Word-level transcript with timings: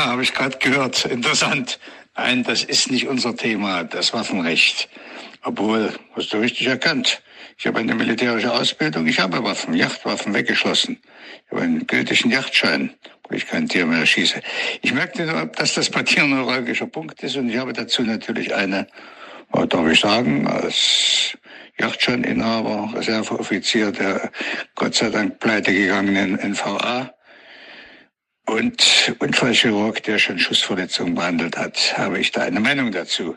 Ja, 0.00 0.06
habe 0.06 0.22
ich 0.22 0.32
gerade 0.32 0.56
gehört. 0.56 1.04
Interessant. 1.04 1.78
Nein, 2.16 2.42
das 2.42 2.64
ist 2.64 2.90
nicht 2.90 3.06
unser 3.06 3.36
Thema, 3.36 3.84
das 3.84 4.14
Waffenrecht. 4.14 4.88
Obwohl, 5.42 5.92
hast 6.16 6.32
du 6.32 6.38
richtig 6.38 6.68
erkannt. 6.68 7.20
Ich 7.58 7.66
habe 7.66 7.80
eine 7.80 7.94
militärische 7.94 8.50
Ausbildung, 8.50 9.06
ich 9.06 9.20
habe 9.20 9.44
Waffen, 9.44 9.74
Yachtwaffen 9.74 10.32
weggeschlossen. 10.32 11.02
Ich 11.44 11.52
habe 11.52 11.60
einen 11.60 11.86
gültigen 11.86 12.30
Yachtschein, 12.30 12.94
wo 13.28 13.36
ich 13.36 13.46
kein 13.46 13.68
Tier 13.68 13.84
mehr 13.84 14.06
schieße. 14.06 14.40
Ich 14.80 14.94
merkte 14.94 15.26
nur, 15.26 15.44
dass 15.44 15.74
das 15.74 15.90
bei 15.90 16.02
dir 16.02 16.22
ein 16.22 16.30
neuralgischer 16.30 16.86
Punkt 16.86 17.22
ist 17.22 17.36
und 17.36 17.50
ich 17.50 17.58
habe 17.58 17.74
dazu 17.74 18.00
natürlich 18.00 18.54
eine, 18.54 18.86
darf 19.52 19.86
ich 19.86 20.00
sagen, 20.00 20.46
als 20.46 21.36
Yachtscheininhaber, 21.78 22.94
Reserveoffizier 22.94 23.92
der 23.92 24.32
Gott 24.76 24.94
sei 24.94 25.10
Dank 25.10 25.40
pleite 25.40 25.74
gegangenen 25.74 26.36
NVA 26.36 27.12
und 28.50 29.14
Unfallchirurg, 29.20 30.02
der 30.02 30.18
schon 30.18 30.38
Schussverletzungen 30.38 31.14
behandelt 31.14 31.56
hat, 31.56 31.96
habe 31.96 32.18
ich 32.18 32.32
da 32.32 32.42
eine 32.42 32.60
Meinung 32.60 32.90
dazu. 32.90 33.36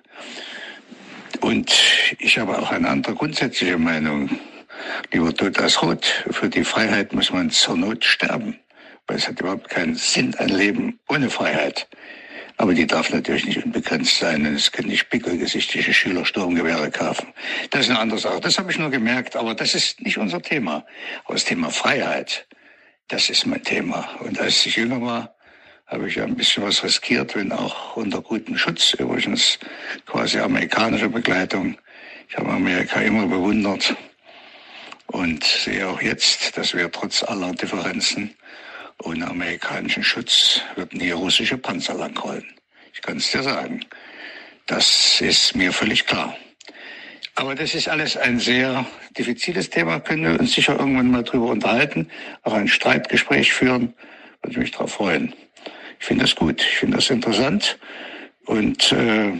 Und 1.42 1.72
ich 2.20 2.38
habe 2.38 2.58
auch 2.58 2.72
eine 2.72 2.90
andere 2.90 3.16
grundsätzliche 3.16 3.78
Meinung. 3.78 4.30
Lieber 5.12 5.34
tot 5.34 5.60
als 5.60 5.82
rot. 5.82 6.26
Für 6.32 6.50
die 6.50 6.64
Freiheit 6.64 7.14
muss 7.14 7.32
man 7.32 7.52
zur 7.52 7.78
Not 7.78 8.04
sterben. 8.04 8.60
Weil 9.08 9.18
es 9.18 9.28
hat 9.28 9.40
überhaupt 9.40 9.70
keinen 9.70 9.96
Sinn, 9.96 10.34
ein 10.36 10.50
Leben 10.50 11.00
ohne 11.08 11.30
Freiheit. 11.30 11.88
Aber 12.58 12.74
die 12.74 12.88
darf 12.88 13.10
natürlich 13.12 13.46
nicht 13.46 13.64
unbegrenzt 13.64 14.18
sein. 14.18 14.46
Und 14.46 14.56
es 14.56 14.72
können 14.72 14.90
nicht 14.90 15.10
pickelgesichtige 15.10 15.94
Schüler 15.94 16.26
Sturmgewehre 16.26 16.90
kaufen. 16.92 17.28
Das 17.70 17.82
ist 17.82 17.90
eine 17.90 18.00
andere 18.00 18.20
Sache. 18.20 18.40
Das 18.40 18.58
habe 18.58 18.72
ich 18.72 18.80
nur 18.80 18.90
gemerkt. 18.90 19.36
Aber 19.36 19.54
das 19.54 19.76
ist 19.76 20.02
nicht 20.02 20.18
unser 20.18 20.42
Thema. 20.42 20.86
Aber 21.26 21.36
das 21.36 21.46
Thema 21.46 21.70
Freiheit, 21.70 22.48
das 23.08 23.30
ist 23.30 23.46
mein 23.46 23.64
Thema. 23.64 24.10
Und 24.20 24.40
als 24.40 24.66
ich 24.66 24.76
jünger 24.76 25.02
war, 25.02 25.36
habe 25.88 26.08
ich 26.08 26.20
ein 26.20 26.36
bisschen 26.36 26.64
was 26.64 26.84
riskiert, 26.84 27.36
wenn 27.36 27.52
auch 27.52 27.96
unter 27.96 28.22
gutem 28.22 28.58
Schutz, 28.58 28.94
übrigens 28.94 29.60
quasi 30.06 30.40
amerikanische 30.40 31.10
Begleitung. 31.10 31.78
Ich 32.30 32.38
habe 32.38 32.50
Amerika 32.50 33.02
immer 33.02 33.28
bewundert 33.28 33.96
und 35.08 35.44
sehe 35.44 35.88
auch 35.88 36.02
jetzt, 36.02 36.58
dass 36.58 36.74
wir 36.74 36.92
trotz 36.92 37.24
aller 37.24 37.52
Differenzen 37.54 38.34
ohne 39.04 39.28
amerikanischen 39.28 40.04
Schutz 40.04 40.62
würden 40.76 41.00
hier 41.00 41.16
russische 41.16 41.58
Panzer 41.58 41.94
langrollen. 41.94 42.46
Ich 42.94 43.02
kann 43.02 43.18
es 43.18 43.32
dir 43.32 43.44
sagen. 43.44 43.86
Das 44.66 45.20
ist 45.22 45.56
mir 45.56 45.74
völlig 45.74 46.06
klar. 46.06 46.36
Aber 47.36 47.56
das 47.56 47.74
ist 47.74 47.88
alles 47.88 48.16
ein 48.16 48.40
sehr 48.40 48.86
diffiziles 49.18 49.70
Thema, 49.70 50.00
können 50.00 50.24
wir 50.24 50.40
uns 50.40 50.54
sicher 50.54 50.78
irgendwann 50.78 51.10
mal 51.10 51.24
drüber 51.24 51.48
unterhalten, 51.48 52.08
auch 52.44 52.54
ein 52.54 52.68
Streitgespräch 52.68 53.54
führen, 53.54 53.94
würde 54.42 54.52
ich 54.52 54.58
mich 54.58 54.72
darauf 54.72 54.94
freuen. 54.94 55.34
Ich 56.00 56.06
finde 56.06 56.26
das 56.26 56.36
gut, 56.36 56.62
ich 56.62 56.78
finde 56.78 56.98
das 56.98 57.10
interessant. 57.10 57.80
Und 58.46 58.92
äh, 58.92 59.32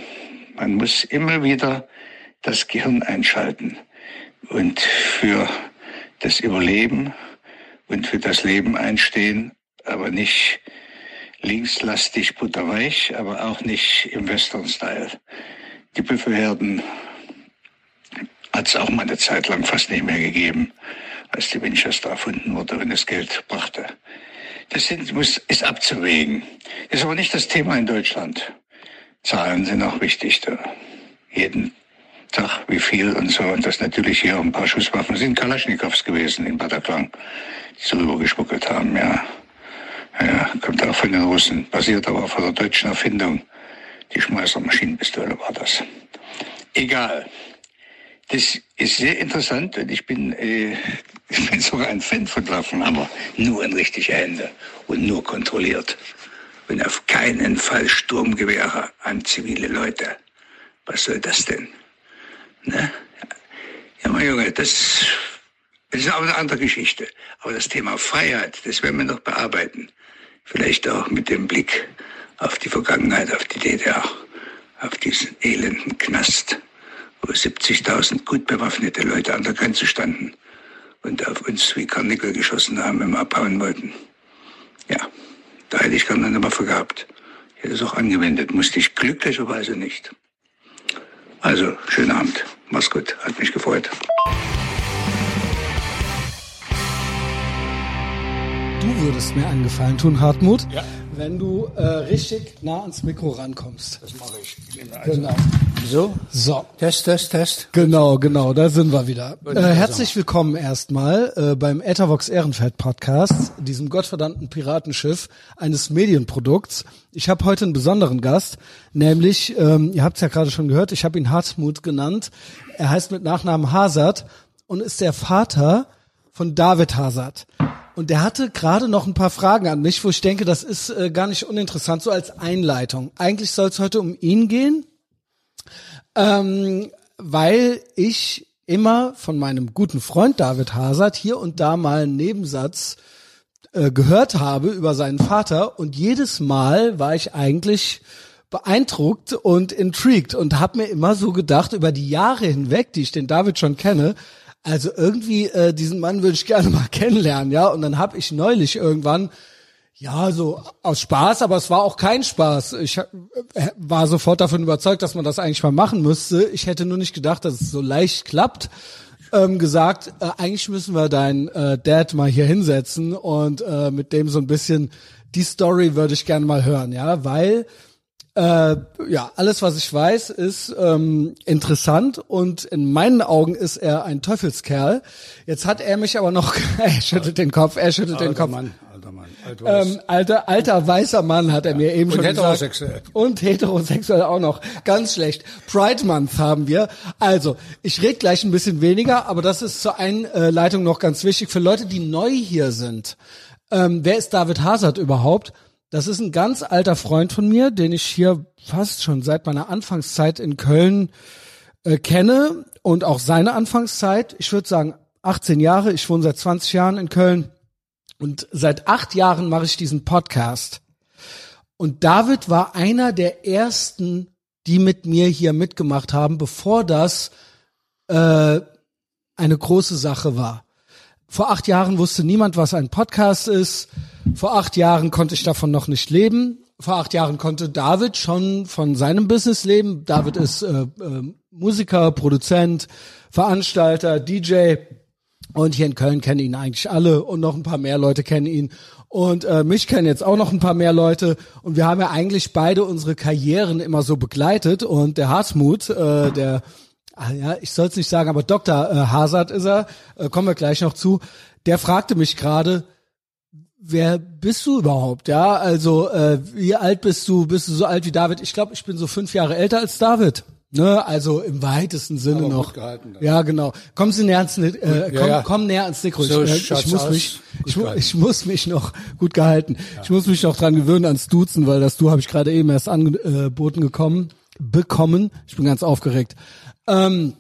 man 0.56 0.76
muss 0.76 1.04
immer 1.04 1.44
wieder 1.44 1.88
das 2.42 2.68
Gehirn 2.68 3.04
einschalten. 3.04 3.78
Und 4.50 4.80
für 4.80 5.48
das 6.20 6.40
Überleben 6.40 7.14
und 7.88 8.08
für 8.08 8.20
das 8.20 8.44
Leben 8.44 8.76
einstehen, 8.76 9.52
aber 9.86 10.10
nicht 10.10 10.62
linkslastig 11.42 12.36
butterweich, 12.36 13.14
aber 13.18 13.46
auch 13.46 13.62
nicht 13.62 14.08
im 14.14 14.28
Western-Style. 14.28 15.12
Die 15.98 16.02
Büffelherden 16.02 16.82
hat 18.54 18.68
es 18.68 18.76
auch 18.76 18.90
mal 18.90 19.02
eine 19.02 19.18
Zeit 19.18 19.48
lang 19.48 19.64
fast 19.64 19.90
nicht 19.90 20.04
mehr 20.04 20.20
gegeben, 20.20 20.72
als 21.30 21.50
die 21.50 21.62
Winchester 21.62 22.12
erfunden 22.12 22.56
wurde, 22.56 22.80
wenn 22.80 22.92
es 22.92 23.06
Geld 23.06 23.44
brachte. 23.48 23.86
Das 24.70 24.88
sind, 24.88 25.12
muss, 25.14 25.38
ist 25.48 25.64
abzuwägen. 25.64 26.44
Ist 26.90 27.04
aber 27.04 27.16
nicht 27.16 27.34
das 27.34 27.48
Thema 27.48 27.78
in 27.78 27.86
Deutschland. 27.86 28.54
Zahlen 29.24 29.66
sind 29.66 29.82
auch 29.82 30.00
wichtig. 30.02 30.42
Da. 30.42 30.58
Jeden 31.32 31.74
Tag 32.32 32.62
wie 32.68 32.80
viel 32.80 33.14
und 33.14 33.30
so. 33.30 33.44
Und 33.44 33.66
das 33.66 33.80
natürlich 33.80 34.22
hier 34.22 34.38
ein 34.38 34.52
paar 34.52 34.68
Schusswaffen 34.68 35.16
sind 35.16 35.40
Kalaschnikows 35.40 36.04
gewesen 36.04 36.46
in 36.46 36.58
Bataclan, 36.58 37.12
die 37.72 37.88
so 37.88 37.98
rübergespuckelt 37.98 38.70
haben, 38.70 38.96
ja. 38.96 39.24
Ja, 40.20 40.52
kommt 40.62 40.84
auch 40.84 40.96
von 40.96 41.12
den 41.12 41.24
Russen. 41.24 41.68
Basiert 41.72 42.08
aber 42.08 42.24
auf 42.24 42.36
der 42.36 42.52
deutschen 42.52 42.90
Erfindung. 42.90 43.42
Die 44.14 44.22
Schmeißer-Maschinenpistole 44.22 45.40
war 45.40 45.52
das. 45.54 45.84
Egal. 46.76 47.26
Das 48.30 48.60
ist 48.78 48.98
sehr 48.98 49.20
interessant 49.20 49.78
und 49.78 49.92
ich 49.92 50.06
bin, 50.06 50.34
äh, 50.34 50.78
ich 51.30 51.50
bin 51.50 51.60
sogar 51.60 51.88
ein 51.88 52.02
Fan 52.02 52.26
von 52.26 52.48
Waffen, 52.50 52.82
aber 52.82 53.10
nur 53.38 53.64
in 53.64 53.74
richtige 53.74 54.14
Hände 54.14 54.52
und 54.88 55.06
nur 55.06 55.24
kontrolliert. 55.24 55.98
Und 56.70 56.86
auf 56.86 57.06
keinen 57.08 57.58
Fall 57.58 57.88
Sturmgewehre 57.90 58.90
an 59.04 59.24
zivile 59.26 59.68
Leute. 59.68 60.16
Was 60.86 61.04
soll 61.04 61.20
das 61.20 61.46
denn? 61.46 61.68
Ne? 62.64 62.92
Ja, 64.04 64.10
mein 64.10 64.26
Junge, 64.26 64.52
das, 64.52 65.06
das 65.92 66.02
ist 66.02 66.12
auch 66.12 66.22
eine 66.22 66.36
andere 66.36 66.60
Geschichte. 66.60 67.08
Aber 67.40 67.54
das 67.54 67.68
Thema 67.68 67.98
Freiheit, 67.98 68.62
das 68.66 68.82
werden 68.82 68.98
wir 68.98 69.06
noch 69.06 69.20
bearbeiten. 69.20 69.90
Vielleicht 70.46 70.88
auch 70.88 71.10
mit 71.10 71.30
dem 71.30 71.48
Blick 71.48 71.88
auf 72.38 72.58
die 72.60 72.70
Vergangenheit, 72.70 73.34
auf 73.34 73.44
die 73.46 73.60
DDR, 73.60 74.04
auf 74.80 74.98
diesen 74.98 75.36
elenden 75.42 75.98
Knast 75.98 76.60
wo 77.24 77.32
70.000 77.32 78.26
gut 78.26 78.46
bewaffnete 78.46 79.02
Leute 79.02 79.34
an 79.34 79.44
der 79.44 79.54
Grenze 79.54 79.88
standen 79.88 80.34
und 81.02 81.26
auf 81.28 81.42
uns 81.48 81.76
wie 81.76 81.88
Karnickel 81.88 82.34
geschossen 82.34 82.84
haben, 82.84 83.00
wenn 83.00 83.12
wir 83.12 83.20
abhauen 83.20 83.60
wollten. 83.60 83.94
Ja, 84.90 84.98
da 85.70 85.80
hätte 85.80 85.96
ich 85.96 86.06
gerne 86.06 86.28
eine 86.28 86.44
Waffe 86.44 86.66
gehabt. 86.66 87.08
Ich 87.58 87.64
hätte 87.64 87.76
es 87.76 87.82
auch 87.82 87.94
angewendet, 87.94 88.54
musste 88.54 88.80
ich 88.80 88.94
glücklicherweise 88.96 89.72
nicht. 89.72 90.14
Also, 91.40 91.78
schönen 91.88 92.12
Abend. 92.12 92.46
Mach's 92.70 92.90
gut. 92.90 93.18
Hat 93.20 93.38
mich 93.40 93.52
gefreut. 93.52 93.90
Du 98.80 99.02
würdest 99.02 99.36
mir 99.36 99.48
einen 99.48 99.64
Gefallen 99.64 99.98
tun, 99.98 100.20
Hartmut. 100.20 100.68
Ja 100.72 100.84
wenn 101.16 101.38
du 101.38 101.70
äh, 101.76 101.82
richtig 101.84 102.56
nah 102.62 102.82
ans 102.82 103.04
Mikro 103.04 103.30
rankommst. 103.32 104.00
Das 104.02 104.14
mache 104.18 104.34
ich. 104.42 104.58
Also 104.94 105.12
genau. 105.12 105.36
So? 105.86 106.14
So. 106.32 106.66
Test, 106.78 107.06
Test, 107.06 107.32
Test. 107.32 107.70
Genau, 107.72 108.18
genau, 108.18 108.54
da 108.54 108.70
sind 108.70 108.92
wir 108.92 109.08
wieder. 109.08 109.38
Äh, 109.46 109.62
herzlich 109.62 110.16
willkommen 110.16 110.56
erstmal 110.56 111.34
äh, 111.36 111.56
beim 111.56 111.82
Ethervox 111.82 112.30
Ehrenfeld 112.30 112.78
Podcast, 112.78 113.54
diesem 113.60 113.90
gottverdammten 113.90 114.50
Piratenschiff 114.50 115.30
eines 115.58 115.90
Medienprodukts. 115.90 116.86
Ich 117.12 117.30
habe 117.30 117.46
heute 117.46 117.66
einen 117.66 117.74
besonderen 117.74 118.22
Gast, 118.22 118.58
nämlich, 118.94 119.58
ähm, 119.58 119.92
ihr 119.94 120.04
habt 120.04 120.18
es 120.18 120.22
ja 120.22 120.30
gerade 120.30 120.52
schon 120.52 120.68
gehört, 120.68 120.92
ich 120.92 121.06
habe 121.06 121.20
ihn 121.20 121.30
Hartmut 121.30 121.84
genannt. 121.84 122.32
Er 122.78 122.90
heißt 122.90 123.12
mit 123.12 123.24
Nachnamen 123.24 123.72
Hazard 123.72 124.26
und 124.68 124.82
ist 124.82 125.02
der 125.02 125.14
Vater 125.14 125.88
von 126.32 126.56
David 126.56 126.96
Hazard. 126.96 127.46
Und 127.96 128.10
der 128.10 128.22
hatte 128.22 128.50
gerade 128.50 128.88
noch 128.88 129.06
ein 129.06 129.14
paar 129.14 129.30
Fragen 129.30 129.68
an 129.68 129.82
mich, 129.82 130.04
wo 130.04 130.10
ich 130.10 130.22
denke, 130.22 130.46
das 130.46 130.64
ist 130.64 130.90
äh, 130.90 131.12
gar 131.12 131.28
nicht 131.28 131.44
uninteressant, 131.44 132.02
so 132.02 132.12
als 132.12 132.40
Einleitung. 132.40 133.12
Eigentlich 133.18 133.52
soll 133.52 133.70
es 133.70 133.80
heute 133.80 134.00
um 134.00 134.18
ihn 134.20 134.48
gehen, 134.48 134.86
ähm, 136.16 136.92
weil 137.18 137.82
ich 137.96 138.48
immer 138.66 139.14
von 139.16 139.38
meinem 139.38 139.74
guten 139.74 140.02
Freund 140.02 140.40
David 140.40 140.74
Hazard 140.74 141.16
hier 141.16 141.38
und 141.38 141.60
da 141.60 141.78
mal 141.78 142.04
einen 142.04 142.16
Nebensatz 142.16 142.98
äh, 143.74 143.92
gehört 143.92 144.36
habe 144.36 144.70
über 144.70 144.96
seinen 144.96 145.20
Vater 145.20 145.80
und 145.80 145.96
jedes 145.96 146.40
Mal 146.40 147.00
war 147.00 147.14
ich 147.14 147.34
eigentlich 147.36 148.02
beeindruckt 148.50 149.34
und 149.34 149.72
intrigued 149.72 150.36
und 150.36 150.60
habe 150.60 150.78
mir 150.78 150.86
immer 150.86 151.16
so 151.16 151.34
gedacht 151.34 151.74
über 151.74 151.92
die 151.92 152.08
Jahre 152.08 152.46
hinweg, 152.46 152.94
die 152.94 153.02
ich 153.02 153.12
den 153.12 153.28
David 153.28 153.58
schon 153.58 153.78
kenne, 153.78 154.16
also 154.64 154.90
irgendwie 154.96 155.48
äh, 155.48 155.74
diesen 155.74 156.00
Mann 156.00 156.24
würde 156.24 156.36
ich 156.36 156.46
gerne 156.46 156.70
mal 156.72 156.88
kennenlernen, 156.90 157.52
ja. 157.52 157.68
Und 157.68 157.82
dann 157.82 157.98
habe 157.98 158.18
ich 158.18 158.32
neulich 158.32 158.78
irgendwann, 158.78 159.30
ja, 159.96 160.32
so 160.32 160.62
aus 160.82 161.00
Spaß, 161.02 161.42
aber 161.44 161.58
es 161.58 161.70
war 161.70 161.84
auch 161.84 161.98
kein 161.98 162.24
Spaß. 162.24 162.74
Ich 162.74 162.98
äh, 162.98 163.06
war 163.78 164.08
sofort 164.08 164.42
davon 164.42 164.64
überzeugt, 164.64 165.02
dass 165.02 165.16
man 165.16 165.26
das 165.26 165.40
eigentlich 165.40 165.64
mal 165.64 165.72
machen 165.72 166.02
müsste. 166.02 166.44
Ich 166.46 166.66
hätte 166.66 166.86
nur 166.86 166.98
nicht 166.98 167.14
gedacht, 167.14 167.46
dass 167.46 167.62
es 167.62 167.72
so 167.72 167.82
leicht 167.82 168.26
klappt. 168.26 168.70
Ähm, 169.32 169.58
gesagt, 169.58 170.14
äh, 170.20 170.30
eigentlich 170.38 170.70
müssen 170.70 170.94
wir 170.94 171.10
deinen 171.10 171.48
äh, 171.50 171.78
Dad 171.80 172.14
mal 172.14 172.30
hier 172.30 172.46
hinsetzen 172.46 173.14
und 173.14 173.62
äh, 173.62 173.90
mit 173.90 174.14
dem 174.14 174.30
so 174.30 174.38
ein 174.38 174.46
bisschen 174.46 174.92
die 175.34 175.44
Story 175.44 175.96
würde 175.96 176.14
ich 176.14 176.26
gerne 176.26 176.46
mal 176.46 176.64
hören, 176.64 176.92
ja, 176.92 177.24
weil 177.26 177.66
äh, 178.36 178.76
ja, 179.10 179.32
alles, 179.36 179.62
was 179.62 179.78
ich 179.78 179.94
weiß, 179.94 180.32
ist 180.32 180.76
ähm, 180.80 181.36
interessant 181.46 182.18
und 182.18 182.66
in 182.66 182.92
meinen 182.92 183.22
Augen 183.22 183.54
ist 183.54 183.78
er 183.78 184.06
ein 184.06 184.24
Teufelskerl. 184.24 185.04
Jetzt 185.46 185.68
hat 185.68 185.82
er 185.82 185.98
mich 185.98 186.18
aber 186.18 186.32
noch, 186.32 186.56
er 186.80 186.90
schüttelt 187.02 187.38
den 187.38 187.52
Kopf, 187.52 187.76
er 187.76 187.92
schüttelt 187.92 188.18
alter 188.18 188.32
den 188.32 188.36
Kopf. 188.36 188.50
Mann, 188.50 188.74
alter 188.92 189.12
Mann, 189.12 189.30
alter, 189.46 189.82
ähm, 189.82 190.02
alter, 190.08 190.50
alter 190.50 190.88
weißer 190.88 191.22
Mann 191.22 191.52
hat 191.52 191.68
er 191.68 191.74
ja. 191.74 191.78
mir 191.78 191.94
eben 191.94 192.10
und 192.10 192.16
schon 192.16 192.26
heterosexuell. 192.26 192.90
gesagt. 192.90 193.10
Und 193.14 193.42
heterosexuell 193.44 194.24
auch 194.24 194.40
noch. 194.40 194.62
Ganz 194.84 195.14
schlecht. 195.14 195.44
Pride 195.68 196.04
Month 196.04 196.40
haben 196.40 196.68
wir. 196.68 196.88
Also, 197.20 197.56
ich 197.84 198.02
rede 198.02 198.16
gleich 198.16 198.44
ein 198.44 198.52
bisschen 198.52 198.82
weniger, 198.82 199.28
aber 199.28 199.44
das 199.44 199.62
ist 199.62 199.80
zur 199.80 200.00
Einleitung 200.00 200.82
noch 200.82 200.98
ganz 200.98 201.24
wichtig 201.24 201.52
für 201.52 201.60
Leute, 201.60 201.86
die 201.86 202.00
neu 202.00 202.32
hier 202.32 202.72
sind. 202.72 203.16
Ähm, 203.70 204.00
wer 204.04 204.18
ist 204.18 204.34
David 204.34 204.64
Hazard 204.64 204.98
überhaupt? 204.98 205.54
Das 205.94 206.08
ist 206.08 206.20
ein 206.20 206.32
ganz 206.32 206.64
alter 206.64 206.96
Freund 206.96 207.34
von 207.34 207.48
mir, 207.48 207.70
den 207.70 207.92
ich 207.92 208.02
hier 208.02 208.48
fast 208.58 209.04
schon 209.04 209.22
seit 209.22 209.46
meiner 209.46 209.70
Anfangszeit 209.70 210.40
in 210.40 210.58
Köln 210.58 211.12
äh, 211.84 212.00
kenne 212.00 212.66
und 212.82 213.04
auch 213.04 213.20
seine 213.20 213.54
Anfangszeit. 213.54 214.36
Ich 214.40 214.52
würde 214.52 214.68
sagen 214.68 214.96
18 215.22 215.60
Jahre. 215.60 215.94
Ich 215.94 216.10
wohne 216.10 216.24
seit 216.24 216.40
20 216.40 216.74
Jahren 216.74 216.98
in 216.98 217.10
Köln 217.10 217.52
und 218.18 218.48
seit 218.52 218.88
acht 218.88 219.14
Jahren 219.14 219.50
mache 219.50 219.66
ich 219.66 219.78
diesen 219.78 220.04
Podcast. 220.04 220.82
Und 221.78 222.04
David 222.04 222.50
war 222.50 222.74
einer 222.74 223.14
der 223.14 223.46
ersten, 223.46 224.34
die 224.66 224.80
mit 224.80 225.06
mir 225.06 225.28
hier 225.28 225.54
mitgemacht 225.54 226.12
haben, 226.12 226.40
bevor 226.40 226.84
das 226.84 227.30
äh, 228.08 228.62
eine 229.36 229.58
große 229.60 229.96
Sache 229.96 230.36
war. 230.38 230.66
Vor 231.34 231.50
acht 231.50 231.68
Jahren 231.68 231.98
wusste 231.98 232.24
niemand, 232.24 232.58
was 232.58 232.76
ein 232.76 232.90
Podcast 232.90 233.48
ist. 233.48 233.90
Vor 234.36 234.56
acht 234.56 234.78
Jahren 234.78 235.10
konnte 235.10 235.34
ich 235.34 235.42
davon 235.42 235.72
noch 235.72 235.88
nicht 235.88 236.12
leben. 236.12 236.60
Vor 236.80 236.98
acht 236.98 237.12
Jahren 237.16 237.40
konnte 237.40 237.70
David 237.70 238.18
schon 238.18 238.68
von 238.68 238.94
seinem 238.94 239.28
Business 239.28 239.64
leben. 239.64 240.06
David 240.06 240.38
ist 240.38 240.62
äh, 240.62 240.82
äh, 240.82 241.34
Musiker, 241.50 242.12
Produzent, 242.12 242.88
Veranstalter, 243.32 244.20
DJ. 244.20 244.76
Und 245.56 245.74
hier 245.74 245.88
in 245.88 245.96
Köln 245.96 246.22
kennen 246.22 246.40
ihn 246.40 246.54
eigentlich 246.54 246.92
alle 246.92 247.24
und 247.24 247.40
noch 247.40 247.56
ein 247.56 247.64
paar 247.64 247.80
mehr 247.80 247.98
Leute 247.98 248.22
kennen 248.22 248.46
ihn. 248.46 248.70
Und 249.08 249.44
äh, 249.44 249.64
mich 249.64 249.88
kennen 249.88 250.06
jetzt 250.06 250.24
auch 250.24 250.38
noch 250.38 250.54
ein 250.54 250.60
paar 250.60 250.76
mehr 250.76 250.94
Leute. 250.94 251.36
Und 251.64 251.78
wir 251.78 251.88
haben 251.88 252.00
ja 252.00 252.12
eigentlich 252.12 252.54
beide 252.54 252.84
unsere 252.84 253.16
Karrieren 253.16 253.80
immer 253.80 254.04
so 254.04 254.18
begleitet. 254.18 254.84
Und 254.84 255.18
der 255.18 255.30
Hartmut, 255.30 255.90
äh, 255.90 256.32
der, 256.32 256.62
ah 257.16 257.32
ja, 257.32 257.58
ich 257.62 257.72
soll 257.72 257.88
es 257.88 257.96
nicht 257.96 258.10
sagen, 258.10 258.30
aber 258.30 258.44
Dr. 258.44 258.92
Äh, 258.92 258.96
Hazard 259.08 259.52
ist 259.52 259.66
er, 259.66 259.88
äh, 260.16 260.30
kommen 260.30 260.48
wir 260.48 260.56
gleich 260.56 260.82
noch 260.82 260.94
zu, 260.94 261.20
der 261.66 261.78
fragte 261.78 262.16
mich 262.16 262.36
gerade, 262.36 262.84
wer 263.80 264.18
bist 264.18 264.66
du 264.66 264.80
überhaupt? 264.80 265.28
Ja, 265.28 265.56
also 265.56 266.10
äh, 266.10 266.40
wie 266.54 266.76
alt 266.76 267.02
bist 267.02 267.28
du? 267.28 267.46
Bist 267.46 267.68
du 267.68 267.74
so 267.74 267.86
alt 267.86 268.06
wie 268.06 268.12
David? 268.12 268.42
Ich 268.42 268.54
glaube, 268.54 268.74
ich 268.74 268.84
bin 268.86 268.98
so 268.98 269.08
fünf 269.08 269.34
Jahre 269.34 269.56
älter 269.56 269.80
als 269.80 269.98
David. 269.98 270.44
Ne, 270.76 271.06
also 271.06 271.40
im 271.42 271.62
weitesten 271.62 272.18
Sinne 272.18 272.50
noch. 272.50 272.74
gehalten, 272.74 273.16
ja, 273.22 273.44
genau. 273.44 273.74
Kommen 273.94 274.12
Sie 274.12 274.24
näher 274.24 274.40
ans, 274.40 274.58
äh, 274.58 274.72
komm, 274.82 275.14
ja, 275.14 275.28
ja. 275.28 275.42
komm 275.44 275.68
näher 275.68 275.84
ans 275.84 276.02
Mikro. 276.02 276.24
So 276.24 276.42
ich, 276.42 276.50
äh, 276.52 276.58
schaut's 276.58 276.86
ich 276.86 276.92
muss 276.92 277.02
aus. 277.04 277.10
mich, 277.12 277.40
ich, 277.66 277.78
ich 277.78 278.16
muss 278.16 278.46
mich 278.48 278.66
noch 278.66 278.92
gut 279.20 279.36
gehalten. 279.36 279.78
Ich 280.02 280.10
muss 280.10 280.26
mich 280.26 280.42
noch 280.42 280.58
dran 280.58 280.76
gewöhnen 280.76 281.06
ans 281.06 281.28
Duzen, 281.28 281.68
weil 281.68 281.80
das 281.80 281.98
Du 281.98 282.10
habe 282.10 282.22
ich 282.22 282.28
gerade 282.28 282.52
eben 282.52 282.72
erst 282.72 282.90
angeboten 282.90 283.82
gekommen, 283.82 284.30
bekommen. 284.60 285.30
Ich 285.46 285.56
bin 285.56 285.66
ganz 285.66 285.84
aufgeregt. 285.84 286.36
Ähm, 286.88 287.34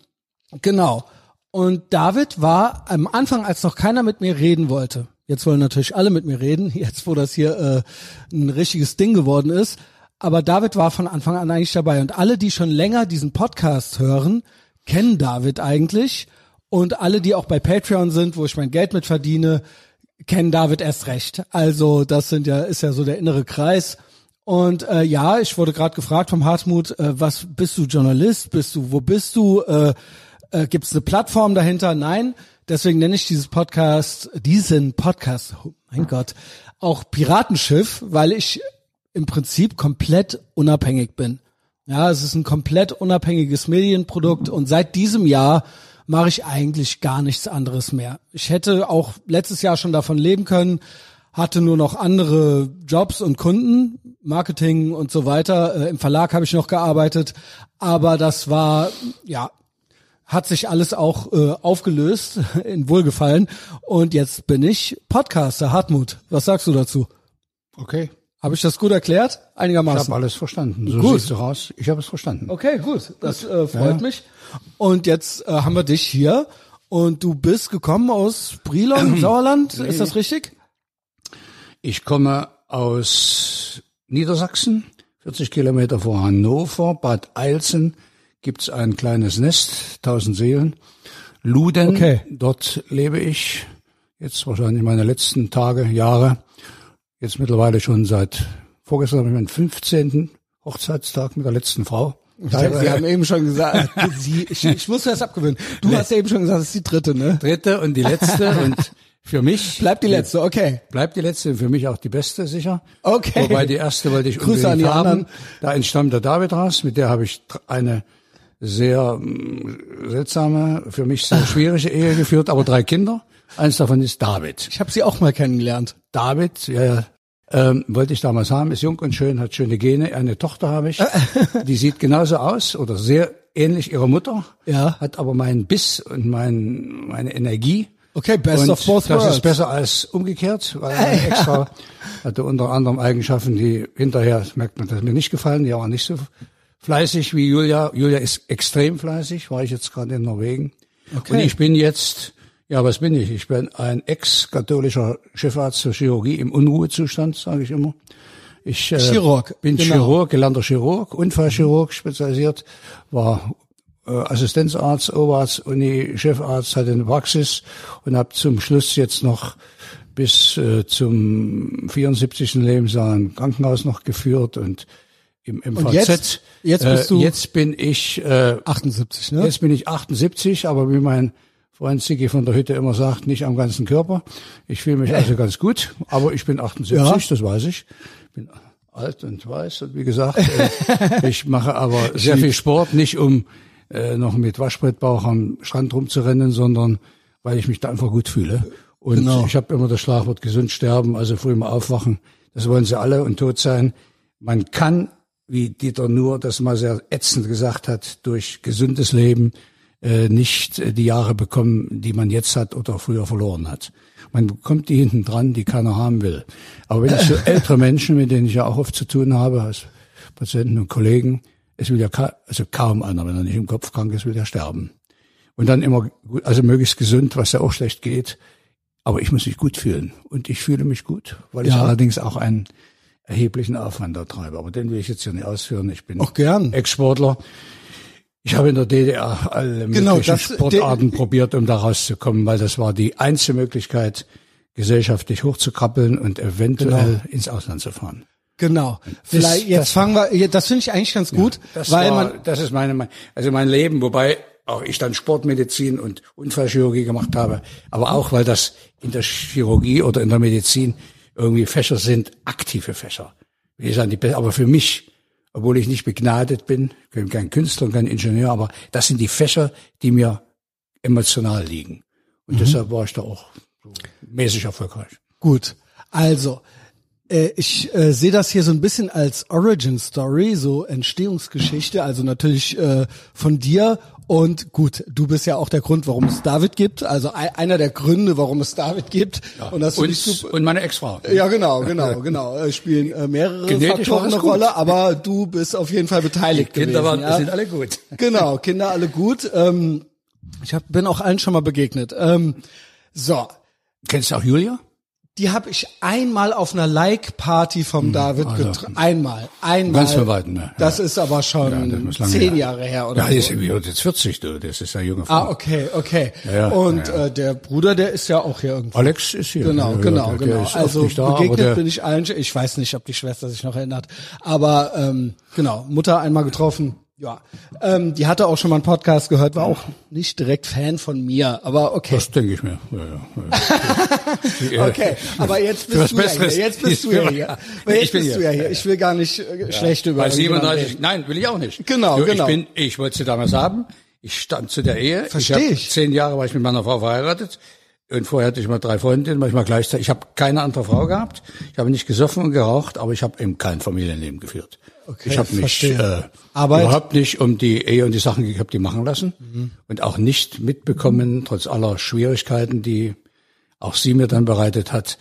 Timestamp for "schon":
12.52-12.70, 49.76-49.92, 97.82-98.06, 103.26-103.44, 106.30-106.44, 301.40-301.54, 311.42-312.12, 328.58-328.70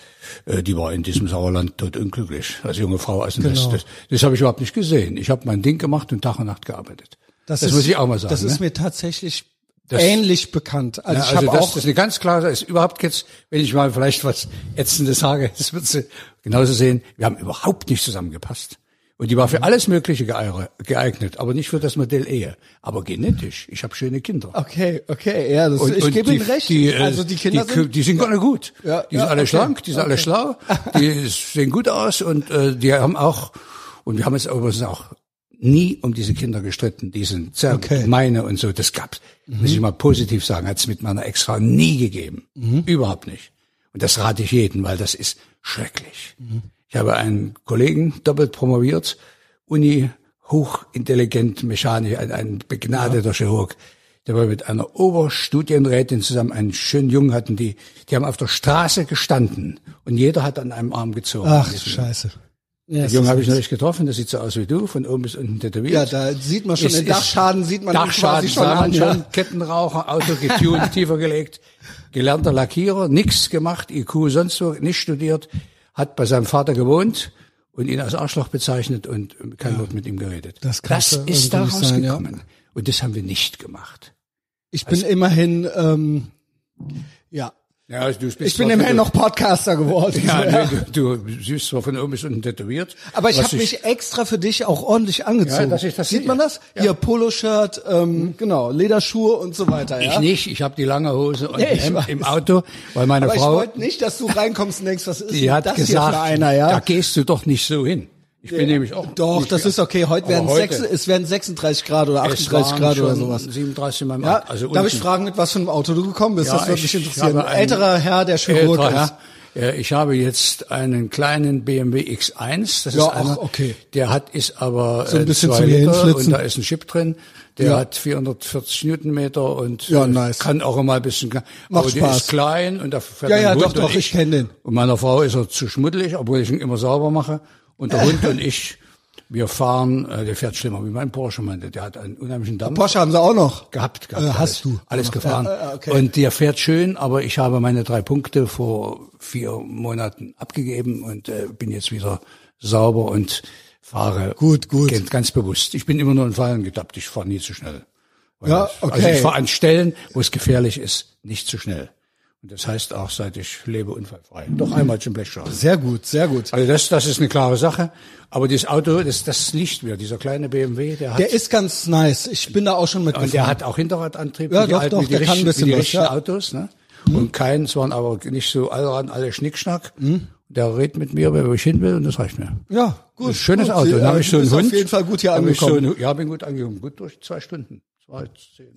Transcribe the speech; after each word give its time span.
äh, 0.47 0.63
die 0.63 0.77
war 0.77 0.93
in 0.93 1.03
diesem 1.03 1.27
Sauerland 1.27 1.79
tot 1.79 1.97
unglücklich 1.97 2.57
als 2.63 2.79
junge 2.79 2.99
Frau. 2.99 3.23
Also 3.23 3.43
genau. 3.43 3.55
das, 3.55 3.69
das, 3.71 3.85
das 4.09 4.23
habe 4.23 4.35
ich 4.35 4.41
überhaupt 4.41 4.61
nicht 4.61 4.73
gesehen. 4.73 5.17
Ich 5.17 5.31
habe 5.31 5.43
mein 5.47 5.63
Ding 5.63 5.79
gemacht 5.79 6.13
und 6.13 6.23
Tag 6.23 6.39
und 6.39 6.47
Nacht 6.47 6.65
gearbeitet. 6.65 7.19
Das, 7.47 7.61
das 7.61 7.71
ist, 7.71 7.77
muss 7.77 7.87
ich 7.87 7.97
auch 7.97 8.07
mal 8.07 8.21
sagen. 8.21 8.31
Das 8.31 8.45
ist 8.45 8.61
ne? 8.61 8.67
mir 8.67 8.73
tatsächlich 8.73 9.47
das, 9.89 10.01
ähnlich 10.01 10.53
bekannt. 10.53 11.05
Also, 11.05 11.21
ja, 11.21 11.27
ich 11.27 11.37
also 11.37 11.49
habe 11.49 11.61
auch 11.61 11.67
das 11.67 11.77
ist 11.79 11.85
eine 11.85 11.95
ganz 11.95 12.21
klare, 12.21 12.51
ist 12.51 12.63
überhaupt 12.63 13.03
jetzt, 13.03 13.27
wenn 13.51 13.61
ich 13.61 13.75
mal 13.75 13.93
vielleicht 13.93 14.25
was 14.25 14.47
Ätzendes 14.77 15.19
sage, 15.19 15.51
das 15.59 15.73
wird 15.73 15.87
sie 15.87 16.07
genauso 16.43 16.73
sehen. 16.73 17.03
Wir 17.17 17.27
haben 17.27 17.37
überhaupt 17.37 17.91
nicht 17.91 18.05
zusammengepasst. 18.05 18.79
Und 19.23 19.31
die 19.31 19.37
war 19.37 19.47
für 19.47 19.63
alles 19.63 19.87
Mögliche 19.87 20.27
geeignet, 20.27 21.39
aber 21.39 21.55
nicht 21.55 21.69
für 21.69 21.79
das 21.79 21.95
Modell 21.95 22.27
Ehe. 22.27 22.57
Aber 22.81 23.05
genetisch. 23.05 23.69
Ich 23.71 23.85
habe 23.85 23.95
schöne 23.95 24.21
Kinder. 24.21 24.51
Okay, 24.53 25.03
okay, 25.07 25.55
ja, 25.55 25.69
das, 25.69 25.81
und, 25.81 25.97
ich 25.97 26.11
gebe 26.11 26.35
Ihnen 26.35 26.45
recht. 26.45 26.69
Die, 26.69 26.93
also 26.93 27.23
die 27.23 27.37
Kinder 27.37 27.65
die, 27.65 27.73
sind, 27.73 27.95
die 27.95 28.03
sind 28.03 28.21
alle 28.21 28.41
gut. 28.41 28.73
Ja, 28.83 29.05
die 29.09 29.15
ja, 29.15 29.21
sind 29.21 29.31
alle 29.31 29.43
okay. 29.43 29.47
schlank, 29.47 29.85
die 29.85 29.93
sind 29.93 30.01
okay. 30.01 30.11
alle 30.11 30.19
schlau, 30.19 30.57
die 30.99 31.29
sehen 31.29 31.71
gut 31.71 31.89
aus 31.89 32.21
und 32.21 32.51
äh, 32.51 32.75
die 32.75 32.93
haben 32.95 33.17
auch 33.17 33.53
und 34.03 34.19
wir 34.19 34.25
haben 34.25 34.35
es 34.35 34.49
aber 34.49 34.69
auch 34.89 35.05
nie 35.57 36.01
um 36.03 36.15
diese 36.15 36.35
Kinder 36.35 36.61
gestritten. 36.61 37.13
Die 37.13 37.25
sind 37.25 37.55
sehr 37.55 37.77
okay. 37.77 38.09
meine 38.09 38.43
und 38.43 38.59
so. 38.59 38.73
Das 38.73 38.93
gab's, 38.93 39.21
mhm. 39.47 39.61
muss 39.61 39.71
ich 39.71 39.79
mal 39.79 39.93
positiv 39.93 40.45
sagen, 40.45 40.67
hat 40.67 40.79
es 40.79 40.89
mit 40.89 41.01
meiner 41.01 41.25
Ex-Frau 41.25 41.61
nie 41.61 41.97
gegeben. 41.97 42.49
Mhm. 42.57 42.83
Überhaupt 42.87 43.29
nicht. 43.29 43.53
Und 43.93 44.03
das 44.03 44.19
rate 44.19 44.43
ich 44.43 44.51
jedem, 44.51 44.83
weil 44.83 44.97
das 44.97 45.15
ist 45.15 45.39
schrecklich. 45.61 46.35
Mhm. 46.41 46.63
Ich 46.93 46.99
habe 46.99 47.17
einen 47.17 47.55
Kollegen 47.65 48.21
doppelt 48.23 48.53
promoviert, 48.53 49.17
Uni, 49.65 50.11
hochintelligent, 50.49 51.63
mechanisch, 51.63 52.19
ein, 52.19 52.31
ein 52.31 52.59
begnadeter 52.69 53.29
ja. 53.29 53.33
Chirurg. 53.33 53.77
Der 54.27 54.35
war 54.35 54.45
mit 54.45 54.69
einer 54.69 54.95
Oberstudienrätin 54.95 56.21
zusammen, 56.21 56.53
einen 56.53 56.75
schönen 56.75 57.09
Jungen 57.09 57.33
hatten 57.33 57.57
die, 57.57 57.77
die 58.11 58.15
haben 58.15 58.27
auf 58.27 58.37
der 58.37 58.47
Straße 58.47 59.07
gestanden 59.07 59.81
und 60.05 60.19
jeder 60.19 60.43
hat 60.43 60.59
an 60.59 60.71
einem 60.71 60.93
Arm 60.93 61.15
gezogen. 61.15 61.49
Ach, 61.49 61.75
Scheiße. 61.75 62.31
Ja, 62.89 63.07
den 63.07 63.11
Jungen 63.11 63.29
habe 63.29 63.41
ich 63.41 63.49
neulich 63.49 63.71
getroffen, 63.71 64.05
der 64.05 64.15
sieht 64.15 64.29
so 64.29 64.39
aus 64.39 64.57
wie 64.57 64.67
du, 64.67 64.87
von 64.87 65.07
oben 65.07 65.23
bis 65.23 65.35
unten 65.35 65.61
tätowiert. 65.61 65.95
Ja, 65.95 66.05
da 66.05 66.35
sieht 66.39 66.67
man 66.67 66.77
schon, 66.77 66.89
ist, 66.89 66.99
den 66.99 67.07
Dachschaden 67.07 67.65
sieht 67.65 67.85
man 67.85 67.95
Dachschaden 67.95 68.51
schon 68.51 68.67
an. 68.67 68.93
Schon. 68.93 69.25
Kettenraucher, 69.33 70.13
Auto 70.13 70.35
getuned, 70.35 70.93
tiefer 70.93 71.17
gelegt, 71.17 71.63
gelernter 72.13 72.53
Lackierer, 72.53 73.09
nichts 73.09 73.49
gemacht, 73.49 73.91
IQ 73.91 74.29
sonst 74.29 74.57
so, 74.57 74.73
nicht 74.73 74.99
studiert, 74.99 75.49
hat 75.95 76.17
bei 76.17 76.27
seinem 76.27 76.47
Vater 76.47 76.75
gewohnt 76.75 77.33
und 77.73 77.89
ihn 77.89 78.01
als 78.01 78.15
Arschloch 78.15 78.49
bezeichnet 78.49 79.07
und 79.07 79.37
kein 79.59 79.75
ja, 79.75 79.79
Wort 79.81 79.95
mit 79.95 80.07
ihm 80.07 80.19
geredet. 80.19 80.59
Das, 80.63 80.83
das 80.83 81.13
ist 81.13 81.55
da 81.55 81.65
rausgekommen. 81.65 82.37
Ja. 82.37 82.43
Und 82.75 82.89
das 82.89 83.03
haben 83.03 83.15
wir 83.15 83.23
nicht 83.23 83.59
gemacht. 83.59 84.15
Ich 84.71 84.87
bin 84.87 84.95
also, 84.95 85.07
immerhin, 85.07 85.69
ähm, 85.75 86.29
ja, 87.31 87.53
ja, 87.93 88.01
also 88.01 88.21
du 88.21 88.27
bist 88.27 88.41
ich 88.41 88.57
bin 88.57 88.71
immerhin 88.71 88.97
noch 88.97 89.13
Podcaster 89.13 89.77
geworden. 89.77 90.23
Ja, 90.27 90.45
ja. 90.51 90.65
Nee, 90.65 90.79
du, 90.93 91.17
du 91.17 91.43
siehst 91.43 91.67
zwar 91.67 91.83
von 91.83 91.99
oben 91.99 92.13
bis 92.13 92.25
unten 92.25 92.41
tätowiert. 92.41 92.97
Aber 93.13 93.29
ich 93.29 93.43
habe 93.43 93.55
mich 93.55 93.85
extra 93.85 94.25
für 94.25 94.39
dich 94.39 94.65
auch 94.65 94.83
ordentlich 94.83 95.27
angezogen. 95.27 95.65
Ja, 95.65 95.67
dass 95.67 95.85
ich 95.85 95.95
das 95.95 96.09
Sieht 96.09 96.27
man 96.27 96.39
das? 96.39 96.61
Ja. 96.75 96.83
Hier 96.83 96.95
Poloshirt, 96.95 97.83
ähm, 97.87 98.09
mhm. 98.09 98.35
genau, 98.39 98.71
Lederschuhe 98.71 99.37
und 99.37 99.55
so 99.55 99.69
weiter. 99.69 100.01
Ich 100.01 100.19
nicht, 100.21 100.47
ich 100.47 100.63
habe 100.63 100.75
die 100.75 100.85
lange 100.85 101.13
Hose 101.13 101.51
und 101.51 101.61
ja, 101.61 101.67
Hemd 101.67 102.09
im 102.09 102.25
Auto, 102.25 102.63
weil 102.95 103.07
meine 103.07 103.27
Aber 103.27 103.35
Frau... 103.35 103.53
ich 103.53 103.59
wollte 103.59 103.81
nicht, 103.81 104.01
dass 104.01 104.17
du 104.17 104.27
reinkommst 104.27 104.81
und 104.81 104.87
denkst, 104.87 105.07
was 105.07 105.21
ist 105.21 105.35
die 105.35 105.51
hat 105.51 105.67
das 105.67 105.75
gesagt, 105.75 106.13
hier 106.13 106.19
für 106.19 106.23
einer, 106.23 106.53
ja? 106.53 106.71
Da 106.71 106.81
gehst 106.81 107.15
du 107.17 107.25
doch 107.25 107.45
nicht 107.45 107.67
so 107.67 107.85
hin. 107.85 108.09
Ich 108.45 108.51
bin 108.51 108.67
nämlich 108.67 108.93
auch. 108.93 109.07
Doch, 109.15 109.47
das 109.47 109.65
ist 109.65 109.79
okay. 109.79 110.07
Heute 110.07 110.29
werden 110.29 110.49
es 110.49 110.81
es 110.81 111.09
werden 111.09 111.25
36 111.25 111.85
Grad 111.85 112.09
oder 112.09 112.25
38 112.25 112.77
Grad 112.77 112.99
oder 112.99 113.15
sowas. 113.15 113.45
37 113.45 114.03
in 114.03 114.09
meinem 114.09 114.25
ja, 114.25 114.39
also 114.49 114.67
Darf 114.67 114.87
ich 114.89 114.99
fragen, 114.99 115.25
mit 115.25 115.37
was 115.39 115.53
für 115.53 115.61
einem 115.61 115.69
Auto 115.69 115.95
du 115.95 116.05
gekommen 116.05 116.35
bist? 116.35 116.49
Ja, 116.49 116.59
das 116.59 116.67
würde 116.67 116.83
mich 116.83 116.95
interessieren. 116.95 117.39
Ein 117.39 117.57
älterer 117.57 117.99
Herr, 117.99 118.25
der 118.25 118.39
Chirurg 118.39 118.81
ist. 118.81 119.15
Herr. 119.55 119.75
Ich 119.77 119.93
habe 119.93 120.17
jetzt 120.17 120.73
einen 120.73 121.11
kleinen 121.11 121.65
BMW 121.65 122.01
X1. 122.01 122.85
Das 122.85 122.95
ja, 122.95 123.07
ist 123.07 123.13
einer, 123.13 123.31
ach, 123.33 123.37
okay. 123.37 123.77
Der 123.95 124.09
hat 124.09 124.31
ist 124.31 124.61
aber 124.61 125.07
so 125.07 125.19
ein 125.19 125.27
bisschen 125.27 125.51
zwei 125.51 125.59
zu 125.59 125.67
Liter 125.67 126.17
und 126.17 126.31
da 126.31 126.39
ist 126.39 126.57
ein 126.57 126.63
Chip 126.63 126.89
drin. 126.89 127.17
Der 127.59 127.67
ja. 127.67 127.79
hat 127.81 127.95
440 127.95 128.85
Newtonmeter 128.85 129.57
und 129.57 129.89
ja, 129.91 130.07
nice. 130.07 130.39
kann 130.39 130.63
auch 130.63 130.79
immer 130.79 130.95
ein 130.95 131.03
bisschen. 131.03 131.29
Macht 131.29 131.45
aber 131.69 131.91
Spaß. 131.91 132.01
der 132.01 132.17
ist 132.17 132.29
klein 132.29 132.81
und 132.81 132.93
da 132.93 133.01
fährt 133.01 133.31
Ja, 133.31 133.37
ja, 133.37 133.55
doch, 133.55 133.75
doch, 133.75 133.91
ich, 133.91 133.97
ich 133.97 134.11
kenne 134.13 134.37
den. 134.37 134.51
Und 134.63 134.73
meiner 134.73 134.97
Frau 134.97 135.21
ist 135.21 135.35
er 135.35 135.49
zu 135.49 135.69
schmuddelig, 135.69 136.17
obwohl 136.17 136.41
ich 136.41 136.51
ihn 136.51 136.59
immer 136.59 136.79
sauber 136.79 137.11
mache. 137.11 137.41
Und 137.77 137.93
der 137.93 138.03
Hund 138.05 138.25
und 138.25 138.41
ich 138.41 138.79
Wir 139.29 139.49
fahren, 139.49 140.09
äh, 140.11 140.27
der 140.27 140.37
fährt 140.37 140.57
schlimmer 140.57 140.85
wie 140.85 140.91
mein 140.91 141.11
Porsche, 141.11 141.41
meinte, 141.41 141.71
der 141.71 141.83
hat 141.85 141.97
einen 141.97 142.17
unheimlichen 142.19 142.59
Dampf. 142.59 142.77
Porsche 142.79 142.99
haben 143.01 143.13
sie 143.13 143.19
auch 143.19 143.33
noch. 143.35 143.71
Gehabt, 143.71 144.11
gehabt. 144.11 144.23
Äh, 144.25 144.27
alles, 144.29 144.39
hast 144.39 144.65
du? 144.67 144.81
Alles 144.87 145.11
gefahren. 145.11 145.47
ja, 145.47 145.55
ja, 145.71 145.75
okay. 145.75 145.91
Und 145.91 146.17
der 146.17 146.31
fährt 146.31 146.59
schön, 146.59 146.99
aber 146.99 147.23
ich 147.23 147.39
habe 147.39 147.59
meine 147.61 147.83
drei 147.83 148.03
Punkte 148.03 148.47
vor 148.47 149.09
vier 149.19 149.53
Monaten 149.53 150.35
abgegeben 150.37 151.03
und 151.03 151.31
äh, 151.31 151.47
bin 151.59 151.71
jetzt 151.71 151.93
wieder 151.93 152.21
sauber 152.59 153.07
und 153.11 153.43
fahre 153.81 154.35
Gut, 154.37 154.69
gut. 154.69 155.11
Ganz, 155.11 155.31
bewusst. 155.31 155.75
Ich 155.75 155.87
bin 155.87 155.99
immer 155.99 156.13
nur 156.13 156.27
in 156.27 156.35
Fallen 156.35 156.63
getappt, 156.63 156.99
ich 156.99 157.09
fahre 157.09 157.27
nie 157.27 157.41
zu 157.41 157.55
schnell. 157.55 157.87
Weil 158.39 158.51
Ja, 158.51 158.65
das- 158.65 158.83
okay. 158.83 158.93
Also 158.93 159.09
ich 159.09 159.21
fahre 159.21 159.37
an 159.37 159.47
Stellen, 159.47 159.95
wo 160.13 160.21
es 160.21 160.31
gefährlich 160.31 160.79
ist, 160.79 161.17
nicht 161.23 161.49
zu 161.49 161.57
schnell. 161.59 161.89
Und 162.43 162.51
das 162.51 162.67
heißt 162.67 162.93
auch, 162.93 163.09
seit 163.11 163.37
ich 163.37 163.65
lebe, 163.67 163.93
unfallfrei. 163.93 164.49
Doch 164.51 164.73
einmal 164.73 164.99
zum 164.99 165.13
Blechschaden. 165.13 165.53
Sehr 165.53 165.77
gut, 165.77 166.05
sehr 166.07 166.27
gut. 166.27 166.53
Also 166.53 166.67
das, 166.67 166.89
das 166.89 167.07
ist 167.07 167.21
eine 167.21 167.29
klare 167.29 167.57
Sache. 167.57 167.93
Aber 168.31 168.49
dieses 168.49 168.67
Auto, 168.67 169.01
das, 169.03 169.23
das 169.23 169.53
liegt 169.53 169.85
mir. 169.85 169.97
Dieser 169.97 170.19
kleine 170.19 170.49
BMW, 170.49 170.97
der 170.97 171.13
hat, 171.13 171.21
Der 171.21 171.33
ist 171.33 171.51
ganz 171.51 171.87
nice. 171.87 172.27
Ich 172.27 172.53
bin 172.53 172.65
da 172.65 172.73
auch 172.73 172.89
schon 172.89 173.05
mit 173.05 173.17
und 173.17 173.33
der 173.33 173.47
hat 173.47 173.63
auch 173.63 173.77
Hinterradantrieb. 173.77 174.53
Ja, 174.53 174.67
doch, 174.67 174.81
alten, 174.81 174.97
doch, 174.97 175.09
der 175.09 175.21
kann 175.21 175.39
ein 175.39 175.45
bisschen 175.45 175.67
die 175.67 175.79
was, 175.79 175.93
ja. 175.93 176.11
Autos, 176.11 176.53
ne? 176.53 176.69
Und 177.07 177.33
keins 177.33 177.77
waren 177.77 177.93
aber 177.93 178.19
nicht 178.25 178.51
so 178.51 178.71
allran 178.71 179.09
alle 179.09 179.33
Schnickschnack. 179.33 179.93
Mhm. 179.99 180.27
Der 180.49 180.77
redet 180.77 180.97
mit 180.97 181.15
mir, 181.15 181.33
wo 181.33 181.53
ich 181.53 181.63
hin 181.63 181.81
will, 181.81 181.95
und 181.95 182.05
das 182.05 182.19
reicht 182.19 182.39
mir. 182.41 182.57
Ja, 182.69 182.99
gut. 183.15 183.29
Ein 183.29 183.35
schönes 183.35 183.69
gut. 183.69 183.77
Auto. 183.77 183.91
Dann 183.93 184.07
habe 184.07 184.21
ich 184.21 184.29
so 184.29 184.39
einen 184.39 184.51
Hund. 184.51 184.67
auf 184.67 184.73
jeden 184.73 184.89
Fall 184.89 185.05
gut 185.05 185.21
hier 185.21 185.35
angekommen. 185.35 185.85
So 185.85 185.91
einen, 185.91 186.01
ja, 186.01 186.13
bin 186.13 186.29
gut 186.29 186.43
angekommen. 186.43 186.81
Gut 186.81 186.99
durch 186.99 187.21
zwei 187.21 187.41
Stunden. 187.41 187.83
Zwei, 188.05 188.27
zehn 188.57 188.77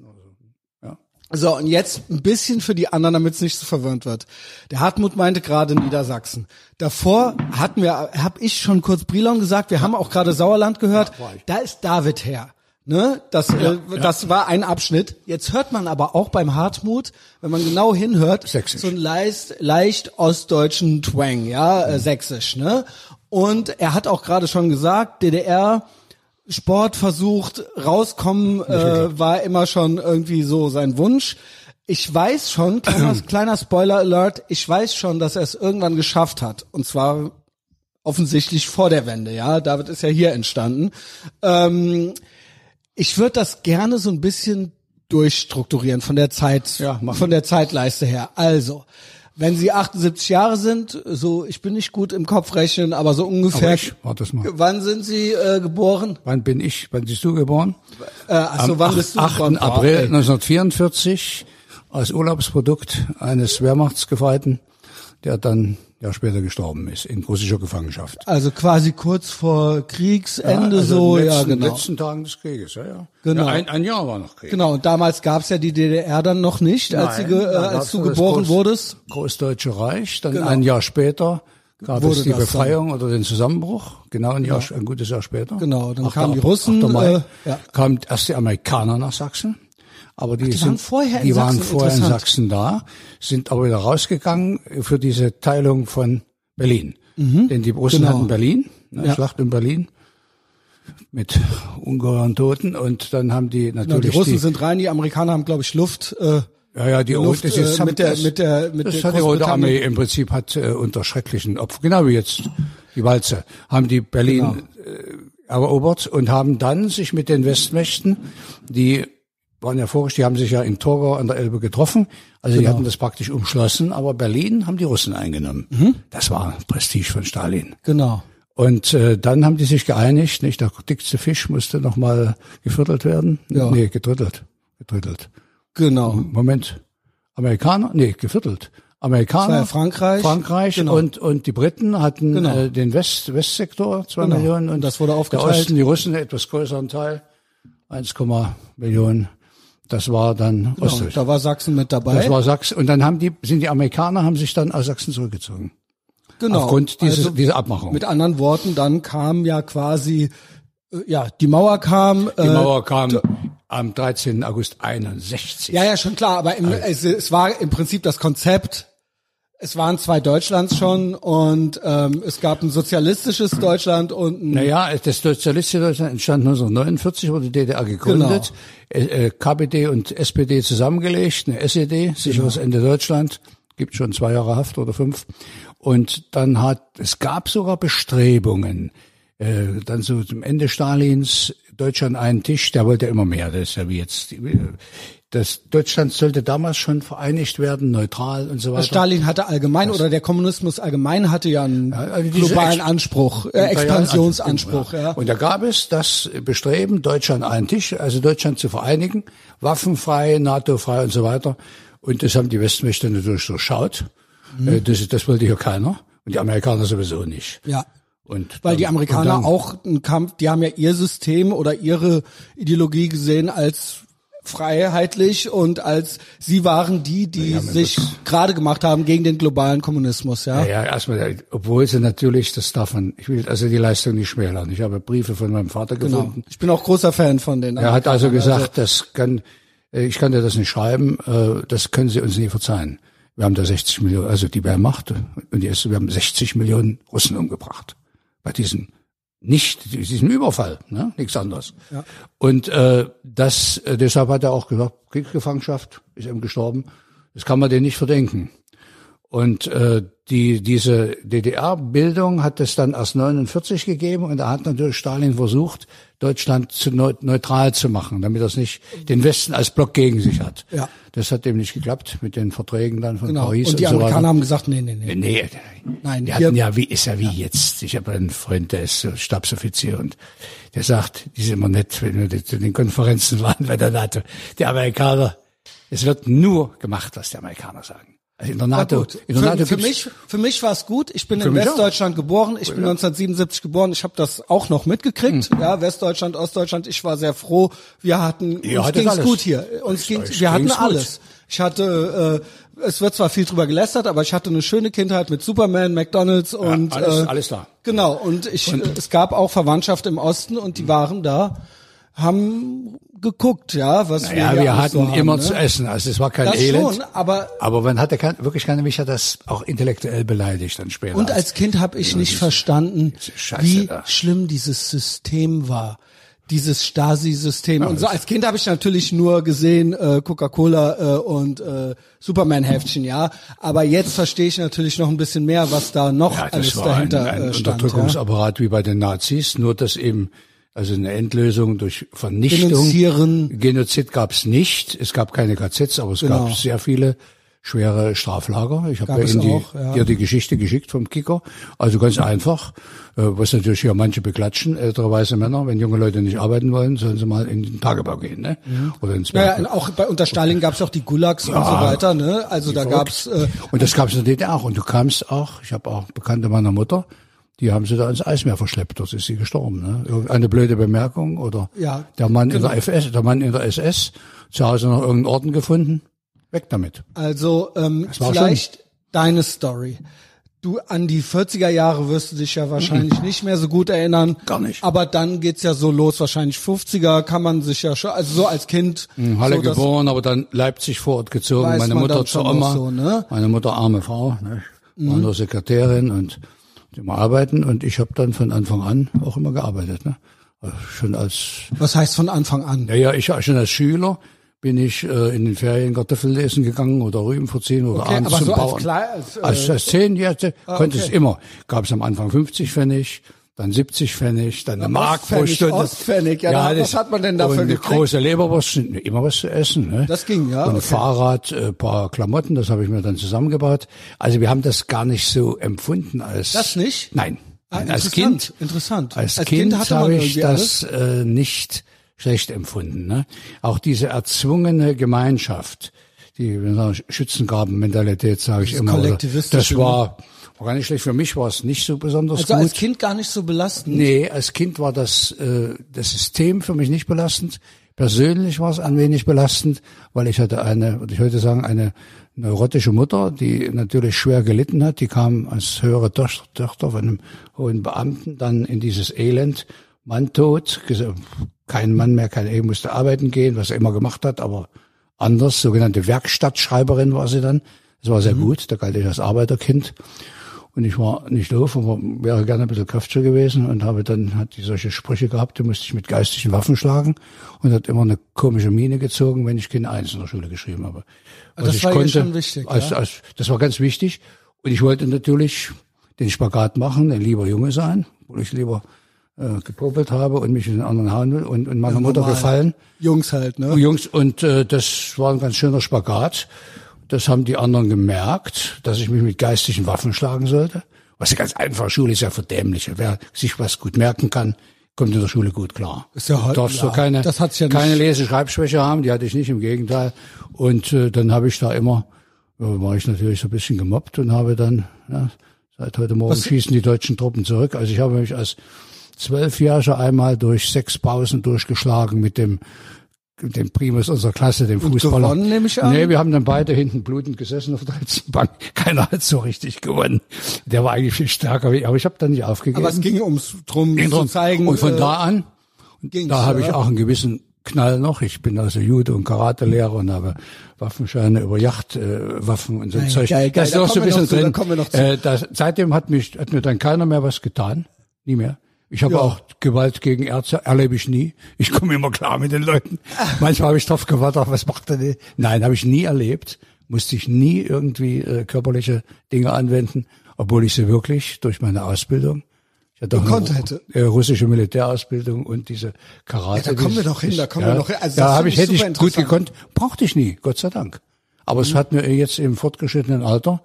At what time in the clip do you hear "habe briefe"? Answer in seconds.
234.82-235.36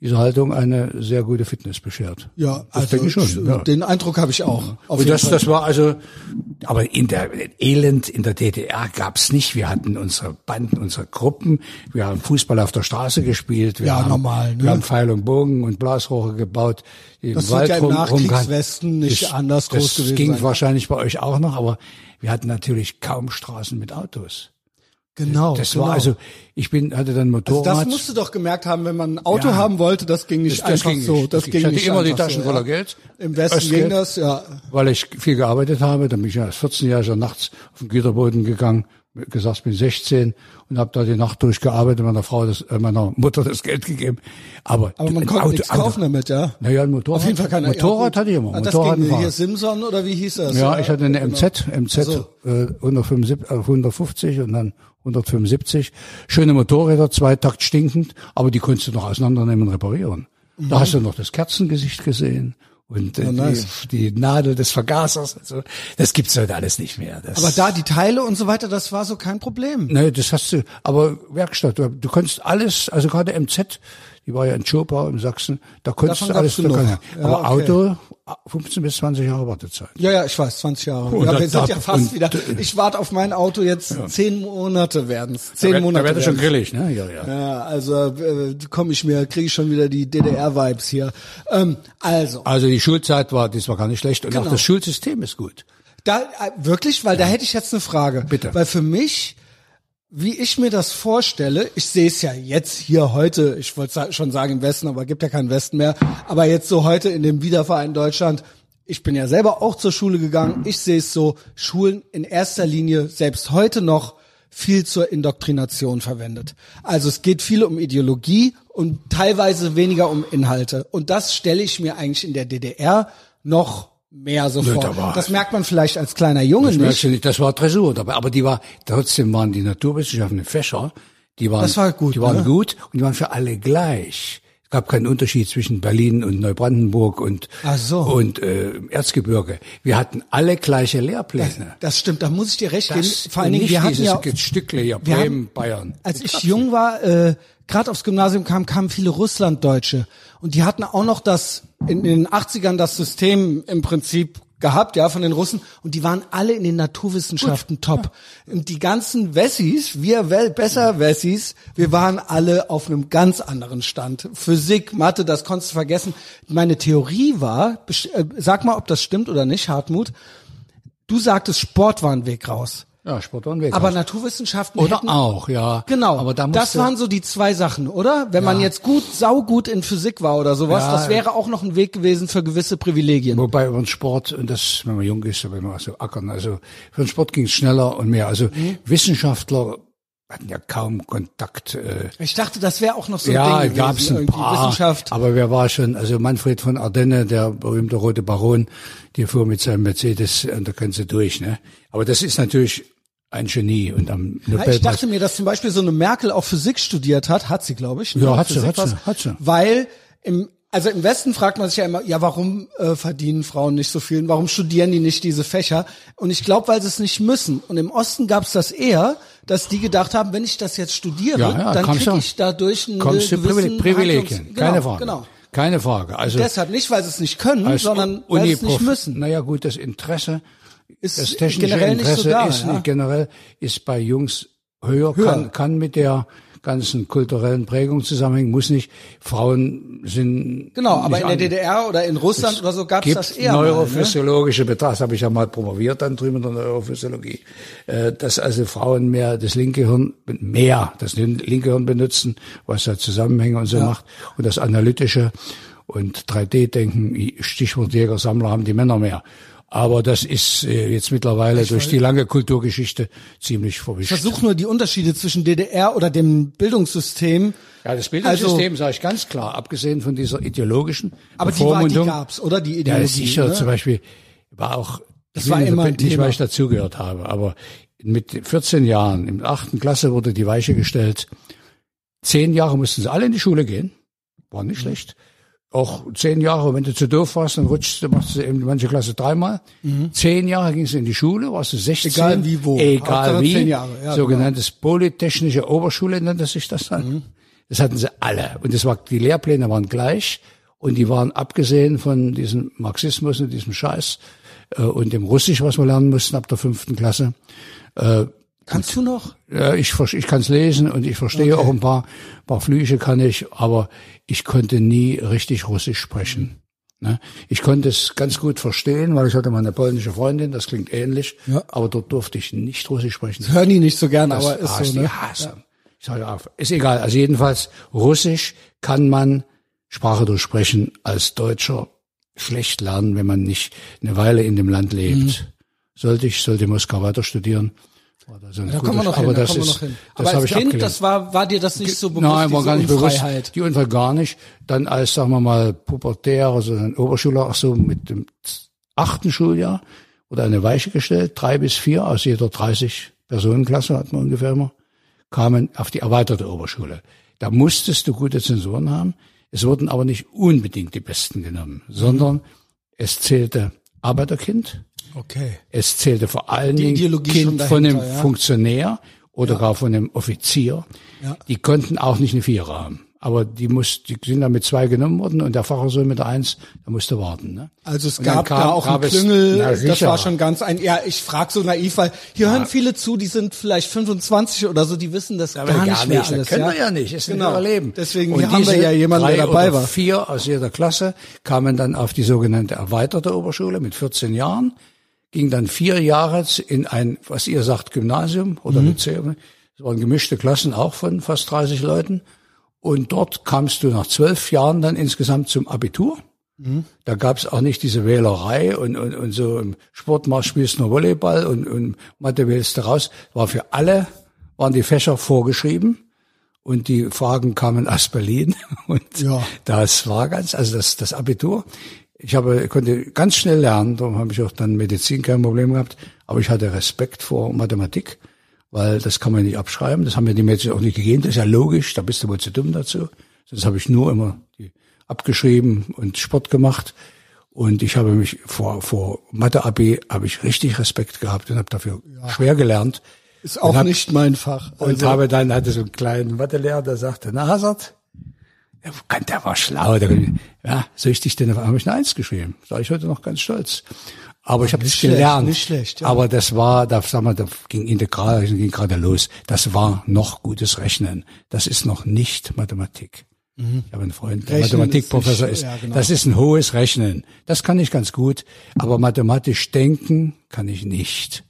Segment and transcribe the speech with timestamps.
[0.00, 2.30] diese Haltung eine sehr gute Fitness beschert.
[2.34, 3.46] Ja, das also denke ich schon.
[3.46, 3.58] Ja.
[3.58, 4.76] den Eindruck habe ich auch.
[4.88, 5.30] Und das, Fall.
[5.30, 5.94] das war also,
[6.64, 9.54] aber in der Elend in der DDR gab's nicht.
[9.54, 11.60] Wir hatten unsere Banden, unsere Gruppen.
[11.92, 13.80] Wir haben Fußball auf der Straße gespielt.
[13.80, 14.62] Wir Ja, haben, normal, ne?
[14.64, 16.82] Wir haben Pfeil und Bogen und Blasrohre gebaut.
[17.20, 20.42] Im Das wird ja im Nachkriegswesten nicht das, anders groß das gewesen ging sein.
[20.42, 21.76] wahrscheinlich bei euch auch noch, aber
[22.20, 24.50] wir hatten natürlich kaum Straßen mit Autos.
[25.14, 25.56] Genau.
[25.56, 25.86] Das genau.
[25.86, 26.16] war also,
[26.54, 27.66] ich bin, hatte dann Also Motorrad.
[27.66, 29.54] das musst du doch gemerkt haben, wenn man ein Auto Ja.
[29.56, 31.14] haben wollte, das ging nicht Das- das einfach ging so.
[31.16, 31.32] nicht.
[31.32, 32.66] Das Ich ging hatte nicht immer die Taschen so, voller ja.
[32.66, 32.96] Geld.
[33.18, 33.82] Im Westen Östgeld.
[33.82, 34.42] ging das, ja.
[34.70, 36.08] weil ich viel gearbeitet habe.
[36.08, 38.86] Dann bin ich ja als 14-Jähriger nachts auf den Güterboden gegangen,
[39.28, 40.34] gesagt, ich bin 16
[40.70, 44.18] und habe da die Nacht durchgearbeitet, meiner Frau, das, äh, meiner Mutter das Geld gegeben.
[44.62, 46.52] Aber, Aber man konnte Auto- nichts Auto- kaufen damit, ja.
[46.60, 47.20] Naja, ein Motorrad.
[47.22, 47.68] Auf jeden Fall keiner.
[47.68, 48.54] Motorrad ja, hatte ich immer.
[48.54, 50.56] Ah, Das Motorrad ging hier Simson oder wie hieß das?
[50.56, 51.32] ja, ich hatte eine genau.
[51.34, 52.04] MZ, MZ Ach
[52.44, 52.48] so.
[52.48, 55.92] äh, 175, äh, 150 und dann 175.
[56.28, 60.26] Schöne Motorräder, Zweitakt stinkend, aber die konntest du noch auseinandernehmen und reparieren.
[60.58, 62.54] Da hast du noch das Kerzengesicht gesehen
[62.86, 63.86] und äh, Oh, nice.
[63.90, 65.38] die, die Nadel des Vergasers.
[65.38, 65.62] Also,
[65.96, 67.22] das gibt's heute alles nicht mehr.
[67.24, 69.86] Das, Aber da die Teile und so weiter, das war so kein Problem.
[69.86, 73.80] Nee, das hast du, aber Werkstatt, du, du konntest alles, also gerade MZ,
[74.26, 77.40] die war ja in Schopau im Sachsen, da konntest Davon du alles, kann, Ja, aber
[77.52, 77.70] okay.
[77.70, 77.96] Auto,
[78.46, 79.88] 15 bis 20 Jahre Wartezeit.
[79.98, 81.06] Ja, ja, ich weiß, 20 Jahre.
[81.16, 82.30] Und ja, wir sind ja fast wieder.
[82.58, 85.52] Ich warte auf mein Auto jetzt zehn Monate werden's.
[85.54, 86.06] Zehn da, Monate.
[86.08, 86.92] Da wird schon grillig, ne?
[86.92, 87.26] Ja, ja.
[87.26, 91.12] Ja, also äh, komme ich mir, kriege ich schon wieder die DDR-Vibes hier.
[91.50, 94.46] Ähm, also, Also die Schulzeit war, das war gar nicht schlecht und Genau.
[94.46, 95.64] auch das Schulsystem ist gut.
[96.04, 98.24] da äh, wirklich, weil da hätte ich jetzt eine Frage.
[98.28, 98.54] Bitte.
[98.54, 99.34] Weil für mich,
[100.10, 104.32] wie ich mir das vorstelle, ich sehe es ja jetzt hier heute, ich wollte schon
[104.32, 105.94] sagen im Westen, aber gibt ja keinen Westen mehr,
[106.26, 108.42] aber jetzt so heute in dem Wiederverein Deutschland,
[108.86, 112.66] ich bin ja selber auch zur Schule gegangen, ich sehe es so, Schulen in erster
[112.66, 114.16] Linie, selbst heute noch,
[114.52, 116.56] viel zur Indoktrination verwendet.
[116.82, 120.88] Also es geht viel um Ideologie und teilweise weniger um Inhalte.
[120.90, 123.08] Und das stelle ich mir eigentlich in der DDR
[123.44, 124.76] noch mehr so Nö,
[125.14, 127.04] das merkt man vielleicht als kleiner Junge Das nicht.
[127.04, 130.92] nicht, das war Dressur dabei, aber die war, trotzdem waren die naturwissenschaftlichen Fächer,
[131.38, 132.44] die waren, Das war gut, die waren ne?
[132.44, 134.42] gut und die waren für alle gleich.
[134.64, 138.02] Es gab keinen Unterschied zwischen Berlin und Neubrandenburg und, so.
[138.02, 139.58] und äh, Erzgebirge.
[139.82, 141.74] Wir hatten alle gleiche Lehrpläne.
[141.80, 143.00] Das stimmt, da muss ich dir recht geben.
[143.00, 145.94] Das- Vor allen Dingen, wir hatten ja, Stückle hier, Bremen, haben- Bayern.
[146.04, 147.34] als ich jung war, äh,
[147.70, 150.06] gerade aufs Gymnasium kam, kamen viele Russlanddeutsche
[150.40, 155.08] und die hatten auch noch das in den 80ern das System im Prinzip gehabt, ja,
[155.08, 158.12] von den Russen und die waren alle in den Naturwissenschaften top.
[158.46, 163.80] Und die ganzen Wessis, wir wel besser Wessis, wir waren alle auf einem ganz anderen
[163.82, 164.28] Stand.
[164.34, 166.14] Physik, Mathe, das konntest du vergessen.
[166.46, 167.78] Meine Theorie war,
[168.12, 170.12] äh, sag mal, ob das stimmt oder nicht, Hartmut.
[171.06, 172.86] Du sagtest, Sport war ein Weg raus.
[173.10, 173.74] Ja, Sport und Weg.
[173.74, 175.82] Aber Naturwissenschaften Oder hätten, auch, ja.
[175.88, 176.16] Genau.
[176.18, 178.28] Aber da das waren so die zwei Sachen, oder?
[178.30, 180.92] Wenn man jetzt gut, saugut in Physik war oder sowas, Ja.
[180.92, 183.36] das wäre auch noch ein Weg gewesen für gewisse Privilegien.
[183.38, 186.60] Wobei über den Sport, und das, wenn man jung ist, wenn man so ackern, also
[186.92, 188.28] für den Sport ging es schneller und mehr.
[188.28, 188.78] Also Mhm.
[188.84, 189.78] Wissenschaftler
[190.28, 191.74] hatten ja kaum Kontakt.
[191.74, 194.52] Äh, Ich dachte, das wäre auch noch so ein ja, Ding gewesen, gab's ein paar,
[194.68, 195.12] Wissenschaft.
[195.12, 198.68] aber wer war schon, also Manfred von Ardenne, der berühmte rote Baron,
[199.16, 201.58] der fuhr mit seinem Mercedes an der Grenze durch, ne?
[201.90, 202.84] Aber das ist natürlich
[203.30, 204.76] ein Genie und am Nobelpreis.
[204.76, 207.74] ich dachte mir, dass zum Beispiel so eine Merkel auch Physik studiert hat, hat sie,
[207.74, 208.16] glaube ich.
[208.16, 208.24] ne?
[208.24, 209.36] Ja, hat sie, hat sie, hat sie.
[209.38, 209.86] Weil
[210.22, 213.88] im also im Westen fragt man sich ja immer, ja, warum äh, verdienen Frauen nicht
[213.90, 214.28] so viel?
[214.28, 215.84] Warum studieren die nicht diese Fächer?
[216.14, 217.60] Und ich glaube, weil sie es nicht müssen.
[217.66, 219.16] Und im Osten gab es das eher,
[219.46, 222.88] dass die gedacht haben, wenn ich das jetzt studiere, ja, ja, dann kriege ich dadurch
[222.88, 224.98] einen kommst gewissen Privileg- Privilegien, Handlungs- keine genau, Frage.
[225.00, 225.26] Genau.
[225.50, 226.16] Keine Frage.
[226.16, 229.18] Also Deshalb nicht, weil sie es nicht können, sondern weil sie es nicht müssen.
[229.18, 230.40] Naja gut, das Interesse,
[231.00, 232.80] Ist das technische generell nicht Interesse so da, ist ja.
[232.80, 234.48] generell ist bei Jungs
[234.82, 235.24] höher, Höher.
[235.24, 236.26] Kann, kann mit der
[236.62, 238.90] ganzen kulturellen Prägung zusammenhängen, muss nicht.
[239.18, 243.14] Frauen sind Genau, aber nicht in der DDR oder in Russland oder so gab es
[243.14, 243.68] das eher mal, ne?
[243.68, 247.40] neurophysiologische Betracht, das habe ich ja mal promoviert dann drüben in der Neurophysiologie,
[247.86, 252.98] äh, dass also Frauen mehr das linke Hirn, mehr das linke Hirn benutzen, was da
[252.98, 254.04] Zusammenhänge und so macht
[254.36, 255.32] und das analytische
[255.86, 259.22] und 3D-Denken, Stichwort Jäger, Sammler haben die Männer mehr.
[259.72, 264.08] Aber das ist äh, jetzt mittlerweile durch die lange Kulturgeschichte ziemlich verwischt.
[264.08, 267.54] Versuch nur die Unterschiede zwischen DDR oder dem Bildungssystem.
[267.84, 271.86] Ja, das Bildungssystem Also, sage ich ganz klar, abgesehen von dieser ideologischen aber die, war,
[271.86, 272.60] die gab's, oder?
[272.60, 273.06] Die Ja, Ideologie.
[273.06, 273.54] sicher, ne?
[273.54, 274.00] zum Beispiel
[274.50, 275.00] war auch,
[275.34, 276.24] das war immer ein nicht, Thema.
[276.24, 277.54] weil ich dazugehört habe, aber
[278.02, 281.28] mit 14 Jahren, im achten Klasse wurde die Weiche gestellt.
[282.22, 283.92] Zehn Jahre mussten sie alle in die Schule gehen.
[284.50, 285.14] War nicht schlecht.
[285.72, 288.88] Auch zehn Jahre, wenn du zu doof warst, dann rutschst du, machst du in manche
[288.88, 289.60] Klasse dreimal.
[290.12, 292.10] Zehn Jahre gingst du in die Schule, warst du 16.
[292.10, 292.16] Mhm.
[292.16, 292.78] Egal wie wo.
[292.78, 293.62] Egal wie.
[293.68, 294.16] ja, genau.
[294.16, 297.08] sogenanntes Polytechnische Oberschule nannte sich das dann.
[297.08, 297.22] Mhm.
[297.68, 298.58] Das hatten sie alle.
[298.64, 300.40] Und das war, die Lehrpläne waren gleich.
[300.78, 304.18] Und die waren abgesehen von diesem Marxismus und diesem Scheiß,
[304.76, 307.34] äh, und dem Russisch, was wir lernen mussten ab der fünften Klasse.
[308.70, 309.34] Kannst du noch?
[309.52, 311.66] Ja, ich, ich kann es lesen und ich verstehe Okay.
[311.66, 312.04] auch ein paar,
[312.46, 313.88] paar Flüche kann ich, aber
[314.30, 316.56] ich konnte nie richtig Russisch sprechen.
[317.00, 317.18] Ne?
[317.48, 320.92] Ich konnte es ganz gut verstehen, weil ich hatte mal eine polnische Freundin, das klingt
[320.92, 321.62] ähnlich, Ja.
[321.68, 323.50] aber dort durfte ich nicht Russisch sprechen.
[323.50, 325.22] Hören die nicht so gern, aber Das ist hasst so, ne?
[325.22, 325.64] Hasse.
[325.98, 326.98] Ich sage ja, ist egal.
[326.98, 329.44] Also jedenfalls Russisch kann man
[329.88, 331.88] Sprache durchsprechen als Deutscher
[332.36, 335.16] schlecht lernen, wenn man nicht eine Weile in dem Land lebt.
[335.16, 335.34] Mhm.
[335.94, 337.72] Sollte ich, sollte Moskau weiter studieren.
[338.38, 339.96] Da so eine Da wir noch aber hin, da das kommen wir ist, noch hin.
[340.16, 340.82] Das Aber als ich Kind, abgelehnt.
[340.82, 343.22] das war, war dir das nicht so bewusst, Nein, war gar nicht bewusst.
[343.54, 344.38] Die Unfall gar nicht.
[344.66, 348.26] Dann als, sagen wir mal, pubertär, also ein Oberschüler, auch so mit dem
[348.94, 349.80] achten Schuljahr,
[350.28, 354.72] wurde eine Weiche gestellt, drei bis vier aus jeder 30 Personenklasse hat man ungefähr immer,
[355.30, 357.02] kamen auf die erweiterte Oberschule.
[357.38, 359.14] Da musstest du gute Zensuren haben.
[359.50, 362.40] Es wurden aber nicht unbedingt die Besten genommen, sondern
[362.96, 365.52] es zählte Arbeiterkind, Okay.
[365.70, 368.02] es zählte vor allen Dingen Ideologie schon Kind von einem ja.
[368.20, 369.00] Funktionär
[369.32, 370.84] oder gar von einem Offizier.
[371.22, 371.36] Ja.
[371.48, 373.06] Die konnten auch nicht eine Vierer haben.
[373.22, 376.18] Aber die muss, die sind dann mit zwei genommen worden und der Facher so mit
[376.18, 377.52] der Eins, der musste warten.
[377.52, 377.70] Ne?
[377.84, 380.80] Also es gab kam- da auch einen es- Klüngel, Na, das war schon ganz ein,
[380.82, 384.86] ja, ich frag so naiv, weil hier hören viele zu, die sind vielleicht 25 oder
[384.86, 386.48] so, die wissen das Aber gar nicht mehr das alles.
[386.48, 386.70] können ja?
[386.72, 387.50] wir ja nicht, ist Genau.
[387.60, 387.92] nicht Leben.
[387.94, 389.86] Deswegen Und haben wir ja jemanden, der dabei war.
[389.86, 394.72] Vier aus jeder Klasse kamen dann auf die sogenannte erweiterte Oberschule mit 14 Jahren,
[395.30, 398.88] ging dann vier Jahre in ein, was ihr sagt, Gymnasium oder Mhm.
[398.88, 399.36] Lyzeum.
[399.76, 402.22] Das waren gemischte Klassen auch von fast 30 Leuten.
[402.80, 406.18] Und dort kamst du nach zwölf Jahren dann insgesamt zum Abitur.
[407.06, 410.90] Da gab's auch nicht diese Wählerei und, und, und so im Sportmarsch spielst du nur
[410.90, 413.10] Volleyball und, und Mathe wählst du raus.
[413.32, 414.06] War für alle,
[414.58, 416.10] waren die Fächer vorgeschrieben
[416.62, 418.54] und die Fragen kamen aus Berlin.
[418.88, 419.42] Und Ja.
[419.64, 421.64] das war ganz, also das, das Abitur.
[422.22, 425.96] Ich habe, konnte ganz schnell lernen, darum habe ich auch dann Medizin kein Problem gehabt,
[426.26, 428.18] aber ich hatte Respekt vor Mathematik,
[428.70, 431.30] weil das kann man nicht abschreiben, das haben mir die Mädchen auch nicht gegeben, das
[431.30, 433.08] ist ja logisch, da bist du wohl zu dumm dazu.
[433.50, 434.36] Das habe ich nur immer
[435.08, 436.94] abgeschrieben und Sport gemacht.
[437.52, 442.00] Und ich habe mich vor, vor Mathe-AB habe ich richtig Respekt gehabt und habe dafür
[442.28, 443.02] schwer gelernt.
[443.42, 444.70] Ist auch Und hab- nicht mein Fach.
[444.78, 447.94] Und Also, habe dann, hatte so einen kleinen Mathelehrer, der sagte, na Hazard,
[448.84, 449.98] der, kann- der war schlau.
[449.98, 450.10] Der,
[450.64, 452.54] ja, soll ich dich denn, habe ich eine Eins geschrieben.
[452.68, 453.82] Sag ich heute noch ganz stolz.
[454.42, 455.46] Aber ich habe das nicht schlecht, gelernt.
[455.48, 456.06] nicht schlecht, ja.
[456.06, 459.28] Aber das war, da, sag mal, da ging Integral, ging gerade los.
[459.46, 461.24] Das war noch gutes Rechnen.
[461.50, 463.26] Das ist noch nicht Mathematik.
[463.56, 464.62] Ich habe einen Freund, der Mhm.
[464.62, 465.62] Rechnen Mathematikprofessor ist ist.
[465.64, 465.94] ja, genau.
[465.94, 467.26] Das ist ein hohes Rechnen.
[467.44, 468.46] Das kann ich ganz gut.
[468.78, 471.44] Aber mathematisch denken kann ich nicht.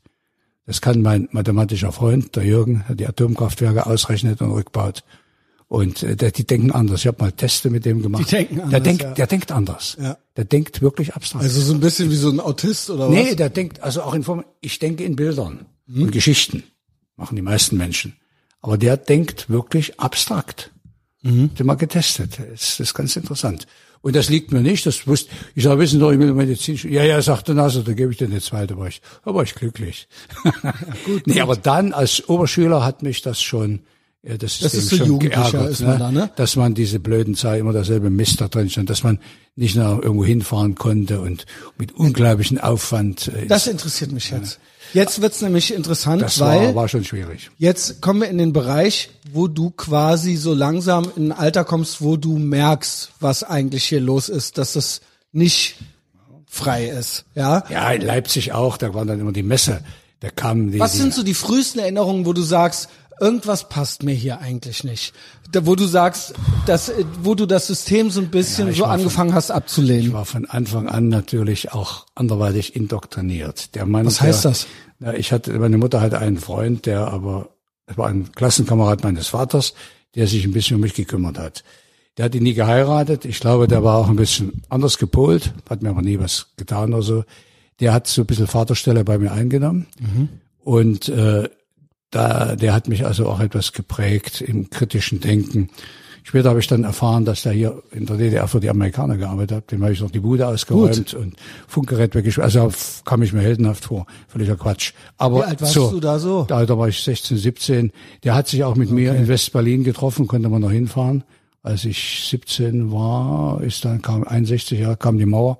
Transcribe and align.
Das 0.66 0.80
kann 0.80 1.02
mein 1.02 1.28
mathematischer 1.30 1.92
Freund, 1.92 2.34
der 2.34 2.44
Jürgen, 2.44 2.84
der 2.88 2.96
die 2.96 3.06
Atomkraftwerke 3.06 3.86
ausrechnet 3.86 4.40
und 4.42 4.50
rückbaut. 4.50 5.04
Und 5.70 6.02
äh, 6.02 6.16
der, 6.16 6.32
die 6.32 6.44
denken 6.44 6.72
anders. 6.72 7.02
Ich 7.02 7.06
habe 7.06 7.22
mal 7.22 7.30
Teste 7.30 7.70
mit 7.70 7.84
dem 7.84 8.02
gemacht. 8.02 8.26
Die 8.26 8.30
denken 8.30 8.56
der 8.56 8.64
anders, 8.64 8.82
denkt, 8.82 9.02
ja. 9.02 9.14
der 9.14 9.26
denkt 9.28 9.52
anders. 9.52 9.96
Ja. 10.00 10.18
Der 10.36 10.44
denkt 10.44 10.82
wirklich 10.82 11.14
abstrakt. 11.14 11.44
also 11.44 11.60
so 11.60 11.72
ein 11.72 11.78
bisschen 11.78 12.10
wie 12.10 12.16
so 12.16 12.28
ein 12.28 12.40
Autist 12.40 12.90
oder 12.90 13.08
nee, 13.08 13.28
was? 13.28 13.36
der 13.36 13.50
denkt 13.50 13.80
also 13.80 14.02
auch 14.02 14.14
in 14.14 14.24
Form. 14.24 14.44
Ich 14.60 14.80
denke 14.80 15.04
in 15.04 15.14
Bildern 15.14 15.66
Mhm. 15.86 16.02
und 16.02 16.12
Geschichten 16.12 16.64
machen 17.16 17.36
die 17.36 17.42
meisten 17.42 17.76
Menschen. 17.76 18.16
Aber 18.60 18.78
der 18.78 18.96
denkt 18.96 19.48
wirklich 19.48 20.00
abstrakt. 20.00 20.72
Mhm. 21.22 21.54
Den 21.54 21.66
mal 21.66 21.74
getestet. 21.74 22.38
Das, 22.38 22.76
das 22.76 22.80
ist 22.80 22.94
ganz 22.94 23.14
interessant. 23.14 23.68
Und 24.02 24.16
das 24.16 24.28
liegt 24.28 24.50
mir 24.50 24.62
nicht. 24.62 24.86
Das 24.86 25.06
wusste 25.06 25.30
ich. 25.54 25.62
Sag, 25.62 25.78
wissen 25.78 26.00
doch, 26.00 26.10
ich 26.10 26.18
will 26.18 26.32
Medizin. 26.32 26.80
Ja, 26.90 27.04
ja, 27.04 27.22
sagte 27.22 27.54
Nasser, 27.54 27.84
da 27.84 27.92
gebe 27.92 28.10
ich 28.10 28.18
dir 28.18 28.24
eine 28.24 28.40
zweite. 28.40 28.76
War 28.76 28.88
ich, 28.88 29.02
da 29.24 29.34
war 29.34 29.44
ich 29.44 29.54
glücklich. 29.54 30.08
gut, 31.04 31.22
nee, 31.26 31.40
aber 31.40 31.54
dann 31.54 31.92
als 31.92 32.28
Oberschüler 32.28 32.84
hat 32.84 33.02
mich 33.02 33.22
das 33.22 33.40
schon. 33.40 33.82
Ja, 34.22 34.36
das, 34.36 34.58
Das 34.58 34.72
dem 34.72 34.80
ist 34.80 34.90
so 34.90 34.96
jugendlicher 35.04 35.68
ist 35.68 35.80
man 35.80 35.98
da, 35.98 36.12
ne? 36.12 36.30
Dass 36.36 36.54
man 36.54 36.74
diese 36.74 37.00
blöden 37.00 37.34
Zeit 37.34 37.58
immer 37.60 37.72
dasselbe 37.72 38.10
Mist 38.10 38.40
da 38.42 38.48
drin 38.48 38.68
stand, 38.68 38.90
dass 38.90 39.02
man 39.02 39.18
nicht 39.56 39.76
noch 39.76 40.02
irgendwo 40.02 40.24
hinfahren 40.26 40.74
konnte 40.74 41.20
und 41.22 41.46
mit 41.78 41.92
unglaublichen 41.92 42.58
Aufwand. 42.60 43.28
äh, 43.28 43.46
Das 43.46 43.66
interessiert 43.66 44.12
mich 44.12 44.30
jetzt. 44.30 44.58
Jetzt 44.92 45.22
wird's 45.22 45.40
nämlich 45.40 45.72
interessant, 45.72 46.20
das 46.20 46.38
weil 46.40 46.66
war, 46.68 46.74
war 46.74 46.88
schon 46.88 47.04
schwierig. 47.04 47.50
jetzt 47.58 48.02
kommen 48.02 48.20
wir 48.22 48.28
in 48.28 48.36
den 48.38 48.52
Bereich, 48.52 49.10
wo 49.32 49.46
du 49.48 49.70
quasi 49.70 50.36
so 50.36 50.52
langsam 50.52 51.10
in 51.16 51.30
ein 51.32 51.38
Alter 51.38 51.64
kommst, 51.64 52.02
wo 52.02 52.16
du 52.16 52.36
merkst, 52.38 53.12
was 53.20 53.42
eigentlich 53.44 53.84
hier 53.84 54.00
los 54.00 54.28
ist, 54.28 54.58
dass 54.58 54.74
es 54.76 55.00
nicht 55.32 55.76
frei 56.46 56.88
ist. 56.88 57.24
Ja. 57.34 57.64
Ja, 57.70 57.90
in 57.92 58.02
Leipzig 58.02 58.52
auch, 58.52 58.76
da 58.76 58.92
waren 58.92 59.06
dann 59.06 59.20
immer 59.20 59.32
die 59.32 59.44
Messe. 59.44 59.80
Da 60.18 60.28
kamen 60.30 60.72
die, 60.72 60.80
Was 60.80 60.94
sind 60.94 61.14
so 61.14 61.22
die 61.22 61.34
frühesten 61.34 61.78
Erinnerungen, 61.78 62.26
wo 62.26 62.32
du 62.32 62.42
sagst, 62.42 62.88
irgendwas 63.20 63.68
passt 63.68 64.02
mir 64.02 64.14
hier 64.14 64.40
eigentlich 64.40 64.82
nicht? 64.84 65.12
Da, 65.52 65.66
wo 65.66 65.74
du 65.74 65.84
sagst, 65.86 66.34
dass, 66.66 66.88
äh, 66.88 67.04
wo 67.22 67.34
du 67.34 67.46
das 67.46 67.66
System 67.66 68.10
so 68.10 68.20
ein 68.20 68.28
bisschen 68.30 68.66
Ja, 68.68 68.70
ich 68.72 68.78
so 68.78 68.82
war 68.84 68.90
von- 68.90 69.00
angefangen 69.00 69.34
hast 69.34 69.50
Ich 69.50 69.54
abzulehnen. 69.54 70.12
war 70.12 70.24
von 70.24 70.46
Anfang 70.46 70.88
an 70.88 71.08
natürlich 71.08 71.72
auch 71.72 72.06
anderweitig 72.14 72.74
indoktriniert. 72.76 73.74
Der 73.74 73.86
Mann, 73.86 74.06
Was 74.06 74.20
heißt 74.20 74.44
der, 74.44 74.50
das? 74.52 74.66
Na, 74.98 75.14
ich 75.14 75.32
hatte, 75.32 75.52
meine 75.58 75.78
Mutter 75.78 76.00
hatte 76.00 76.18
einen 76.18 76.36
Freund, 76.38 76.86
der 76.86 77.08
aber, 77.08 77.50
es 77.86 77.96
war 77.98 78.08
ein 78.08 78.30
Klassenkamerad 78.32 79.02
meines 79.02 79.28
Vaters, 79.28 79.74
der 80.14 80.26
sich 80.26 80.44
ein 80.44 80.52
bisschen 80.52 80.76
um 80.76 80.80
mich 80.82 80.94
gekümmert 80.94 81.38
hat. 81.38 81.64
Der 82.16 82.24
hat 82.26 82.34
ihn 82.34 82.42
nie 82.42 82.54
geheiratet. 82.54 83.24
Ich 83.24 83.40
glaube, 83.40 83.66
der 83.68 83.82
war 83.84 83.96
auch 83.96 84.08
ein 84.08 84.16
bisschen 84.16 84.62
anders 84.68 84.98
gepolt, 84.98 85.52
hat 85.68 85.82
mir 85.82 85.90
aber 85.90 86.02
nie 86.02 86.18
was 86.18 86.48
getan 86.56 86.92
oder 86.92 87.02
so. 87.02 87.24
Der 87.80 87.92
hat 87.94 88.06
so 88.08 88.22
ein 88.22 88.26
bisschen 88.26 88.46
Vaterstelle 88.46 89.04
bei 89.04 89.16
mir 89.18 89.32
eingenommen. 89.32 89.86
Und 90.62 91.08
äh, 91.08 91.48
da, 92.10 92.56
der 92.56 92.74
hat 92.74 92.88
mich 92.88 93.06
also 93.06 93.28
auch 93.28 93.40
etwas 93.40 93.72
geprägt 93.72 94.40
im 94.40 94.70
kritischen 94.70 95.20
Denken. 95.20 95.70
Später 96.22 96.50
habe 96.50 96.60
ich 96.60 96.66
dann 96.66 96.84
erfahren, 96.84 97.24
dass 97.24 97.42
der 97.42 97.52
hier 97.52 97.82
in 97.92 98.06
der 98.06 98.16
DDR 98.16 98.46
für 98.46 98.60
die 98.60 98.68
Amerikaner 98.68 99.16
gearbeitet 99.16 99.56
hat. 99.56 99.72
Dem 99.72 99.82
habe 99.82 99.92
ich 99.92 100.00
noch 100.00 100.10
die 100.10 100.20
Bude 100.20 100.46
ausgeräumt 100.46 100.96
Gut. 100.96 101.14
und 101.14 101.36
Funkgerät 101.66 102.14
weggeschmissen. 102.14 102.60
Also 102.60 102.72
kam 103.04 103.22
ich 103.22 103.32
mir 103.32 103.40
heldenhaft 103.40 103.86
vor. 103.86 104.06
Völliger 104.28 104.56
Quatsch. 104.56 104.92
Aber 105.16 105.38
Wie 105.38 105.42
alt 105.44 105.60
warst 105.62 105.72
so, 105.72 105.90
du 105.90 106.00
da 106.00 106.18
so? 106.18 106.44
Da, 106.44 106.66
da 106.66 106.78
war 106.78 106.88
ich 106.88 107.02
16, 107.02 107.38
17. 107.38 107.92
Der 108.22 108.34
hat 108.34 108.48
sich 108.48 108.64
auch 108.64 108.76
mit 108.76 108.88
okay. 108.88 108.94
mir 108.94 109.14
in 109.14 109.28
West-Berlin 109.28 109.82
getroffen, 109.82 110.26
konnte 110.26 110.48
man 110.48 110.60
noch 110.60 110.70
hinfahren. 110.70 111.24
Als 111.62 111.84
ich 111.84 112.26
17 112.28 112.92
war, 112.92 113.62
ist 113.62 113.84
dann 113.84 114.02
kam 114.02 114.24
61 114.24 114.78
Jahre 114.78 114.96
kam 114.96 115.18
die 115.18 115.26
Mauer 115.26 115.58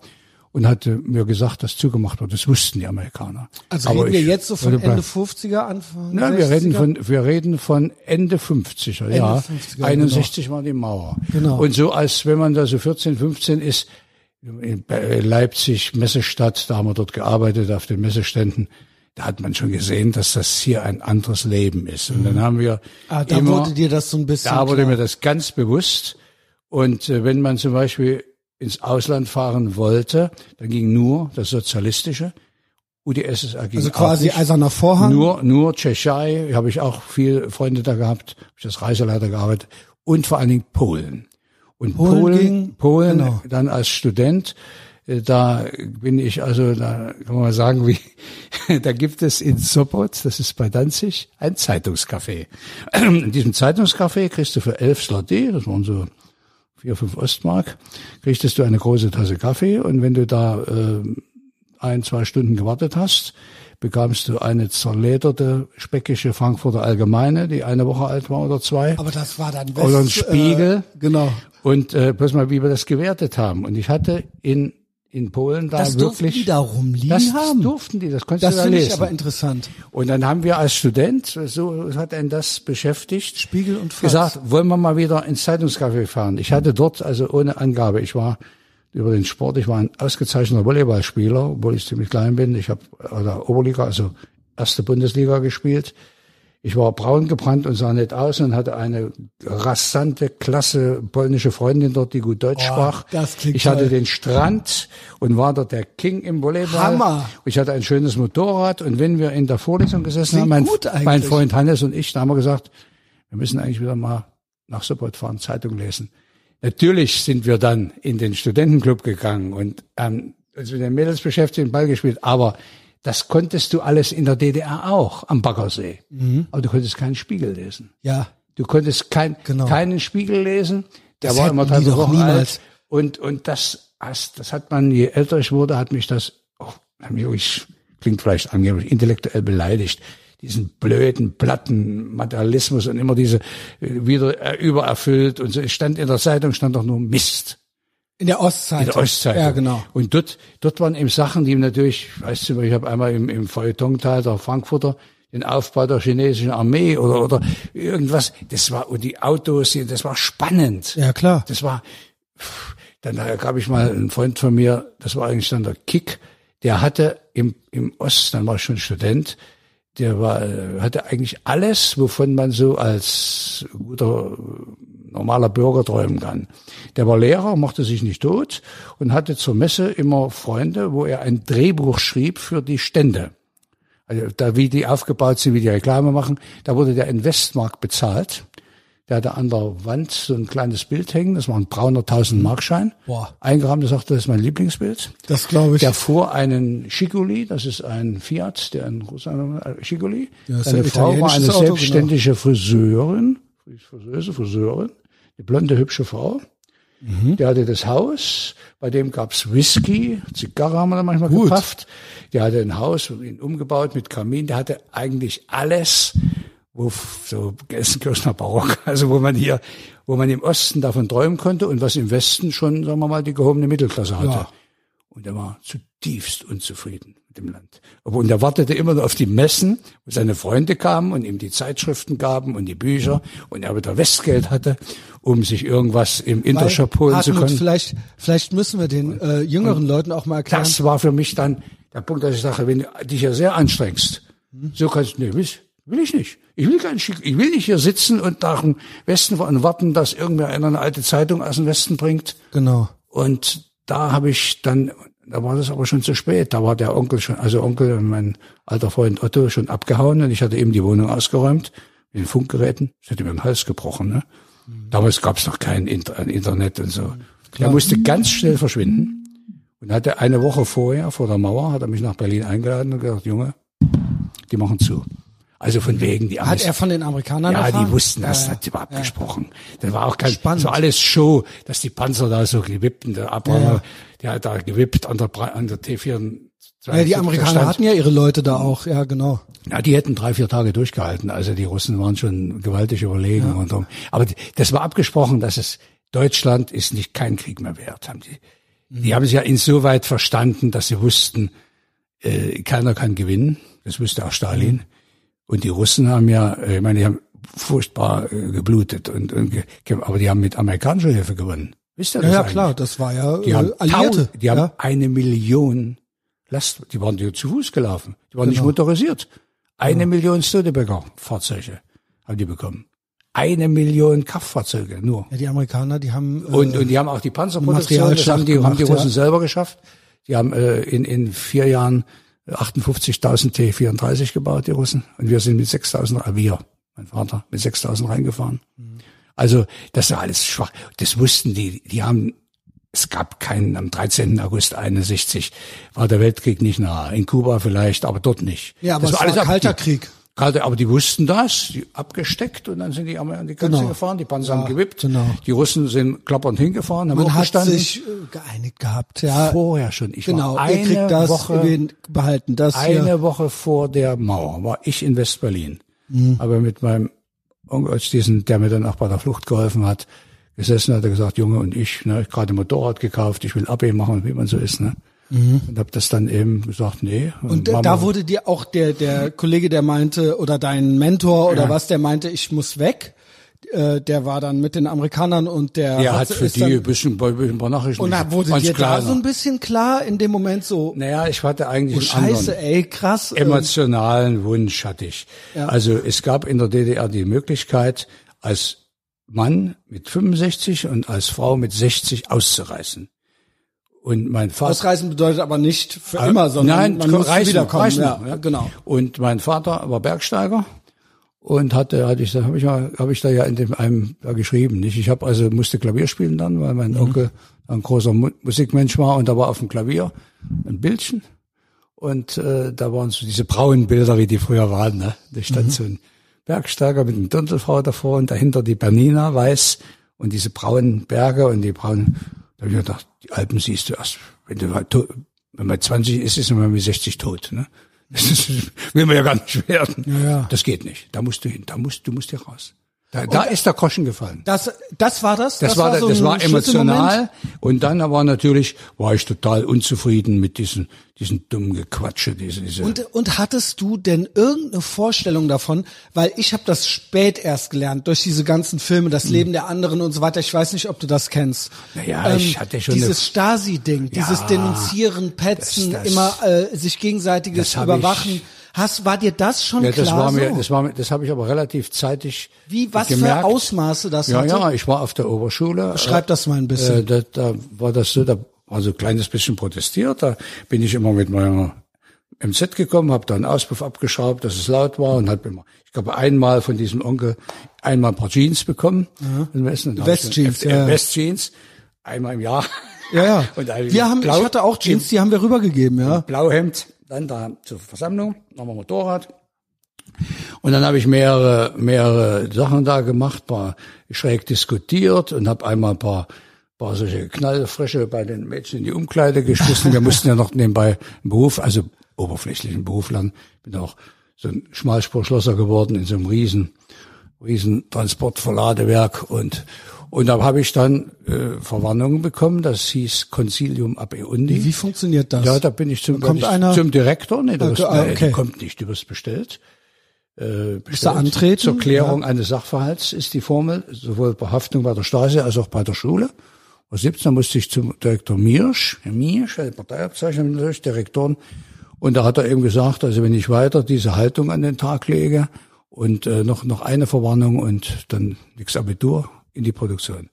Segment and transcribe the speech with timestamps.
[0.52, 2.32] und hatte mir gesagt, dass zugemacht wird.
[2.32, 3.48] Das wussten die Amerikaner.
[3.68, 7.24] Also Aber reden wir jetzt so von Ende 50er, Anfang Nein, wir reden von, wir
[7.24, 9.38] reden von Ende 50er, Ende ja.
[9.38, 10.56] 50er, 61 genau.
[10.56, 11.16] war die Mauer.
[11.32, 11.60] Genau.
[11.60, 13.86] Und so als wenn man da so 14, 15 ist,
[14.42, 14.84] in
[15.22, 18.68] Leipzig, Messestadt, da haben wir dort gearbeitet auf den Messeständen,
[19.14, 22.10] da hat man schon gesehen, dass das hier ein anderes Leben ist.
[22.10, 22.40] Und dann mhm.
[22.40, 24.88] haben wir ah, da immer, wurde dir das so ein bisschen Da wurde klar.
[24.88, 26.16] mir das ganz bewusst.
[26.68, 28.24] Und äh, wenn man zum Beispiel
[28.60, 32.32] ins Ausland fahren wollte, dann ging nur das Sozialistische.
[33.04, 35.12] UdSSR ging Also quasi eiserner Vorhang?
[35.12, 39.68] Nur, nur Tschechei, habe ich auch viele Freunde da gehabt, habe ich als Reiseleiter gearbeitet.
[40.04, 41.26] Und vor allen Dingen Polen.
[41.78, 43.42] Und Polen, Polen, ging, Polen genau.
[43.48, 44.54] dann als Student,
[45.06, 45.64] äh, da
[46.00, 47.98] bin ich also, da kann man mal sagen, wie,
[48.82, 52.46] da gibt es in Sopot, das ist bei Danzig, ein Zeitungscafé.
[52.92, 56.04] In diesem Zeitungscafé kriegst du für elf Slotty, das waren so
[56.80, 57.76] vier, fünf Ostmark,
[58.22, 61.02] kriegtest du eine große Tasse Kaffee und wenn du da äh,
[61.78, 63.34] ein, zwei Stunden gewartet hast,
[63.80, 68.98] bekamst du eine zerlederte, speckige Frankfurter Allgemeine, die eine Woche alt war oder zwei.
[68.98, 70.82] Aber das war dann West, Oder ein Spiegel.
[70.94, 71.32] Äh, genau.
[71.62, 73.64] Und äh, bloß mal, wie wir das gewertet haben.
[73.64, 74.72] Und ich hatte in
[75.12, 76.34] in Polen da das wirklich.
[76.34, 77.62] Das die da rumliegen das haben.
[77.62, 78.74] durften die, das konntest das du da lesen.
[78.74, 79.70] Das finde ich aber interessant.
[79.90, 84.02] Und dann haben wir als Student, so hat einen das beschäftigt, Spiegel und Fass.
[84.02, 86.38] gesagt, wollen wir mal wieder ins Zeitungscafé fahren.
[86.38, 88.38] Ich hatte dort, also ohne Angabe, ich war
[88.92, 92.54] über den Sport, ich war ein ausgezeichneter Volleyballspieler, obwohl ich ziemlich klein bin.
[92.54, 92.80] Ich habe
[93.10, 94.10] oder Oberliga, also
[94.56, 95.94] erste Bundesliga gespielt.
[96.62, 101.94] Ich war braun gebrannt und sah nett aus und hatte eine rasante, klasse polnische Freundin
[101.94, 103.04] dort, die gut Deutsch oh, sprach.
[103.10, 104.90] Das klingt ich hatte den Strand
[105.20, 106.78] und war dort der King im Volleyball.
[106.78, 107.30] Hammer!
[107.46, 110.68] Ich hatte ein schönes Motorrad und wenn wir in der Vorlesung gesessen haben, mein,
[111.02, 112.70] mein, Freund Hannes und ich, da haben wir gesagt,
[113.30, 114.26] wir müssen eigentlich wieder mal
[114.66, 116.10] nach Support fahren, Zeitung lesen.
[116.60, 121.72] Natürlich sind wir dann in den Studentenclub gegangen und ähm, uns mit den Mädels beschäftigt,
[121.72, 122.58] Ball gespielt, aber
[123.02, 126.00] das konntest du alles in der DDR auch am Baggersee.
[126.10, 126.46] Mhm.
[126.50, 127.90] Aber du konntest keinen Spiegel lesen.
[128.02, 128.28] Ja.
[128.56, 129.66] Du konntest kein, genau.
[129.66, 130.84] keinen Spiegel lesen.
[131.22, 132.60] Der das war immer drei Wochen alt.
[132.88, 136.72] Und, und das, das hat man, je älter ich wurde, hat mich das, oh,
[137.32, 137.66] ich,
[138.00, 140.00] klingt vielleicht angeblich, intellektuell beleidigt.
[140.42, 143.36] Diesen blöden, platten Materialismus und immer diese,
[143.80, 145.60] äh, wieder äh, übererfüllt und so.
[145.60, 147.59] Es stand in der Zeitung, stand doch nur Mist.
[148.20, 148.80] In der Ostzeit.
[148.80, 149.36] In der Ostzeit.
[149.36, 149.82] Ja, genau.
[149.94, 153.48] Und dort, dort waren eben Sachen, die natürlich, weißt du, ich habe einmal im, im
[153.48, 154.96] Feuilletonteil der Frankfurter
[155.32, 157.40] den Aufbau der chinesischen Armee oder, oder
[157.72, 158.34] irgendwas.
[158.50, 160.96] Das war, und die Autos, das war spannend.
[160.96, 161.46] Ja, klar.
[161.48, 161.82] Das war,
[163.00, 166.18] dann da gab ich mal einen Freund von mir, das war eigentlich dann der Kick,
[166.62, 169.38] der hatte im, im Osten, dann war ich schon Student,
[169.98, 170.42] der war,
[170.80, 174.36] hatte eigentlich alles, wovon man so als guter
[175.10, 176.48] normaler Bürger träumen kann.
[176.96, 178.62] Der war Lehrer, machte sich nicht tot
[178.98, 183.30] und hatte zur Messe immer Freunde, wo er ein Drehbuch schrieb für die Stände.
[184.06, 187.80] Also da wie die aufgebaut sind, wie die Reklame machen, da wurde der in Westmark
[187.80, 188.44] bezahlt.
[189.08, 192.42] Der hatte an der Wand so ein kleines Bild hängen, das war ein brauner 1000
[192.42, 192.92] Markschein.
[193.06, 193.34] Boah.
[193.40, 195.12] Eingerahmt, der sagte, das ist mein Lieblingsbild.
[195.26, 195.80] Das glaube ich.
[195.80, 200.28] Der fuhr einen Schiguli, das ist ein Fiat, der in Russland, äh, Schiguli.
[200.46, 202.36] Ja, Seine Frau war eine Auto, selbstständige genau.
[202.36, 203.38] Friseurin,
[203.78, 204.90] Friseuse, Friseurin
[205.40, 206.40] eine blonde, hübsche Frau.
[207.00, 207.36] Mhm.
[207.36, 211.44] Der hatte das Haus, bei dem gab's Whisky, Zigarre haben wir da manchmal Gut.
[211.44, 211.86] gepafft.
[212.34, 214.46] Der hatte ein Haus, ihn umgebaut mit Kamin.
[214.46, 216.18] Der hatte eigentlich alles,
[216.74, 216.92] wo
[217.24, 219.60] so Gelsenkirchener Barock, also wo man hier,
[220.06, 223.22] wo man im Osten davon träumen konnte und was im Westen schon, sagen wir mal,
[223.22, 224.28] die gehobene Mittelklasse hatte.
[224.28, 224.52] Ja.
[225.08, 227.80] Und er war zutiefst unzufrieden dem Land.
[228.02, 231.50] Und er wartete immer nur auf die Messen, wo seine Freunde kamen und ihm die
[231.50, 234.76] Zeitschriften gaben und die Bücher und er wieder Westgeld hatte,
[235.20, 237.56] um sich irgendwas im Intershop holen zu können.
[237.56, 240.64] Vielleicht, vielleicht müssen wir den äh, jüngeren und Leuten auch mal erklären.
[240.64, 241.62] Das war für mich dann
[241.92, 244.22] der Punkt, dass ich sage, wenn du dich ja sehr anstrengst,
[244.52, 244.72] hm.
[244.74, 245.46] so kannst du, nee, will,
[245.86, 246.38] will ich nicht.
[246.56, 248.76] Ich will keinen Schick, ich will nicht hier sitzen und nach dem
[249.06, 252.36] Westen warten, dass irgendwer eine alte Zeitung aus dem Westen bringt.
[252.52, 252.88] Genau.
[253.08, 254.92] Und da habe ich dann,
[255.30, 256.52] da war das aber schon zu spät.
[256.52, 260.42] Da war der Onkel schon, also Onkel, mein alter Freund Otto schon abgehauen und ich
[260.42, 261.72] hatte eben die Wohnung ausgeräumt
[262.12, 262.92] mit den Funkgeräten.
[263.00, 264.08] Ich hätte mir den Hals gebrochen.
[264.08, 264.22] Ne?
[264.66, 264.90] Mhm.
[264.90, 267.14] Damals gab es noch kein Internet und so.
[267.52, 267.68] Klar.
[267.68, 269.24] Er musste ganz schnell verschwinden
[269.80, 273.00] und hatte eine Woche vorher vor der Mauer hat er mich nach Berlin eingeladen und
[273.00, 273.54] gesagt, Junge,
[274.50, 275.04] die machen zu.
[275.62, 276.40] Also von wegen die.
[276.40, 277.86] Hat er von den Amerikanern Ja, erfahren?
[277.86, 279.50] die wussten das, ja, das war abgesprochen.
[279.80, 280.62] Das war auch ganz Spannend.
[280.62, 283.82] so alles Show, dass die Panzer da so gewippt, und der Abraham, ja.
[284.22, 286.38] der hat da gewippt an der, an der T4.
[286.86, 287.66] Ja, die Amerikaner stand.
[287.66, 289.40] hatten ja ihre Leute da auch, ja, genau.
[289.70, 291.28] Ja, die hätten drei, vier Tage durchgehalten.
[291.28, 293.48] Also die Russen waren schon gewaltig überlegen.
[293.48, 293.54] Ja.
[293.54, 295.78] Und, aber das war abgesprochen, dass es
[296.10, 298.38] Deutschland ist nicht kein Krieg mehr wert, haben die.
[298.88, 299.02] Mhm.
[299.02, 301.50] Die haben es ja insoweit verstanden, dass sie wussten,
[302.20, 303.58] äh, keiner kann gewinnen.
[303.84, 304.84] Das wusste auch Stalin.
[305.50, 307.18] Und die Russen haben ja, äh, ich meine, die haben
[307.56, 309.52] furchtbar äh, geblutet und, und
[310.02, 311.74] aber die haben mit amerikanischer Hilfe gewonnen.
[311.96, 312.30] Wisst ihr das?
[312.30, 314.28] Ja, ja klar, das war ja die haben Alliierte.
[314.40, 314.56] die ja.
[314.56, 315.98] haben eine Million
[316.50, 318.60] Last, die waren die zu Fuß gelaufen, die waren genau.
[318.60, 319.26] nicht motorisiert.
[319.76, 320.06] Eine ja.
[320.06, 321.80] Million Studebaker Fahrzeuge
[322.26, 322.86] haben die bekommen.
[323.32, 325.26] Eine Million Kraftfahrzeuge nur.
[325.32, 328.44] Ja, die Amerikaner, die haben äh, und und die haben auch die Panzerproduktion, das haben
[328.44, 329.80] die gemacht, haben die Russen selber geschafft.
[330.28, 332.04] Die haben äh, in in vier Jahren
[332.48, 335.04] 58.000 T34 gebaut, die Russen.
[335.18, 336.58] Und wir sind mit 6.000, äh, wir,
[336.96, 338.60] mein Vater, mit 6.000 reingefahren.
[338.76, 338.98] Mhm.
[339.36, 340.72] Also, das war alles schwach.
[340.98, 342.34] Das wussten die, die haben,
[342.92, 344.38] es gab keinen, am 13.
[344.40, 345.52] August 61
[345.94, 347.10] war der Weltkrieg nicht nah.
[347.10, 348.74] In Kuba vielleicht, aber dort nicht.
[348.80, 350.10] Ja, aber das war, alles war kalter Krieg.
[350.36, 353.78] Gerade, aber die wussten das, die abgesteckt und dann sind die einmal an die Grenze
[353.78, 353.88] genau.
[353.88, 355.26] gefahren, die Panzer ja, haben gewippt, genau.
[355.44, 359.50] die Russen sind klappernd hingefahren, haben Man hat sich äh, geeinigt gehabt, ja.
[359.50, 360.12] Vorher schon.
[360.14, 363.20] Ich genau, war eine das, Woche, behalten das Eine hier.
[363.20, 365.80] Woche vor der Mauer war ich in Westberlin.
[366.08, 366.36] Mhm.
[366.38, 367.10] Aber mit meinem
[367.68, 370.06] Onkel, diesen, der mir dann auch bei der Flucht geholfen hat,
[370.56, 374.24] gesessen hat er gesagt, Junge und ich, ne, gerade Motorrad gekauft, ich will AB machen,
[374.24, 374.94] wie man so ist, ne.
[375.30, 375.62] Mhm.
[375.68, 377.32] Und habe das dann eben gesagt, nee.
[377.42, 381.64] Und, und da wurde dir auch der der Kollege, der meinte, oder dein Mentor oder
[381.64, 381.68] ja.
[381.68, 383.14] was, der meinte, ich muss weg.
[383.72, 387.20] Äh, der war dann mit den Amerikanern und der ja, hat für die ein bisschen,
[387.20, 388.02] ein paar Nachrichten.
[388.02, 388.96] Und da wurde dir kleiner.
[388.96, 390.94] da so ein bisschen klar in dem Moment so.
[390.96, 393.32] Naja, ich hatte eigentlich oh, Scheiße, ey, krass.
[393.32, 393.42] Äh.
[393.42, 395.26] Emotionalen Wunsch hatte ich.
[395.54, 395.66] Ja.
[395.66, 398.08] Also es gab in der DDR die Möglichkeit,
[398.40, 398.78] als
[399.26, 403.10] Mann mit 65 und als Frau mit 60 auszureißen.
[404.02, 404.70] Und mein Vater.
[404.70, 407.82] Ausreisen bedeutet aber nicht für äh, immer, sondern nein, man muss reisen, wiederkommen.
[407.82, 408.70] Reisen, ja, ja, genau.
[408.84, 410.64] Und mein Vater war Bergsteiger
[411.40, 414.32] und hatte, hatte ich, habe ich mal, habe ich da ja in dem einem da
[414.32, 414.98] geschrieben, nicht?
[414.98, 417.00] Ich habe also musste Klavier spielen dann, weil mein mhm.
[417.00, 417.30] Onkel
[417.66, 420.12] ein großer Musikmensch war und da war auf dem Klavier
[420.66, 421.22] ein Bildchen
[421.94, 424.98] und äh, da waren so diese braunen Bilder, wie die früher waren.
[424.98, 425.14] Ne?
[425.32, 425.70] Da stand mhm.
[425.70, 425.98] so ein
[426.46, 429.78] Bergsteiger mit einem Dirndlfrau davor und dahinter die Bernina weiß
[430.16, 432.16] und diese braunen Berge und die braunen
[432.60, 434.94] da habe ich gedacht, die Alpen siehst du erst, wenn du halt
[435.52, 437.48] wenn man 20 ist, ist man mit 60 tot.
[437.52, 437.66] Ne?
[438.12, 440.04] Das ist, will man ja gar nicht werden.
[440.04, 440.46] Ja, ja.
[440.50, 441.08] Das geht nicht.
[441.12, 441.62] Da musst du hin.
[441.64, 442.74] Da musst du musst hier raus.
[443.12, 444.42] Da, da ist der Groschen gefallen.
[444.44, 445.58] Das, das war das?
[445.58, 447.28] Das, das war, war so das war emotional.
[447.58, 450.88] Und dann aber natürlich war ich total unzufrieden mit diesen,
[451.18, 452.36] diesen dummen Gequatsche.
[452.36, 455.86] Diese, diese und, und hattest du denn irgendeine Vorstellung davon?
[456.14, 459.32] Weil ich habe das spät erst gelernt, durch diese ganzen Filme, das hm.
[459.32, 460.38] Leben der anderen und so weiter.
[460.38, 461.72] Ich weiß nicht, ob du das kennst.
[461.96, 466.76] Naja, ähm, ich hatte schon Dieses Stasi-Ding, ja, dieses Denunzieren, Petzen, das, das, immer äh,
[466.76, 468.36] sich gegenseitiges Überwachen.
[468.36, 468.42] Ich,
[468.74, 470.18] Hast, war dir das schon ja, das klar?
[470.18, 470.56] War mir, so?
[470.56, 473.40] Das war mir, das habe ich aber relativ zeitig Wie, was gemerkt.
[473.40, 474.48] für Ausmaße das ja, hatte?
[474.48, 475.98] Ja, ich war auf der Oberschule.
[475.98, 477.00] Schreib das mal ein bisschen.
[477.00, 480.22] Äh, da, da war das so, da war so ein kleines bisschen protestiert.
[480.22, 480.36] Da
[480.68, 481.74] bin ich immer mit meiner
[482.42, 485.92] MZ gekommen, habe da einen Auspuff abgeschraubt, dass es laut war und habe immer, ich
[485.92, 487.36] glaube einmal von diesem Onkel
[487.82, 489.08] einmal ein paar Jeans bekommen.
[489.20, 489.66] Mhm.
[489.66, 490.86] Westjeans, ja.
[490.86, 491.52] Westjeans,
[492.02, 492.64] einmal im Jahr.
[493.12, 493.44] Ja, ja.
[493.56, 496.20] Und wir haben, Blau, ich hatte auch Jeans, die haben wir rübergegeben, ja.
[496.20, 499.34] Blauhemd dann da zur Versammlung, nochmal Motorrad.
[500.62, 503.74] Und dann habe ich mehrere, mehrere Sachen da gemacht, paar
[504.10, 506.28] schräg diskutiert und habe einmal ein paar,
[506.78, 509.92] paar solche Knallfrische bei den Mädchen in die Umkleide geschmissen.
[509.92, 511.82] Wir mussten ja noch nebenbei einen Beruf, also
[512.16, 513.32] oberflächlichen Beruf lernen.
[513.64, 513.96] Bin auch
[514.36, 516.74] so ein Schmalspurschlosser geworden in so einem riesen,
[517.44, 519.64] riesen Transportverladewerk und
[520.10, 524.56] und da habe ich dann äh, Verwarnungen bekommen, das hieß Concilium ab Eundi.
[524.56, 525.44] Wie, wie funktioniert das?
[525.44, 528.12] Ja, da bin ich zum, kommt ich, einer, zum Direktor, nee, du okay, wirst, nee,
[528.12, 528.30] okay.
[528.32, 529.60] kommt nicht, du wirst bestellt.
[530.36, 531.04] Äh, bestellt.
[531.04, 531.58] Da antreten?
[531.58, 532.26] Zur Klärung ja.
[532.26, 535.94] eines Sachverhalts ist die Formel, sowohl bei Haftung bei der Straße als auch bei der
[535.94, 536.30] Schule.
[536.88, 541.36] Und 17 musste ich zum Direktor Miersch, Miersch, also Parteiabzeichnung natürlich, Direktoren.
[542.00, 545.06] Und da hat er eben gesagt, also wenn ich weiter diese Haltung an den Tag
[545.06, 545.48] lege
[545.88, 550.30] und äh, noch noch eine Verwarnung und dann nix Abitur, in die Produktion.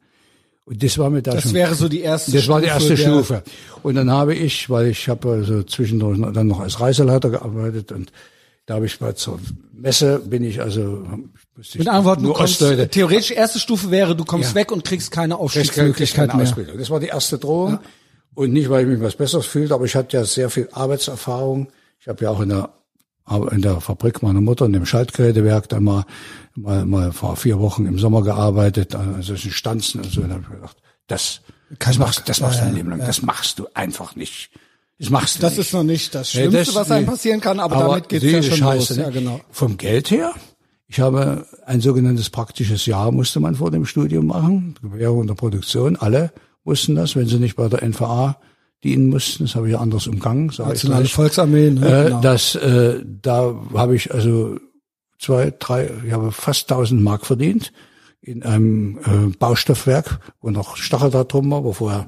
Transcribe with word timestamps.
Und 0.66 0.84
das 0.84 0.98
war 0.98 1.10
mir 1.10 1.22
da 1.22 1.32
das 1.32 1.44
schon. 1.44 1.54
Das 1.54 1.60
wäre 1.62 1.76
so 1.76 1.88
die 1.88 2.02
erste 2.02 2.32
Das 2.32 2.44
Stufe 2.44 2.54
war 2.54 2.62
die 2.62 2.68
erste 2.68 2.98
Stufe. 2.98 3.44
Und 3.84 3.96
dann 3.96 4.12
habe 4.12 4.36
ich, 4.36 4.70
weil 4.70 4.88
ich 4.88 5.08
habe 5.08 5.30
also 5.30 5.64
zwischendurch 5.64 6.20
dann 6.34 6.48
noch 6.48 6.60
als 6.60 6.80
Reiseleiter 6.82 7.30
gearbeitet 7.30 7.92
und 7.94 8.12
da 8.66 8.76
habe 8.76 8.86
ich 8.86 9.00
mal 9.00 9.16
zur 9.16 9.40
Messe 9.72 10.20
bin 10.20 10.44
ich 10.44 10.60
also 10.62 11.08
ich 11.58 11.76
mit 11.76 11.88
Antworten 11.88 12.24
nur 12.24 12.34
du 12.34 12.38
kommst, 12.40 12.62
Ostleute. 12.62 12.90
theoretisch 12.90 13.32
erste 13.32 13.60
Stufe 13.60 13.92
wäre 13.92 14.14
du 14.14 14.26
kommst 14.26 14.50
ja. 14.50 14.56
weg 14.56 14.74
und 14.74 14.84
kriegst 14.84 15.10
keine 15.10 15.38
Aufstiegsmöglichkeit 15.38 16.34
mehr. 16.34 16.44
Ausbildung. 16.44 16.78
Das 16.78 16.90
war 16.90 17.00
die 17.00 17.08
erste 17.08 17.38
Drohung 17.38 17.74
ja. 17.74 17.82
und 18.36 18.52
nicht 18.52 18.70
weil 18.70 18.84
ich 18.84 18.90
mich 18.90 19.00
was 19.00 19.16
Besseres 19.16 19.46
fühlte, 19.46 19.74
aber 19.74 19.86
ich 19.86 19.96
hatte 19.96 20.18
ja 20.18 20.26
sehr 20.26 20.50
viel 20.50 20.68
Arbeitserfahrung. 20.74 21.70
Ich 22.02 22.10
habe 22.10 22.26
ja 22.26 22.30
auch 22.32 22.42
in 22.42 22.50
der 22.50 22.70
in 23.52 23.62
der 23.62 23.82
Fabrik 23.82 24.24
meiner 24.24 24.42
Mutter, 24.42 24.66
in 24.66 24.74
dem 24.74 24.86
Schaltgerätewerk, 24.86 25.68
da 25.68 25.80
mal, 25.80 26.06
mal, 26.58 26.86
mal 26.86 27.12
vor 27.14 27.36
vier 27.38 27.60
Wochen 27.60 27.86
im 27.86 27.98
Sommer 28.00 28.22
gearbeitet, 28.24 28.96
an 28.96 29.22
solchen 29.22 29.52
Stanzen 29.52 30.02
und 30.02 30.12
so. 30.12 30.22
Und 30.22 30.30
dann 30.30 30.44
habe 30.44 30.54
ich 30.54 30.60
gedacht, 30.60 30.78
das, 31.08 31.42
das 31.80 31.98
machst, 31.98 32.24
das 32.28 32.42
machst 32.42 32.60
du 32.60 32.66
dein 32.66 32.76
Leben 32.76 32.90
lang. 32.90 33.00
Das 33.00 33.22
machst 33.22 33.60
du 33.60 33.68
einfach 33.74 34.16
nicht. 34.16 34.50
Das 35.00 35.10
machst 35.10 35.38
du 35.38 35.42
Das 35.42 35.52
nicht. 35.52 35.60
ist 35.68 35.74
noch 35.74 35.84
nicht 35.84 36.16
das 36.16 36.32
Schlimmste, 36.32 36.58
das- 36.66 36.76
was 36.76 36.92
einem 36.92 37.06
passieren 37.06 37.40
kann, 37.40 37.60
aber, 37.60 37.76
Aber 37.78 37.88
damit 37.90 38.10
geht's 38.10 38.26
ja 38.26 38.42
schon 38.42 38.58
Scheiße, 38.58 38.94
los. 38.96 38.98
ne? 38.98 39.04
Ja, 39.04 39.10
genau. 39.12 39.40
Vom 39.52 39.78
Geld 39.78 40.10
her, 40.12 40.34
ich 40.88 41.00
habe 41.00 41.46
ein 41.66 41.82
sogenanntes 41.82 42.30
praktisches 42.30 42.86
Jahr 42.88 43.12
musste 43.12 43.40
man 43.40 43.56
vor 43.56 43.70
dem 43.72 43.86
Studium 43.86 44.26
machen. 44.28 44.76
Gewährung 44.82 45.28
der 45.28 45.36
Produktion, 45.36 45.96
alle 45.98 46.32
mussten 46.64 46.96
das, 46.96 47.16
wenn 47.16 47.28
sie 47.28 47.38
nicht 47.38 47.56
bei 47.56 47.68
der 47.70 47.84
NVA 47.84 48.38
dienen 48.84 49.10
mussten. 49.10 49.44
Das 49.46 49.56
habe 49.56 49.68
ich 49.68 49.74
ja 49.74 49.80
anders 49.80 50.08
umgangen, 50.08 50.52
Nationale. 50.58 51.06
Volksarmee, 51.06 51.72
ne? 51.72 51.86
Äh, 51.88 52.04
genau. 52.06 52.22
Das, 52.22 52.56
äh, 52.56 53.02
da 53.22 53.54
habe 53.76 53.96
ich 53.96 54.14
also 54.14 54.58
zwei, 55.20 55.54
drei, 55.58 55.90
ich 56.06 56.12
habe 56.12 56.32
fast 56.32 56.72
1000 56.72 57.02
Mark 57.02 57.26
verdient 57.26 57.72
in 58.22 58.44
einem 58.44 58.98
äh, 59.00 59.36
Baustoffwerk, 59.38 60.20
wo 60.42 60.50
noch 60.50 60.76
Stacheldraht 60.78 61.32
drum 61.32 61.50
war, 61.52 61.64
wo 61.64 61.74
vorher 61.74 62.08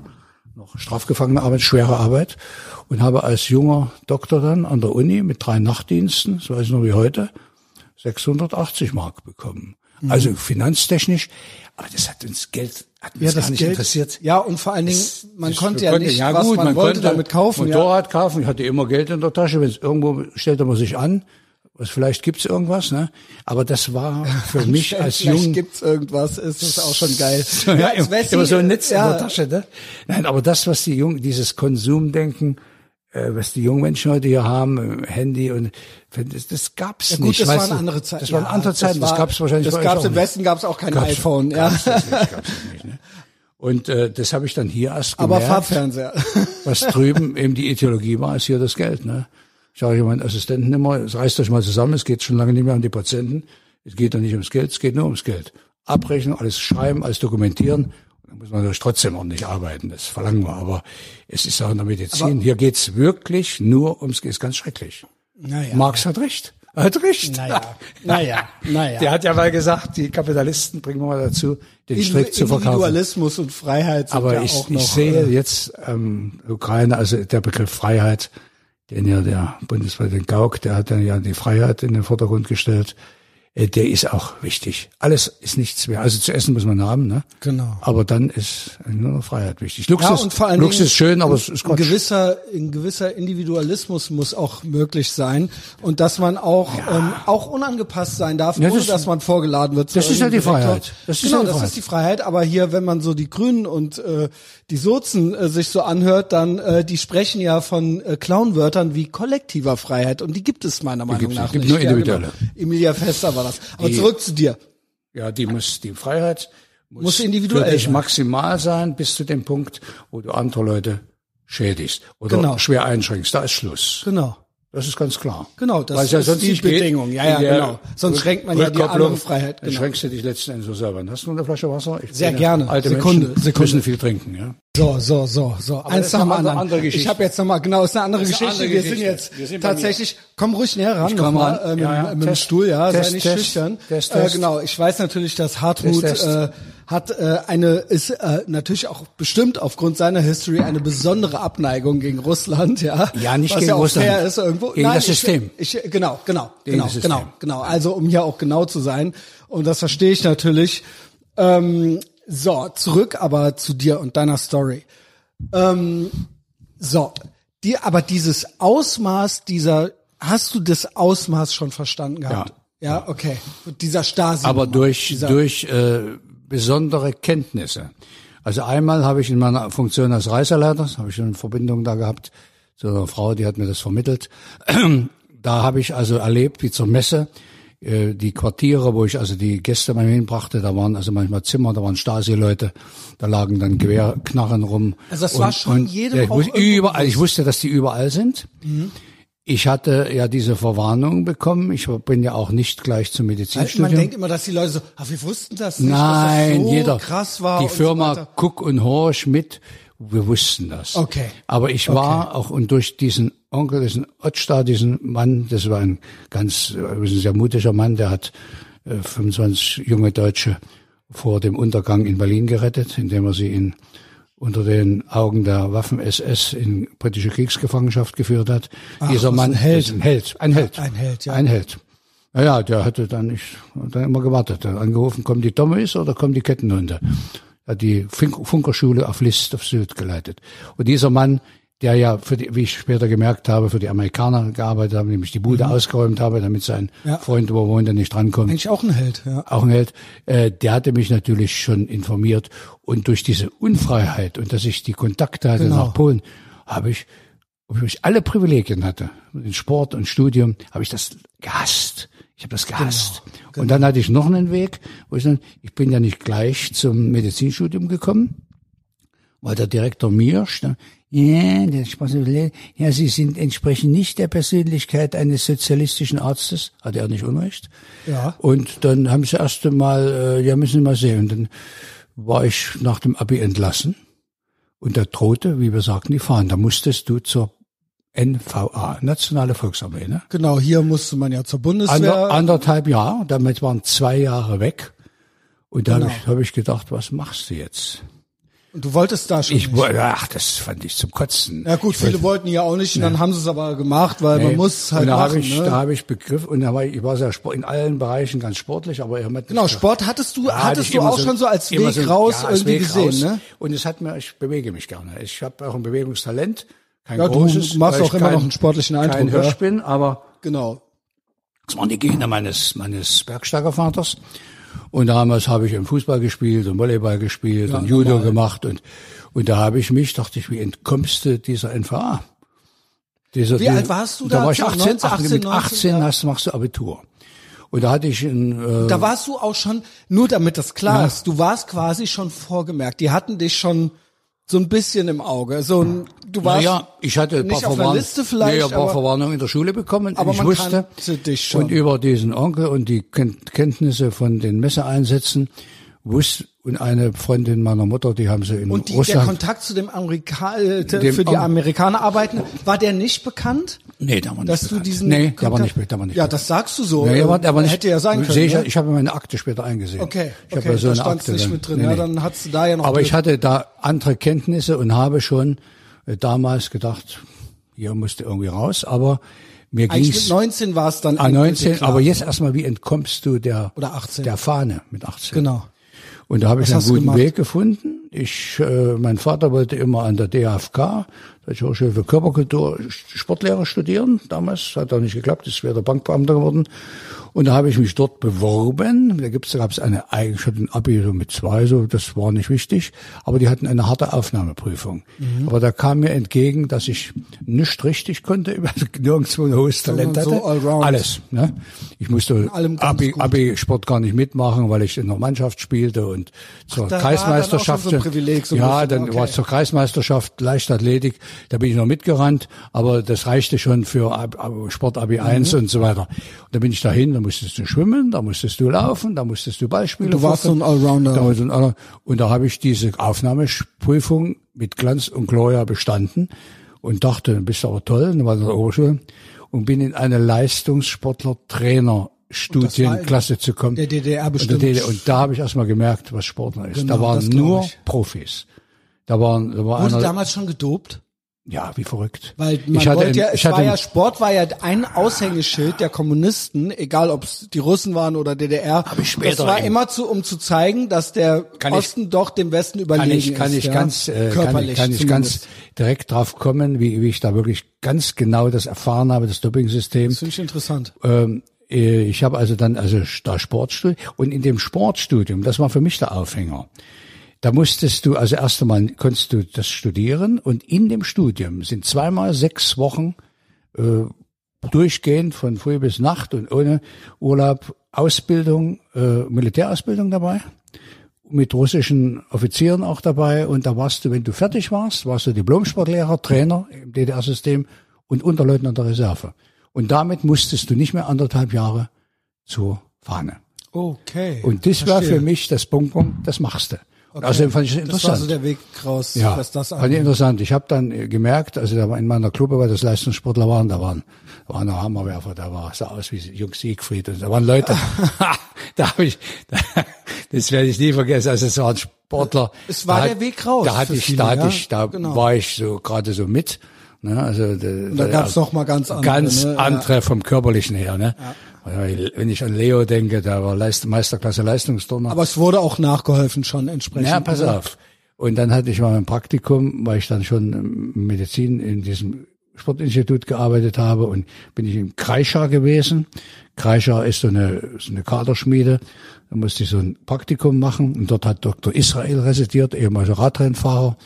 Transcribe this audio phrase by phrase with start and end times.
[0.55, 2.36] noch strafgefangene Arbeit, schwere Arbeit
[2.89, 6.72] und habe als junger Doktor dann an der Uni mit drei Nachtdiensten, das weiß ich
[6.72, 7.30] noch wie heute,
[8.03, 9.76] 680 Mark bekommen.
[10.07, 11.28] Also finanztechnisch,
[11.76, 13.26] aber das hat uns Geld, hat uns Mhm.
[13.28, 14.20] ja, gar das nicht Geld, interessiert.
[14.22, 15.01] Ja, und vor allen Dingen,
[15.38, 17.68] man Das- konnte wir ja nicht, was gut, man, wollte konnte damit kaufen.
[17.68, 17.76] Ja.
[17.78, 20.97] Motorrad kaufen, ich hatte immer Geld in der Tasche, wenn es irgendwo stellte man sich
[20.97, 21.26] an,
[21.80, 23.09] was vielleicht gibt's irgendwas, ne?
[23.45, 27.43] Aber das war für mich als Vielleicht jung gibt's irgendwas, ist das auch schon geil.
[27.65, 29.63] ja, als immer, Wessi, immer so ein Netz ja, in der Tasche, ne?
[30.07, 32.57] Nein, aber das, was die Jungen, dieses Konsumdenken,
[33.11, 35.71] äh, was die jungen Menschen heute hier haben, äh, Handy und
[36.15, 37.41] das, das gab's Ja, gut, nicht.
[37.41, 38.21] das weißt waren andere Zeiten.
[38.23, 38.99] Das waren Ja, andere Zeiten.
[38.99, 40.15] Das, war- gab's wahrscheinlich Das gab's im.
[40.15, 41.69] Westen gab's auch kein Gab's- iPhone, ja.
[41.69, 42.99] Gab's das nicht, gab's das nicht, ne?
[43.57, 45.53] Und äh, das habe ich dann hier erst Aber gemerkt.
[45.53, 46.13] Farbfernseher.
[46.63, 49.03] was drüben eben die Ideologie war, ist hier das Geld.
[49.05, 49.27] Ne?
[49.74, 52.63] Ich sage meinen Assistenten immer, es reißt euch mal zusammen, es geht schon lange nicht
[52.63, 53.43] mehr um die Patienten.
[53.86, 55.53] Es geht doch nicht ums Geld, es geht nur ums Geld.
[55.86, 57.93] Abrechnen, alles schreiben, alles dokumentieren.
[58.28, 60.53] Da muss man natürlich trotzdem ordentlich arbeiten, das verlangen wir.
[60.53, 60.84] Aber
[61.28, 65.05] es ist auch in der Medizin, hier geht's wirklich nur ums Geld, ist ganz schrecklich.
[65.36, 65.76] Naja.
[65.76, 66.53] Marx hat recht.
[66.76, 67.36] Er hat recht.
[67.36, 67.61] Naja,
[68.03, 68.99] naja, naja.
[68.99, 71.57] Der hat ja mal gesagt, die Kapitalisten bringen wir mal dazu,
[71.88, 72.67] den Strick zu verkaufen.
[72.67, 74.82] Individualismus und Freiheit sind Aber ja ich, auch ich noch.
[74.82, 78.30] sehe äh, jetzt ähm, Ukraine, also der Begriff Freiheit,
[78.90, 82.96] den ja der Bundespräsident Gauck, der hat dann ja die Freiheit in den Vordergrund gestellt,
[83.56, 84.89] der ist auch wichtig.
[85.00, 86.00] Alles ist nichts mehr.
[86.02, 87.24] Also zu essen muss man haben, ne?
[87.41, 87.76] Genau.
[87.82, 89.89] Aber dann ist nur noch Freiheit wichtig.
[89.89, 91.78] Luxus, ja, und vor allen Luxus Dingen ist schön, aber es ist ein Quatsch.
[91.80, 95.50] gewisser, ein gewisser Individualismus muss auch möglich sein
[95.82, 99.76] und dass man auch ähm, auch unangepasst sein darf, Ja, ohne ist- dass man vorgeladen
[99.76, 99.89] wird.
[99.89, 100.39] zu das ist ja die.
[100.41, 100.93] Freiheit.
[101.08, 101.68] Das ist genau, ja das Freiheit.
[101.70, 102.22] ist die Freiheit.
[102.22, 104.30] Aber hier, wenn man so die Grünen und äh,
[104.70, 109.08] die Sozen äh, sich so anhört, dann äh, die sprechen ja von äh, Clownwörtern wie
[109.08, 111.54] kollektiver Freiheit und die gibt es meiner Meinung nach nicht.
[111.54, 112.32] Gibt nur Ja, individuelle.
[112.39, 112.52] genau.
[112.64, 113.60] Emilia Fester war das.
[113.78, 114.58] Aber Die- zurück zu dir.
[115.14, 116.50] Ja, die muss, die Freiheit
[116.90, 119.82] muss, Muss individuell für maximal sein, bis zu dem Punkt,
[120.12, 121.00] wo du andere Leute
[121.46, 122.58] schädigst oder Genau.
[122.58, 123.34] schwer einschränkst.
[123.34, 124.02] Da ist Schluss.
[124.06, 124.38] Genau.
[124.72, 125.47] Das ist ganz klar.
[125.57, 126.53] Genau, das Weil es ja ist sonst die.
[126.53, 127.11] Bedingung.
[127.11, 127.80] Ja, ja, genau.
[127.95, 129.80] Sonst schränkt man ja die Rückkopplung, andere Freiheit, Dann genau.
[129.82, 131.03] schränkst du dich letzten Endes so selber.
[131.09, 131.99] Hast du eine Flasche Wasser?
[132.03, 132.70] Ich Sehr gerne.
[132.70, 133.61] Alte Sekunde, Menschen Sekunde.
[133.61, 134.53] müssen viel trinken, ja.
[134.78, 135.82] So, so, so, so.
[135.84, 136.57] das Eins ist nach dem anderen.
[136.59, 137.01] andere Geschichte.
[137.01, 138.63] Ich habe jetzt nochmal, genau, ist eine andere ist eine Geschichte.
[138.63, 139.11] andere Wir sind Geschichte.
[139.11, 141.57] jetzt Wir sind tatsächlich, komm ruhig näher ran, Ich komm ran.
[141.63, 142.15] äh, mit, Ja, ja.
[142.15, 143.78] mit dem Stuhl, ja, Test, sei nicht Test, schüchtern.
[143.89, 146.28] Test, Äh, genau, ich weiß natürlich, dass Hartmut Test, Test.
[146.28, 146.49] äh,
[146.90, 152.18] hat äh, eine, ist äh, natürlich auch bestimmt aufgrund seiner History eine besondere Abneigung gegen
[152.18, 153.12] Russland, ja.
[153.22, 154.08] Ja, nicht was gegen ja auch Russland.
[154.08, 154.72] Fair ist irgendwo.
[154.72, 155.52] Gegen Nein, das ich- System.
[155.58, 157.62] Ich, genau, genau, Gegen genau, genau, genau.
[157.62, 159.14] Also um hier auch genau zu sein.
[159.48, 160.84] Und das verstehe ich natürlich.
[161.38, 164.84] Ähm, so, zurück aber zu dir und deiner Story.
[165.54, 166.10] Ähm,
[166.80, 167.14] so,
[167.64, 172.54] die, aber dieses Ausmaß dieser, hast du das Ausmaß schon verstanden gehabt?
[172.80, 173.38] Ja, okay.
[173.80, 174.48] Dieser Stasi.
[174.48, 176.18] Aber durch, durch äh,
[176.50, 177.91] besondere Kenntnisse.
[178.43, 181.84] Also einmal habe ich in meiner Funktion als Reiseleiter, das habe ich schon eine Verbindung
[181.84, 182.32] da gehabt,
[182.76, 184.30] zu einer Frau, die hat mir das vermittelt.
[185.41, 187.30] Da habe ich also erlebt, wie zur Messe,
[187.80, 191.72] äh, die Quartiere, wo ich also die Gäste mal hinbrachte, da waren also manchmal Zimmer,
[191.72, 192.74] da waren Stasi-Leute,
[193.18, 194.95] da lagen dann Gewehrknarren rum.
[195.10, 198.50] Also das war schon jedem ja, ich überall, ich wusste, dass die überall sind.
[199.50, 201.72] Ich hatte ja diese Verwarnung bekommen.
[201.72, 203.95] Ich bin ja auch nicht gleich zum man Medizinstudium.
[203.95, 206.72] denkt immer, dass die Leute so, ah, wir wussten das nicht, Nein, dass das so
[206.72, 206.97] jeder.
[207.00, 207.60] krass war.
[207.60, 208.28] Die so Firma weiter.
[208.36, 209.60] Cook und Horsch mit,
[209.97, 210.95] wir wussten das.
[210.95, 211.32] Okay.
[211.47, 215.97] Aber ich war auch und durch diesen Onkel, diesen Ottstad, diesen Mann, das war ein
[216.30, 218.32] ganz, äh, ein sehr mutiger Mann, der hat
[218.86, 220.58] äh, 25 junge Deutsche
[221.10, 223.74] vor dem Untergang in Berlin gerettet, indem er sie in
[224.40, 228.70] unter den Augen der Waffen-SS in britische Kriegsgefangenschaft geführt hat.
[229.12, 229.92] Dieser was Mann ein Held.
[229.92, 231.34] ein Held, ein Held, Ein Held, ja.
[231.34, 231.78] ein Held.
[232.34, 234.66] Ja, ja, der hatte dann nicht, hat dann immer gewartet.
[234.66, 237.00] Hat angerufen, kommen die Dommeis oder kommen die Kettenhunde?
[237.66, 240.40] Er hat die Funk Funkerschule auf List auf Sylt geleitet.
[240.78, 241.42] Und dieser Mann,
[241.82, 245.32] der ja für die, wie ich später gemerkt habe, für die Amerikaner gearbeitet hat, nämlich
[245.32, 247.09] die Bude ausgeräumt habe, damit sein Mhm.
[247.09, 247.17] Ja.
[247.19, 249.43] Freund, wo er wohnte, nicht drankommt Eigentlich auch ein Held, ja.
[249.47, 249.93] auch ein Held,
[250.25, 252.49] äh, der hatte mich natürlich schon informiert
[252.82, 255.86] und durch diese Unfreiheit und dass ich die Kontakte hatte Genau.
[255.86, 256.21] nach Polen,
[256.65, 257.05] habe ich
[257.71, 262.09] obwohl ich alle Privilegien hatte, in Sport und Studium, habe ich das gehasst.
[262.36, 263.21] Ich habe das gehasst.
[263.25, 263.61] Genau, genau.
[263.61, 266.73] Und dann hatte ich noch einen Weg, wo ich dann, ich bin ja nicht gleich
[266.73, 268.47] zum Medizinstudium gekommen,
[269.41, 270.61] weil der Direktor Mirsch,
[271.12, 277.24] ja, der ja, Sie sind entsprechend nicht der Persönlichkeit eines sozialistischen Arztes, hat er nicht
[277.24, 277.70] Unrecht.
[278.05, 278.36] Ja.
[278.38, 281.22] Und dann haben sie erst einmal, äh, ja, müssen Sie mal sehen.
[281.22, 281.49] Und dann
[282.16, 283.95] war ich nach dem Abi entlassen
[284.80, 286.49] und da drohte, wie wir sagten, die Fahnen.
[286.49, 287.53] Da musstest du zur
[288.14, 290.22] NVA, Nationale Volksarmee, ne?
[290.30, 291.95] Genau, hier musste man ja zur Bundeswehr.
[291.95, 294.93] Ander, anderthalb Jahre, damit waren zwei Jahre weg.
[295.70, 296.10] Und da genau.
[296.10, 298.03] habe ich, hab ich gedacht, was machst du jetzt?
[298.72, 299.57] Und du wolltest da schon.
[299.57, 301.65] Ich wollte, ach, das fand ich zum Kotzen.
[301.67, 303.76] Ja gut, ich viele wollte, wollten ja auch nicht, und dann haben sie es aber
[303.76, 304.43] gemacht, weil nee.
[304.45, 305.32] man muss halt und da machen.
[305.32, 305.65] Hab ich, ne?
[305.65, 308.57] Da habe ich Begriff und da war ich, ich war sehr in allen Bereichen ganz
[308.57, 311.93] sportlich, aber immer genau Sport hattest du, hattest du auch so, schon so als Weg
[311.93, 313.22] so, raus ja, irgendwie Weg gesehen, raus.
[313.22, 313.41] ne?
[313.57, 315.20] Und es hat mir, ich bewege mich gerne.
[315.20, 316.67] Ich habe auch ein Bewegungstalent,
[317.05, 317.74] kein ja, großes.
[317.74, 319.17] Du machst auch immer kein, noch einen sportlichen Eindruck.
[319.17, 320.84] Kein Hirsch bin, aber genau.
[321.65, 324.17] Das waren die Gene meines meines Bergsteigervaters.
[324.91, 328.25] Und damals habe ich im Fußball gespielt und Volleyball gespielt ja, und Judo normal.
[328.25, 328.82] gemacht und
[329.34, 332.23] und da habe ich mich, dachte ich, wie entkommst du dieser NVA?
[333.36, 334.39] Dieser, wie alt warst du da?
[334.39, 337.03] Da war ich 18, 19, 18 mit 18 19, hast, machst du Abitur.
[337.69, 341.01] Und da hatte ich ein, äh, Da warst du auch schon, nur damit das klar
[341.01, 341.05] ja.
[341.05, 342.99] ist, du warst quasi schon vorgemerkt.
[342.99, 343.91] Die hatten dich schon
[344.50, 345.62] so ein bisschen im Auge.
[345.62, 349.39] So ein, du warst naja, ich hatte ein paar, Verwarn nee, ein paar Verwarnungen in
[349.39, 350.18] der Schule bekommen.
[350.18, 350.88] Aber ich man wusste
[351.26, 351.64] dich schon.
[351.64, 355.50] und über diesen Onkel und die Kenntnisse von den Messeeinsätzen
[356.04, 359.22] wusste und eine Freundin meiner Mutter, die haben sie in und die, Russland.
[359.22, 363.80] der Kontakt zu dem Amerika äh, dem für die Amerikaner arbeiten, war der nicht bekannt?
[363.99, 364.80] Nee, da war nicht dass bekannt.
[364.80, 367.05] Du diesen nee, der war nicht, der war nicht Ja, das sagst du so.
[367.05, 368.38] Nee, aber, aber nicht, hätte ja sein können.
[368.38, 368.63] Ich, ne?
[368.63, 370.01] ich habe meine Akte später eingesehen.
[370.01, 371.51] Okay, ich okay, habe so da Akte nicht dann.
[371.51, 371.78] mit drin.
[371.80, 371.89] Nee, nee.
[371.91, 372.86] Ja, dann hat's da ja noch.
[372.86, 375.57] Aber ich hatte da andere Kenntnisse und habe schon
[376.05, 377.20] äh, damals gedacht,
[377.76, 379.20] hier musste irgendwie raus, aber
[379.72, 380.30] mir Eigentlich ging's.
[380.30, 381.17] mit 19 war es dann.
[381.17, 384.24] Ah, 19, klar, aber jetzt erstmal, wie entkommst du der, oder 18.
[384.24, 385.36] der Fahne mit 18?
[385.36, 385.65] Genau.
[386.30, 388.07] Und da habe ich einen guten Weg gefunden.
[388.11, 391.07] Ich, äh, mein Vater wollte immer an der Deutsche
[391.50, 394.20] Hochschule für Körperkultur, Sportlehrer studieren.
[394.30, 396.68] Damals hat auch nicht geklappt, ist später Bankbeamter geworden.
[397.34, 399.18] Und da habe ich mich dort beworben.
[399.18, 400.04] Da gibt's, da gab es eine
[400.38, 402.91] schon ein Abi so mit zwei, so das war nicht wichtig,
[403.24, 405.04] aber die hatten eine harte Aufnahmeprüfung.
[405.18, 405.47] Mhm.
[405.47, 407.14] Aber da kam mir entgegen, dass ich
[407.45, 408.62] nicht richtig konnte,
[409.00, 410.30] nirgendwo ein hohes Talent hatte.
[410.30, 411.22] So Alles.
[411.32, 411.54] Ne?
[412.00, 416.32] Ich musste Abi, Abi Sport gar nicht mitmachen, weil ich in der Mannschaft spielte und
[416.68, 417.84] zur Ach, Kreismeisterschaft.
[417.84, 419.16] So Privileg, so ja, dann okay.
[419.16, 421.20] war es zur Kreismeisterschaft Leichtathletik.
[421.50, 424.30] Da bin ich noch mitgerannt, aber das reichte schon für
[424.70, 425.60] Sport Abi 1 mhm.
[425.60, 426.08] und so weiter.
[426.10, 429.62] Und da bin ich dahin da musstest du schwimmen, da musstest du laufen, da musstest
[429.62, 431.14] du Beispiele Du warst so ein Allrounder.
[431.14, 431.74] Da
[432.04, 436.30] und da habe ich diese Aufnahmeprüfung mit Glanz und Gloria bestanden
[436.82, 439.00] und dachte, bist du aber toll, dann war in der Oberschule
[439.52, 443.76] und bin in eine Leistungssportler-Trainer Studienklasse zu kommen.
[443.76, 444.64] Der DDR bestimmt.
[444.64, 446.78] Und, und da habe ich erstmal gemerkt, was Sportler ist.
[446.78, 448.46] Genau, da waren nur Profis.
[449.08, 451.02] Da waren, da war Wurde einer, damals schon gedopt?
[451.52, 452.36] Ja, wie verrückt.
[452.38, 455.80] Weil man ich hatte, wollte ja, es ich war ja Sport war ja ein Aushängeschild
[455.80, 458.86] der Kommunisten, egal ob es die Russen waren oder DDR.
[458.88, 462.52] Aber später das war immer zu, um zu zeigen, dass der Osten ich, doch dem
[462.52, 463.58] Westen überlegen kann ich, kann ist.
[463.58, 463.74] Ich ja?
[463.74, 465.47] ganz, äh, Körperlich kann, ich, kann ich ganz
[465.78, 470.10] direkt drauf kommen, wie, wie ich da wirklich ganz genau das erfahren habe, das Doping-System.
[470.10, 470.93] Das finde ich interessant.
[471.04, 475.70] Ähm, äh, ich habe also dann also da Sportstudium und in dem Sportstudium, das war
[475.70, 476.70] für mich der Aufhänger.
[477.42, 481.86] Da musstest du, also erst einmal konntest du das studieren und in dem Studium sind
[481.86, 483.16] zweimal sechs Wochen
[483.78, 484.04] äh,
[484.72, 486.82] durchgehend von früh bis Nacht und ohne
[487.20, 490.42] Urlaub Ausbildung, äh, Militärausbildung dabei,
[491.30, 495.34] mit russischen Offizieren auch dabei und da warst du, wenn du fertig warst, warst du
[495.34, 497.68] Diplomsportlehrer, Trainer im DDR-System
[498.08, 499.34] und Unterleutnant der Reserve.
[499.72, 501.90] Und damit musstest du nicht mehr anderthalb Jahre
[502.46, 503.38] zur Fahne.
[503.72, 504.42] Okay.
[504.44, 506.78] Und das war für mich das Bonbon, das machst du.
[507.20, 507.28] Okay.
[507.28, 508.03] Außerdem fand ich es interessant.
[508.03, 509.82] Das war so der Weg raus, ja, was das angeht.
[509.82, 510.41] Fand ich interessant.
[510.41, 513.82] Ich habe dann gemerkt, also da war in meiner Club, weil das Leistungssportler waren, da
[513.82, 514.03] waren,
[514.47, 517.76] da war ein Hammerwerfer, da war, sah aus wie Jungs Siegfried und da waren Leute,
[518.78, 519.57] da habe ich, da,
[520.32, 522.51] das werde ich nie vergessen, also es waren Sportler.
[522.70, 523.65] Es war der hat, Weg raus.
[523.65, 525.13] Da hatte ich, viele, da hatte ich, da genau.
[525.13, 526.59] war ich so gerade so mit.
[527.01, 529.57] Ne, also da, da gab's noch mal ganz andere, ganz ne?
[529.57, 530.01] andere ja.
[530.01, 530.97] vom körperlichen her.
[530.97, 531.15] Ne?
[531.17, 531.36] Ja.
[531.66, 535.12] Wenn ich an Leo denke, der war Leist Meisterklasse Leistungsturner.
[535.12, 537.10] Aber es wurde auch nachgeholfen schon entsprechend.
[537.10, 537.78] Ja, pass auf.
[538.18, 543.26] Und dann hatte ich mal ein Praktikum, weil ich dann schon Medizin in diesem Sportinstitut
[543.26, 546.05] gearbeitet habe und bin ich im Kreischer gewesen.
[546.55, 548.80] Kreischer ist so eine, so eine Kaderschmiede.
[549.30, 551.74] Da musste ich so ein Praktikum machen und dort hat Dr.
[551.74, 553.97] Israel residiert, ehemaliger Radrennfahrer.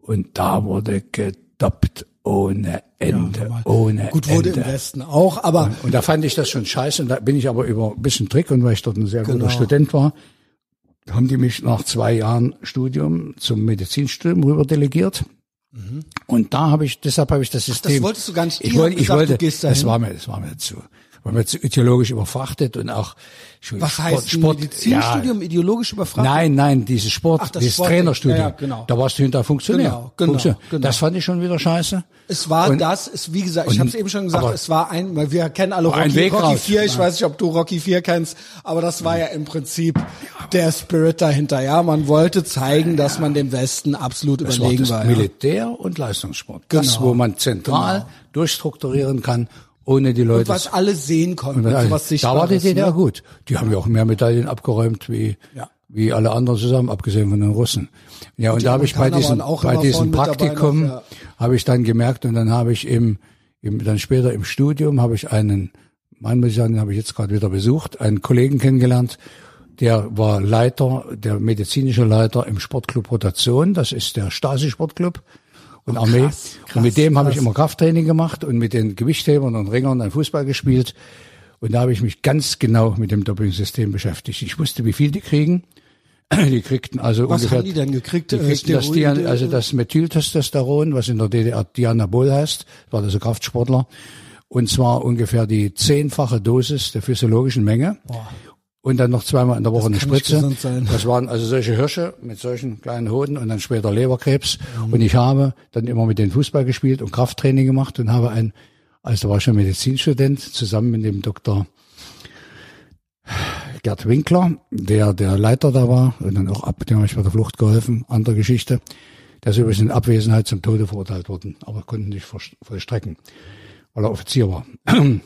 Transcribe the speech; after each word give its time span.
Und 0.00 0.38
da 0.38 0.64
wurde 0.64 1.02
gedoppt 1.02 2.06
ohne 2.24 2.82
Ende, 2.98 3.48
ja, 3.48 3.62
ohne 3.64 4.06
Gut 4.06 4.28
wurde 4.28 4.50
Ende. 4.50 4.60
im 4.60 4.66
Westen 4.66 5.02
auch, 5.02 5.42
aber 5.42 5.64
und, 5.64 5.84
und, 5.84 5.94
da 5.94 6.02
fand 6.02 6.24
ich 6.24 6.34
das 6.34 6.48
schon 6.48 6.64
scheiße. 6.64 7.02
Und 7.02 7.08
da 7.08 7.18
bin 7.20 7.36
ich 7.36 7.48
aber 7.48 7.64
über 7.64 7.92
ein 7.92 8.02
bisschen 8.02 8.28
Trick 8.28 8.50
und 8.50 8.62
weil 8.62 8.74
ich 8.74 8.82
dort 8.82 8.96
ein 8.96 9.06
sehr 9.06 9.22
genau. 9.22 9.38
guter 9.38 9.50
Student 9.50 9.92
war, 9.92 10.14
haben 11.10 11.26
die 11.26 11.36
mich 11.36 11.62
nach 11.62 11.82
zwei 11.82 12.12
Jahren 12.12 12.54
Studium 12.62 13.34
zum 13.38 13.64
Medizinstudium 13.64 14.44
rüber 14.44 14.64
delegiert. 14.64 15.24
Mhm. 15.72 16.04
Und 16.26 16.54
da 16.54 16.70
habe 16.70 16.84
ich, 16.84 17.00
deshalb 17.00 17.32
habe 17.32 17.42
ich 17.42 17.50
das 17.50 17.66
System. 17.66 17.90
Ach, 17.90 17.94
das 17.94 18.02
wolltest 18.02 18.28
du 18.28 18.32
gar 18.34 18.44
nicht. 18.44 18.62
Ich 18.62 18.74
wollte, 18.76 19.00
ich 19.00 19.08
wollte, 19.08 19.36
das 19.36 19.84
war 19.84 19.98
mir, 19.98 20.12
das 20.12 20.28
war 20.28 20.38
mir 20.38 20.56
zu 20.56 20.76
weil 21.24 21.32
man 21.32 21.46
zu 21.46 21.58
ideologisch 21.58 22.10
überfrachtet 22.10 22.76
und 22.76 22.90
auch 22.90 23.14
Was 23.70 23.92
Sport, 23.92 23.98
heißt 23.98 24.30
Sport, 24.30 24.60
Medizinstudium 24.60 25.38
ja. 25.38 25.44
ideologisch 25.44 25.92
überfrachtet? 25.92 26.32
Nein, 26.32 26.54
nein, 26.54 26.84
dieses 26.84 27.12
Sport, 27.12 27.42
Ach, 27.44 27.50
das 27.50 27.60
dieses 27.60 27.74
Sport, 27.74 27.90
Trainerstudium. 27.90 28.40
Ja, 28.40 28.50
genau. 28.50 28.84
Da 28.88 28.98
warst 28.98 29.18
du 29.18 29.22
hinter 29.22 29.44
Funktionär. 29.44 29.90
Genau, 29.90 30.12
genau, 30.16 30.32
Funktionär. 30.32 30.58
genau. 30.70 30.82
Das 30.82 30.96
fand 30.96 31.16
ich 31.16 31.24
schon 31.24 31.40
wieder 31.40 31.58
scheiße. 31.58 32.02
Es 32.26 32.50
war 32.50 32.70
und, 32.70 32.80
das, 32.80 33.06
ist 33.06 33.32
wie 33.32 33.42
gesagt, 33.42 33.70
ich 33.70 33.78
habe 33.78 33.88
es 33.88 33.94
eben 33.94 34.08
schon 34.08 34.24
gesagt, 34.24 34.52
es 34.54 34.68
war 34.68 34.90
ein, 34.90 35.14
weil 35.14 35.30
wir 35.30 35.48
kennen 35.50 35.72
alle 35.72 35.88
Rocky, 35.88 36.28
Rocky 36.28 36.56
4, 36.56 36.84
ich 36.84 36.98
weiß 36.98 37.14
nicht, 37.14 37.24
ob 37.24 37.38
du 37.38 37.50
Rocky 37.50 37.78
4 37.78 38.02
kennst, 38.02 38.36
aber 38.64 38.80
das 38.80 39.04
war 39.04 39.18
ja 39.18 39.26
im 39.26 39.44
Prinzip 39.44 40.00
der 40.52 40.72
Spirit 40.72 41.20
dahinter. 41.20 41.60
Ja, 41.60 41.82
man 41.82 42.08
wollte 42.08 42.42
zeigen, 42.42 42.96
dass 42.96 43.18
man 43.18 43.34
dem 43.34 43.52
Westen 43.52 43.94
absolut 43.94 44.40
das 44.40 44.56
überlegen 44.56 44.88
war. 44.88 45.00
war 45.00 45.04
Militär 45.04 45.68
und 45.78 45.98
Leistungssport. 45.98 46.68
Genau. 46.68 46.82
Das, 46.82 47.00
wo 47.00 47.14
man 47.14 47.36
zentral 47.36 48.00
genau. 48.00 48.10
durchstrukturieren 48.32 49.22
kann 49.22 49.48
ohne 49.84 50.14
die 50.14 50.22
Leute. 50.22 50.40
Und 50.40 50.48
was 50.48 50.72
alle 50.72 50.94
sehen 50.94 51.36
konnten, 51.36 51.66
und 51.66 51.90
was 51.90 52.08
Da 52.08 52.34
war 52.34 52.48
die 52.48 52.58
DDR 52.58 52.88
ne? 52.88 52.92
gut. 52.92 53.22
Die 53.48 53.56
haben 53.56 53.70
ja 53.70 53.78
auch 53.78 53.86
mehr 53.86 54.04
Medaillen 54.04 54.46
abgeräumt 54.46 55.08
wie, 55.08 55.36
ja. 55.54 55.70
wie 55.88 56.12
alle 56.12 56.30
anderen 56.30 56.58
zusammen, 56.58 56.88
abgesehen 56.88 57.30
von 57.30 57.40
den 57.40 57.50
Russen. 57.50 57.88
Ja, 58.36 58.50
und, 58.50 58.58
und 58.58 58.64
da 58.64 58.72
habe 58.72 58.84
ich 58.84 58.94
bei 58.94 59.10
diesem, 59.10 59.38
bei 59.62 59.76
diesem 59.76 60.10
Praktikum, 60.10 60.86
ja. 60.86 61.02
habe 61.36 61.56
ich 61.56 61.64
dann 61.64 61.84
gemerkt 61.84 62.24
und 62.24 62.34
dann 62.34 62.50
habe 62.50 62.72
ich 62.72 62.86
im, 62.86 63.18
im, 63.60 63.82
dann 63.82 63.98
später 63.98 64.32
im 64.32 64.44
Studium 64.44 65.00
habe 65.00 65.14
ich 65.14 65.32
einen, 65.32 65.72
Mann 66.18 66.40
muss 66.40 66.50
ich 66.50 66.56
sagen, 66.56 66.74
den 66.74 66.80
habe 66.80 66.92
ich 66.92 66.98
jetzt 66.98 67.14
gerade 67.14 67.34
wieder 67.34 67.48
besucht, 67.48 68.00
einen 68.00 68.22
Kollegen 68.22 68.58
kennengelernt, 68.58 69.18
der 69.80 70.16
war 70.16 70.40
Leiter, 70.40 71.06
der 71.12 71.40
medizinische 71.40 72.04
Leiter 72.04 72.46
im 72.46 72.60
Sportclub 72.60 73.10
Rotation, 73.10 73.74
das 73.74 73.90
ist 73.90 74.16
der 74.16 74.30
Stasi-Sportclub 74.30 75.22
und 75.84 75.96
oh, 75.96 76.02
Armee. 76.02 76.20
Krass, 76.20 76.58
krass, 76.66 76.76
und 76.76 76.82
mit 76.82 76.96
dem 76.96 77.18
habe 77.18 77.30
ich 77.30 77.36
immer 77.36 77.52
Krafttraining 77.52 78.04
gemacht 78.04 78.44
und 78.44 78.58
mit 78.58 78.72
den 78.72 78.94
Gewichthebern 78.94 79.56
und 79.56 79.68
Ringern 79.68 79.98
dann 79.98 80.10
Fußball 80.10 80.44
gespielt. 80.44 80.94
Und 81.60 81.72
da 81.72 81.80
habe 81.80 81.92
ich 81.92 82.02
mich 82.02 82.22
ganz 82.22 82.58
genau 82.58 82.94
mit 82.96 83.10
dem 83.10 83.24
Doping-System 83.24 83.92
beschäftigt. 83.92 84.42
Ich 84.42 84.58
wusste, 84.58 84.84
wie 84.84 84.92
viel 84.92 85.10
die 85.10 85.20
kriegen. 85.20 85.64
Die 86.32 86.62
kriegten 86.62 86.98
also 86.98 87.28
was 87.28 87.42
ungefähr. 87.42 87.58
Was 87.58 87.64
haben 87.64 87.68
die 87.68 87.74
denn 87.74 87.92
gekriegt? 87.92 88.32
Die 88.32 88.38
kriegten 88.38 88.72
das 88.72 88.90
Dian, 88.90 89.26
also 89.26 89.46
das 89.48 89.74
Methyltestosteron, 89.74 90.94
was 90.94 91.08
in 91.08 91.18
der 91.18 91.28
DDR 91.28 91.62
Dianabol 91.62 92.32
heißt, 92.32 92.64
war 92.90 93.02
das 93.02 93.12
ein 93.12 93.20
Kraftsportler. 93.20 93.86
Und 94.48 94.70
zwar 94.70 95.04
ungefähr 95.04 95.46
die 95.46 95.74
zehnfache 95.74 96.40
Dosis 96.40 96.92
der 96.92 97.02
physiologischen 97.02 97.64
Menge. 97.64 97.98
Boah 98.06 98.30
und 98.82 98.96
dann 98.96 99.10
noch 99.10 99.22
zweimal 99.24 99.56
in 99.56 99.62
der 99.62 99.72
Woche 99.72 99.90
das 99.90 100.02
eine 100.02 100.18
Spritze. 100.18 100.56
Das 100.90 101.06
waren 101.06 101.28
also 101.28 101.46
solche 101.46 101.74
Hirsche 101.74 102.14
mit 102.20 102.38
solchen 102.38 102.80
kleinen 102.80 103.10
Hoden 103.10 103.38
und 103.38 103.48
dann 103.48 103.60
später 103.60 103.92
Leberkrebs. 103.92 104.58
Mhm. 104.86 104.92
Und 104.92 105.00
ich 105.00 105.14
habe 105.14 105.54
dann 105.70 105.86
immer 105.86 106.04
mit 106.04 106.18
den 106.18 106.32
Fußball 106.32 106.64
gespielt 106.64 107.00
und 107.00 107.12
Krafttraining 107.12 107.64
gemacht 107.64 107.98
und 108.00 108.10
habe 108.10 108.30
ein, 108.30 108.52
also 109.02 109.28
da 109.28 109.32
war 109.32 109.40
schon 109.40 109.54
Medizinstudent, 109.54 110.40
zusammen 110.40 110.90
mit 110.90 111.04
dem 111.04 111.22
Doktor 111.22 111.66
Gerd 113.84 114.06
Winkler, 114.06 114.56
der 114.70 115.14
der 115.14 115.38
Leiter 115.38 115.70
da 115.70 115.88
war 115.88 116.14
und 116.20 116.34
dann 116.34 116.48
auch 116.48 116.64
ab, 116.64 116.84
dem 116.86 116.98
habe 116.98 117.06
ich 117.06 117.14
bei 117.14 117.22
der 117.22 117.30
Flucht 117.30 117.58
geholfen, 117.58 118.04
andere 118.08 118.34
Geschichte. 118.34 118.80
Der 119.44 119.52
ist 119.52 119.58
übrigens 119.58 119.80
in 119.80 119.90
Abwesenheit 119.90 120.48
zum 120.48 120.60
Tode 120.60 120.86
verurteilt 120.88 121.28
worden, 121.28 121.56
aber 121.64 121.82
konnte 121.82 122.08
nicht 122.08 122.24
vollstrecken, 122.24 123.16
weil 123.94 124.04
er 124.04 124.10
Offizier 124.10 124.48
war. 124.48 124.66
Okay. 124.86 125.20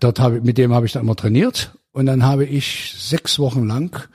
Dort 0.00 0.20
habe, 0.20 0.40
mit 0.40 0.56
dem 0.56 0.72
habe 0.72 0.86
ich 0.86 0.92
dann 0.92 1.02
immer 1.02 1.16
trainiert 1.16 1.76
und 1.96 2.04
dann 2.04 2.24
habe 2.24 2.44
ich 2.44 2.94
sechs 2.98 3.38
Wochen 3.38 3.66
lang 3.66 4.06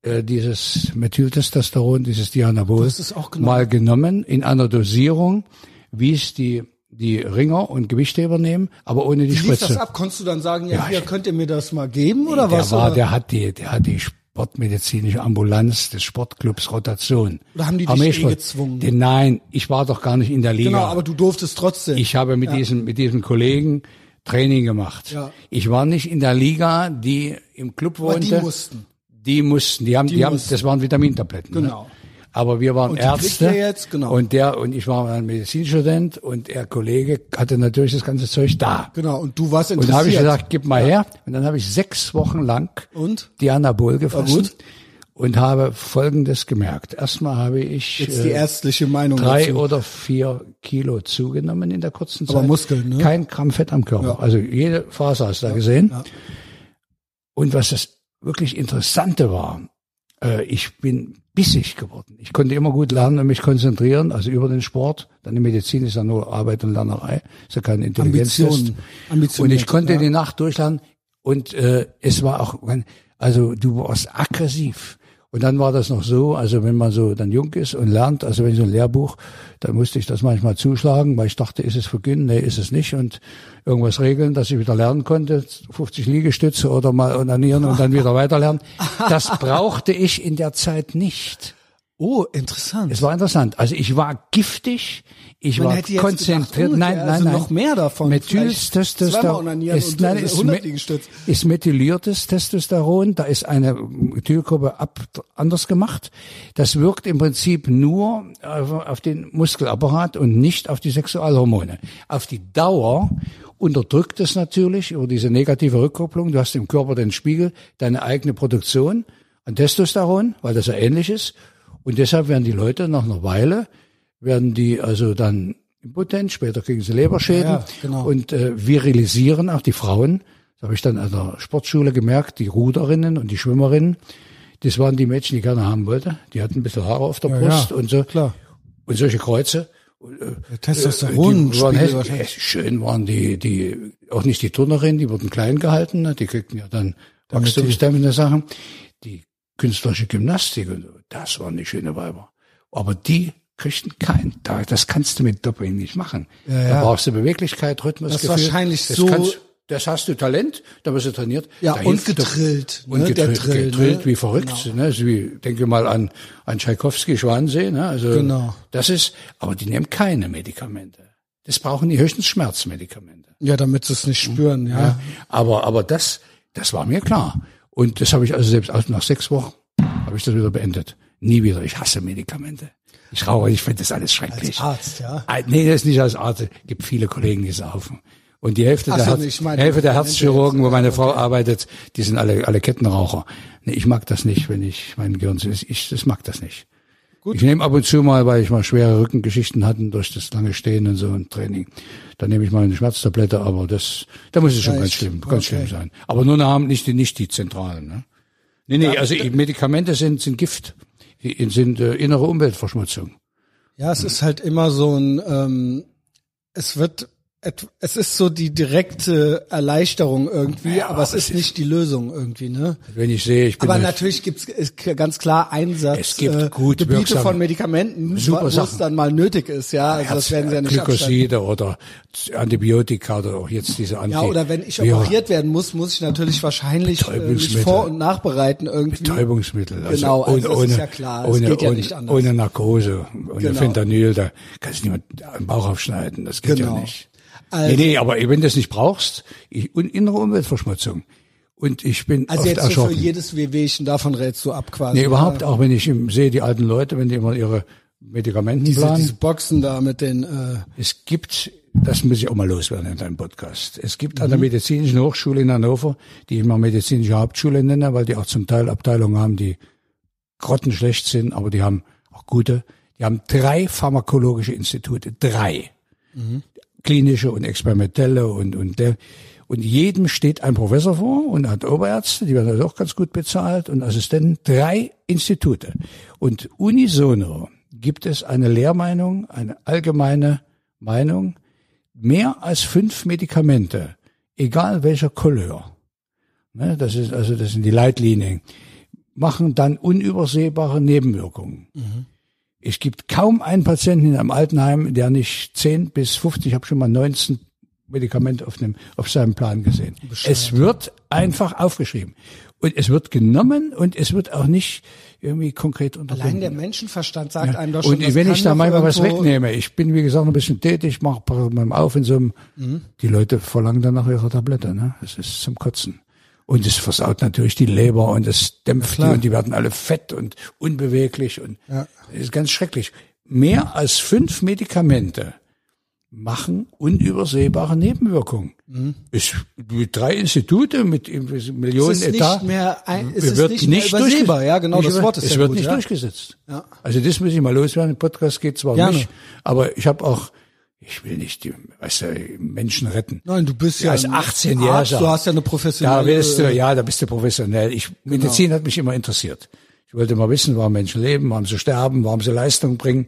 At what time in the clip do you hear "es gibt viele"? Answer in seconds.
186.42-187.06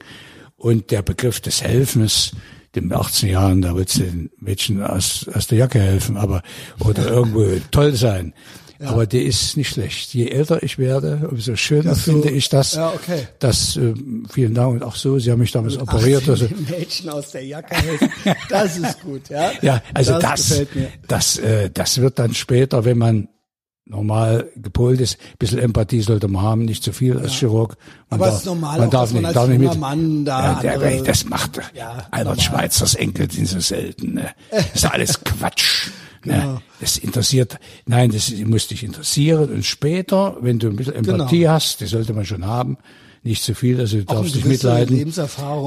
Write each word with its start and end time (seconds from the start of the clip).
Und 0.56 0.90
der 0.90 1.02
Begriff 1.02 1.40
des 1.40 1.62
Helfens, 1.62 2.32
dem 2.74 2.92
18 2.92 3.28
Jahren, 3.28 3.62
da 3.62 3.74
willst 3.76 3.98
du 3.98 4.04
den 4.04 4.30
Mädchen 4.38 4.82
aus, 4.82 5.26
aus 5.32 5.46
der 5.46 5.58
Jacke 5.58 5.80
helfen, 5.80 6.16
aber, 6.16 6.42
oder 6.78 7.08
irgendwo 7.08 7.44
toll 7.70 7.94
sein. 7.94 8.34
Ja. 8.80 8.90
Aber 8.90 9.06
die 9.06 9.22
ist 9.22 9.56
nicht 9.56 9.70
schlecht. 9.70 10.12
Je 10.14 10.28
älter 10.28 10.62
ich 10.62 10.78
werde, 10.78 11.28
umso 11.30 11.56
schöner 11.56 11.94
so, 11.94 12.12
finde 12.12 12.30
ich 12.30 12.48
das. 12.48 12.74
Ja, 12.74 12.92
okay. 12.92 13.26
Das, 13.38 13.76
äh, 13.76 13.94
vielen 14.30 14.54
Dank 14.54 14.74
und 14.74 14.82
auch 14.82 14.96
so, 14.96 15.18
Sie 15.18 15.30
haben 15.30 15.38
mich 15.38 15.52
damals 15.52 15.76
und 15.76 15.82
operiert. 15.82 16.28
Also 16.28 16.46
Mädchen 16.68 17.08
aus 17.10 17.30
der 17.30 17.44
Jacke 17.44 17.74
helfen. 17.74 18.10
Das 18.48 18.76
ist 18.76 19.00
gut, 19.00 19.28
ja. 19.28 19.50
Ja, 19.62 19.82
also 19.94 20.18
das, 20.18 20.48
das, 20.48 20.60
das, 21.08 21.38
äh, 21.38 21.70
das 21.70 21.98
wird 21.98 22.18
dann 22.18 22.34
später, 22.34 22.84
wenn 22.84 22.98
man 22.98 23.28
normal 23.86 24.50
gepolt 24.56 25.00
ist. 25.00 25.18
Ein 25.18 25.38
bisschen 25.38 25.58
Empathie 25.58 26.00
sollte 26.00 26.28
man 26.28 26.42
haben, 26.42 26.64
nicht 26.64 26.82
zu 26.82 26.92
viel 26.92 27.18
als 27.18 27.32
Chirurg. 27.32 27.76
Man 28.10 28.20
Aber 28.20 28.30
es 28.30 28.38
ist 28.38 28.46
normal, 28.46 28.78
man 28.78 28.88
auch, 28.88 28.92
darf 28.92 29.12
nicht, 29.12 29.36
darf 29.36 29.48
nicht 29.48 29.60
mit. 29.60 29.78
Mann 29.78 30.24
da 30.24 30.60
ja, 30.62 30.76
der, 30.76 31.02
das 31.02 31.24
macht 31.24 31.60
ja, 31.74 32.06
Albert 32.10 32.36
normal. 32.36 32.40
Schweitzers 32.40 32.94
Enkel 32.94 33.30
sind 33.30 33.46
so 33.46 33.60
selten. 33.60 34.14
Ne? 34.14 34.30
Das 34.50 34.74
ist 34.74 34.84
alles 34.84 35.24
Quatsch. 35.24 35.90
Ne? 36.26 36.34
Genau. 36.34 36.60
Das 36.80 36.98
interessiert, 36.98 37.58
nein, 37.86 38.10
das 38.10 38.30
muss 38.44 38.68
dich 38.68 38.84
interessieren 38.84 39.50
und 39.50 39.64
später, 39.64 40.36
wenn 40.40 40.58
du 40.58 40.68
ein 40.68 40.76
bisschen 40.76 40.94
Empathie 40.94 41.40
genau. 41.40 41.52
hast, 41.52 41.80
die 41.80 41.86
sollte 41.86 42.12
man 42.12 42.26
schon 42.26 42.44
haben, 42.44 42.76
nicht 43.22 43.42
zu 43.42 43.54
viel, 43.54 43.80
also 43.80 43.98
du 43.98 44.04
darfst 44.04 44.34
dich 44.34 44.44
mitleiden, 44.44 45.12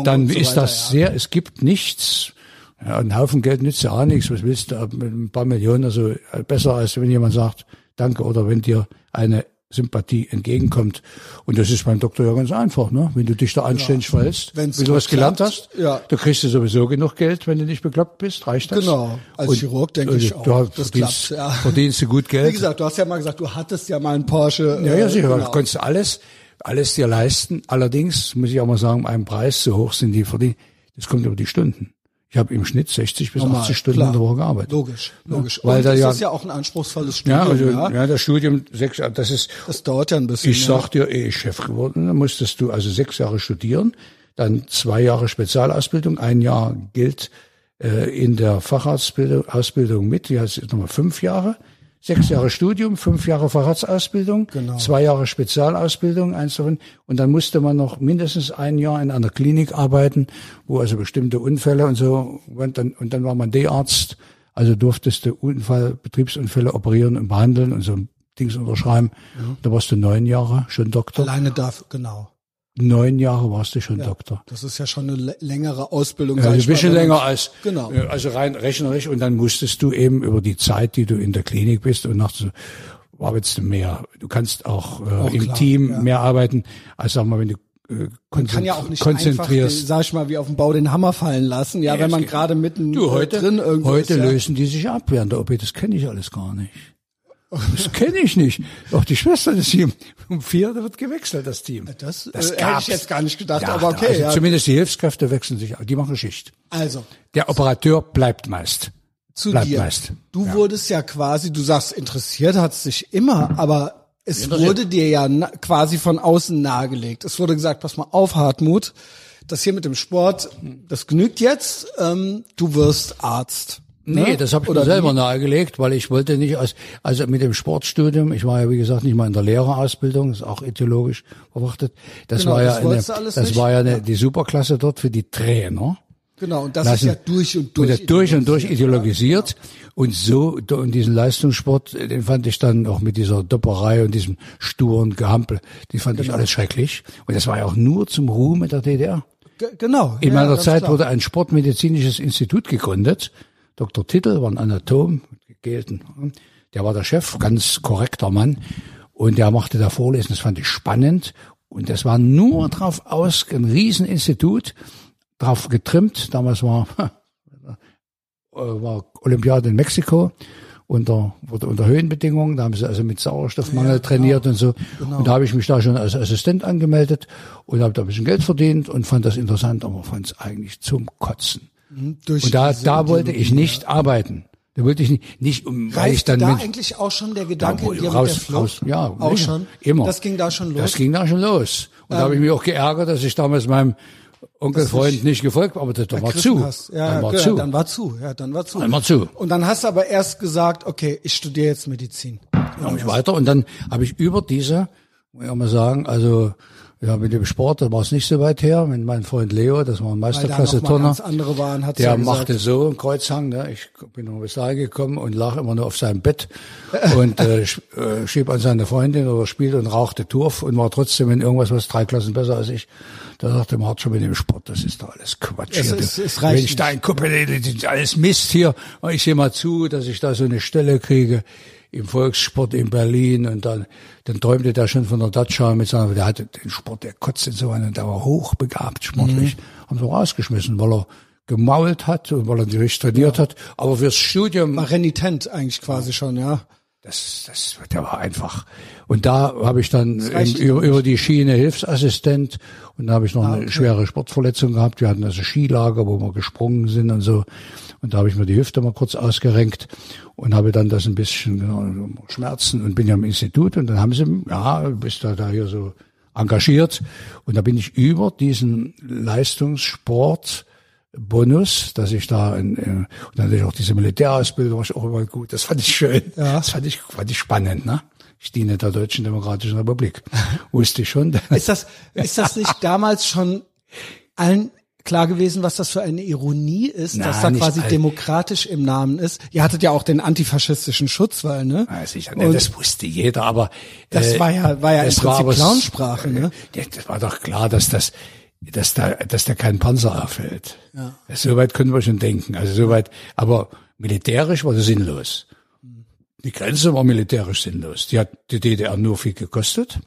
dann 0.03 0.27
so 0.27 0.39
ist 0.39 0.51
weiter, 0.51 0.61
das 0.61 0.85
ja. 0.85 0.91
sehr, 0.91 1.15
es 1.15 1.29
gibt 1.29 1.61
nichts, 1.63 2.33
ja, 2.85 2.97
ein 2.97 3.15
Haufen 3.15 3.41
Geld 3.41 3.61
nützt 3.61 3.83
ja 3.83 3.91
auch 3.91 4.05
nichts, 4.05 4.29
was 4.29 4.43
willst 4.43 4.71
du, 4.71 4.75
mit 4.93 5.13
ein 5.13 5.29
paar 5.29 5.45
Millionen, 5.45 5.83
also 5.83 6.13
besser 6.47 6.75
als 6.75 6.99
wenn 6.99 7.09
jemand 7.09 7.33
sagt, 7.33 7.65
danke, 7.95 8.23
oder 8.23 8.47
wenn 8.47 8.61
dir 8.61 8.87
eine 9.11 9.45
Sympathie 9.71 10.27
entgegenkommt. 10.31 11.03
Und 11.45 11.59
das 11.59 11.69
ist 11.69 11.85
beim 11.85 11.99
Doktor 11.99 12.25
ja 12.25 12.33
ganz 12.33 12.51
einfach, 12.51 12.89
ne? 12.89 13.11
Wenn 13.13 13.27
du 13.27 13.35
dich 13.35 13.53
da 13.53 13.61
anständig 13.61 14.07
ja. 14.07 14.11
verhältst, 14.11 14.55
wenn 14.55 14.71
du 14.71 14.93
was 14.93 15.07
gelernt 15.07 15.39
hast, 15.39 15.69
ja. 15.77 16.01
da 16.07 16.15
kriegst 16.15 16.43
du 16.43 16.47
sowieso 16.47 16.87
genug 16.87 17.15
Geld, 17.15 17.45
wenn 17.45 17.59
du 17.59 17.65
nicht 17.65 17.83
bekloppt 17.83 18.17
bist, 18.17 18.47
reicht 18.47 18.71
das. 18.71 18.79
Genau. 18.79 19.19
Als 19.37 19.49
und, 19.49 19.57
Chirurg 19.57 19.93
denke 19.93 20.15
ich 20.15 20.33
auch, 20.33 20.43
du 20.43 20.71
das 20.75 20.89
verdienst, 20.89 21.27
klappt, 21.27 21.39
ja. 21.39 21.49
verdienst 21.51 22.01
du 22.01 22.07
gut 22.07 22.27
Geld. 22.29 22.47
Wie 22.47 22.53
gesagt, 22.53 22.79
du 22.79 22.85
hast 22.85 22.97
ja 22.97 23.05
mal 23.05 23.17
gesagt, 23.17 23.39
du 23.39 23.53
hattest 23.53 23.89
ja 23.89 23.99
mal 23.99 24.15
einen 24.15 24.25
Porsche. 24.25 24.81
Ja, 24.83 24.95
ja, 24.95 25.07
sicher, 25.07 25.29
genau. 25.29 25.45
du 25.45 25.51
konntest 25.51 25.79
alles, 25.79 26.19
alles 26.61 26.95
dir 26.95 27.05
leisten. 27.05 27.61
Allerdings 27.67 28.33
muss 28.33 28.49
ich 28.49 28.59
auch 28.59 28.65
mal 28.65 28.79
sagen, 28.79 29.05
ein 29.05 29.23
Preis, 29.23 29.63
so 29.63 29.77
hoch 29.77 29.93
sind 29.93 30.13
die 30.13 30.23
verdient, 30.23 30.57
das 30.95 31.07
kommt 31.07 31.27
über 31.27 31.35
die 31.35 31.45
Stunden. 31.45 31.93
Ich 32.31 32.37
habe 32.37 32.53
im 32.53 32.63
Schnitt 32.63 32.89
60 32.89 33.33
bis 33.33 33.41
Normal, 33.41 33.61
80 33.61 33.77
Stunden 33.77 33.97
klar. 33.97 34.07
in 34.09 34.13
der 34.13 34.21
Woche 34.21 34.35
gearbeitet. 34.35 34.71
Logisch, 34.71 35.13
logisch. 35.25 35.57
Ja, 35.57 35.63
weil 35.63 35.77
Und 35.77 35.85
da 35.85 35.91
das 35.91 35.99
ja, 35.99 36.11
ist 36.11 36.19
ja 36.19 36.29
auch 36.29 36.43
ein 36.43 36.51
anspruchsvolles 36.51 37.17
Studium. 37.17 37.39
Ja, 37.39 37.49
also, 37.49 37.65
ja. 37.65 37.91
ja 37.91 38.07
das 38.07 38.21
Studium 38.21 38.65
sechs, 38.71 38.97
das 38.97 39.31
ist. 39.31 39.49
Das 39.65 39.81
dauert 39.81 40.11
ja 40.11 40.17
ein 40.17 40.27
bisschen. 40.27 40.51
Ich 40.51 40.63
sag 40.63 40.89
dir, 40.89 41.07
ehe 41.07 41.29
ich 41.29 41.37
Chef 41.37 41.57
geworden 41.57 42.05
bin, 42.05 42.15
musstest 42.15 42.61
du 42.61 42.69
also 42.69 42.91
sechs 42.91 43.17
Jahre 43.17 43.39
studieren, 43.39 43.95
dann 44.35 44.67
zwei 44.67 45.01
Jahre 45.01 45.27
Spezialausbildung, 45.27 46.19
ein 46.19 46.41
Jahr 46.41 46.75
gilt 46.93 47.31
äh, 47.81 48.15
in 48.15 48.35
der 48.35 48.61
Facharztbildung 48.61 49.49
Ausbildung 49.49 50.07
mit, 50.07 50.29
die 50.29 50.39
heißt 50.39 50.61
nochmal 50.71 50.87
fünf 50.87 51.23
Jahre. 51.23 51.57
Sechs 52.01 52.29
Jahre 52.29 52.49
Studium, 52.49 52.95
fünf 52.95 53.27
Jahre 53.27 53.49
Fahrradsausbildung, 53.49 54.47
Genau. 54.47 54.77
zwei 54.77 55.03
Jahre 55.03 55.27
Spezialausbildung, 55.27 56.33
eins 56.33 56.55
davon. 56.55 56.79
Und 57.07 57.17
dann 57.19 57.29
musste 57.29 57.59
man 57.59 57.75
noch 57.75 57.99
mindestens 57.99 58.51
ein 58.51 58.77
Jahr 58.77 59.01
in 59.01 59.11
einer 59.11 59.29
Klinik 59.29 59.73
arbeiten, 59.73 60.27
wo 60.65 60.79
also 60.79 60.95
bestimmte 60.95 61.39
Unfälle 61.39 61.85
und 61.85 61.95
so, 61.95 62.39
und 62.55 62.77
dann, 62.77 62.91
und 62.91 63.11
dann 63.11 63.25
war 63.25 63.35
man 63.35 63.51
D-Arzt, 63.51 64.17
also 64.53 64.75
durftest 64.75 65.25
du 65.25 65.33
Unfall, 65.33 65.97
Betriebsunfälle 66.01 66.73
operieren 66.73 67.17
und 67.17 67.27
behandeln 67.27 67.73
und 67.73 67.81
so 67.81 67.97
Dings 68.39 68.55
unterschreiben. 68.55 69.11
Da 69.61 69.71
warst 69.71 69.91
du 69.91 69.97
neun 69.97 70.25
Jahre 70.25 70.65
schon 70.69 70.91
Doktor. 70.91 71.23
Alleine 71.27 71.51
dafür, 71.51 71.85
genau. 71.89 72.29
Neun 72.81 73.19
Jahre 73.19 73.51
warst 73.51 73.75
du 73.75 73.81
schon 73.81 73.99
Doktor. 73.99 74.43
Das 74.47 74.63
ist 74.63 74.77
ja 74.77 74.87
schon 74.87 75.09
eine 75.09 75.17
lä- 75.17 75.35
längere 75.39 75.91
Ausbildung. 75.91 76.37
Ja, 76.39 76.51
ein 76.51 76.65
bisschen 76.65 76.93
länger 76.93 77.21
als, 77.21 77.51
Genau. 77.63 77.89
also 78.09 78.29
rein 78.29 78.55
rechnerisch. 78.55 79.07
Und 79.07 79.19
dann 79.19 79.35
musstest 79.35 79.81
du 79.81 79.91
eben 79.91 80.23
über 80.23 80.41
die 80.41 80.57
Zeit, 80.57 80.95
die 80.95 81.05
du 81.05 81.15
in 81.15 81.31
der 81.33 81.43
Klinik 81.43 81.81
bist 81.81 82.05
und 82.05 82.17
nach 82.17 82.31
arbeitest 83.19 83.57
du 83.57 83.61
mehr. 83.63 84.03
Du 84.19 84.27
kannst 84.27 84.65
auch, 84.65 85.01
äh, 85.05 85.13
Auch 85.13 85.33
im 85.33 85.43
klar, 85.43 85.55
Team 85.55 85.89
ja. 85.91 85.99
mehr 85.99 86.19
arbeiten, 86.21 86.63
als 86.95 87.13
sag 87.13 87.25
mal, 87.25 87.39
wenn 87.39 87.49
du 87.49 87.55
äh, 87.89 88.07
Man 88.33 88.47
kann 88.47 88.63
ja 88.63 88.75
auch 88.75 88.87
nicht 88.87 89.05
einfach, 89.05 89.19
den, 89.21 89.35
konzentrierst. 89.35 89.87
sag 89.87 90.01
ich 90.01 90.13
mal, 90.13 90.29
wie 90.29 90.37
auf 90.37 90.45
dem 90.47 90.55
Bau 90.55 90.71
den 90.73 90.91
Hammer 90.91 91.11
fallen 91.11 91.43
lassen. 91.43 91.81
Ja, 91.83 91.95
Ja, 91.95 91.99
wenn 92.01 92.11
man 92.11 92.25
gerade 92.25 92.55
mitten 92.55 92.93
Du, 92.93 93.07
äh, 93.07 93.09
heute, 93.09 93.39
drin 93.39 93.57
irgendwo 93.57 93.89
heute 93.89 94.13
ist, 94.13 94.19
ja. 94.19 94.25
lösen 94.25 94.55
die 94.55 94.67
sich 94.67 94.87
ab 94.89 95.03
während 95.07 95.31
der 95.33 95.39
OP. 95.41 95.57
Das 95.57 95.73
kenne 95.73 95.95
ich 95.95 96.07
alles 96.07 96.31
gar 96.31 96.53
nicht. 96.53 96.69
Das 97.51 97.91
kenne 97.93 98.19
ich 98.19 98.37
nicht. 98.37 98.61
Auch 98.91 99.03
die 99.05 99.15
Schwester 99.15 99.53
des 99.53 99.69
Teams. 99.69 99.93
Um 100.29 100.39
vier 100.41 100.71
da 100.73 100.83
wird 100.83 100.97
gewechselt, 100.99 101.47
das 101.47 101.63
Team. 101.63 101.89
Das, 101.97 102.27
äh, 102.27 102.31
Das 102.33 102.51
hätte 102.51 102.57
gab's. 102.61 102.81
ich 102.83 102.93
jetzt 102.93 103.07
gar 103.07 103.21
nicht 103.23 103.39
gedacht, 103.39 103.63
Ja, 103.63 103.69
aber 103.73 103.87
okay. 103.89 104.05
also 104.07 104.21
ja. 104.21 104.29
Zumindest 104.29 104.67
die 104.67 104.73
Hilfskräfte 104.73 105.31
wechseln 105.31 105.57
sich, 105.57 105.73
die 105.83 105.95
machen 105.95 106.15
Schicht. 106.15 106.51
Also, 106.69 107.03
Der 107.33 107.49
Operateur 107.49 108.01
bleibt 108.03 108.47
meist. 108.47 108.91
zu 109.33 109.49
Bleibt 109.51 109.67
dir. 109.67 109.79
meist. 109.79 110.11
Du 110.31 110.45
Ja. 110.45 110.53
wurdest 110.53 110.89
ja 110.91 111.01
quasi, 111.01 111.51
du 111.51 111.61
sagst, 111.61 111.93
interessiert 111.93 112.55
hat 112.55 112.73
es 112.73 112.83
dich 112.83 113.13
immer, 113.13 113.57
aber 113.57 114.09
es 114.25 114.51
wurde 114.51 114.85
dir 114.85 115.09
ja 115.09 115.27
quasi 115.61 115.97
von 115.97 116.19
außen 116.19 116.61
nahegelegt. 116.61 117.23
Es 117.25 117.39
wurde 117.39 117.55
gesagt, 117.55 117.79
pass 117.81 117.97
mal 117.97 118.07
auf, 118.11 118.35
Hartmut, 118.35 118.93
das 119.47 119.63
hier 119.63 119.73
mit 119.73 119.85
dem 119.85 119.95
Sport, 119.95 120.49
das 120.87 121.07
genügt 121.07 121.39
jetzt, 121.39 121.87
ähm, 121.97 122.43
du 122.57 122.75
wirst 122.75 123.23
Arzt. 123.23 123.81
Nee, 124.13 124.31
Ne? 124.31 124.37
das 124.37 124.53
habe 124.53 124.65
ich 124.65 124.69
Oder 124.69 124.81
mir 124.81 124.85
selber 124.85 125.13
nahegelegt, 125.13 125.79
weil 125.79 125.93
ich 125.93 126.09
wollte 126.09 126.37
nicht 126.37 126.57
als 126.57 126.75
also 127.03 127.25
mit 127.27 127.41
dem 127.41 127.53
Sportstudium, 127.53 128.31
ich 128.33 128.43
war 128.45 128.61
ja 128.61 128.69
wie 128.69 128.77
gesagt 128.77 129.03
nicht 129.03 129.15
mal 129.15 129.27
in 129.27 129.33
der 129.33 129.43
Lehrerausbildung, 129.43 130.31
ist 130.31 130.43
auch 130.43 130.61
ideologisch 130.61 131.23
verwachtet. 131.51 131.93
Das 132.27 132.41
Genau, 132.41 132.53
war 132.55 132.63
ja 132.63 132.79
das 132.81 133.09
eine, 133.09 133.25
das 133.31 133.55
war 133.55 133.71
ja 133.71 133.79
eine, 133.79 134.01
die 134.01 134.15
Superklasse 134.15 134.77
dort 134.77 134.99
für 134.99 135.09
die 135.09 135.23
Trainer. 135.29 135.97
Genau, 136.39 136.63
und 136.63 136.75
das 136.77 136.85
Lassen. 136.85 137.09
ist 137.09 137.13
ja 137.15 137.19
durch 137.25 137.57
und 137.57 137.65
Und 137.65 137.77
durch. 137.77 137.89
das 137.89 138.05
durch 138.05 138.33
und 138.33 138.47
durch 138.47 138.63
ideologisiert. 138.63 139.49
ideologisiert. 139.51 139.55
Und 139.95 140.13
so, 140.15 140.57
und 140.71 140.91
diesen 140.95 141.13
Leistungssport, 141.13 141.93
den 141.93 142.21
fand 142.23 142.47
ich 142.47 142.57
dann 142.59 142.87
auch 142.87 143.01
mit 143.01 143.17
dieser 143.17 143.43
Dopperei 143.43 144.05
und 144.05 144.15
diesem 144.15 144.37
sturen 144.57 145.17
Gehampel, 145.17 145.59
die 145.91 145.99
fand 145.99 146.15
Genau. 146.15 146.29
ich 146.29 146.33
alles 146.33 146.49
schrecklich. 146.49 147.03
Und 147.27 147.35
das 147.35 147.45
war 147.47 147.57
ja 147.57 147.65
auch 147.65 147.75
nur 147.75 148.07
zum 148.07 148.29
Ruhm 148.29 148.65
der 148.65 148.81
DDR. 148.81 149.25
Ge- 149.57 149.67
Genau. 149.77 150.17
In 150.21 150.29
ja, 150.29 150.35
meiner 150.35 150.51
ganz 150.51 150.63
Zeit 150.63 150.83
klar. 150.83 150.93
wurde 150.93 151.07
ein 151.07 151.19
sportmedizinisches 151.19 152.19
Institut 152.19 152.69
gegründet. 152.69 153.33
Dr. 153.79 154.05
Titel 154.05 154.41
war 154.41 154.51
ein 154.51 154.57
Anatom, 154.57 155.21
mit 155.31 155.61
gegelten. 155.61 156.01
Der 156.73 156.83
war 156.83 156.93
der 156.93 157.05
Chef, 157.05 157.39
ganz 157.39 157.81
korrekter 157.81 158.29
Mann. 158.29 158.57
Und 159.13 159.37
der 159.37 159.51
machte 159.51 159.77
da 159.77 159.89
Vorlesen, 159.89 160.31
das 160.31 160.39
fand 160.39 160.59
ich 160.59 160.67
spannend. 160.67 161.33
Und 161.69 161.89
das 161.89 162.03
war 162.03 162.17
nur 162.17 162.67
drauf 162.67 163.05
aus, 163.05 163.45
ein 163.53 163.63
Rieseninstitut, 163.63 164.75
drauf 165.37 165.69
getrimmt. 165.69 166.33
Damals 166.33 166.61
war, 166.61 166.87
war 168.51 169.05
Olympiade 169.21 169.69
in 169.69 169.75
Mexiko 169.75 170.33
unter, 170.85 171.35
wurde 171.41 171.67
unter 171.67 171.85
Höhenbedingungen. 171.85 172.57
Da 172.57 172.63
haben 172.63 172.73
sie 172.73 172.85
also 172.85 173.05
mit 173.05 173.21
Sauerstoffmangel 173.21 173.91
Ja, 173.91 173.97
genau. 173.97 174.07
trainiert 174.07 174.45
und 174.45 174.55
so. 174.55 174.73
Und 174.99 175.25
da 175.25 175.35
habe 175.35 175.45
ich 175.45 175.53
mich 175.53 175.67
da 175.67 175.81
schon 175.81 175.95
als 175.95 176.17
Assistent 176.17 176.65
angemeldet 176.65 177.27
und 177.65 177.79
habe 177.79 177.93
da 177.93 178.01
ein 178.01 178.07
bisschen 178.07 178.25
Geld 178.25 178.43
verdient 178.43 178.89
und 178.89 179.07
fand 179.07 179.23
das 179.23 179.37
interessant, 179.37 179.85
aber 179.85 180.03
fand 180.03 180.25
es 180.25 180.37
eigentlich 180.37 180.81
zum 180.81 181.07
Kotzen. 181.17 181.69
Durch 182.25 182.45
Und 182.45 182.53
da, 182.53 182.73
da 182.73 183.07
wollte 183.07 183.31
ich 183.31 183.51
nicht 183.51 183.87
arbeiten. 183.87 184.45
Da 184.75 184.85
wollte 184.85 185.03
ich 185.03 185.09
nicht, 185.09 185.41
nicht 185.41 185.65
um, 185.65 185.93
weil 185.95 186.13
ich 186.13 186.23
dann 186.23 186.39
da 186.39 186.47
Mensch, 186.47 186.63
eigentlich 186.63 186.95
auch 186.97 187.11
schon 187.11 187.33
der 187.33 187.45
Gedanke 187.45 187.85
Ja, 187.85 187.91
in 187.91 187.99
dir 187.99 188.09
raus, 188.11 188.27
mit 188.29 188.35
der 188.37 188.41
Flucht? 188.45 188.61
raus, 188.61 188.81
ja, 188.85 189.15
auch 189.19 189.37
schon. 189.37 189.67
Immer. 189.81 190.05
Das 190.05 190.21
ging 190.21 190.37
da 190.37 190.51
schon 190.51 190.71
los. 190.71 190.81
das 190.81 190.95
ging 190.95 191.11
da 191.11 191.27
schon 191.27 191.41
los. 191.41 191.89
Und 192.07 192.15
da 192.15 192.21
habe 192.21 192.35
ich 192.35 192.39
mich 192.39 192.51
auch 192.51 192.63
geärgert, 192.63 193.09
dass 193.09 193.23
ich 193.23 193.35
damals 193.35 193.67
meinem 193.67 193.95
Onkelfreund 194.59 195.23
nicht 195.23 195.41
gefolgt 195.41 195.73
bin, 195.73 195.81
aber 195.81 195.93
das 195.93 196.09
war 196.21 196.33
zu. 196.33 196.59
Ja, 196.93 197.13
dann 197.13 197.23
war 197.23 197.33
ja, 197.33 197.39
zu. 197.39 197.55
dann 197.55 197.73
war 197.73 197.85
zu. 197.85 198.17
Ja, 198.21 198.33
dann 198.33 198.53
war 198.53 198.65
zu. 198.65 198.79
Dann 198.79 198.91
war 198.91 199.01
zu. 199.01 199.27
Und 199.35 199.49
dann 199.49 199.65
hast 199.65 199.83
du 199.83 199.87
aber 199.89 200.07
erst 200.07 200.39
gesagt, 200.39 200.85
okay, 200.85 201.19
ich 201.23 201.33
studiere 201.33 201.67
jetzt 201.67 201.87
Medizin. 201.87 202.39
Dann 202.51 202.81
habe 202.81 202.97
ich 202.97 203.05
weiter 203.05 203.33
und 203.33 203.45
dann 203.45 203.65
habe 203.91 204.03
ich 204.03 204.17
über 204.17 204.41
diese, 204.41 204.87
muss 205.33 205.43
ich 205.43 205.49
auch 205.49 205.55
mal 205.55 205.67
sagen, 205.67 206.07
also 206.07 206.53
ja, 207.01 207.15
mit 207.15 207.31
dem 207.31 207.45
Sport, 207.45 207.81
da 207.81 207.89
war 207.93 208.01
es 208.01 208.11
nicht 208.11 208.27
so 208.27 208.39
weit 208.41 208.61
her, 208.61 208.85
mit 208.85 209.01
meinem 209.05 209.23
Freund 209.23 209.53
Leo, 209.53 209.83
das 209.85 210.03
war 210.03 210.11
ein 210.11 210.19
Meisterklasse-Turner. 210.19 211.15
Der 211.97 212.05
ja 212.05 212.15
gesagt. 212.17 212.19
machte 212.39 212.57
so 212.57 212.87
einen 212.87 212.97
Kreuzhang, 212.97 213.47
ne? 213.49 213.71
ich 213.71 213.89
bin 214.13 214.25
noch 214.25 214.41
bis 214.41 214.55
dahin 214.55 214.77
gekommen 214.77 215.17
und 215.17 215.33
lag 215.33 215.55
immer 215.55 215.75
nur 215.75 215.85
auf 215.85 215.95
seinem 215.97 216.19
Bett 216.19 216.49
und 217.15 217.39
äh, 217.39 217.61
äh, 217.61 218.27
schrieb 218.27 218.49
an 218.49 218.59
seine 218.59 218.85
Freundin 218.85 219.27
oder 219.29 219.47
spielte 219.47 219.77
und 219.77 219.87
rauchte 219.87 220.27
Turf 220.27 220.61
und 220.61 220.75
war 220.75 220.91
trotzdem 220.91 221.31
in 221.31 221.39
irgendwas, 221.39 221.71
was 221.71 221.87
drei 221.87 222.03
Klassen 222.03 222.33
besser 222.33 222.57
als 222.57 222.67
ich. 222.67 222.87
Da 223.37 223.47
dachte 223.47 223.77
man 223.77 223.87
hat 223.87 224.01
schon 224.01 224.11
mit 224.11 224.21
dem 224.21 224.35
Sport, 224.35 224.67
das 224.67 224.83
ist 224.83 225.01
doch 225.01 225.15
alles 225.15 225.39
Quatsch. 225.39 225.77
Es 225.77 225.93
ist- 225.93 226.17
es 226.19 226.43
reicht 226.43 226.57
Wenn 226.57 226.65
ich 226.65 226.75
da 226.75 226.91
nicht. 226.91 227.01
gucke, 227.01 227.29
das 227.45 227.65
ist 227.73 227.85
alles 227.85 228.17
Mist 228.17 228.51
hier. 228.51 228.75
Und 228.99 229.11
ich 229.13 229.23
sehe 229.23 229.35
mal 229.35 229.53
zu, 229.53 229.87
dass 229.87 230.05
ich 230.07 230.19
da 230.19 230.33
so 230.35 230.43
eine 230.43 230.59
Stelle 230.59 230.99
kriege 230.99 231.43
im 231.91 232.05
Volkssport 232.05 232.73
in 232.73 232.89
Berlin 232.89 233.47
und 233.47 233.65
dann, 233.65 233.85
dann 234.29 234.39
träumte 234.41 234.73
der 234.73 234.87
schon 234.87 235.05
von 235.05 235.19
der 235.19 235.31
Datscha 235.31 235.73
mit 235.73 235.87
seiner, 235.87 236.13
der 236.13 236.25
hatte 236.25 236.45
den 236.45 236.69
Sport, 236.69 237.03
der 237.03 237.13
kotzte 237.13 237.51
so 237.51 237.71
und 237.71 237.97
der 237.97 238.05
war 238.05 238.23
hochbegabt 238.23 239.03
sportlich. 239.03 239.57
Mhm. 239.57 239.87
Haben 239.87 239.97
sie 239.97 240.05
rausgeschmissen, 240.05 240.79
weil 240.79 240.93
er 240.93 241.07
gemault 241.47 242.05
hat 242.05 242.31
und 242.31 242.47
weil 242.47 242.59
er 242.59 242.65
nicht 242.67 242.77
richtig 242.79 242.99
trainiert 242.99 243.39
hat. 243.39 243.55
Aber 243.75 243.97
fürs 243.97 244.15
Studium, 244.15 244.75
War 244.75 244.91
renitent 244.91 245.49
eigentlich 245.49 245.81
quasi 245.81 246.13
schon, 246.13 246.37
ja. 246.37 246.61
das, 247.01 247.45
das, 247.47 247.79
der 247.91 248.03
war 248.03 248.19
einfach. 248.19 248.67
Und 249.07 249.25
da 249.25 249.51
habe 249.63 249.81
ich 249.81 249.89
dann 249.89 250.19
im, 250.19 250.55
über, 250.57 250.81
über 250.81 251.01
die 251.01 251.17
Schiene 251.17 251.53
Hilfsassistent 251.53 252.59
und 252.99 253.07
da 253.07 253.13
habe 253.13 253.25
ich 253.25 253.33
noch 253.33 253.45
Ah, 253.45 253.53
eine 253.53 253.71
schwere 253.71 254.05
Sportverletzung 254.05 254.73
gehabt. 254.73 255.01
Wir 255.01 255.09
hatten 255.09 255.23
also 255.23 255.41
Skilager, 255.41 256.05
wo 256.05 256.19
wir 256.19 256.33
gesprungen 256.33 256.87
sind 256.87 257.09
und 257.09 257.21
so. 257.21 257.45
Und 258.01 258.13
da 258.13 258.19
habe 258.19 258.29
ich 258.29 258.35
mir 258.35 258.45
die 258.45 258.55
Hüfte 258.55 258.81
mal 258.81 258.93
kurz 258.93 259.15
ausgerenkt 259.15 259.87
und 260.35 260.53
habe 260.53 260.71
dann 260.71 260.89
das 260.89 261.05
ein 261.05 261.15
bisschen 261.15 262.17
Schmerzen 262.29 262.83
und 262.83 262.95
bin 262.95 263.07
ja 263.07 263.15
im 263.15 263.23
Institut 263.23 263.77
und 263.77 263.87
dann 263.87 263.99
haben 263.99 264.13
sie, 264.13 264.25
ja, 264.49 264.89
bist 264.89 265.23
da, 265.23 265.35
da 265.35 265.49
hier 265.49 265.67
so 265.67 265.93
engagiert. 266.33 267.01
Und 267.45 267.57
da 267.57 267.61
bin 267.61 267.77
ich 267.77 267.95
über 267.95 268.31
diesen 268.31 268.93
Leistungssport 269.01 270.65
Bonus, 271.17 271.93
dass 271.95 272.11
ich 272.11 272.27
da 272.27 272.55
in, 272.55 272.75
in 272.75 272.97
und 272.97 273.07
dann 273.35 273.47
hatte 273.47 273.55
ich 273.55 273.63
auch 273.63 273.73
diese 273.73 273.95
Militärausbildung, 273.95 274.77
war 274.77 274.83
ich 274.83 274.95
auch 274.95 275.03
immer 275.03 275.25
gut. 275.25 275.51
Das 275.53 275.63
fand 275.63 275.81
ich 275.81 275.95
schön. 275.95 276.31
Ja. 276.35 276.53
Das 276.53 276.69
fand 276.69 276.85
ich, 276.85 276.99
fand 276.99 277.31
ich 277.31 277.37
spannend, 277.37 277.85
ne? 277.85 278.01
Ich 278.39 278.51
diene 278.51 278.77
der 278.77 278.91
Deutschen 278.91 279.25
Demokratischen 279.25 279.77
Republik. 279.77 280.21
Wusste 280.71 281.01
ich 281.01 281.09
schon. 281.09 281.33
Ist 281.49 281.67
das, 281.67 281.87
ist 282.13 282.37
das 282.37 282.55
nicht 282.55 282.75
damals 282.81 283.27
schon 283.27 283.63
allen 284.35 284.71
klar 285.09 285.27
gewesen, 285.27 285.61
was 285.61 285.75
das 285.75 285.89
für 285.89 286.01
eine 286.01 286.21
Ironie 286.21 286.87
ist, 286.87 287.15
Na, 287.17 287.25
dass 287.27 287.41
da 287.41 287.51
quasi 287.51 287.81
demokratisch 287.81 288.65
im 288.65 288.83
Namen 288.83 289.19
ist? 289.19 289.41
Ihr 289.51 289.61
hattet 289.63 289.83
ja 289.83 289.91
auch 289.91 290.03
den 290.03 290.21
antifaschistischen 290.21 291.07
Schutzwall, 291.09 291.65
ne? 291.65 291.85
Ja, 291.89 292.05
sicher, 292.05 292.37
Und 292.37 292.53
das 292.53 292.73
wusste 292.75 293.05
jeder, 293.05 293.43
aber 293.43 293.69
Das 294.09 294.39
war 294.39 294.51
ja- 294.51 294.81
war 294.81 294.93
ja 294.93 294.99
im 295.01 295.05
das 295.07 295.15
Prinzip 295.19 295.39
aber- 295.41 295.53
Clownsprache, 295.53 296.29
ne? 296.29 296.51
Ja, 296.73 296.83
das 296.95 297.09
war 297.09 297.19
doch 297.19 297.41
klar, 297.41 297.67
dass 297.67 297.89
das, 297.89 298.13
dass 298.61 298.93
da, 298.93 299.09
dass 299.15 299.43
da 299.45 299.55
kein 299.55 299.79
Panzer 299.79 300.23
auffällt. 300.23 300.77
Ja. 300.93 301.15
Soweit 301.33 301.73
können 301.73 301.93
wir 301.93 302.01
schon 302.01 302.19
denken. 302.19 302.55
Also 302.55 302.73
soweit, 302.73 303.09
aber 303.35 303.69
militärisch 303.97 304.63
war 304.63 304.73
das 304.73 304.85
sinnlos. 304.85 305.47
Die 306.43 306.51
Grenze 306.53 306.93
war 306.93 307.03
militärisch 307.03 307.63
sinnlos. 307.63 308.07
Die 308.07 308.17
hat 308.19 308.29
die 308.51 308.61
DDR 308.61 308.95
nur 308.95 309.17
viel 309.17 309.33
gekostet. 309.33 309.99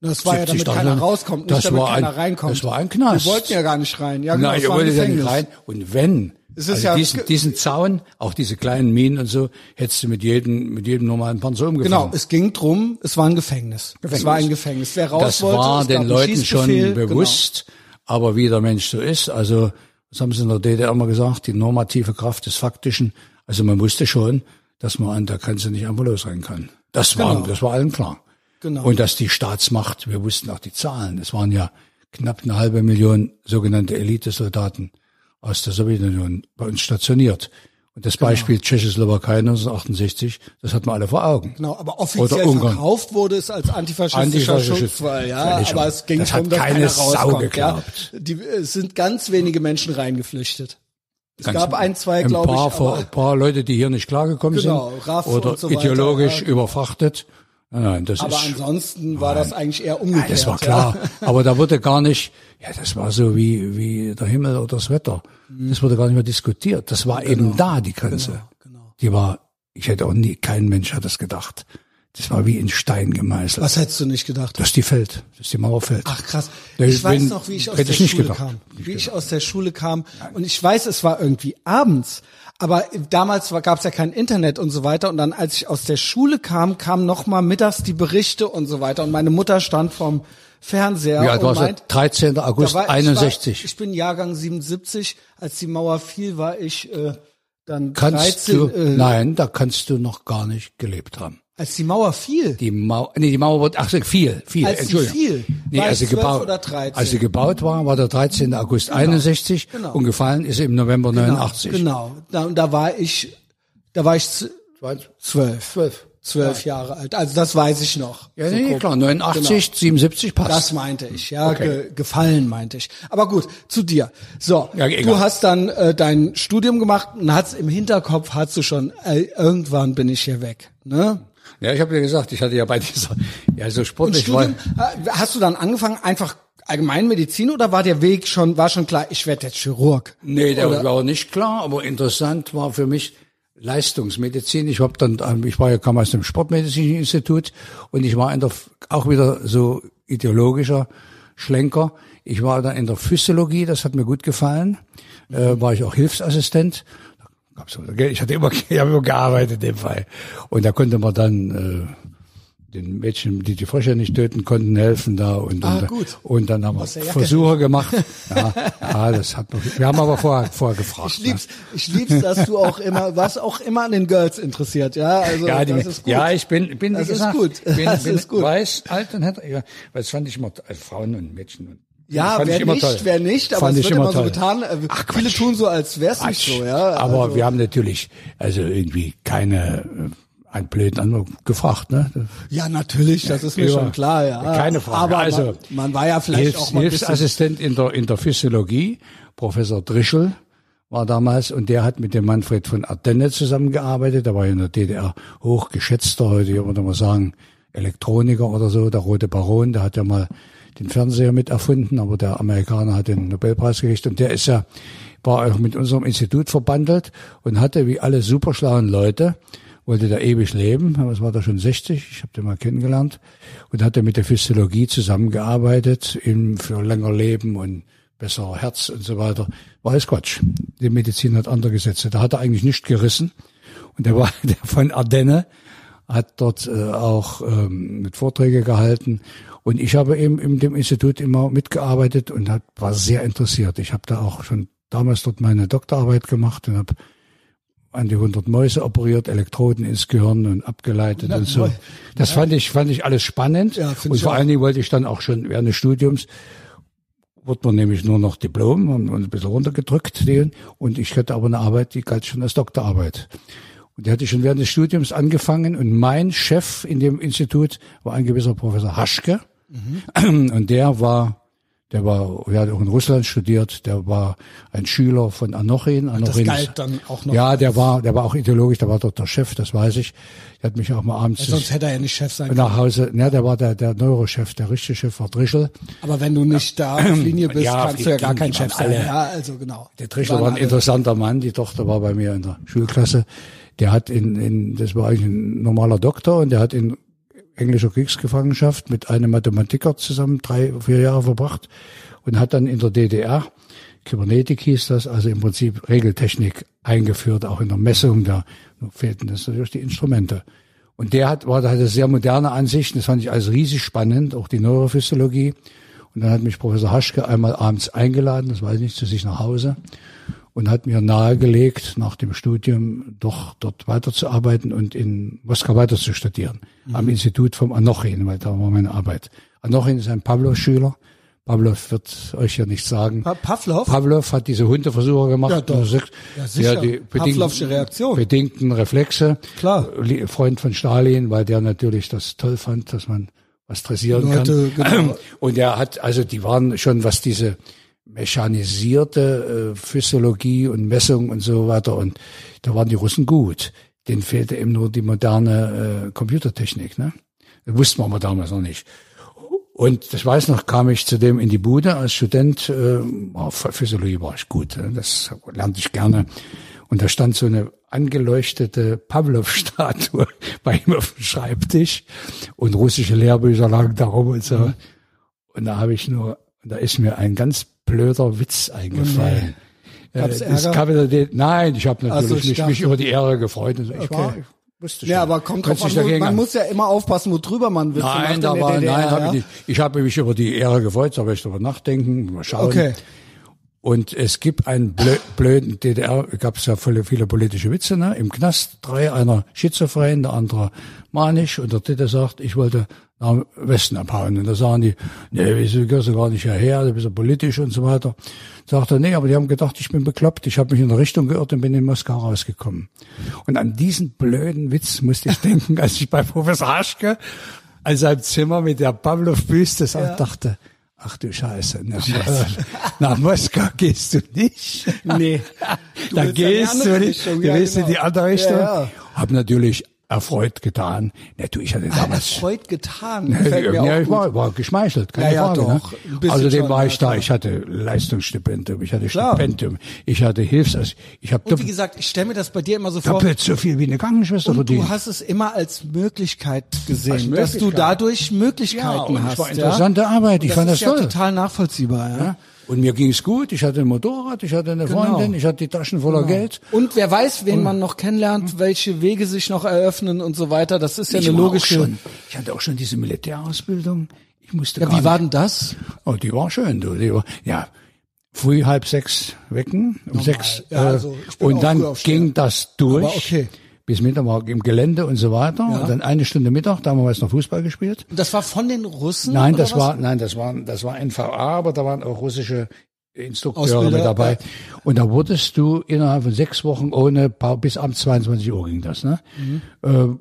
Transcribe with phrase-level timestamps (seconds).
[0.00, 0.74] Das war ja, damit 70.000.
[0.74, 2.52] keiner rauskommt, nicht Das damit ein- keiner reinkommt.
[2.52, 3.24] das war ein Knast.
[3.24, 4.22] Die wollten ja gar nicht rein.
[4.22, 5.32] Ja, genau, Nein, ihr wolltet ja nicht Gefängnis.
[5.32, 5.46] rein.
[5.66, 10.02] Und wenn, Es also ja- diesen, diesen Zaun, auch diese kleinen Minen und so, hättest
[10.02, 11.90] du mit jedem, mit jedem normalen Panzer umgefangen.
[12.02, 13.94] Genau, es ging drum, es war ein Gefängnis.
[14.02, 14.94] Es war ein Gefängnis.
[14.94, 16.94] Wer raus das wollte, war den Leuten schon genau.
[16.94, 17.64] bewusst,
[18.04, 19.72] aber wie der Mensch so ist, also,
[20.10, 23.14] was haben sie in der DDR immer gesagt, die normative Kraft des Faktischen,
[23.46, 24.42] also man wusste schon,
[24.78, 26.68] dass man an der Grenze nicht einfach losrennen kann.
[26.92, 27.46] Das war, Genau.
[27.46, 28.20] das war allen klar.
[28.64, 28.84] Genau.
[28.84, 31.70] Und dass die Staatsmacht, wir wussten auch die Zahlen, es waren ja
[32.12, 34.90] knapp eine halbe Million sogenannte Elitesoldaten
[35.42, 37.50] aus der Sowjetunion bei uns stationiert.
[37.94, 38.64] Und das Beispiel genau.
[38.64, 41.52] Tschechoslowakei 1968, das hat man alle vor Augen.
[41.58, 45.58] Genau, aber offiziell verkauft wurde es als antifaschistischer Schutzwall, ja.
[45.58, 48.12] Aber es ging das darum, dass keine Sau geglaubt.
[48.14, 48.18] Ja.
[48.18, 50.78] Die, es sind ganz wenige Menschen reingeflüchtet.
[51.38, 52.58] Es ganz gab ein, zwei, glaube ich.
[52.58, 55.06] Aber, ein paar Leute, die hier nicht klargekommen genau, sind.
[55.06, 56.46] Raff oder so ideologisch ja.
[56.46, 57.26] überfrachtet.
[57.70, 59.42] Nein, das aber ist, ansonsten war nein.
[59.42, 60.28] das eigentlich eher umgekehrt.
[60.28, 60.96] Nein, das war klar.
[61.20, 61.28] Ja.
[61.28, 64.90] Aber da wurde gar nicht, ja, das war so wie, wie der Himmel oder das
[64.90, 65.22] Wetter.
[65.48, 65.70] Mhm.
[65.70, 66.90] Das wurde gar nicht mehr diskutiert.
[66.90, 67.32] Das war genau.
[67.32, 68.42] eben da, die Grenze.
[68.62, 68.94] Genau, genau.
[69.00, 69.40] Die war,
[69.72, 71.66] ich hätte auch nie, kein Mensch hat das gedacht.
[72.16, 73.64] Das war wie in Stein gemeißelt.
[73.64, 74.60] Was hättest du nicht gedacht?
[74.60, 76.04] Dass die fällt, dass die Mauer fällt.
[76.04, 76.48] Ach krass.
[76.78, 78.60] Ich, ich weiß noch, wie ich aus der Schule kam.
[78.76, 80.04] Wie ich aus der Schule kam.
[80.32, 82.22] Und ich weiß, es war irgendwie abends.
[82.58, 85.08] Aber damals gab es ja kein Internet und so weiter.
[85.08, 88.66] Und dann, als ich aus der Schule kam, kamen noch mal mittags die Berichte und
[88.66, 89.02] so weiter.
[89.02, 90.24] Und meine Mutter stand vom
[90.60, 91.22] Fernseher.
[91.22, 92.38] Ja, du hast meint, 13.
[92.38, 93.52] August war, 61.
[93.52, 95.16] Ich, war, ich, bin Jahrgang 77.
[95.36, 97.14] Als die Mauer fiel, war ich äh,
[97.66, 98.56] dann kannst 13.
[98.56, 101.40] Du, äh, nein, da kannst du noch gar nicht gelebt haben.
[101.56, 102.54] Als die Mauer fiel?
[102.54, 105.14] Die Mauer, nee, die Mauer wurde, ach fiel, fiel, als Entschuldigung.
[105.14, 106.94] Sie fiel, nee, als sie gebaut, oder 13?
[106.96, 108.52] Als sie gebaut war, war der 13.
[108.54, 108.98] August genau.
[108.98, 109.92] 61 genau.
[109.92, 111.70] und gefallen ist im November genau, 89.
[111.70, 113.36] Genau, da, da war ich,
[113.92, 115.10] da war ich zwölf.
[115.20, 116.06] Zwölf.
[116.24, 116.78] Zwölf ja.
[116.78, 117.14] Jahre alt.
[117.14, 118.30] Also das weiß ich noch.
[118.34, 118.80] Ja, so nee, grob.
[118.80, 119.78] klar, 89, genau.
[119.78, 120.50] 77 passt.
[120.50, 121.64] Das meinte ich, ja, okay.
[121.66, 122.88] ge gefallen meinte ich.
[123.10, 124.10] Aber gut, zu dir.
[124.40, 128.62] So, ja, du hast dann äh, dein Studium gemacht und hast im Hinterkopf, hast du
[128.62, 131.20] schon, äh, irgendwann bin ich hier weg, ne?
[131.64, 133.16] Ja, ich habe ja gesagt, ich hatte ja bei dieser,
[133.56, 134.44] ja, so sportlich war.
[134.44, 134.52] Äh,
[135.08, 136.36] hast du dann angefangen, einfach
[136.66, 140.16] Allgemeinmedizin oder war der Weg schon, war schon klar, ich werde jetzt Chirurg?
[140.22, 140.84] Nee, der oder?
[140.84, 143.14] war nicht klar, aber interessant war für mich
[143.54, 144.68] Leistungsmedizin.
[144.68, 147.52] Ich hab dann, ähm, ich war ja kam aus dem Sportmedizinischen Institut
[147.90, 148.50] und ich war in der,
[148.90, 150.88] auch wieder so ideologischer
[151.34, 151.92] Schlenker.
[152.24, 154.78] Ich war dann in der Physiologie, das hat mir gut gefallen.
[155.30, 156.84] Äh, war ich auch Hilfsassistent
[157.54, 158.12] gab's Geld.
[158.12, 160.06] Ich hatte immer, ich habe immer gearbeitet in dem Fall.
[160.48, 162.04] Und da konnte man dann äh,
[162.74, 166.64] den Mädchen, die die Frösche nicht töten konnten, helfen da und ah, und, und dann
[166.64, 167.94] haben wir Versuche gemacht.
[168.34, 171.12] Ja, ja, das hat noch, wir haben aber vorher vorher gefragt.
[171.18, 171.52] Ich lieb's, ne?
[171.74, 175.46] ich lieb's, dass du auch immer was auch immer an den Girls interessiert, ja, also
[175.46, 176.12] ja, die, das ist gut.
[176.12, 177.76] Ja, ich bin bin das gesagt, ist gut.
[177.76, 178.42] bin, das bin ist gut.
[178.42, 179.62] weiß, alt und hätte, ja,
[179.92, 181.78] weil das fand ich immer also Frauen und Mädchen und
[182.08, 182.96] ja, wer nicht, toll.
[183.02, 184.64] wer nicht, aber Fand es wird immer, immer so getan.
[184.88, 186.48] Ach, viele tun so, als wär's Quatsch.
[186.48, 186.94] nicht so, ja.
[186.94, 187.36] Aber also.
[187.36, 192.10] wir haben natürlich, also irgendwie keine, äh, einen blöden Anruf gefragt, ne?
[192.50, 194.42] Ja, natürlich, das ist mir schon klar, ja.
[194.54, 194.98] Keine Frage.
[194.98, 198.16] Aber also, man, man war ja vielleicht Hilfs, auch mal Hilfsassistent in der, in der
[198.16, 198.98] Physiologie,
[199.36, 200.32] Professor Drischel
[200.90, 204.26] war damals und der hat mit dem Manfred von Ardenne zusammengearbeitet.
[204.26, 207.34] Der war in der DDR hochgeschätzter, heute würde man sagen,
[207.72, 210.28] Elektroniker oder so, der Rote Baron, der hat ja mal
[210.78, 214.64] den Fernseher mit erfunden, aber der Amerikaner hat den Nobelpreis gekriegt und der ist ja,
[215.22, 219.36] war auch mit unserem Institut verbandelt und hatte wie alle superschlauen Leute,
[219.86, 223.20] wollte da ewig leben, aber es war da schon 60, ich habe den mal kennengelernt
[223.70, 227.84] und hatte mit der Physiologie zusammengearbeitet, ihm für länger Leben und
[228.18, 229.48] besserer Herz und so weiter.
[229.82, 230.40] War alles Quatsch.
[230.80, 232.10] Die Medizin hat andere Gesetze.
[232.10, 233.32] Da hat er eigentlich nicht gerissen.
[233.96, 235.46] Und der war der von Ardenne,
[236.08, 239.20] hat dort äh, auch ähm, mit Vorträge gehalten
[239.64, 243.78] und ich habe eben in dem Institut immer mitgearbeitet und hab, war sehr interessiert.
[243.78, 246.94] Ich habe da auch schon damals dort meine Doktorarbeit gemacht und habe
[247.90, 251.70] an die 100 Mäuse operiert, Elektroden ins Gehirn und abgeleitet Na, und so.
[252.14, 252.34] Das ja.
[252.34, 255.22] fand ich fand ich alles spannend ja, und vor allen Dingen wollte ich dann auch
[255.22, 256.26] schon während des Studiums
[257.42, 260.24] wurde man nämlich nur noch Diplom und ein bisschen runtergedrückt
[260.78, 263.28] und ich hatte aber eine Arbeit, die galt schon als Doktorarbeit.
[263.96, 267.78] Und die hatte ich schon während des Studiums angefangen und mein Chef in dem Institut
[268.02, 270.50] war ein gewisser Professor Haschke Mhm.
[270.50, 271.44] Und der war,
[271.94, 274.36] der war, er hat auch in Russland studiert, der war
[274.72, 276.08] ein Schüler von Anochin.
[276.08, 277.32] Anochin das galt dann auch noch.
[277.32, 280.12] Ja, der war, der war auch ideologisch, der war dort der Chef, das weiß ich.
[280.60, 281.46] Der hat mich auch mal abends.
[281.46, 282.58] Ja, sonst hätte er ja nicht Chef sein können.
[282.58, 285.70] Nach Hause, ne, der war der, der Neurochef, der richtige Chef war Drischel.
[286.02, 288.72] Aber wenn du nicht da auf Linie bist, ja, kannst du ja gar kein Chef
[288.74, 288.86] sein.
[288.86, 289.04] Alle.
[289.04, 289.88] Ja, also genau.
[290.00, 290.62] Der Drischel war ein alle.
[290.62, 293.24] interessanter Mann, die Tochter war bei mir in der Schulklasse.
[293.78, 296.96] Der hat in, in, das war eigentlich ein normaler Doktor und der hat in
[297.56, 301.68] englischer Kriegsgefangenschaft mit einem Mathematiker zusammen drei, vier Jahre verbracht
[302.24, 303.46] und hat dann in der DDR,
[304.04, 308.44] Kybernetik hieß das, also im Prinzip Regeltechnik eingeführt, auch in der Messung, da
[308.90, 310.42] fehlten das natürlich die Instrumente.
[310.96, 314.46] Und der hat, war, hatte sehr moderne Ansichten, das fand ich alles riesig spannend, auch
[314.46, 315.54] die Neurophysiologie.
[316.14, 319.24] Und dann hat mich Professor Haschke einmal abends eingeladen, das weiß ich nicht, zu sich
[319.24, 319.76] nach Hause
[320.54, 326.14] und hat mir nahegelegt, nach dem Studium doch dort weiterzuarbeiten und in Moskau weiter zu
[326.14, 326.60] studieren.
[326.86, 326.96] Mhm.
[326.96, 329.30] Am Institut vom Anochin, weil da war meine Arbeit.
[329.60, 330.96] Anochin ist ein Pavlos-Schüler.
[331.46, 333.22] Pavlov wird euch ja nicht sagen.
[333.22, 333.86] Pa Pavlov?
[333.86, 335.52] Pavlov hat diese Hundeversuche gemacht.
[335.52, 335.84] Ja, doch.
[335.84, 336.80] Ja, sicher.
[336.80, 338.16] die Pavlovsche Reaktion.
[338.16, 339.36] bedingten Reflexe.
[339.58, 339.88] Klar.
[340.26, 343.28] Freund von Stalin, weil der natürlich das toll fand, dass man
[343.66, 345.06] was dressieren Leute, kann.
[345.06, 345.18] genau.
[345.38, 347.58] Und er hat, also die waren schon, was diese
[348.06, 351.96] mechanisierte äh, Physiologie und Messung und so weiter.
[351.96, 352.18] Und
[352.62, 353.72] da waren die Russen gut.
[354.08, 356.98] Denen fehlte eben nur die moderne äh, Computertechnik.
[356.98, 357.12] Ne?
[357.64, 358.86] Das wussten wir aber damals noch nicht.
[359.72, 362.68] Und das weiß noch, kam ich zu dem in die Bude als Student.
[362.68, 363.00] Äh,
[363.32, 364.76] auf Physiologie war ich gut.
[364.76, 364.92] ne?
[364.94, 366.26] Das lernte ich gerne.
[366.88, 370.26] Und da stand so eine angeleuchtete Pavlov-Statue
[370.62, 372.04] bei ihm auf dem Schreibtisch
[372.56, 374.72] und russische Lehrbücher lagen da rum und so.
[375.54, 379.54] Und da habe ich nur, da ist mir ein ganz blöder Witz eingefallen.
[380.16, 380.72] Oh Gab's Äh, Ärger?
[380.72, 383.78] Kapitän- nein, ich habe natürlich ich mich, dachte- mich über die Ehre gefreut.
[383.80, 384.08] Ich Okay.
[384.10, 384.44] war, ich
[384.80, 385.08] wusste schon.
[385.08, 388.06] Ja, aber kommt drauf an, man an- muss ja immer aufpassen, wo drüber man Witze
[388.06, 389.26] Nein, in da war, DDR, nein, hab ja?
[389.26, 389.46] ich nicht.
[389.66, 392.66] Ich habe mich über die Ehre gefreut, aber ich darüber nachdenken, mal schauen.
[392.66, 392.92] Okay.
[393.80, 398.14] Und es gibt einen blö blöden DDR, gab es ja viele, viele politische Witze, ne?
[398.16, 400.70] Im Knast drei, einer schizophren, der andere
[401.12, 402.86] manisch und der dritte sagt, ich wollte
[403.20, 404.38] nach Westen abhauen.
[404.38, 404.94] Und da sagen die,
[405.30, 408.14] nee, wieso gehst du gar nicht hierher, du bist ja politisch und so weiter.
[408.66, 410.98] Sagt er, nee, aber die haben gedacht, ich bin bekloppt, ich habe mich in der
[410.98, 412.88] Richtung geirrt und bin in Moskau rausgekommen.
[413.46, 417.18] Und an diesen blöden Witz musste ich denken, als ich bei Professor Haschke
[417.84, 420.16] an seinem Zimmer mit der Pavlov-Büste ja.
[420.16, 420.58] dachte,
[420.96, 422.06] ach du Scheiße, nach,
[422.98, 424.86] nach Moskau gehst du nicht.
[425.04, 425.42] Nee.
[426.12, 427.26] da gehst du nicht.
[427.26, 427.92] Du willst in genau.
[427.92, 428.58] die andere Richtung.
[428.58, 428.90] Ja, ja.
[429.14, 429.84] Hab natürlich
[430.14, 431.12] erfreut getan.
[431.36, 432.30] Na du, ich hatte damals...
[432.30, 433.28] Freud getan.
[433.28, 435.60] Mir ja, ich war, war geschmeichelt, keine Ja, ja, Frage.
[435.60, 435.92] doch.
[436.22, 436.30] Ne?
[436.30, 439.34] Außerdem schon, war ja, ich da, ich hatte Leistungsstipendium, ich hatte Klar.
[439.36, 440.76] Stipendium, ich hatte Hilfs...
[440.76, 443.14] Also ich habe Und wie gesagt, ich stelle mir das bei dir immer so vor.
[443.14, 444.84] doppelt so viel wie eine Krankenschwester Und verdient.
[444.84, 447.78] du hast es immer als Möglichkeit gesehen, Als dass du Möglichkeit.
[447.78, 449.32] dadurch Möglichkeiten ja, und hast.
[449.34, 449.52] es war ja?
[449.54, 451.02] interessante Arbeit, ich das fand ist das ja toll.
[451.02, 452.08] total nachvollziehbar.
[452.10, 452.36] Ja?
[452.66, 455.04] Und mir ging's gut, ich hatte ein Motorrad, ich hatte eine Genau.
[455.04, 456.60] Freundin, ich hatte die Taschen voller Geld.
[456.72, 460.78] Und wer weiß, wen man noch kennenlernt, welche Wege sich noch eröffnen und so weiter.
[460.78, 461.74] Das ist ja ich eine war auch logische.
[461.74, 461.98] Schon,
[462.30, 464.08] ich hatte auch schon diese Militärausbildung.
[464.40, 465.76] Ich musste Ja, wie war nicht- denn das?
[466.04, 466.94] Oh, die war schön, du.
[466.94, 467.68] Die war, ja,
[468.32, 470.62] früh halb sechs wecken, um sechs.
[470.70, 473.04] Ja, äh, also und dann ging das durch.
[473.04, 473.48] Aber okay.
[473.86, 475.68] Bis Mittag im Gelände und so weiter.
[475.70, 475.78] Ja.
[475.80, 478.06] Und dann eine Stunde Mittag, da haben wir meist noch Fußball gespielt.
[478.08, 479.34] Und das war von den Russen?
[479.34, 479.78] Nein, das was?
[479.78, 482.68] war, nein, das war, das war NVA, aber da waren auch russische
[483.12, 484.32] Instrukteure Ausbilder, mit dabei.
[484.32, 484.38] ja.
[484.84, 489.04] Und da wurdest du innerhalb von sechs Wochen ohne, bis abends 22 Uhr ging das,
[489.04, 489.20] ne?
[489.38, 489.62] Mhm.
[489.82, 490.16] Äh,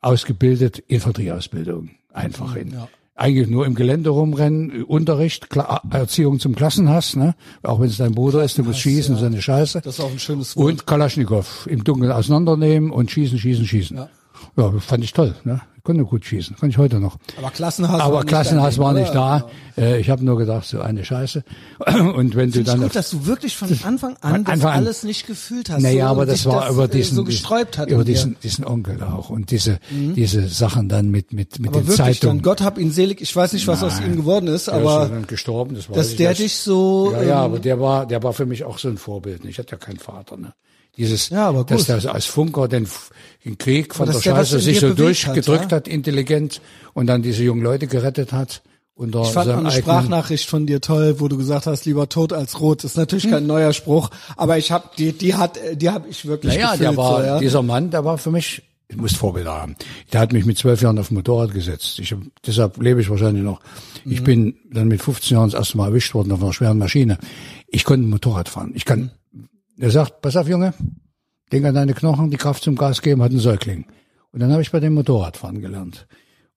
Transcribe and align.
ausgebildet, 0.00 0.78
Infanterieausbildung. 0.86 1.90
Einfach 2.12 2.56
in. 2.56 2.70
Ja. 2.72 2.88
Eigentlich 3.18 3.48
nur 3.48 3.64
im 3.64 3.74
Gelände 3.74 4.10
rumrennen, 4.10 4.84
Unterricht, 4.84 5.48
Kla 5.48 5.80
Erziehung 5.90 6.38
zum 6.38 6.54
Klassenhass, 6.54 7.16
ne? 7.16 7.34
Auch 7.62 7.80
wenn 7.80 7.88
es 7.88 7.96
dein 7.96 8.12
Bruder 8.12 8.44
ist, 8.44 8.58
du 8.58 8.62
musst 8.62 8.80
schießen, 8.80 9.16
so 9.16 9.24
eine 9.24 9.40
Scheiße. 9.40 9.80
Das 9.80 9.94
ist 9.98 10.04
auch 10.04 10.10
ein 10.10 10.18
schönes 10.18 10.54
Wort. 10.54 10.66
Und 10.66 10.86
Kalaschnikow 10.86 11.66
im 11.66 11.82
Dunkeln 11.82 12.12
auseinandernehmen 12.12 12.90
und 12.90 13.10
schießen, 13.10 13.38
schießen, 13.38 13.66
schießen. 13.66 13.96
Ja. 13.96 14.10
Ja, 14.56 14.72
fand 14.80 15.04
ich 15.04 15.12
toll. 15.12 15.34
Ne? 15.44 15.60
Ich 15.76 15.82
konnte 15.84 16.04
gut 16.04 16.24
schießen, 16.24 16.56
kann 16.56 16.68
ich 16.70 16.78
heute 16.78 16.98
noch. 16.98 17.16
Aber 17.38 17.50
Klassenhass 17.50 17.98
war 17.98 18.04
Aber 18.06 18.16
nicht 18.20 18.28
Klassenhass 18.28 18.74
dein 18.76 18.84
war 18.84 18.92
nicht 18.94 19.14
da. 19.14 19.48
Äh, 19.76 20.00
ich 20.00 20.10
habe 20.10 20.24
nur 20.24 20.36
gedacht, 20.36 20.66
so 20.66 20.80
eine 20.80 21.04
Scheiße. 21.04 21.44
Und 21.86 22.34
wenn 22.34 22.50
du 22.50 22.54
Finde 22.54 22.58
ich 22.60 22.64
dann... 22.64 22.80
gut, 22.80 22.96
dass 22.96 23.10
du 23.10 23.26
wirklich 23.26 23.56
von 23.56 23.68
Anfang 23.84 24.16
an 24.22 24.42
das 24.44 24.54
Anfang 24.54 24.70
an. 24.72 24.76
alles 24.78 25.02
nicht 25.04 25.26
gefühlt 25.26 25.70
hast. 25.70 25.82
naja, 25.82 26.06
so, 26.06 26.10
aber 26.10 26.26
das 26.26 26.44
war 26.46 26.70
über 26.70 26.84
äh, 26.86 26.88
diesen, 26.88 27.16
so 27.16 27.22
gesträubt 27.24 27.78
hat. 27.78 27.88
über 27.90 28.02
dir. 28.02 28.14
diesen, 28.14 28.36
diesen 28.42 28.64
Onkel 28.64 29.00
auch 29.02 29.30
und 29.30 29.50
diese, 29.52 29.78
diese 29.90 30.48
Sachen 30.48 30.88
dann 30.88 31.10
mit, 31.10 31.32
mit, 31.32 31.60
mit 31.60 31.68
aber 31.68 31.80
den 31.80 31.88
wirklich, 31.88 32.18
Zeitungen. 32.18 32.38
dann 32.38 32.42
Gott 32.42 32.62
hab 32.62 32.78
ihn 32.78 32.90
selig. 32.90 33.20
Ich 33.20 33.36
weiß 33.36 33.52
nicht, 33.52 33.66
was 33.68 33.84
aus 33.84 34.00
ihm 34.00 34.16
geworden 34.16 34.48
ist, 34.48 34.66
Der 34.66 34.78
ist 34.78 34.82
ja 34.84 34.90
aber 34.90 35.08
dann 35.08 35.26
gestorben, 35.28 35.74
das 35.76 35.88
weiß 35.88 35.96
dass 35.96 36.10
ich 36.12 36.16
der 36.16 36.30
erst. 36.30 36.40
dich 36.40 36.56
so, 36.56 37.12
Ja, 37.12 37.22
ja, 37.22 37.38
ähm, 37.40 37.44
aber 37.52 37.58
der 37.60 37.78
war, 37.78 38.06
der 38.06 38.22
war 38.24 38.32
für 38.32 38.46
mich 38.46 38.64
auch 38.64 38.78
so 38.78 38.88
ein 38.88 38.96
Vorbild. 38.98 39.44
Ich 39.44 39.58
hatte 39.58 39.72
ja 39.72 39.76
keinen 39.78 39.98
Vater, 39.98 40.36
ne? 40.36 40.54
Dieses, 40.96 41.28
Ja, 41.28 41.46
aber 41.48 41.62
dass 41.64 41.86
gut. 41.86 42.02
der 42.02 42.14
als 42.14 42.24
Funker 42.24 42.68
den, 42.68 42.88
den 43.46 43.56
Krieg 43.58 43.94
von 43.94 44.06
der 44.10 44.20
Scheiße 44.20 44.60
sich 44.60 44.80
so 44.80 44.88
bewegt 44.88 44.98
hat, 44.98 45.06
durchgedrückt 45.06 45.70
ja? 45.72 45.76
hat, 45.78 45.88
intelligent 45.88 46.60
und 46.92 47.06
dann 47.06 47.22
diese 47.22 47.42
jungen 47.44 47.62
Leute 47.62 47.86
gerettet 47.86 48.32
hat. 48.32 48.62
Unter 48.94 49.22
Ich 49.22 49.28
fand 49.28 49.50
eine 49.50 49.70
Sprachnachricht 49.70 50.48
von 50.48 50.66
dir 50.66 50.80
toll, 50.80 51.20
wo 51.20 51.28
du 51.28 51.36
gesagt 51.36 51.66
hast, 51.66 51.84
lieber 51.84 52.08
tot 52.08 52.32
als 52.32 52.60
rot. 52.60 52.82
Das 52.82 52.92
ist 52.92 52.96
natürlich 52.96 53.24
Hm. 53.24 53.30
kein 53.30 53.46
neuer 53.46 53.72
Spruch, 53.74 54.10
aber 54.36 54.56
ich 54.58 54.72
habe 54.72 54.88
die, 54.98 55.12
die 55.12 55.34
hat, 55.34 55.58
die 55.74 55.90
habe 55.90 56.08
ich 56.08 56.24
wirklich 56.26 56.54
Naja, 56.54 56.72
gefühlt. 56.72 56.80
der 56.90 56.96
war, 56.96 57.20
so, 57.20 57.26
ja. 57.26 57.38
dieser 57.38 57.62
Mann, 57.62 57.90
der 57.90 58.04
war 58.06 58.16
für 58.18 58.30
mich, 58.30 58.62
ich 58.88 58.96
muss 58.96 59.14
Vorbilder 59.14 59.52
haben. 59.52 59.76
Der 60.14 60.20
hat 60.20 60.32
mich 60.32 60.46
mit 60.46 60.56
zwölf 60.56 60.80
Jahren 60.80 60.98
auf 60.98 61.08
dem 61.08 61.18
Motorrad 61.18 61.52
gesetzt. 61.52 61.98
Ich, 61.98 62.12
hab- 62.12 62.20
deshalb 62.46 62.80
lebe 62.82 63.00
ich 63.02 63.10
wahrscheinlich 63.10 63.42
noch. 63.44 63.60
Mhm. 64.04 64.12
Ich 64.12 64.24
bin 64.24 64.56
dann 64.72 64.88
mit 64.88 65.02
15 65.02 65.36
Jahren 65.36 65.50
das 65.50 65.58
erste 65.58 65.76
Mal 65.76 65.88
erwischt 65.88 66.14
worden 66.14 66.32
auf 66.32 66.42
einer 66.42 66.52
schweren 66.54 66.78
Maschine. 66.78 67.18
Ich 67.68 67.84
konnte 67.84 68.06
ein 68.06 68.10
Motorrad 68.10 68.48
fahren. 68.48 68.72
Ich 68.74 68.86
kann, 68.86 69.10
Mhm. 69.32 69.48
er 69.78 69.90
sagt, 69.90 70.22
pass 70.22 70.36
auf, 70.36 70.48
Junge, 70.48 70.72
denk 71.52 71.64
an 71.64 71.74
deine 71.74 71.94
Knochen, 71.94 72.30
die 72.30 72.36
Kraft 72.36 72.62
zum 72.62 72.76
Gas 72.76 73.02
geben, 73.02 73.22
hat 73.22 73.32
ein 73.32 73.38
Säugling. 73.38 73.86
Und 74.32 74.40
dann 74.40 74.52
habe 74.52 74.62
ich 74.62 74.70
bei 74.70 74.80
dem 74.80 74.94
Motorradfahren 74.94 75.60
gelernt. 75.60 76.06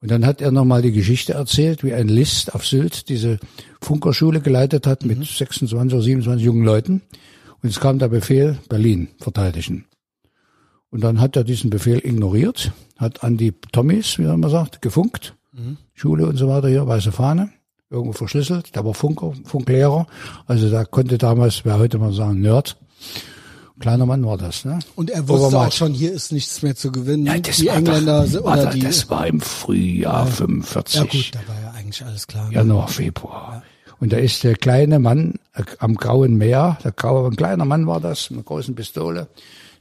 Und 0.02 0.11
dann 0.11 0.26
hat 0.26 0.41
er 0.41 0.52
nochmal 0.52 0.82
die 0.82 0.91
Geschichte 0.91 1.34
erzählt, 1.34 1.84
wie 1.84 1.94
ein 1.94 2.07
List 2.07 2.56
auf 2.56 2.66
Sylt 2.66 3.10
diese 3.10 3.40
Funkerschule 3.82 4.40
geleitet 4.40 4.88
hat 4.88 5.06
mit 5.06 5.26
26 5.26 5.94
oder 5.94 6.02
27 6.02 6.45
jungen 6.45 6.64
Leuten. 6.64 7.02
Und 7.61 7.70
es 7.70 7.80
kam 7.80 7.99
der 7.99 8.07
Befehl, 8.07 8.57
Berlin 8.70 9.10
verteidigen. 9.20 9.86
Und 10.90 11.03
dann 11.03 11.20
hat 11.20 11.36
er 11.36 11.44
diesen 11.44 11.70
Befehl 11.70 11.99
ignoriert, 11.99 12.72
hat 12.98 13.24
an 13.24 13.38
die 13.38 13.52
Tommys, 13.72 14.18
wie 14.18 14.24
man 14.24 14.49
sagt, 14.49 14.82
gefunkt, 14.82 15.36
Schule 15.94 16.26
und 16.26 16.38
so 16.38 16.48
weiter 16.48 16.70
hier, 16.70 16.88
weiße 16.88 17.11
Fahne, 17.11 17.52
irgendwo 17.90 18.14
verschlüsselt. 18.14 18.76
Der 18.76 18.86
war 18.86 18.94
Funker, 18.94 19.34
Funklehrer, 19.44 20.07
also 20.48 20.70
da 20.70 20.86
konnte 20.86 21.18
damals, 21.18 21.66
wer 21.66 21.78
heute 21.78 21.98
mal 21.98 22.14
sagen, 22.14 22.40
Nerd. 22.40 22.78
Kleiner 23.80 24.06
Mann 24.06 24.26
war 24.26 24.38
das, 24.38 24.66
ne? 24.66 24.80
Und 24.96 25.10
er 25.10 25.28
wusste 25.28 25.48
Obermatt. 25.48 25.68
auch 25.70 25.72
schon, 25.72 25.94
hier 25.94 26.12
ist 26.12 26.32
nichts 26.32 26.62
mehr 26.62 26.76
zu 26.76 26.92
gewinnen. 26.92 27.26
Ja, 27.26 27.38
das 27.40 27.58
die 27.58 27.68
war 27.68 27.76
Engländer 27.78 28.26
doch, 28.28 28.44
war 28.44 28.54
oder 28.54 28.66
doch, 28.66 28.72
die. 28.74 28.82
Das 28.82 29.10
war 29.10 29.26
im 29.26 29.40
Frühjahr 29.40 30.28
45. 30.28 30.96
ja 30.96 31.04
gut, 31.06 31.32
da 31.34 31.40
war 31.48 31.62
ja 31.62 31.72
eigentlich 31.72 32.06
alles 32.06 32.28
klar. 32.28 32.48
ne? 32.50 32.56
Januar, 32.56 32.88
Februar. 32.90 33.64
Und 34.00 34.14
da 34.14 34.18
ist 34.18 34.44
der 34.44 34.56
kleine 34.56 35.00
Mann 35.00 35.36
äh, 35.54 35.64
am 35.80 35.96
Grauen 35.96 36.38
Meer, 36.38 36.78
der 36.84 36.92
graue, 36.92 37.30
ein 37.30 37.36
kleiner 37.36 37.66
Mann 37.66 37.88
war 37.88 38.00
das, 38.02 38.30
mit 38.30 38.40
einer 38.40 38.46
großen 38.46 38.76
Pistole. 38.76 39.28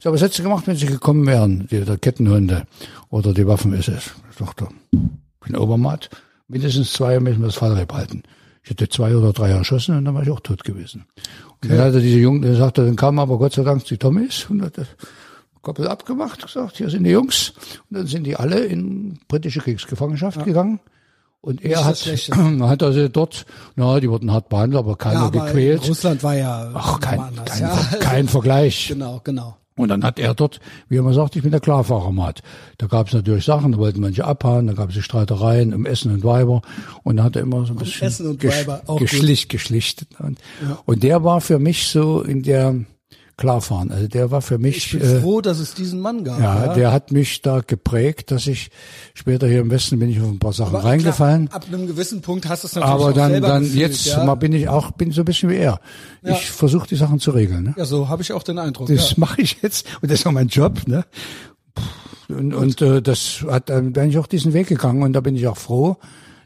So, 0.01 0.13
was 0.13 0.21
hättest 0.21 0.39
du 0.39 0.43
gemacht, 0.43 0.65
wenn 0.67 0.77
sie 0.77 0.85
gekommen 0.85 1.25
wären, 1.27 1.67
die 1.69 1.81
der 1.81 1.97
Kettenhunde 1.97 2.63
oder 3.09 3.33
die 3.33 3.45
Waffen-SS? 3.45 4.11
Ich 4.31 4.37
dachte, 4.37 4.67
ich 4.91 4.99
bin 5.45 5.57
Obermatt, 5.57 6.09
mindestens 6.47 6.93
zwei 6.93 7.19
müssen 7.19 7.41
wir 7.41 7.47
das 7.47 7.55
Fallrep 7.55 7.91
halten. 7.91 8.23
Ich 8.63 8.71
hätte 8.71 8.89
zwei 8.89 9.15
oder 9.15 9.33
drei 9.33 9.49
erschossen 9.49 9.97
und 9.97 10.05
dann 10.05 10.13
war 10.13 10.23
ich 10.23 10.29
auch 10.29 10.41
tot 10.41 10.63
gewesen. 10.63 11.05
Und 11.61 11.71
dann 11.71 11.79
hat 11.79 11.93
er 11.93 12.01
diese 12.01 12.19
Jungen, 12.19 12.41
der 12.41 12.55
sagte, 12.55 12.85
dann 12.85 12.95
kamen 12.95 13.19
aber 13.19 13.37
Gott 13.37 13.53
sei 13.53 13.63
Dank 13.63 13.85
die 13.85 13.97
Tommys 13.97 14.47
und 14.49 14.61
hat 14.61 14.77
das 14.77 14.87
Koppel 15.61 15.87
abgemacht, 15.87 16.41
gesagt, 16.41 16.77
hier 16.77 16.89
sind 16.89 17.03
die 17.03 17.11
Jungs. 17.11 17.53
Und 17.89 17.97
dann 17.97 18.07
sind 18.07 18.23
die 18.23 18.35
alle 18.35 18.59
in 18.65 19.19
britische 19.27 19.59
Kriegsgefangenschaft 19.59 20.43
gegangen. 20.43 20.79
Und 21.41 21.63
er 21.63 21.85
hat, 21.85 21.97
hat 22.61 22.83
also 22.83 23.07
dort, 23.07 23.45
na, 23.75 23.99
die 23.99 24.09
wurden 24.09 24.31
hart 24.31 24.49
behandelt, 24.49 24.79
aber 24.79 24.97
keiner 24.97 25.19
ja, 25.21 25.25
aber 25.27 25.45
gequält. 25.45 25.87
Russland 25.87 26.21
war 26.23 26.35
ja 26.35 26.71
Ach, 26.73 26.99
kein, 26.99 27.19
anders, 27.19 27.49
kein, 27.49 27.61
ja. 27.61 27.97
kein 27.99 28.27
Vergleich. 28.27 28.87
Genau, 28.99 29.21
genau. 29.23 29.58
Und 29.79 29.87
dann 29.87 30.03
hat 30.03 30.19
er 30.19 30.33
dort, 30.33 30.59
wie 30.89 30.97
er 30.97 30.99
immer 30.99 31.13
sagt, 31.13 31.37
ich 31.37 31.41
bin 31.41 31.51
der 31.51 31.61
Klarfahrermat. 31.61 32.43
Da 32.77 32.87
gab 32.87 33.07
es 33.07 33.13
natürlich 33.13 33.45
Sachen, 33.45 33.71
da 33.71 33.77
wollten 33.77 34.01
manche 34.01 34.25
abhauen, 34.25 34.67
da 34.67 34.73
gab 34.73 34.89
es 34.89 35.01
Streitereien 35.01 35.73
um 35.73 35.85
Essen 35.85 36.11
und 36.11 36.25
Weiber. 36.25 36.61
Und 37.03 37.15
da 37.15 37.23
hat 37.23 37.37
er 37.37 37.43
immer 37.43 37.65
so 37.65 37.71
ein 37.71 37.77
bisschen 37.77 38.05
Essen 38.05 38.27
und 38.27 38.43
Weiber, 38.43 38.81
auch 38.87 38.99
geschlicht, 38.99 39.47
geschlichtet. 39.47 40.09
Und, 40.19 40.37
ja. 40.61 40.79
und 40.85 41.01
der 41.01 41.23
war 41.23 41.39
für 41.39 41.59
mich 41.59 41.87
so 41.87 42.21
in 42.21 42.43
der, 42.43 42.75
klar 43.39 43.61
fahren. 43.61 43.89
Also 43.91 44.07
der 44.07 44.31
war 44.31 44.41
für 44.41 44.57
mich. 44.57 44.77
Ich 44.77 44.99
bin 44.99 45.01
äh, 45.01 45.21
froh, 45.21 45.39
dass 45.39 45.59
es 45.59 45.73
diesen 45.73 46.01
Mann 46.01 46.25
gab. 46.25 46.39
Ja, 46.39 46.65
ja, 46.65 46.73
der 46.73 46.91
hat 46.91 47.11
mich 47.11 47.41
da 47.41 47.61
geprägt, 47.65 48.31
dass 48.31 48.45
ich 48.47 48.69
später 49.13 49.47
hier 49.47 49.61
im 49.61 49.71
Westen 49.71 49.97
bin 49.97 50.09
ich 50.09 50.19
auf 50.19 50.27
ein 50.27 50.39
paar 50.39 50.51
Sachen 50.51 50.75
Aber 50.75 50.83
reingefallen. 50.83 51.47
Klar, 51.47 51.61
ab 51.61 51.67
einem 51.67 51.87
gewissen 51.87 52.21
Punkt 52.21 52.47
hast 52.49 52.63
du 52.63 52.67
es 52.67 52.75
natürlich 52.75 52.93
Aber 52.93 53.13
dann, 53.13 53.41
dann 53.41 53.63
gefühlt, 53.63 53.79
jetzt 53.79 54.05
ja? 54.05 54.23
mal 54.25 54.35
bin 54.35 54.51
ich 54.51 54.67
auch 54.67 54.91
bin 54.91 55.11
so 55.11 55.21
ein 55.21 55.25
bisschen 55.25 55.49
wie 55.49 55.55
er. 55.55 55.79
Ja. 56.21 56.33
Ich 56.33 56.51
versuche 56.51 56.87
die 56.87 56.97
Sachen 56.97 57.19
zu 57.19 57.31
regeln. 57.31 57.63
Ne? 57.63 57.73
Ja, 57.77 57.85
so 57.85 58.09
habe 58.09 58.21
ich 58.21 58.33
auch 58.33 58.43
den 58.43 58.59
Eindruck. 58.59 58.89
Das 58.89 59.11
ja. 59.11 59.15
mache 59.17 59.41
ich 59.41 59.57
jetzt 59.61 59.87
und 60.01 60.11
das 60.11 60.19
ist 60.19 60.27
auch 60.27 60.31
mein 60.33 60.49
Job. 60.49 60.85
Ne? 60.85 61.05
Und, 62.27 62.53
und 62.53 62.81
äh, 62.81 63.01
das 63.01 63.45
hat 63.49 63.69
dann 63.69 63.93
bin 63.93 64.09
ich 64.09 64.17
auch 64.17 64.27
diesen 64.27 64.51
Weg 64.53 64.67
gegangen 64.67 65.01
und 65.01 65.13
da 65.13 65.21
bin 65.21 65.35
ich 65.35 65.47
auch 65.47 65.57
froh, 65.57 65.95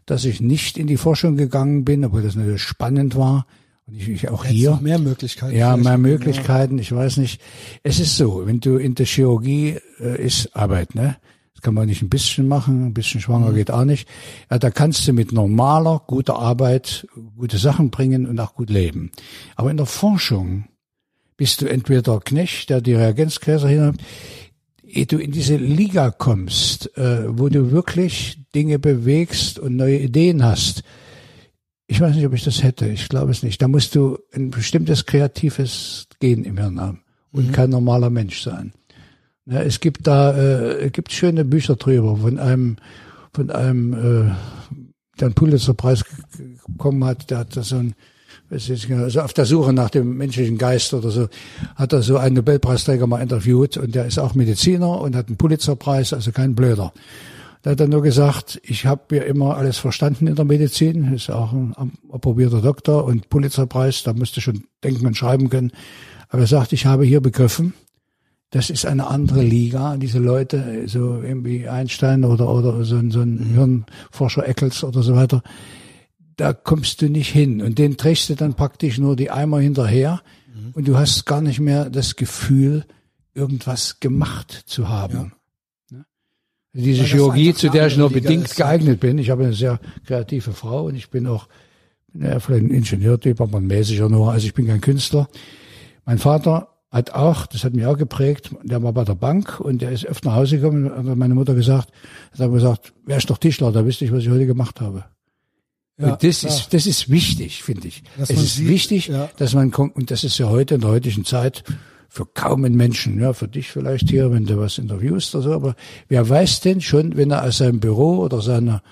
dass 0.05 0.25
ich 0.25 0.41
nicht 0.41 0.77
in 0.77 0.85
die 0.85 0.97
Forschung 0.97 1.37
gegangen 1.37 1.85
bin, 1.85 2.05
obwohl 2.05 2.21
das 2.21 2.35
natürlich 2.35 2.61
spannend 2.61 3.15
war 3.15 3.47
und 3.85 3.95
ich, 3.95 4.07
ich 4.07 4.29
auch 4.29 4.45
hier. 4.45 4.79
mehr 4.81 4.99
Möglichkeiten. 4.99 5.55
Ja, 5.55 5.75
mehr 5.75 5.97
Möglichkeiten. 5.97 6.77
Ich 6.79 6.91
weiß 6.91 7.17
nicht. 7.17 7.41
Es 7.83 7.99
ist 7.99 8.15
so, 8.15 8.45
wenn 8.45 8.59
du 8.59 8.77
in 8.77 8.95
der 8.95 9.05
Chirurgie 9.05 9.77
äh, 9.99 10.25
ist 10.25 10.55
Arbeit, 10.55 10.95
ne? 10.95 11.17
Das 11.53 11.61
kann 11.61 11.73
man 11.73 11.87
nicht 11.87 12.01
ein 12.01 12.09
bisschen 12.09 12.47
machen, 12.47 12.87
ein 12.87 12.93
bisschen 12.93 13.21
schwanger 13.21 13.51
mhm. 13.51 13.55
geht 13.55 13.71
auch 13.71 13.85
nicht. 13.85 14.07
Ja, 14.49 14.57
da 14.57 14.69
kannst 14.69 15.07
du 15.07 15.13
mit 15.13 15.31
normaler, 15.31 16.01
guter 16.07 16.37
Arbeit 16.37 17.07
gute 17.37 17.57
Sachen 17.57 17.89
bringen 17.89 18.25
und 18.25 18.39
auch 18.39 18.55
gut 18.55 18.69
leben. 18.69 19.11
Aber 19.55 19.69
in 19.69 19.77
der 19.77 19.85
Forschung 19.85 20.65
bist 21.35 21.61
du 21.61 21.65
entweder 21.65 22.19
Knecht, 22.19 22.69
der 22.69 22.81
die 22.81 22.93
Reagenzgläser 22.93 23.67
hinhabt, 23.67 24.01
ehe 24.83 25.05
du 25.05 25.17
in 25.17 25.31
diese 25.31 25.57
Liga 25.57 26.11
kommst, 26.11 26.95
äh, 26.97 27.37
wo 27.37 27.49
du 27.49 27.71
wirklich 27.71 28.39
Dinge 28.53 28.79
bewegst 28.79 29.59
und 29.59 29.75
neue 29.75 29.97
Ideen 29.97 30.43
hast, 30.43 30.83
ich 31.87 31.99
weiß 31.99 32.15
nicht, 32.15 32.25
ob 32.25 32.33
ich 32.33 32.43
das 32.43 32.63
hätte. 32.63 32.87
Ich 32.87 33.09
glaube 33.09 33.31
es 33.31 33.43
nicht. 33.43 33.61
Da 33.61 33.67
musst 33.67 33.95
du 33.95 34.17
ein 34.33 34.51
bestimmtes 34.51 35.05
kreatives 35.05 36.07
Gen 36.19 36.43
im 36.43 36.57
Hirn 36.57 36.79
haben 36.79 37.01
und 37.31 37.47
mhm. 37.47 37.51
kein 37.51 37.69
normaler 37.69 38.09
Mensch 38.09 38.41
sein. 38.41 38.73
Ja, 39.45 39.61
es 39.61 39.81
gibt 39.81 40.07
da, 40.07 40.31
äh, 40.31 40.85
es 40.85 40.91
gibt 40.93 41.11
schöne 41.11 41.43
Bücher 41.43 41.75
drüber 41.75 42.15
von 42.17 42.39
einem, 42.39 42.77
von 43.33 43.49
einem, 43.51 43.93
äh, 43.93 44.31
der 45.19 45.27
einen 45.27 45.33
Pulitzerpreis 45.33 46.05
bekommen 46.67 47.03
hat. 47.03 47.29
Der 47.29 47.39
hat 47.39 47.57
da 47.57 47.63
so 47.63 47.75
ein, 47.75 47.95
also 48.49 49.21
auf 49.21 49.33
der 49.33 49.45
Suche 49.45 49.73
nach 49.73 49.89
dem 49.89 50.17
menschlichen 50.17 50.57
Geist 50.57 50.93
oder 50.93 51.09
so, 51.09 51.27
hat 51.75 51.91
er 51.91 52.01
so 52.03 52.17
einen 52.17 52.35
Nobelpreisträger 52.35 53.07
mal 53.07 53.21
interviewt 53.21 53.77
und 53.77 53.95
der 53.95 54.05
ist 54.05 54.19
auch 54.19 54.35
Mediziner 54.35 55.01
und 55.01 55.15
hat 55.15 55.27
einen 55.27 55.37
Pulitzerpreis, 55.37 56.13
also 56.13 56.31
kein 56.31 56.55
Blöder. 56.55 56.93
Da 57.63 57.71
hat 57.71 57.79
er 57.79 57.87
nur 57.87 58.01
gesagt, 58.01 58.59
ich 58.61 58.85
habe 58.85 59.15
ja 59.15 59.23
immer 59.23 59.55
alles 59.55 59.77
verstanden 59.77 60.27
in 60.27 60.35
der 60.35 60.43
Medizin, 60.43 61.13
ist 61.13 61.31
auch 61.31 61.53
ein 61.53 61.73
approbierter 62.11 62.61
Doktor 62.61 63.05
und 63.05 63.29
Pulitzerpreis, 63.29 64.03
da 64.03 64.11
müsste 64.11 64.41
schon 64.41 64.65
denken 64.83 65.07
und 65.07 65.15
schreiben 65.15 65.49
können. 65.49 65.71
Aber 66.27 66.41
er 66.41 66.47
sagt, 66.47 66.73
ich 66.73 66.85
habe 66.85 67.05
hier 67.05 67.21
begriffen, 67.21 67.73
das 68.49 68.69
ist 68.69 68.85
eine 68.85 69.07
andere 69.07 69.41
Liga. 69.41 69.95
Diese 69.95 70.19
Leute, 70.19 70.83
so 70.87 71.21
irgendwie 71.21 71.69
Einstein 71.69 72.25
oder, 72.25 72.53
oder 72.53 72.83
so, 72.83 72.97
ein, 72.97 73.11
so 73.11 73.21
ein 73.21 73.35
mhm. 73.35 73.53
Hirnforscher 73.53 74.45
Eccles 74.45 74.83
oder 74.83 75.01
so 75.01 75.15
weiter, 75.15 75.41
da 76.35 76.51
kommst 76.51 77.01
du 77.01 77.09
nicht 77.09 77.31
hin. 77.31 77.61
Und 77.61 77.79
den 77.79 77.95
trägst 77.95 78.29
du 78.29 78.35
dann 78.35 78.55
praktisch 78.55 78.97
nur 78.97 79.15
die 79.15 79.31
Eimer 79.31 79.61
hinterher 79.61 80.21
mhm. 80.53 80.71
und 80.73 80.85
du 80.85 80.97
hast 80.97 81.25
gar 81.25 81.39
nicht 81.39 81.61
mehr 81.61 81.89
das 81.89 82.17
Gefühl, 82.17 82.83
irgendwas 83.33 84.01
gemacht 84.01 84.51
zu 84.65 84.89
haben. 84.89 85.13
Ja 85.13 85.42
diese 86.73 87.03
Chirurgie, 87.03 87.53
zu 87.53 87.69
der 87.69 87.87
ich 87.87 87.97
nur 87.97 88.09
bedingt 88.09 88.45
ist, 88.45 88.55
geeignet 88.55 88.99
bin. 88.99 89.17
Ich 89.19 89.29
habe 89.29 89.43
eine 89.43 89.53
sehr 89.53 89.79
kreative 90.05 90.51
Frau 90.51 90.85
und 90.85 90.95
ich 90.95 91.09
bin 91.09 91.27
auch 91.27 91.47
ja, 92.15 92.39
vielleicht 92.39 92.65
ein 92.65 92.71
Ingenieurtyp, 92.71 93.41
aber 93.41 93.59
ein 93.59 93.67
mäßiger 93.67 94.09
nur. 94.09 94.31
Also 94.31 94.45
ich 94.47 94.53
bin 94.53 94.67
kein 94.67 94.81
Künstler. 94.81 95.29
Mein 96.05 96.17
Vater 96.17 96.69
hat 96.91 97.11
auch, 97.11 97.47
das 97.47 97.63
hat 97.63 97.73
mich 97.73 97.85
auch 97.85 97.97
geprägt, 97.97 98.51
der 98.63 98.83
war 98.83 98.93
bei 98.93 99.03
der 99.03 99.15
Bank 99.15 99.59
und 99.59 99.81
der 99.81 99.91
ist 99.91 100.05
öfter 100.05 100.29
nach 100.29 100.35
Hause 100.35 100.57
gekommen 100.57 100.91
und 100.91 101.09
hat 101.09 101.17
meine 101.17 101.33
Mutter 101.33 101.55
gesagt, 101.55 101.89
hat 102.31 102.39
er 102.39 102.49
gesagt, 102.49 102.93
wer 103.05 103.17
ist 103.17 103.29
doch 103.29 103.39
Tischler, 103.39 103.71
da 103.71 103.85
wüsste 103.85 104.05
ich, 104.05 104.11
was 104.11 104.23
ich 104.23 104.29
heute 104.29 104.45
gemacht 104.45 104.79
habe. 104.79 105.05
Ja, 105.97 106.13
und 106.13 106.23
das 106.23 106.41
ja. 106.41 106.49
ist, 106.49 106.73
das 106.73 106.85
ist 106.85 107.09
wichtig, 107.09 107.63
finde 107.63 107.87
ich. 107.87 108.03
Dass 108.17 108.29
es 108.29 108.43
ist 108.43 108.55
sieht, 108.57 108.67
wichtig, 108.67 109.07
ja. 109.07 109.29
dass 109.37 109.53
man 109.53 109.71
kommt, 109.71 109.95
und 109.95 110.11
das 110.11 110.23
ist 110.23 110.37
ja 110.37 110.49
heute 110.49 110.75
in 110.75 110.81
der 110.81 110.89
heutigen 110.89 111.25
Zeit, 111.25 111.63
für 112.13 112.27
kaum 112.27 112.63
einen 112.63 112.75
Menschen, 112.75 113.19
ja, 113.19 113.33
für 113.33 113.47
dich 113.47 113.71
vielleicht 113.71 114.07
hier, 114.07 114.31
wenn 114.31 114.45
du 114.45 114.59
was 114.59 114.77
interviewst 114.77 115.33
oder 115.33 115.43
so, 115.43 115.53
aber 115.53 115.75
wer 116.09 116.29
weiß 116.29 116.61
denn 116.61 116.79
schon, 116.79 117.17
wenn 117.17 117.31
er 117.31 117.43
aus 117.43 117.57
seinem 117.57 117.79
Büro 117.79 118.19
oder 118.19 118.39
seiner 118.39 118.83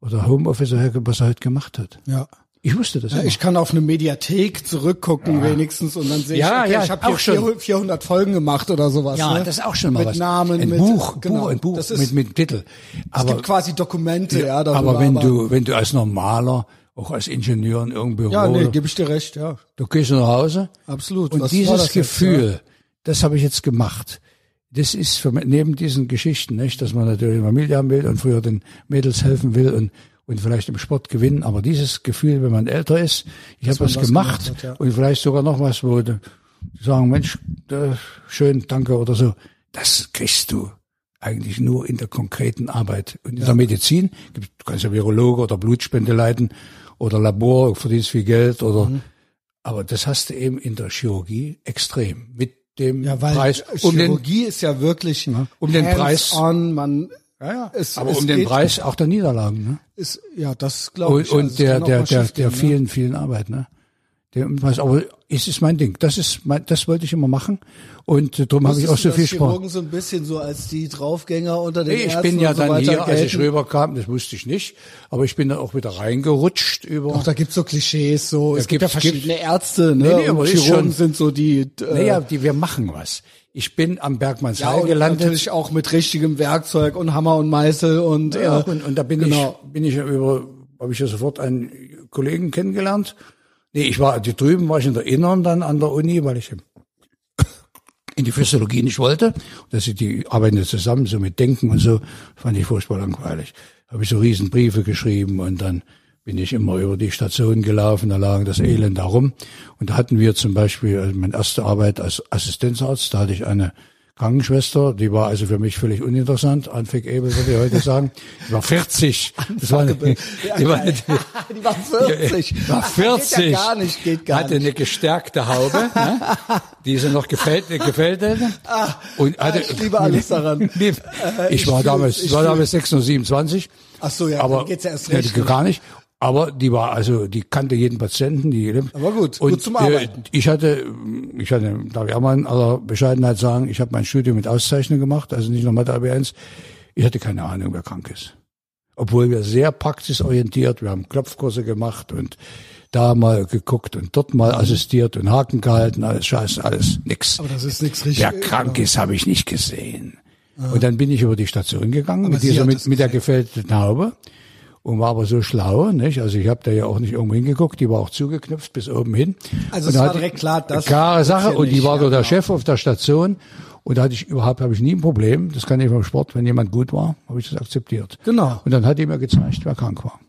oder 0.00 0.28
Homeoffice 0.28 0.70
herkommt, 0.70 1.08
was 1.08 1.20
er 1.20 1.26
heute 1.26 1.40
gemacht 1.40 1.80
hat? 1.80 1.98
Ja. 2.06 2.28
Ich 2.64 2.78
wusste 2.78 3.00
das. 3.00 3.14
Ja, 3.14 3.24
ich 3.24 3.40
kann 3.40 3.56
auf 3.56 3.72
eine 3.72 3.80
Mediathek 3.80 4.64
zurückgucken 4.64 5.42
ja. 5.42 5.50
wenigstens 5.50 5.96
und 5.96 6.08
dann 6.08 6.20
sehe 6.20 6.36
ich, 6.36 6.42
ja, 6.42 6.62
okay, 6.62 6.72
ja, 6.74 6.84
ich 6.84 6.90
habe 6.92 7.04
hier 7.08 7.18
schon. 7.18 7.58
400 7.58 8.04
Folgen 8.04 8.32
gemacht 8.32 8.70
oder 8.70 8.90
sowas. 8.90 9.18
Ja, 9.18 9.34
ne? 9.34 9.40
das 9.40 9.58
ist 9.58 9.64
auch 9.64 9.74
schon 9.74 9.92
mal 9.92 10.00
mit 10.00 10.10
was. 10.10 10.18
Namen, 10.18 10.60
ein 10.60 10.68
mit 10.68 10.78
Buch, 10.78 11.20
genau, 11.20 11.48
ein 11.48 11.58
Buch 11.58 11.74
das 11.74 11.90
ist, 11.90 11.98
mit 11.98 12.12
mit 12.12 12.36
Titel. 12.36 12.62
Aber, 13.10 13.24
es 13.24 13.34
gibt 13.34 13.42
quasi 13.44 13.74
Dokumente, 13.74 14.46
ja. 14.46 14.62
darüber, 14.62 14.90
aber 14.90 15.00
wenn 15.00 15.16
aber, 15.16 15.26
du 15.26 15.50
wenn 15.50 15.64
du 15.64 15.74
als 15.74 15.92
normaler 15.92 16.68
auch 16.94 17.10
als 17.10 17.28
Ingenieur 17.28 17.82
in 17.82 17.90
irgendeinem 17.90 18.16
Büro. 18.16 18.32
Ja, 18.32 18.48
nee, 18.48 18.68
gebe 18.68 18.86
ich 18.86 18.94
dir 18.94 19.08
recht, 19.08 19.36
ja. 19.36 19.56
Du 19.76 19.86
gehst 19.86 20.10
nach 20.10 20.26
Hause. 20.26 20.68
Absolut. 20.86 21.32
Und 21.32 21.40
Was 21.40 21.50
dieses 21.50 21.92
Gefühl, 21.92 22.42
jetzt, 22.42 22.54
ja? 22.54 22.60
das 23.04 23.22
habe 23.22 23.36
ich 23.36 23.42
jetzt 23.42 23.62
gemacht. 23.62 24.20
Das 24.70 24.94
ist 24.94 25.16
für, 25.16 25.32
neben 25.32 25.76
diesen 25.76 26.08
Geschichten, 26.08 26.56
nicht, 26.56 26.80
dass 26.80 26.94
man 26.94 27.06
natürlich 27.06 27.36
eine 27.36 27.44
Familie 27.44 27.76
haben 27.76 27.90
will 27.90 28.06
und 28.06 28.18
früher 28.18 28.40
den 28.40 28.62
Mädels 28.88 29.22
helfen 29.22 29.54
will 29.54 29.70
und 29.70 29.90
und 30.26 30.40
vielleicht 30.40 30.68
im 30.68 30.78
Sport 30.78 31.08
gewinnen, 31.08 31.42
aber 31.42 31.62
dieses 31.62 32.04
Gefühl, 32.04 32.42
wenn 32.42 32.52
man 32.52 32.66
älter 32.66 32.98
ist, 32.98 33.26
ich 33.58 33.68
habe 33.68 33.80
was, 33.80 33.94
gemacht, 33.94 34.06
gemacht 34.06 34.50
hat, 34.50 34.62
ja. 34.62 34.72
und 34.74 34.92
vielleicht 34.92 35.20
sogar 35.20 35.42
noch 35.42 35.58
was, 35.58 35.82
wo 35.82 36.00
du 36.00 36.20
sagen, 36.80 37.10
Mensch, 37.10 37.38
da, 37.68 37.98
schön, 38.28 38.64
danke 38.68 38.96
oder 38.96 39.14
so, 39.14 39.34
das 39.72 40.10
kriegst 40.12 40.52
du 40.52 40.70
eigentlich 41.20 41.60
nur 41.60 41.88
in 41.88 41.96
der 41.96 42.08
konkreten 42.08 42.68
Arbeit. 42.68 43.18
Und 43.24 43.32
in 43.32 43.38
ja. 43.38 43.46
der 43.46 43.54
Medizin, 43.54 44.10
du 44.32 44.40
kannst 44.64 44.84
ja 44.84 44.92
Virologe 44.92 45.42
oder 45.42 45.56
Blutspende 45.56 46.12
leiten 46.12 46.50
oder 47.02 47.18
Labor, 47.18 47.74
verdienst 47.74 48.10
viel 48.10 48.22
Geld 48.22 48.62
oder, 48.62 48.84
mhm. 48.84 49.02
aber 49.64 49.82
das 49.82 50.06
hast 50.06 50.30
du 50.30 50.34
eben 50.34 50.56
in 50.56 50.76
der 50.76 50.88
Chirurgie 50.88 51.58
extrem 51.64 52.28
mit 52.32 52.54
dem 52.78 53.02
ja, 53.02 53.20
weil 53.20 53.34
Preis. 53.34 53.64
Um 53.82 53.96
Chirurgie 53.96 54.40
den, 54.42 54.48
ist 54.48 54.60
ja 54.60 54.80
wirklich 54.80 55.28
um 55.58 55.72
den 55.72 55.84
Preis. 55.84 56.32
On, 56.32 56.72
man, 56.72 57.10
ja, 57.40 57.52
ja. 57.52 57.72
Es, 57.74 57.98
aber 57.98 58.12
es 58.12 58.18
um 58.18 58.28
den 58.28 58.44
Preis 58.44 58.78
auch 58.78 58.94
der 58.94 59.08
Niederlagen. 59.08 59.64
Ne? 59.64 59.78
Ist, 59.96 60.20
ja, 60.36 60.54
das 60.54 60.92
glaube 60.92 61.22
ich. 61.22 61.32
Und, 61.32 61.50
und 61.50 61.58
der, 61.58 61.80
der, 61.80 62.04
der, 62.04 62.22
der 62.22 62.50
ne? 62.50 62.56
vielen, 62.56 62.86
vielen 62.86 63.16
Arbeit. 63.16 63.50
Ne? 63.50 63.66
Aber 64.34 65.02
es 65.28 65.46
ist 65.46 65.60
mein 65.60 65.76
Ding. 65.76 65.96
Das 65.98 66.16
ist 66.16 66.46
mein, 66.46 66.64
das 66.64 66.88
wollte 66.88 67.04
ich 67.04 67.12
immer 67.12 67.28
machen. 67.28 67.58
Und 68.06 68.38
äh, 68.38 68.46
darum 68.46 68.66
habe 68.66 68.80
ich 68.80 68.88
auch 68.88 68.96
so 68.96 69.10
viel 69.10 69.26
Spaß. 69.26 69.72
so 69.72 69.80
ein 69.80 69.88
bisschen 69.88 70.24
so 70.24 70.38
als 70.38 70.68
die 70.68 70.88
Draufgänger 70.88 71.60
unter 71.60 71.84
den 71.84 71.98
nee, 71.98 72.04
Ich 72.06 72.20
bin 72.20 72.40
ja 72.40 72.54
so 72.54 72.62
dann 72.62 72.78
hier, 72.78 73.04
als 73.04 73.20
ich 73.20 73.38
rüberkam, 73.38 73.94
das 73.94 74.08
wusste 74.08 74.36
ich 74.36 74.46
nicht, 74.46 74.76
aber 75.10 75.24
ich 75.24 75.36
bin 75.36 75.50
dann 75.50 75.58
auch 75.58 75.74
wieder 75.74 75.90
reingerutscht 75.90 76.84
über. 76.86 77.12
Doch, 77.12 77.24
da 77.24 77.34
gibt's 77.34 77.54
so 77.54 77.62
Klischees, 77.62 78.30
so. 78.30 78.56
es 78.56 78.66
gibt 78.68 78.82
ja 78.82 78.88
verschiedene 78.88 79.38
Ärzte, 79.38 79.94
ne? 79.94 80.08
Nee, 80.08 80.14
nee, 80.14 80.28
aber 80.28 80.46
Chirurgen 80.46 80.84
schon, 80.84 80.92
sind 80.92 81.16
so 81.16 81.30
die. 81.30 81.60
Äh, 81.60 81.94
naja, 81.94 82.20
die, 82.20 82.42
wir 82.42 82.54
machen 82.54 82.90
was. 82.92 83.22
Ich 83.52 83.76
bin 83.76 84.00
am 84.00 84.18
Bergmannsheil 84.18 84.80
ja, 84.80 84.86
gelandet. 84.86 85.20
Natürlich 85.20 85.50
auch 85.50 85.70
mit 85.70 85.92
richtigem 85.92 86.38
Werkzeug 86.38 86.96
und 86.96 87.12
Hammer 87.12 87.36
und 87.36 87.50
Meißel 87.50 87.98
und. 87.98 88.34
Ja, 88.34 88.60
äh, 88.60 88.62
und, 88.64 88.82
und 88.82 88.94
da 88.94 89.02
bin 89.02 89.20
genau. 89.20 89.60
ich, 89.62 89.72
bin 89.72 89.84
ich 89.84 89.96
über, 89.96 90.48
habe 90.80 90.92
ich 90.92 90.98
ja 90.98 91.06
sofort 91.06 91.38
einen 91.38 91.70
Kollegen 92.10 92.50
kennengelernt. 92.50 93.14
Nee, 93.72 93.84
ich 93.84 93.98
war, 93.98 94.20
die 94.20 94.34
drüben 94.34 94.68
war 94.68 94.78
ich 94.78 94.86
in 94.86 94.94
der 94.94 95.06
Innern 95.06 95.42
dann 95.42 95.62
an 95.62 95.80
der 95.80 95.90
Uni, 95.90 96.22
weil 96.24 96.36
ich 96.36 96.52
in 98.16 98.24
die 98.24 98.32
Physiologie 98.32 98.82
nicht 98.82 98.98
wollte. 98.98 99.32
Das 99.70 99.84
sind 99.84 100.00
die 100.00 100.26
arbeiten 100.28 100.62
zusammen, 100.64 101.06
so 101.06 101.18
mit 101.18 101.38
Denken 101.38 101.70
und 101.70 101.78
so, 101.78 102.00
fand 102.36 102.58
ich 102.58 102.66
furchtbar 102.66 102.98
langweilig. 102.98 103.54
Habe 103.88 104.02
ich 104.02 104.08
so 104.08 104.18
riesen 104.18 104.50
Briefe 104.50 104.82
geschrieben 104.82 105.40
und 105.40 105.60
dann 105.60 105.82
bin 106.24 106.38
ich 106.38 106.52
immer 106.52 106.76
über 106.76 106.96
die 106.96 107.10
Station 107.10 107.62
gelaufen, 107.62 108.08
da 108.08 108.16
lagen 108.16 108.44
das 108.44 108.60
Elend 108.60 108.98
da 108.98 109.04
rum. 109.04 109.32
Und 109.78 109.90
da 109.90 109.96
hatten 109.96 110.20
wir 110.20 110.34
zum 110.34 110.54
Beispiel, 110.54 111.00
also 111.00 111.18
meine 111.18 111.34
erste 111.34 111.64
Arbeit 111.64 112.00
als 112.00 112.22
Assistenzarzt, 112.30 113.12
da 113.12 113.20
hatte 113.20 113.32
ich 113.32 113.46
eine 113.46 113.72
Krankenschwester, 114.18 114.92
die 114.92 115.10
war 115.10 115.28
also 115.28 115.46
für 115.46 115.58
mich 115.58 115.78
völlig 115.78 116.02
uninteressant. 116.02 116.68
Anfik 116.68 117.06
Ebel 117.06 117.34
würde 117.34 117.50
ich 117.52 117.58
heute 117.58 117.80
sagen. 117.80 118.10
Die 118.46 118.52
war 118.52 118.60
40. 118.62 119.32
Das 119.58 119.72
war 119.72 119.80
eine, 119.80 119.94
die, 119.94 120.68
war, 120.68 120.78
die, 120.84 120.92
die 121.56 121.64
war 121.64 121.74
40. 121.74 122.54
Die 122.54 122.68
war 122.68 122.82
40. 122.82 123.36
Geht 123.36 123.50
ja 123.52 123.58
gar 123.58 123.74
nicht, 123.74 124.04
geht 124.04 124.26
gar 124.26 124.40
hatte 124.40 124.54
nicht. 124.54 124.64
eine 124.64 124.72
gestärkte 124.74 125.48
Haube, 125.48 125.90
ne? 125.94 126.20
die 126.84 126.98
sie 126.98 127.08
noch 127.08 127.26
gefällt, 127.26 127.68
gefällt 127.68 128.20
hätte. 128.20 128.50
Ah, 128.66 128.94
und 129.16 129.38
hatte, 129.38 129.60
ich 129.60 129.80
liebe 129.80 129.98
alles 129.98 130.28
daran. 130.28 130.60
ich, 130.78 130.94
ich 131.50 131.66
war 131.66 131.82
damals, 131.82 132.22
ich 132.22 132.30
war 132.32 132.44
damals 132.44 132.70
26. 132.72 133.70
Ach 134.00 134.10
so, 134.10 134.28
ja, 134.28 134.42
aber 134.42 134.66
geht's 134.66 134.84
ja 134.84 134.90
erst 134.90 135.08
Ja, 135.08 135.16
recht. 135.16 135.34
die- 135.34 135.40
gar 135.40 135.62
nicht. 135.62 135.80
Aber 136.22 136.52
die 136.52 136.70
war 136.70 136.92
also, 136.92 137.26
die 137.26 137.42
kannte 137.42 137.74
jeden 137.74 137.98
Patienten, 137.98 138.52
die. 138.52 138.72
Aber 138.92 139.10
gut, 139.10 139.40
und, 139.40 139.50
gut 139.50 139.60
zum 139.60 139.74
Arbeiten. 139.74 140.20
Äh, 140.20 140.28
ich 140.30 140.46
hatte, 140.46 140.86
ich 141.36 141.50
hatte, 141.50 141.76
darf 141.92 142.08
ich 142.08 142.14
auch 142.14 142.20
mal 142.20 142.38
in 142.38 142.46
aller 142.46 142.78
Bescheidenheit 142.78 143.38
sagen, 143.38 143.68
ich 143.68 143.80
habe 143.80 143.90
mein 143.90 144.04
Studium 144.04 144.36
mit 144.36 144.46
Auszeichnung 144.46 145.00
gemacht, 145.00 145.34
also 145.34 145.50
nicht 145.50 145.64
nur 145.64 145.72
Mathe 145.72 145.92
AB1. 145.92 146.32
Ich 146.94 147.04
hatte 147.04 147.18
keine 147.18 147.42
Ahnung, 147.42 147.74
wer 147.74 147.82
krank 147.82 148.08
ist. 148.08 148.36
Obwohl 148.94 149.30
wir 149.30 149.42
sehr 149.42 149.72
praxisorientiert, 149.72 150.80
wir 150.80 150.90
haben 150.90 151.08
Klopfkurse 151.08 151.64
gemacht 151.64 152.12
und 152.12 152.36
da 152.92 153.16
mal 153.16 153.44
geguckt 153.44 153.96
und 153.96 154.14
dort 154.14 154.32
mal 154.32 154.54
assistiert 154.54 155.16
und 155.16 155.28
Haken 155.28 155.60
gehalten, 155.60 156.04
alles 156.04 156.24
Scheiße, 156.24 156.64
alles 156.64 157.00
nix. 157.02 157.40
Aber 157.40 157.48
das 157.48 157.64
ist 157.64 157.82
nichts 157.82 158.06
richtig. 158.06 158.24
Wer 158.24 158.38
krank 158.38 158.78
ist, 158.78 158.96
habe 158.96 159.16
ich 159.16 159.26
nicht 159.26 159.46
gesehen. 159.46 160.18
Und 160.72 160.84
dann 160.84 160.98
bin 160.98 161.10
ich 161.10 161.22
über 161.22 161.34
die 161.34 161.48
Station 161.48 161.90
gegangen 161.90 162.30
mit 162.30 162.42
sie 162.42 162.50
dieser 162.50 162.64
mit, 162.64 162.86
mit 162.86 163.00
der 163.00 163.08
gefältelten 163.08 163.74
Haube 163.74 164.12
und 164.82 164.98
war 164.98 165.10
aber 165.10 165.26
so 165.26 165.42
schlau, 165.42 165.92
nicht? 165.92 166.20
Also 166.20 166.38
ich 166.38 166.48
habe 166.48 166.60
da 166.64 166.70
ja 166.70 166.86
auch 166.86 166.98
nicht 166.98 167.12
irgendwo 167.12 167.34
hingeguckt, 167.34 167.80
die 167.80 167.88
war 167.88 168.00
auch 168.00 168.10
zugeknüpft 168.10 168.72
bis 168.72 168.88
oben 168.88 169.14
hin. 169.14 169.36
Also 169.70 169.88
und 169.88 169.94
es 169.94 170.00
war 170.00 170.12
direkt 170.12 170.38
klar, 170.38 170.60
das 170.62 170.84
klare 170.84 171.24
Sache 171.24 171.56
und 171.56 171.70
die 171.70 171.84
war 171.84 171.96
ja, 171.96 172.02
der 172.02 172.10
genau. 172.10 172.22
Chef 172.24 172.50
auf 172.50 172.64
der 172.64 172.76
Station 172.76 173.36
und 173.84 173.98
da 173.98 174.02
hatte 174.02 174.14
ich 174.14 174.28
überhaupt 174.28 174.60
habe 174.60 174.74
ich 174.74 174.80
nie 174.80 174.94
ein 174.94 175.00
Problem. 175.00 175.52
Das 175.52 175.66
kann 175.66 175.80
ich 175.80 175.90
beim 175.90 176.04
Sport, 176.04 176.34
wenn 176.34 176.46
jemand 176.46 176.70
gut 176.70 176.92
war, 176.92 177.16
habe 177.28 177.40
ich 177.40 177.50
das 177.50 177.60
akzeptiert. 177.60 178.18
Genau. 178.24 178.60
Und 178.64 178.72
dann 178.72 178.86
hat 178.86 178.98
die 178.98 179.06
mir 179.06 179.18
gezeigt, 179.18 179.64
wer 179.64 179.74
krank 179.74 180.04
war. 180.04 180.20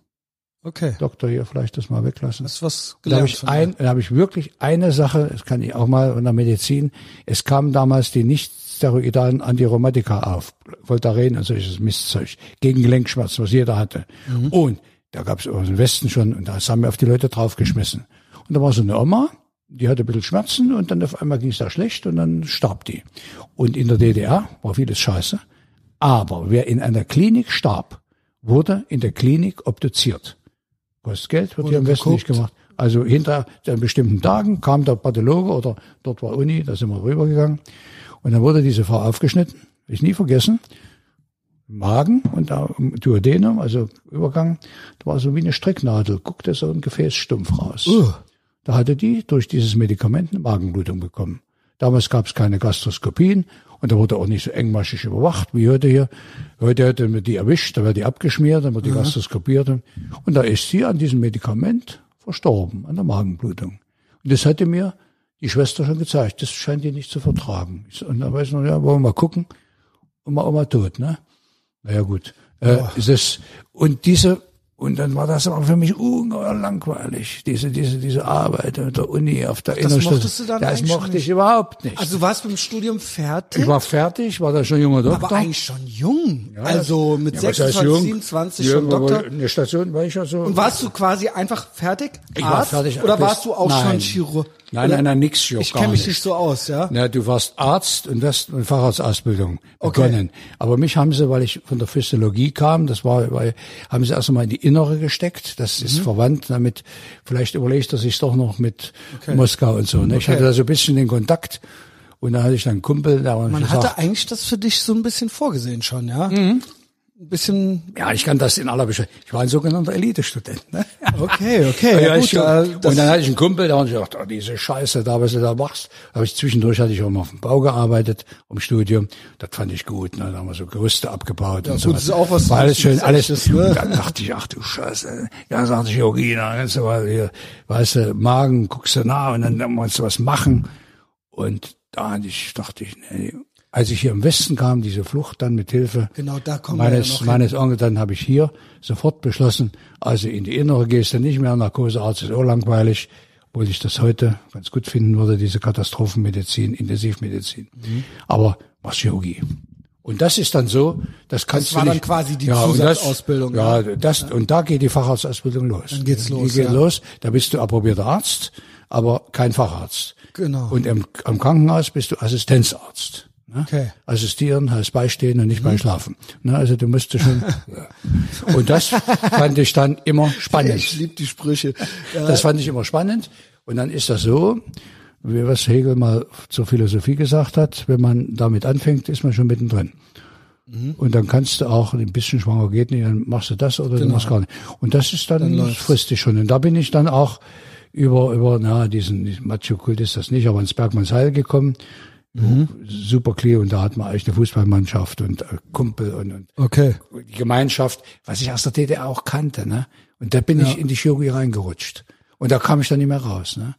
Okay. 0.66 0.96
Doktor 0.98 1.30
hier 1.30 1.46
vielleicht 1.46 1.76
das 1.78 1.90
mal 1.90 2.06
weglassen. 2.06 2.46
Das 2.46 2.54
ist 2.54 2.64
was 2.64 2.98
Da 3.04 3.18
habe 3.18 3.26
gelernt. 3.26 3.30
ich, 3.30 3.48
ein, 3.48 3.76
da 3.78 3.90
habe 3.90 4.00
ich 4.00 4.12
wirklich 4.12 4.54
eine 4.60 4.94
Sache, 4.94 5.28
das 5.30 5.44
kann 5.44 5.62
ich 5.62 5.76
auch 5.76 5.88
mal 5.88 6.18
in 6.18 6.24
der 6.24 6.32
Medizin, 6.32 6.92
es 7.26 7.44
kamen 7.44 7.74
damals 7.74 8.12
die 8.12 8.24
nicht 8.24 8.54
steroidalen 8.76 9.42
Antirheumatika 9.42 10.22
auf, 10.22 10.54
Voltaren 10.84 11.38
und 11.38 11.44
solches 11.44 11.80
Mistzeug, 11.80 12.36
gegen 12.60 12.82
Gelenkschmerzen, 12.82 13.44
was 13.44 13.52
jeder 13.52 13.78
hatte. 13.78 14.06
Und 14.52 14.80
da 15.12 15.24
gab 15.24 15.40
es 15.40 15.48
aus 15.48 15.68
dem 15.68 15.78
Westen 15.78 16.10
schon, 16.10 16.34
und 16.34 16.48
da 16.48 16.60
haben 16.60 16.82
wir 16.82 16.90
auf 16.90 16.98
die 16.98 17.06
Leute 17.06 17.30
draufgeschmissen. 17.30 18.06
Und 18.48 18.56
da 18.56 18.62
war 18.62 18.74
so 18.74 18.82
eine 18.82 19.00
Oma, 19.00 19.30
die 19.68 19.88
hatte 19.88 20.04
ein 20.04 20.06
bisschen 20.06 20.24
Schmerzen 20.24 20.74
und 20.74 20.92
dann 20.92 21.02
auf 21.04 21.22
einmal 21.22 21.40
ging 21.40 21.50
es 21.50 21.58
da 21.58 21.70
schlecht 21.70 22.06
und 22.06 22.18
dann 22.18 22.44
starb 22.44 22.86
die. 22.86 23.04
Und 23.56 23.76
in 23.76 23.88
der 23.88 23.98
DDR 23.98 24.50
war 24.62 24.76
vieles 24.76 25.00
scheiße. 25.00 25.40
Aber 26.00 26.50
wer 26.50 26.68
in 26.68 26.82
einer 26.82 27.04
Klinik 27.04 27.52
starb, 27.52 28.02
wurde 28.42 28.86
in 28.90 29.00
der 29.00 29.12
Klinik 29.12 29.66
obduziert. 29.66 30.38
Kostet 31.02 31.30
Geld, 31.30 31.58
wird 31.58 31.70
hier 31.70 31.78
im 31.80 31.88
Westen 31.88 32.12
nicht 32.12 32.28
geguckt. 32.28 32.50
gemacht. 32.50 32.54
Also 32.78 33.04
hinter 33.06 33.46
an 33.68 33.80
bestimmten 33.80 34.22
Tagen 34.22 34.62
kam 34.62 34.84
der 34.84 34.96
Pathologe 34.96 35.52
oder 35.52 35.76
dort 36.02 36.22
war 36.24 36.36
Uni, 36.36 36.64
da 36.64 36.76
sind 36.76 36.90
wir 36.90 37.04
rübergegangen. 37.04 37.60
Und 38.24 38.32
dann 38.32 38.42
wurde 38.42 38.64
diese 38.64 38.84
Frau 38.86 39.02
aufgeschnitten, 39.02 39.62
ich 39.88 40.02
nie 40.02 40.14
vergessen. 40.14 40.60
Magen 41.68 42.22
und 42.34 42.52
da 42.52 42.70
Duodenum, 42.78 43.60
also 43.60 43.90
Übergang, 44.12 44.60
da 45.00 45.06
war 45.06 45.20
so 45.20 45.36
wie 45.36 45.42
eine 45.42 45.54
Stricknadel, 45.54 46.20
guckte 46.20 46.54
so 46.54 46.72
ein 46.72 46.82
Gefäß 46.82 47.14
stumpf 47.14 47.58
raus. 47.58 47.88
Uh. 47.88 48.12
Da 48.64 48.76
hatte 48.76 48.96
die 48.96 49.26
durch 49.26 49.48
dieses 49.48 49.76
Medikament 49.76 50.32
eine 50.32 50.40
Magenblutung 50.40 51.00
bekommen. 51.00 51.42
Damals 51.80 52.10
gab 52.10 52.28
es 52.28 52.34
keine 52.34 52.60
Gastroskopien 52.60 53.46
und 53.82 53.92
da 53.92 53.98
wurde 53.98 54.16
auch 54.16 54.28
nicht 54.28 54.44
so 54.44 54.52
engmaschig 54.52 55.04
überwacht 55.04 55.50
wie 55.54 55.68
heute 55.68 55.90
hier. 55.90 56.10
Heute 56.62 56.86
hätte 56.86 57.08
man 57.10 57.24
die 57.24 57.36
erwischt, 57.36 57.76
da 57.76 57.84
wird 57.84 57.98
die 57.98 58.06
abgeschmiert, 58.06 58.64
dann 58.64 58.74
wird 58.74 58.86
die 58.86 58.92
gastroskopiert. 58.92 59.68
Und 59.68 60.34
da 60.34 60.42
ist 60.42 60.70
sie 60.70 60.86
an 60.86 60.98
diesem 60.98 61.20
Medikament 61.20 62.02
verstorben, 62.20 62.86
an 62.86 62.96
der 62.96 63.04
Magenblutung. 63.04 63.80
Und 64.24 64.32
das 64.32 64.46
hatte 64.46 64.66
mir 64.66 64.94
die 65.44 65.50
Schwester 65.50 65.86
schon 65.86 66.00
gezeigt. 66.00 66.42
Das 66.42 66.50
scheint 66.50 66.86
die 66.86 66.94
nicht 66.94 67.12
zu 67.12 67.20
vertragen. 67.20 67.86
Und 68.08 68.22
dann 68.22 68.32
weiß 68.32 68.48
ich 68.48 68.54
noch, 68.54 68.64
ja, 68.64 68.82
wollen 68.82 69.02
wir 69.02 69.10
mal 69.10 69.14
gucken. 69.14 69.46
Und 70.24 70.36
mal 70.36 70.46
Oma 70.46 70.64
tot, 70.64 71.00
ne? 71.00 71.18
Naja, 71.84 72.02
gut. 72.02 72.34
Äh, 72.62 72.78
ist 72.96 73.10
es, 73.10 73.40
und 73.74 74.06
diese, 74.06 74.42
und 74.84 75.00
dann 75.00 75.16
war 75.16 75.26
das 75.28 75.48
aber 75.48 75.64
für 75.64 75.76
mich 75.76 75.96
ungeheuer 75.96 76.54
langweilig, 76.54 77.44
diese, 77.46 77.70
diese, 77.72 77.98
diese 77.98 78.26
Arbeit 78.26 78.78
mit 78.78 78.98
der 78.98 79.10
Uni 79.10 79.46
auf 79.48 79.62
der 79.62 79.78
Innerstadt. 79.78 80.14
mochtest 80.14 80.40
du 80.40 80.44
dann 80.46 80.62
Das 80.62 80.70
eigentlich 80.80 80.92
mochte 80.92 81.18
ich 81.18 81.30
überhaupt 81.30 81.84
nicht. 81.86 81.98
Also 81.98 82.18
du 82.18 82.22
warst 82.22 82.44
mit 82.44 82.54
dem 82.54 82.58
Studium 82.58 83.00
fertig, 83.00 83.62
ich 83.62 83.68
war 83.68 83.80
fertig, 83.82 84.42
war 84.42 84.52
da 84.54 84.64
schon 84.64 84.82
junger 84.82 85.02
Doktor. 85.04 85.24
aber 85.28 85.36
eigentlich 85.38 85.64
schon 85.64 85.86
jung. 85.88 86.56
also 86.64 87.18
mit 87.18 87.36
was 87.38 87.44
heißt 87.46 87.58
26, 87.58 87.84
jung? 87.86 88.02
27 88.04 88.66
Jung, 88.66 88.74
schon 88.74 88.90
Doktor. 88.90 89.18
aber 89.20 89.28
In 89.28 89.40
der 89.40 89.48
Station 89.48 89.94
war 89.94 90.04
ich 90.04 90.14
ja 90.14 90.26
so. 90.26 90.40
Und 90.42 90.58
warst 90.58 90.84
du 90.84 90.90
quasi 90.90 91.30
einfach 91.30 91.68
fertig? 91.74 92.12
Ich 92.36 92.44
war 92.44 92.56
Arzt? 92.56 92.72
fertig. 92.72 93.02
Oder 93.02 93.18
Bis- 93.18 93.26
warst 93.26 93.46
du 93.46 93.54
auch 93.54 93.70
nein. 93.70 93.92
schon 93.92 94.00
Chirurg? 94.00 94.48
Nein, 94.72 94.86
Oder- 94.88 94.96
nein, 94.96 95.04
nein, 95.06 95.20
nix, 95.20 95.52
Ich 95.52 95.72
gar 95.72 95.82
kenne 95.84 95.92
mich 95.92 96.00
nicht. 96.02 96.08
nicht 96.08 96.24
so 96.24 96.34
aus, 96.34 96.68
ja? 96.68 96.90
Ja, 96.92 97.08
du 97.08 97.28
warst 97.28 97.54
Arzt 97.58 98.08
und 98.08 98.22
das 98.24 98.48
eine 98.52 98.64
Facharztausbildung 98.66 99.60
Okay. 99.80 100.02
begonnen. 100.02 100.30
Aber 100.58 100.78
mich 100.78 100.98
haben 100.98 101.14
sie, 101.14 101.30
weil 101.30 101.44
ich 101.44 101.62
von 101.64 101.78
der 101.78 101.88
Physiologie 101.88 102.50
kam, 102.52 102.88
das 102.88 103.06
war, 103.06 103.30
weil, 103.32 103.54
haben 103.90 104.04
sie 104.04 104.14
erst 104.14 104.30
einmal 104.30 104.46
in 104.46 104.50
die 104.50 104.66
Innere 104.74 104.98
gesteckt. 104.98 105.60
Das 105.60 105.82
ist 105.82 106.00
Mhm. 106.00 106.04
verwandt 106.04 106.50
damit. 106.50 106.84
Vielleicht 107.26 107.56
überlegt 107.56 107.94
er 107.94 108.00
sich 108.00 108.18
doch 108.20 108.36
noch 108.36 108.58
mit 108.60 108.92
Moskau 109.28 109.76
und 109.76 109.88
so. 109.88 110.00
Ne? 110.06 110.18
Ich 110.18 110.24
Okay. 110.24 110.34
hatte 110.34 110.44
da 110.44 110.54
so 110.54 110.64
ein 110.64 110.66
bisschen 110.66 110.96
den 110.96 111.08
Kontakt. 111.08 111.62
Und 112.20 112.34
da 112.34 112.44
hatte 112.44 112.56
ich 112.56 112.64
dann 112.64 112.72
einen 112.74 112.82
Kumpel, 112.82 113.18
hat 113.30 113.38
Man 113.52 113.62
gesagt, 113.64 113.72
hatte 113.84 113.98
eigentlich 113.98 114.26
das 114.26 114.46
für 114.46 114.58
dich 114.58 114.80
so 114.82 114.94
ein 114.94 115.04
bisschen 115.04 115.30
vorgesehen 115.30 115.82
schon, 115.82 116.08
ja? 116.08 116.30
Mhm. 116.30 116.62
Ein 117.24 117.30
bisschen, 117.30 117.84
ja, 117.98 118.12
ich 118.12 118.26
kann 118.26 118.38
das 118.38 118.58
in 118.58 118.68
aller 118.68 118.86
Bescheidenheit. 118.86 119.24
Ich 119.26 119.32
war 119.32 119.40
ein 119.40 119.48
sogenannter 119.48 119.94
Elite-Student. 119.94 120.74
Ne? 120.74 120.86
okay, 121.22 121.66
okay, 121.70 122.04
ja, 122.04 122.18
ich 122.18 122.32
gut. 122.32 122.42
äh, 122.42 122.86
und 122.86 122.98
dann 122.98 123.08
hatte 123.08 123.22
ich 123.22 123.28
einen 123.28 123.38
Kumpel, 123.38 123.70
der 123.70 123.78
hat 123.78 123.86
gesagt, 123.88 124.18
oh, 124.22 124.26
diese 124.26 124.58
Scheiße 124.58 125.06
da, 125.06 125.22
was 125.22 125.32
du 125.32 125.40
da 125.40 125.56
machst. 125.56 125.90
Da 126.12 126.16
habe 126.16 126.26
ich 126.26 126.36
zwischendurch 126.36 126.82
hatte 126.82 126.92
ich 126.92 127.02
auch 127.02 127.10
mal 127.10 127.22
auf 127.22 127.30
dem 127.30 127.40
Bau 127.40 127.62
gearbeitet, 127.62 128.26
im 128.50 128.60
Studium. 128.60 129.08
Das 129.38 129.52
fand 129.54 129.72
ich 129.72 129.86
gut. 129.86 130.18
Ne? 130.18 130.34
Da 130.34 130.40
haben 130.40 130.48
wir 130.48 130.54
so 130.54 130.66
Gerüste 130.66 131.12
abgebaut 131.12 131.70
und 131.70 131.78
so. 131.78 131.88
gut, 131.88 131.96
das 131.96 132.04
ist 132.04 132.10
auch 132.10 132.30
was 132.30 132.50
War 132.50 132.60
alles 132.60 132.78
schön, 132.78 133.00
alles. 133.00 133.28
Sexistisches, 133.28 133.58
ne? 133.58 133.70
Und 133.70 133.78
dann 133.78 133.92
dachte 133.92 134.22
ich, 134.22 134.36
ach 134.36 134.48
du 134.48 134.62
Scheiße. 134.62 135.30
Ja, 135.50 135.66
sagte 135.66 135.92
ich, 135.92 135.96
jetzt 135.96 136.78
aber 136.78 137.08
hier, 137.08 137.32
weißt 137.68 137.96
du, 137.96 138.14
Magen, 138.16 138.68
guckst 138.68 138.98
du 138.98 139.06
nach 139.06 139.34
und 139.34 139.44
dann, 139.44 139.58
dann 139.58 139.72
musst 139.72 139.98
du 139.98 140.04
was 140.04 140.20
machen. 140.20 140.68
Und 141.30 141.78
da 141.92 142.12
hatte 142.12 142.28
ich, 142.28 142.54
dachte 142.54 142.84
ich, 142.84 142.98
nee. 143.10 143.34
Als 143.76 143.90
ich 143.90 144.02
hier 144.02 144.12
im 144.12 144.24
Westen 144.24 144.56
kam, 144.56 144.84
diese 144.84 145.04
Flucht 145.04 145.42
dann 145.42 145.56
mit 145.56 145.72
Hilfe 145.72 146.08
Genau, 146.14 146.38
da 146.38 146.62
meines, 146.76 147.22
ja 147.22 147.26
meines 147.26 147.56
Onkels, 147.56 147.80
dann 147.80 147.98
habe 147.98 148.14
ich 148.14 148.20
hier 148.20 148.52
sofort 148.82 149.22
beschlossen, 149.22 149.72
also 150.00 150.28
in 150.30 150.44
die 150.44 150.56
Innere 150.58 150.86
gehst 150.86 151.14
du 151.14 151.20
nicht 151.20 151.40
mehr, 151.40 151.56
Narkosearzt 151.56 152.22
ist 152.22 152.32
auch 152.32 152.44
langweilig, 152.44 153.10
obwohl 153.52 153.68
ich 153.68 153.80
das 153.80 154.00
heute 154.00 154.38
ganz 154.54 154.70
gut 154.70 154.86
finden 154.86 155.18
würde, 155.18 155.38
diese 155.38 155.60
Katastrophenmedizin, 155.60 156.76
Intensivmedizin. 156.76 157.68
Mhm. 157.74 158.04
Aber 158.28 158.60
machst 158.84 159.00
Chirurgie. 159.00 159.42
Und 160.04 160.22
das 160.22 160.38
ist 160.38 160.54
dann 160.54 160.68
so, 160.68 161.02
das 161.30 161.48
kannst 161.48 161.74
war 161.74 161.82
du 161.82 161.88
dann 161.88 161.96
nicht. 161.96 162.06
quasi 162.06 162.38
die 162.38 162.52
und 162.52 162.58
Zusatzausbildung, 162.58 163.54
Das, 163.54 163.86
ja, 163.86 163.96
das, 163.96 164.24
und 164.24 164.52
da 164.52 164.62
geht 164.62 164.84
die 164.84 164.90
Facharztausbildung 164.90 165.68
los. 165.68 165.86
Dann 165.90 166.04
geht's 166.04 166.30
los, 166.30 166.52
Die 166.52 166.58
geht 166.60 166.68
ja. 166.68 166.72
los, 166.74 167.02
da 167.22 167.32
bist 167.32 167.54
du 167.56 167.60
approbierter 167.60 168.06
Arzt, 168.06 168.52
aber 168.90 169.24
kein 169.32 169.52
Facharzt. 169.52 170.14
Genau. 170.34 170.68
Und 170.70 170.86
im, 170.86 171.06
am 171.24 171.40
Krankenhaus 171.40 171.90
bist 171.90 172.12
du 172.12 172.22
Assistenzarzt. 172.22 173.30
Ne? 173.54 173.62
Okay. 173.62 173.84
Mhm. 173.84 173.92
Assistieren 174.06 174.72
heißt 174.72 174.94
beistehen 174.94 175.40
und 175.40 175.48
nicht 175.48 175.64
beim 175.64 175.78
Schlafen. 175.78 176.16
Ne? 176.42 176.56
Also 176.56 176.76
du 176.76 176.88
musst 176.88 177.18
schon. 177.20 177.44
Und 178.56 178.70
das 178.70 178.88
fand 178.88 179.58
ich 179.58 179.74
dann 179.74 179.98
immer 180.06 180.30
spannend. 180.30 180.76
Ich 180.76 180.94
lieb 181.00 181.16
die 181.16 181.26
Sprüche. 181.26 181.74
Ja, 182.14 182.28
Das 182.28 182.42
fand 182.42 182.60
ich 182.60 182.68
immer 182.68 182.84
spannend. 182.84 183.30
Und 183.66 183.76
dann 183.78 183.90
ist 183.90 184.10
das 184.10 184.22
so, 184.24 184.60
wie 185.24 185.46
was 185.46 185.68
Hegel 185.68 185.96
mal 185.96 186.26
zur 186.50 186.66
Philosophie 186.66 187.16
gesagt 187.16 187.58
hat, 187.58 187.86
wenn 187.88 188.02
man 188.02 188.34
damit 188.34 188.66
anfängt, 188.66 189.08
ist 189.08 189.24
man 189.24 189.34
schon 189.34 189.48
mittendrin. 189.48 189.94
Mhm. 190.66 190.96
Und 190.98 191.16
dann 191.16 191.28
kannst 191.28 191.62
du 191.62 191.68
auch 191.68 191.94
ein 191.94 192.12
bisschen 192.12 192.40
schwanger 192.40 192.70
geht 192.70 192.92
nicht, 192.92 193.06
dann 193.06 193.24
machst 193.26 193.50
du 193.50 193.56
das 193.56 193.80
oder 193.80 194.00
du 194.00 194.08
machst 194.08 194.28
gar 194.28 194.40
nicht. 194.40 194.52
Und 194.80 194.94
das 194.94 195.14
ist 195.14 195.30
dann, 195.30 195.58
das 195.58 195.76
frisst 195.78 196.10
dich 196.10 196.20
schon. 196.20 196.38
Und 196.38 196.48
da 196.48 196.58
bin 196.58 196.76
ich 196.76 196.92
dann 196.92 197.08
auch 197.08 197.40
über, 197.92 198.34
über, 198.34 198.58
na, 198.60 198.88
diesen 198.88 199.38
Macho-Kult 199.44 200.02
ist 200.02 200.18
das 200.18 200.32
nicht, 200.32 200.48
aber 200.48 200.60
ins 200.60 200.74
Bergmannsheil 200.74 201.32
gekommen. 201.32 201.76
Super 202.88 203.36
clear 203.36 203.62
und 203.62 203.72
da 203.72 203.82
hat 203.82 203.96
man 203.96 204.08
eigentlich 204.08 204.26
eine 204.28 204.36
Fußballmannschaft 204.36 205.22
und 205.22 205.44
äh, 205.44 205.58
Kumpel 205.72 206.14
und, 206.16 206.32
und 206.32 206.50
okay. 206.58 206.96
die 207.28 207.38
Gemeinschaft, 207.38 208.02
was 208.26 208.42
ich 208.42 208.52
aus 208.52 208.64
der 208.64 208.72
DDR 208.72 209.08
auch 209.08 209.24
kannte, 209.24 209.68
ne? 209.68 209.88
Und 210.20 210.34
da 210.34 210.42
bin 210.42 210.60
ich 210.60 210.78
in 210.78 210.88
die 210.88 210.96
Chirurgie 210.96 211.30
reingerutscht. 211.30 212.06
Und 212.40 212.52
da 212.52 212.58
kam 212.58 212.82
ich 212.82 212.88
dann 212.88 213.00
nicht 213.00 213.08
mehr 213.08 213.22
raus, 213.22 213.58
ne? 213.58 213.76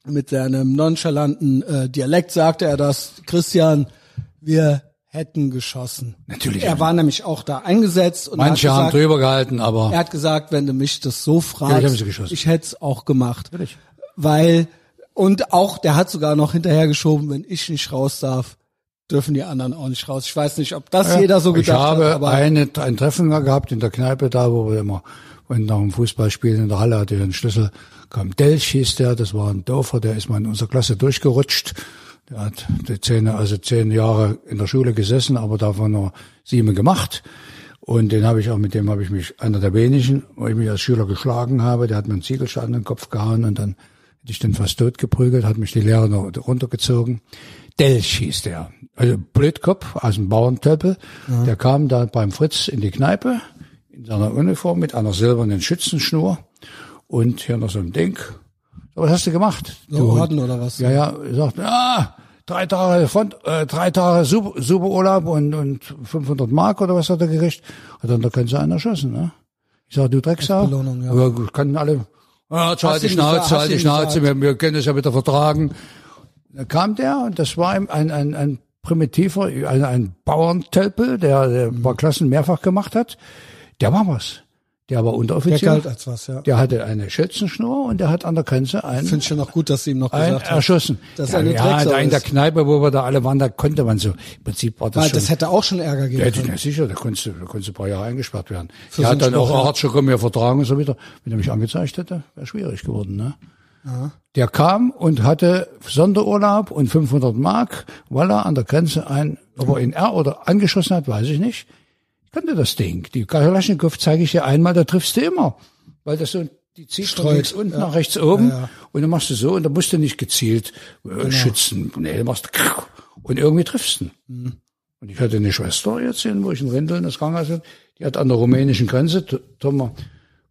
mit 0.06 0.30
seinem 0.30 0.74
nonchalanten 0.74 1.62
äh, 1.64 1.90
Dialekt 1.90 2.32
sagte 2.32 2.66
er 2.66 2.78
das, 2.78 3.22
Christian, 3.26 3.88
wir 4.40 4.84
hätten 5.18 5.52
geschossen. 5.52 6.16
Natürlich. 6.28 6.64
Er 6.64 6.80
war 6.80 6.94
nämlich 6.94 7.24
auch 7.26 7.44
da 7.44 7.60
eingesetzt 7.60 8.30
und 8.30 8.38
Manche 8.38 8.70
hat 8.70 8.76
haben 8.76 8.86
gesagt, 8.88 9.04
drüber 9.04 9.18
gehalten, 9.18 9.60
aber 9.60 9.90
er 9.92 10.00
hat 10.00 10.12
gesagt, 10.12 10.52
wenn 10.52 10.66
du 10.66 10.74
mich 10.74 11.00
das 11.02 11.24
so 11.24 11.36
Ja, 11.36 11.42
fragst, 11.42 11.84
ich 11.94 12.00
sie 12.00 12.06
geschossen. 12.06 12.34
ich 12.34 12.46
hätte 12.46 12.66
es 12.66 12.82
auch 12.82 13.04
gemacht. 13.06 13.50
Natürlich. 13.52 13.78
Weil, 14.16 14.68
und 15.14 15.52
auch, 15.52 15.78
der 15.80 15.96
hat 15.96 16.10
sogar 16.10 16.36
noch 16.36 16.54
hinterhergeschoben, 16.54 17.30
wenn 17.30 17.46
ich 17.48 17.68
nicht 17.70 17.92
raus 17.92 18.20
darf, 18.20 18.58
dürfen 19.12 19.34
die 19.34 19.44
anderen 19.44 19.74
auch 19.74 19.88
nicht 19.88 20.08
raus. 20.08 20.26
Ich 20.26 20.36
weiß 20.36 20.58
nicht, 20.58 20.76
ob 20.76 20.90
das 20.90 21.16
jeder 21.20 21.40
so 21.40 21.56
ich 21.56 21.66
gedacht 21.66 21.80
habe 21.80 22.06
hat, 22.06 22.14
aber 22.14 22.30
eine, 22.30 22.70
ein 22.78 22.98
Treffen 22.98 23.30
gehabt 23.30 23.72
in 23.72 23.80
der 23.80 23.90
Kneipe 23.90 24.30
da, 24.30 24.52
wo 24.52 24.72
wir 24.72 24.80
immer, 24.80 25.04
wenn 25.48 25.66
nach 25.66 25.78
dem 25.78 25.92
Fußballspielen 25.92 26.64
in 26.64 26.70
der 26.70 26.80
Halle 26.80 27.00
hatte 27.00 27.16
ich 27.16 27.22
einen 27.22 27.34
Schlüssel, 27.34 27.72
kam 28.10 28.36
Delch 28.36 28.68
hieß 28.70 28.96
der, 28.96 29.16
das 29.16 29.34
war 29.34 29.50
ein 29.50 29.66
Dorfer, 29.66 30.00
der 30.00 30.16
ist 30.16 30.30
mal 30.30 30.38
in 30.38 30.48
unserer 30.48 30.70
Klasse 30.70 30.96
durchgerutscht. 30.96 31.74
Der 32.30 32.42
hat 32.42 32.68
die 32.88 33.00
zehn, 33.00 33.28
also 33.28 33.58
zehn 33.58 33.90
Jahre 33.92 34.40
in 34.48 34.58
der 34.58 34.68
Schule 34.68 34.94
gesessen, 34.94 35.38
aber 35.38 35.58
davon 35.58 35.92
nur 35.92 36.14
sieben 36.44 36.76
gemacht. 36.76 37.24
Und 37.80 38.12
den 38.12 38.26
habe 38.26 38.42
ich 38.42 38.50
auch, 38.50 38.58
mit 38.58 38.74
dem 38.74 38.90
habe 38.90 39.02
ich 39.02 39.10
mich, 39.10 39.40
einer 39.40 39.60
der 39.60 39.74
wenigen, 39.74 40.24
wo 40.36 40.48
ich 40.48 40.56
mich 40.56 40.70
als 40.70 40.82
Schüler 40.82 41.06
geschlagen 41.06 41.62
habe, 41.62 41.88
der 41.88 41.96
hat 41.96 42.08
mir 42.08 42.14
einen 42.14 42.22
Ziegelstein 42.22 42.68
in 42.68 42.74
den 42.74 42.84
Kopf 42.84 43.10
gehauen 43.10 43.46
und 43.46 43.60
dann 43.60 43.78
hätte 44.20 44.32
ich 44.32 44.40
den 44.40 44.54
fast 44.54 44.78
tot 44.78 44.98
geprügelt, 44.98 45.46
hat 45.46 45.58
mich 45.58 45.72
die 45.72 45.80
Lehrer 45.80 46.10
noch 46.10 46.30
runtergezogen. 46.46 47.22
Delch 47.80 48.18
hieß 48.18 48.42
der. 48.42 48.72
Also 48.96 49.18
Blödkopf 49.18 49.96
aus 49.96 50.16
dem 50.16 50.28
Bauerntöppel. 50.28 50.98
Der 51.46 51.56
kam 51.56 51.88
da 51.88 52.06
beim 52.06 52.32
Fritz 52.32 52.68
in 52.68 52.82
die 52.82 52.92
Kneipe 52.92 53.40
in 53.90 54.04
seiner 54.04 54.34
Uniform 54.34 54.80
mit 54.80 54.94
einer 54.94 55.14
silbernen 55.14 55.62
Schützenschnur 55.62 56.40
und 57.08 57.40
hier 57.40 57.56
noch 57.56 57.70
so 57.70 57.80
ein 57.80 57.94
Ding. 57.94 58.20
Was 58.98 59.12
hast 59.12 59.28
du 59.28 59.32
gemacht? 59.32 59.78
Orden 59.94 60.40
oder 60.40 60.60
was? 60.60 60.80
Ja, 60.80 60.90
ja, 60.90 61.12
er 61.12 61.36
sagt, 61.36 61.60
ah, 61.60 62.16
drei 62.48 62.66
Tage 62.66 63.08
Fond, 63.08 63.36
äh, 63.44 63.68
drei 63.68 63.92
Tage 63.92 64.26
super, 64.26 64.60
super 64.60 64.88
Urlaub 64.88 65.28
und, 65.28 65.54
und 65.54 65.84
500 66.04 66.50
Mark 66.50 66.82
oder 66.82 66.96
was 66.96 67.08
hat 67.12 67.22
er 67.22 67.28
gekriegt? 67.28 67.62
Hat 68.02 68.10
dann 68.10 68.24
da 68.24 68.32
können 68.32 68.48
sie 68.48 68.58
einen 68.58 68.72
erschossen, 68.72 69.12
ne? 69.12 69.32
Ich 69.88 69.96
sag, 69.96 70.10
du 70.10 70.20
Drecksau. 70.20 70.66
Belohnung, 70.66 71.04
ja. 71.04 71.12
Gut, 71.30 71.54
können 71.54 71.78
alle, 71.78 72.08
ah, 72.50 72.72
Hast 72.72 72.84
halt 72.84 73.04
die 73.04 73.10
Schnauze, 73.10 73.56
halt 73.56 73.72
die 73.72 73.78
Schnauze, 73.78 74.24
wir, 74.24 74.42
wir 74.42 74.58
können 74.58 74.78
es 74.78 74.86
ja 74.86 74.96
wieder 74.96 75.12
vertragen. 75.12 75.76
Da 76.50 76.66
kam 76.66 76.96
der 76.96 77.20
und 77.20 77.38
das 77.38 77.56
war 77.56 77.78
ihm 77.78 77.88
ein, 77.92 78.10
ein, 78.10 78.34
ein 78.34 78.58
primitiver, 78.82 79.46
ein, 79.46 79.86
ein 79.86 80.16
Bauerntölpel, 80.26 81.20
der, 81.20 81.48
der 81.48 81.68
ein 81.68 81.84
paar 81.84 81.96
Klassen 81.96 82.30
mehrfach 82.30 82.64
gemacht 82.64 82.96
hat. 82.96 83.20
Der 83.80 83.94
war 83.94 84.08
was. 84.08 84.42
Der 84.90 85.04
war 85.04 85.12
Der 85.12 85.20
Unteroffizier. 85.20 85.68
galt 85.68 85.86
als 85.86 86.08
was, 86.08 86.28
ja. 86.28 86.40
Der 86.42 86.58
hatte 86.58 86.86
eine 86.86 87.10
Schützenschnur 87.10 87.88
und 87.88 87.98
der 88.00 88.10
hat 88.10 88.24
an 88.24 88.36
der 88.36 88.46
Grenze 88.46 88.86
einen 88.86 89.06
Finde 89.06 89.18
ich 89.18 89.28
schon 89.28 89.36
noch 89.38 89.52
gut, 89.52 89.70
dass 89.70 89.84
sie 89.84 89.92
ihm 89.92 90.00
noch 90.00 90.12
gesagt 90.12 90.46
hat. 90.50 90.56
erschossen. 90.56 90.98
dass 91.18 91.32
ja, 91.32 91.36
er 91.36 91.40
eine 91.42 91.54
ja, 91.56 91.84
da 91.84 91.98
in 92.00 92.10
der. 92.10 92.22
Kneipe, 92.22 92.66
wo 92.66 92.82
wir 92.82 92.90
da 92.90 93.04
alle 93.04 93.22
waren, 93.26 93.38
da 93.38 93.50
konnte 93.50 93.84
man 93.84 93.98
so. 94.00 94.12
Im 94.12 94.44
Prinzip 94.46 94.80
war 94.80 94.90
das 94.90 95.04
Weil 95.04 95.10
schon. 95.10 95.20
das 95.20 95.30
hätte 95.30 95.50
auch 95.50 95.64
schon 95.64 95.80
Ärger 95.80 96.04
ja, 96.04 96.08
geben 96.08 96.24
die- 96.32 96.40
können. 96.40 96.52
ja, 96.54 96.58
sicher, 96.58 96.88
da 96.88 96.94
konntest 96.94 97.26
du, 97.26 97.32
da 97.32 97.46
konntest 97.46 97.68
du 97.68 97.72
ein 97.72 97.76
paar 97.76 97.88
Jahre 97.90 98.06
eingesperrt 98.06 98.50
werden. 98.50 98.70
Für 98.90 99.02
Der 99.02 99.08
so 99.10 99.12
hat 99.14 99.22
dann 99.24 99.36
auch 99.36 99.48
Spruch, 99.48 99.58
ja. 99.60 99.66
hart 99.66 99.78
schon 99.78 100.06
mir 100.06 100.18
vertragen 100.18 100.60
und 100.60 100.66
so 100.66 100.80
weiter. 100.80 100.96
Wenn 101.26 101.34
er 101.34 101.38
mich 101.38 101.52
angezeigt 101.52 101.98
hätte, 101.98 102.24
wäre 102.36 102.48
schwierig 102.48 102.82
geworden, 102.84 103.16
ne? 103.18 103.34
Der 104.36 104.48
kam 104.50 104.92
und 104.92 105.24
hatte 105.24 105.68
Sonderurlaub 105.88 106.72
und 106.72 106.88
500 106.88 107.36
Mark, 107.36 107.86
weil 108.10 108.30
er 108.32 108.46
an 108.46 108.54
der 108.56 108.64
Grenze 108.66 109.10
ein, 109.10 109.38
ob 109.58 109.70
er 109.70 109.78
in 109.80 109.94
R 109.94 110.14
oder 110.14 110.48
angeschossen 110.48 110.96
hat, 110.96 111.08
weiß 111.08 111.28
ich 111.28 111.40
nicht. 111.40 111.68
Kannte 112.38 112.54
das 112.54 112.76
Ding. 112.76 113.08
Die 113.16 113.26
Kalaschnikow 113.26 113.98
zeige 113.98 114.22
ich 114.22 114.32
dir 114.32 114.46
einmal, 114.46 114.76
da 114.76 114.84
triffst 114.84 115.18
du 115.18 115.22
immer. 115.22 115.58
Weil 116.04 116.18
das 116.18 116.34
so, 116.34 116.48
die 116.78 116.86
zieht 116.86 117.08
von 117.08 117.24
Streut, 117.24 117.34
links 117.34 117.52
unten 117.52 117.74
ja. 117.74 117.80
nach 117.80 117.96
rechts 117.96 118.16
oben. 118.16 118.50
Ja, 118.50 118.60
ja. 118.60 118.70
Und 118.92 119.02
dann 119.02 119.10
machst 119.10 119.32
du 119.32 119.34
so 119.34 119.54
und 119.56 119.64
dann 119.64 119.74
musst 119.74 119.92
du 119.92 119.98
nicht 119.98 120.20
gezielt 120.20 120.72
äh, 121.04 121.32
schützen. 121.32 121.92
Nee, 121.98 122.16
du 122.16 122.24
machst 122.26 122.48
und 123.24 123.40
irgendwie 123.40 123.64
triffst 123.64 124.02
du. 124.02 124.06
ihn. 124.28 124.62
Und 125.00 125.10
ich 125.10 125.20
hatte 125.20 125.38
eine 125.38 125.52
Schwester 125.52 126.00
jetzt, 126.00 126.26
in, 126.26 126.44
wo 126.44 126.52
ich 126.52 126.62
in 126.62 126.70
Rindeln 126.70 127.04
das 127.04 127.18
Krankenhaus 127.18 127.50
hatte, 127.50 127.64
die 127.98 128.06
hat 128.06 128.18
an 128.18 128.28
der 128.28 128.38
rumänischen 128.38 128.86
Grenze, 128.86 129.26
Toma, 129.58 129.94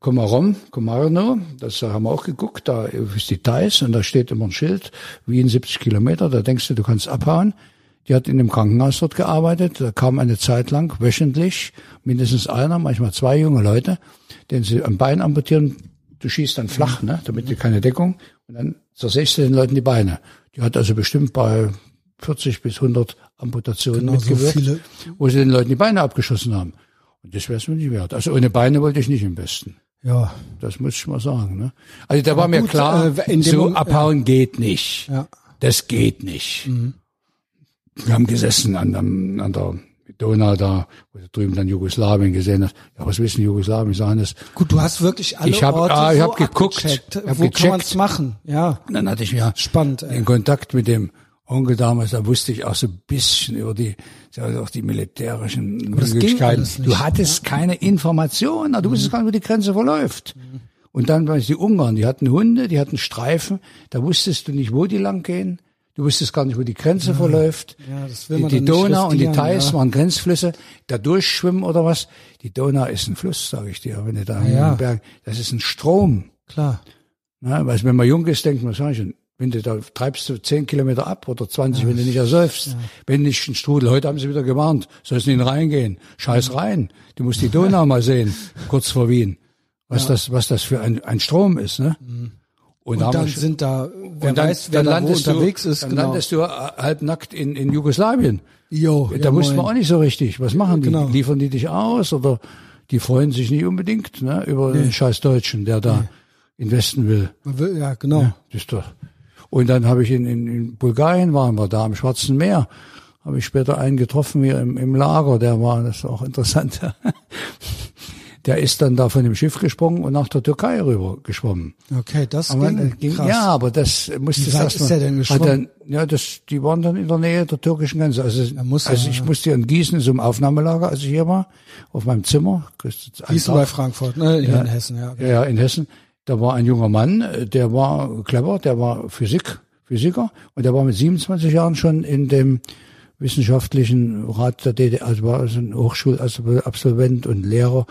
Komarom, 0.00 0.56
Komarno, 0.72 1.38
das 1.60 1.82
haben 1.82 2.02
wir 2.02 2.10
auch 2.10 2.24
geguckt, 2.24 2.66
da 2.66 2.86
ist 2.86 3.30
die 3.30 3.38
Thais 3.38 3.82
und 3.82 3.92
da 3.92 4.02
steht 4.02 4.32
immer 4.32 4.46
ein 4.46 4.52
Schild, 4.52 4.90
Wien 5.24 5.48
70 5.48 5.78
Kilometer, 5.78 6.28
da 6.28 6.42
denkst 6.42 6.66
du, 6.66 6.74
du 6.74 6.82
kannst 6.82 7.06
abhauen. 7.06 7.54
Die 8.08 8.14
hat 8.14 8.28
in 8.28 8.38
dem 8.38 8.48
Krankenhaus 8.50 9.00
dort 9.00 9.16
gearbeitet, 9.16 9.80
da 9.80 9.90
kam 9.90 10.18
eine 10.18 10.38
Zeit 10.38 10.70
lang 10.70 10.94
wöchentlich 11.00 11.72
mindestens 12.04 12.46
einer, 12.46 12.78
manchmal 12.78 13.12
zwei 13.12 13.38
junge 13.38 13.62
Leute, 13.62 13.98
denen 14.50 14.62
sie 14.64 14.82
am 14.84 14.96
Bein 14.96 15.20
amputieren, 15.20 15.76
du 16.20 16.28
schießt 16.28 16.58
dann 16.58 16.68
flach, 16.68 17.02
ne, 17.02 17.20
damit 17.24 17.50
du 17.50 17.56
keine 17.56 17.80
Deckung, 17.80 18.16
und 18.46 18.54
dann 18.54 18.76
zersägst 18.94 19.38
du 19.38 19.42
den 19.42 19.54
Leuten 19.54 19.74
die 19.74 19.80
Beine. 19.80 20.20
Die 20.54 20.62
hat 20.62 20.76
also 20.76 20.94
bestimmt 20.94 21.32
bei 21.32 21.68
40 22.18 22.62
bis 22.62 22.76
100 22.76 23.16
Amputationen 23.38 24.00
Genau, 24.06 24.12
so 24.18 24.30
mitgewirkt, 24.30 24.58
viele. 24.58 24.80
wo 25.18 25.28
sie 25.28 25.38
den 25.38 25.50
Leuten 25.50 25.68
die 25.68 25.74
Beine 25.76 26.00
abgeschossen 26.00 26.54
haben. 26.54 26.72
Und 27.22 27.34
das 27.34 27.48
wäre 27.48 27.58
es 27.58 27.68
mir 27.68 27.74
nicht 27.74 27.90
wert. 27.90 28.14
Also 28.14 28.32
ohne 28.32 28.50
Beine 28.50 28.80
wollte 28.80 29.00
ich 29.00 29.08
nicht 29.08 29.22
im 29.22 29.34
Besten. 29.34 29.76
Ja. 30.02 30.32
Das 30.60 30.78
muss 30.80 30.94
ich 30.94 31.06
mal 31.08 31.20
sagen. 31.20 31.58
Ne? 31.58 31.72
Also 32.08 32.22
da 32.22 32.36
war 32.36 32.46
mir 32.48 32.60
gut, 32.60 32.70
klar, 32.70 33.12
äh, 33.28 33.42
so 33.42 33.74
abhauen 33.74 34.24
geht 34.24 34.58
nicht. 34.58 35.08
Ja. 35.08 35.26
Das 35.60 35.88
geht 35.88 36.22
nicht. 36.22 36.70
Wir 38.05 38.14
haben 38.14 38.27
gesessen 38.27 38.77
an, 38.77 38.93
der- 38.93 39.01
an 39.44 39.52
der 39.52 39.74
Donau 40.18 40.55
da, 40.56 40.86
wo 41.12 41.18
du 41.18 41.28
drüben 41.32 41.55
dann 41.55 41.66
Jugoslawien 41.68 42.32
gesehen 42.32 42.64
hast. 42.64 42.74
Ja, 42.98 43.06
was 43.06 43.18
wissen 43.18 43.43
Jugoslawien? 43.43 43.93
Sagen 43.94 44.20
das. 44.20 44.35
Gut, 44.55 44.70
du 44.73 44.81
hast 44.81 45.02
wirklich 45.02 45.39
alle 45.39 45.51
Ich 45.51 45.62
hab- 45.62 45.74
Orte 45.74 45.94
ah, 45.94 46.12
ich 46.12 46.18
so 46.20 46.24
hab 46.24 46.36
geguckt. 46.36 46.77
abgecheckt. 46.78 47.16
Ich 47.16 47.28
hab 47.28 47.39
Wo 47.39 47.43
kann 47.43 47.51
gecheckt. 47.51 47.70
man's 47.73 47.94
machen? 47.94 48.36
Ja. 48.44 48.81
Und 48.86 48.94
dann 48.94 49.09
hatte 49.09 49.24
ich 49.24 49.32
ja 49.32 49.52
Spannend, 49.56 50.02
ey. 50.05 50.10
den 50.14 50.24
Kontakt 50.24 50.74
mit 50.74 50.86
dem 50.89 51.10
Onkel 51.48 51.77
damals, 51.77 52.10
da 52.10 52.24
wusste 52.27 52.51
ich 52.52 52.64
auch 52.64 52.74
so 52.74 52.86
ein 52.89 53.01
bisschen 53.06 53.56
über 53.56 53.73
die, 53.74 53.94
also 54.36 54.60
auch 54.62 54.70
die 54.70 54.82
militärischen 54.82 55.77
Möglichkeiten. 55.77 56.62
nicht, 56.62 56.85
Du 56.86 56.98
hattest 56.98 57.44
keine 57.44 57.74
Informationen, 57.77 58.82
du 58.82 58.90
wusstest 58.90 59.12
gar 59.12 59.18
nicht, 59.23 59.28
wo 59.28 59.31
die 59.32 59.40
Grenze 59.40 59.73
verläuft. 59.73 60.35
Und 60.93 61.09
dann 61.09 61.28
waren 61.28 61.39
es 61.39 61.47
die 61.47 61.55
Ungarn, 61.55 61.94
die 61.94 62.06
hatten 62.06 62.31
Hunde, 62.31 62.68
die 62.68 62.81
hatten 62.81 62.97
Streifen, 62.98 63.60
da 63.90 64.02
wusstest 64.02 64.48
du 64.48 64.52
nicht, 64.52 64.73
wo 64.73 64.86
die 64.86 64.98
lang 64.98 65.23
gehen. 65.23 65.60
Du 65.97 66.05
wusstest 66.05 66.35
gar 66.35 66.44
nicht, 66.44 66.59
wo 66.59 66.62
die 66.62 66.74
Grenze 66.74 67.14
verläuft. 67.14 67.77
Ja, 67.89 68.06
das 68.06 68.28
will 68.28 68.36
die 68.36 68.43
man 68.43 68.51
die 68.51 68.60
nicht 68.60 68.68
Donau 68.68 69.09
und 69.09 69.18
die 69.18 69.32
Theiß 69.32 69.68
ja. 69.68 69.73
waren 69.78 69.90
Grenzflüsse, 69.90 70.52
da 70.86 70.98
durchschwimmen 70.98 71.62
oder 71.62 71.86
was. 71.86 72.06
Die 72.43 72.52
Donau 72.52 72.85
ist 72.85 73.09
ein 73.09 73.16
Fluss, 73.16 73.48
sage 73.48 73.70
ich 73.70 73.81
dir, 73.81 74.02
wenn 74.05 74.14
du 74.14 74.24
da 74.27 74.44
ja. 74.47 74.73
im 74.73 74.77
Berg, 74.77 75.01
das 75.24 75.39
ist 75.39 75.52
ein 75.52 75.60
Strom. 75.60 76.31
Klar. 76.47 76.82
Ja, 77.40 77.64
weil 77.64 77.82
wenn 77.82 77.97
man 77.97 78.06
jung 78.06 78.27
ist, 78.27 78.44
denkt 78.44 78.62
man, 78.62 78.74
sag 78.74 78.93
ich 78.93 79.02
wenn 79.39 79.51
du 79.51 79.60
da 79.60 79.78
treibst 79.93 80.28
du 80.28 80.40
zehn 80.40 80.66
Kilometer 80.66 81.06
ab 81.06 81.28
oder 81.28 81.48
20, 81.48 81.86
wenn 81.86 81.97
du 81.97 82.02
nicht 82.02 82.16
ersäufst. 82.16 82.77
Wenn 83.06 83.23
nicht 83.23 83.47
ein 83.48 83.55
Strudel. 83.55 83.90
Heute 83.90 84.09
haben 84.09 84.18
sie 84.18 84.31
wieder 84.31 84.43
gewarnt, 84.43 84.89
sollst 85.02 85.27
nicht 85.27 85.44
reingehen. 85.44 85.98
Scheiß 86.16 86.55
rein. 86.55 86.90
Du 87.16 87.24
musst 87.24 87.43
die 87.43 87.51
Donau 87.51 87.85
mal 87.86 88.02
sehen, 88.02 88.35
kurz 88.68 88.90
vor 88.90 89.09
Wien. 89.09 89.36
Was 89.89 90.06
das, 90.06 90.32
was 90.32 90.48
das 90.48 90.62
für 90.62 90.81
ein, 90.81 91.05
ein 91.05 91.20
Strom 91.20 91.59
ist, 91.59 91.78
ne? 91.78 91.97
Und 92.86 93.02
haben 93.02 93.12
dann 93.12 93.26
wir 93.26 93.32
sind 93.32 93.62
da, 93.62 93.90
wer 94.20 94.30
und 94.30 94.38
dann, 94.38 94.48
weiß, 94.48 94.68
wer 94.70 94.84
dann 94.84 95.06
da 95.06 95.12
unterwegs 95.12 95.64
du, 95.64 95.70
ist, 95.70 95.82
dann 95.82 95.90
genau. 95.90 96.02
landest 96.02 96.30
du 96.30 96.42
äh, 96.42 96.46
halbnackt 96.46 97.34
in, 97.34 97.56
in 97.56 97.72
Jugoslawien. 97.72 98.40
Jo, 98.70 99.10
da 99.20 99.34
wusste 99.34 99.56
man 99.56 99.66
auch 99.66 99.72
nicht 99.72 99.88
so 99.88 99.98
richtig. 99.98 100.38
Was 100.38 100.54
machen 100.54 100.82
die? 100.82 100.90
Genau. 100.90 101.08
Liefern 101.08 101.40
die 101.40 101.48
dich 101.48 101.68
aus 101.68 102.12
oder 102.12 102.38
die 102.92 103.00
freuen 103.00 103.32
sich 103.32 103.50
nicht 103.50 103.64
unbedingt, 103.64 104.22
ne, 104.22 104.44
über 104.46 104.72
den 104.72 104.92
scheiß 104.92 105.18
Deutschen, 105.18 105.64
der 105.64 105.80
da 105.80 106.04
investen 106.58 107.08
will. 107.08 107.30
Will, 107.42 107.76
ja, 107.76 107.94
genau. 107.94 108.32
Das 108.52 108.62
ist 108.62 108.72
doch. 108.72 108.84
Und 109.50 109.68
dann 109.68 109.86
habe 109.86 110.04
ich 110.04 110.12
in, 110.12 110.24
in, 110.24 110.46
in 110.46 110.76
Bulgarien 110.76 111.34
waren 111.34 111.56
wir 111.56 111.66
da 111.66 111.84
am 111.84 111.96
Schwarzen 111.96 112.36
Meer. 112.36 112.68
Habe 113.24 113.38
ich 113.38 113.44
später 113.44 113.78
einen 113.78 113.96
getroffen 113.96 114.44
hier 114.44 114.60
im, 114.60 114.76
im 114.76 114.94
Lager, 114.94 115.40
der 115.40 115.60
war, 115.60 115.82
das 115.82 115.96
ist 115.96 116.04
auch 116.04 116.22
interessant. 116.22 116.80
Der 118.47 118.59
ist 118.59 118.81
dann 118.81 118.94
da 118.94 119.09
von 119.09 119.24
dem 119.24 119.35
Schiff 119.35 119.59
gesprungen 119.59 120.05
und 120.05 120.12
nach 120.12 120.28
der 120.28 120.40
Türkei 120.43 120.81
rüber 120.81 121.18
geschwommen. 121.23 121.74
Okay, 121.98 122.27
das 122.31 122.52
Aber, 122.52 122.70
ging, 122.70 122.97
ging, 122.98 123.14
krass. 123.14 123.28
ja, 123.28 123.43
aber 123.43 123.73
das 123.73 124.10
musste 124.20 124.47
Wie 124.47 124.55
weit 124.55 124.74
ist 124.74 124.89
der 124.89 125.01
denn 125.01 125.18
geschwommen? 125.18 125.68
ja, 125.85 126.06
das, 126.06 126.40
die 126.48 126.62
waren 126.62 126.81
dann 126.81 126.97
in 126.97 127.09
der 127.09 127.18
Nähe 127.18 127.44
der 127.44 127.60
türkischen 127.60 127.98
Grenze. 127.98 128.23
Also, 128.23 128.43
muss 128.62 128.86
also 128.86 129.09
ich 129.09 129.18
ja. 129.18 129.24
musste 129.24 129.51
in 129.51 129.66
Gießen 129.66 129.98
so 129.98 130.12
einem 130.12 130.20
Aufnahmelager, 130.20 130.89
als 130.89 131.01
ich 131.01 131.09
hier 131.09 131.27
war, 131.27 131.48
auf 131.93 132.05
meinem 132.05 132.23
Zimmer. 132.23 132.68
Gießen 133.28 133.52
bei 133.52 133.66
Frankfurt, 133.66 134.16
ne, 134.16 134.40
hier 134.40 134.60
in 134.60 134.66
Hessen, 134.66 134.97
ja. 134.97 135.14
Ja, 135.18 135.27
ja, 135.27 135.43
in 135.43 135.59
Hessen. 135.59 135.89
Da 136.24 136.40
war 136.40 136.55
ein 136.55 136.66
junger 136.66 136.89
Mann, 136.89 137.23
äh, 137.23 137.47
der 137.47 137.73
war 137.73 138.23
clever, 138.24 138.59
der 138.59 138.78
war 138.78 139.09
Physik, 139.09 139.59
Physiker 139.85 140.32
und 140.55 140.64
der 140.64 140.74
war 140.74 140.85
mit 140.85 140.94
27 140.94 141.52
Jahren 141.52 141.74
schon 141.74 142.05
in 142.05 142.28
dem 142.28 142.60
wissenschaftlichen 143.18 144.28
Rat 144.28 144.64
der 144.64 144.73
DDR, 144.73 145.06
also 145.06 145.23
war 145.23 145.40
also 145.40 145.59
ein 145.59 145.74
Hochschulabsolvent 145.74 147.27
und 147.27 147.47
Lehrer, 147.47 147.86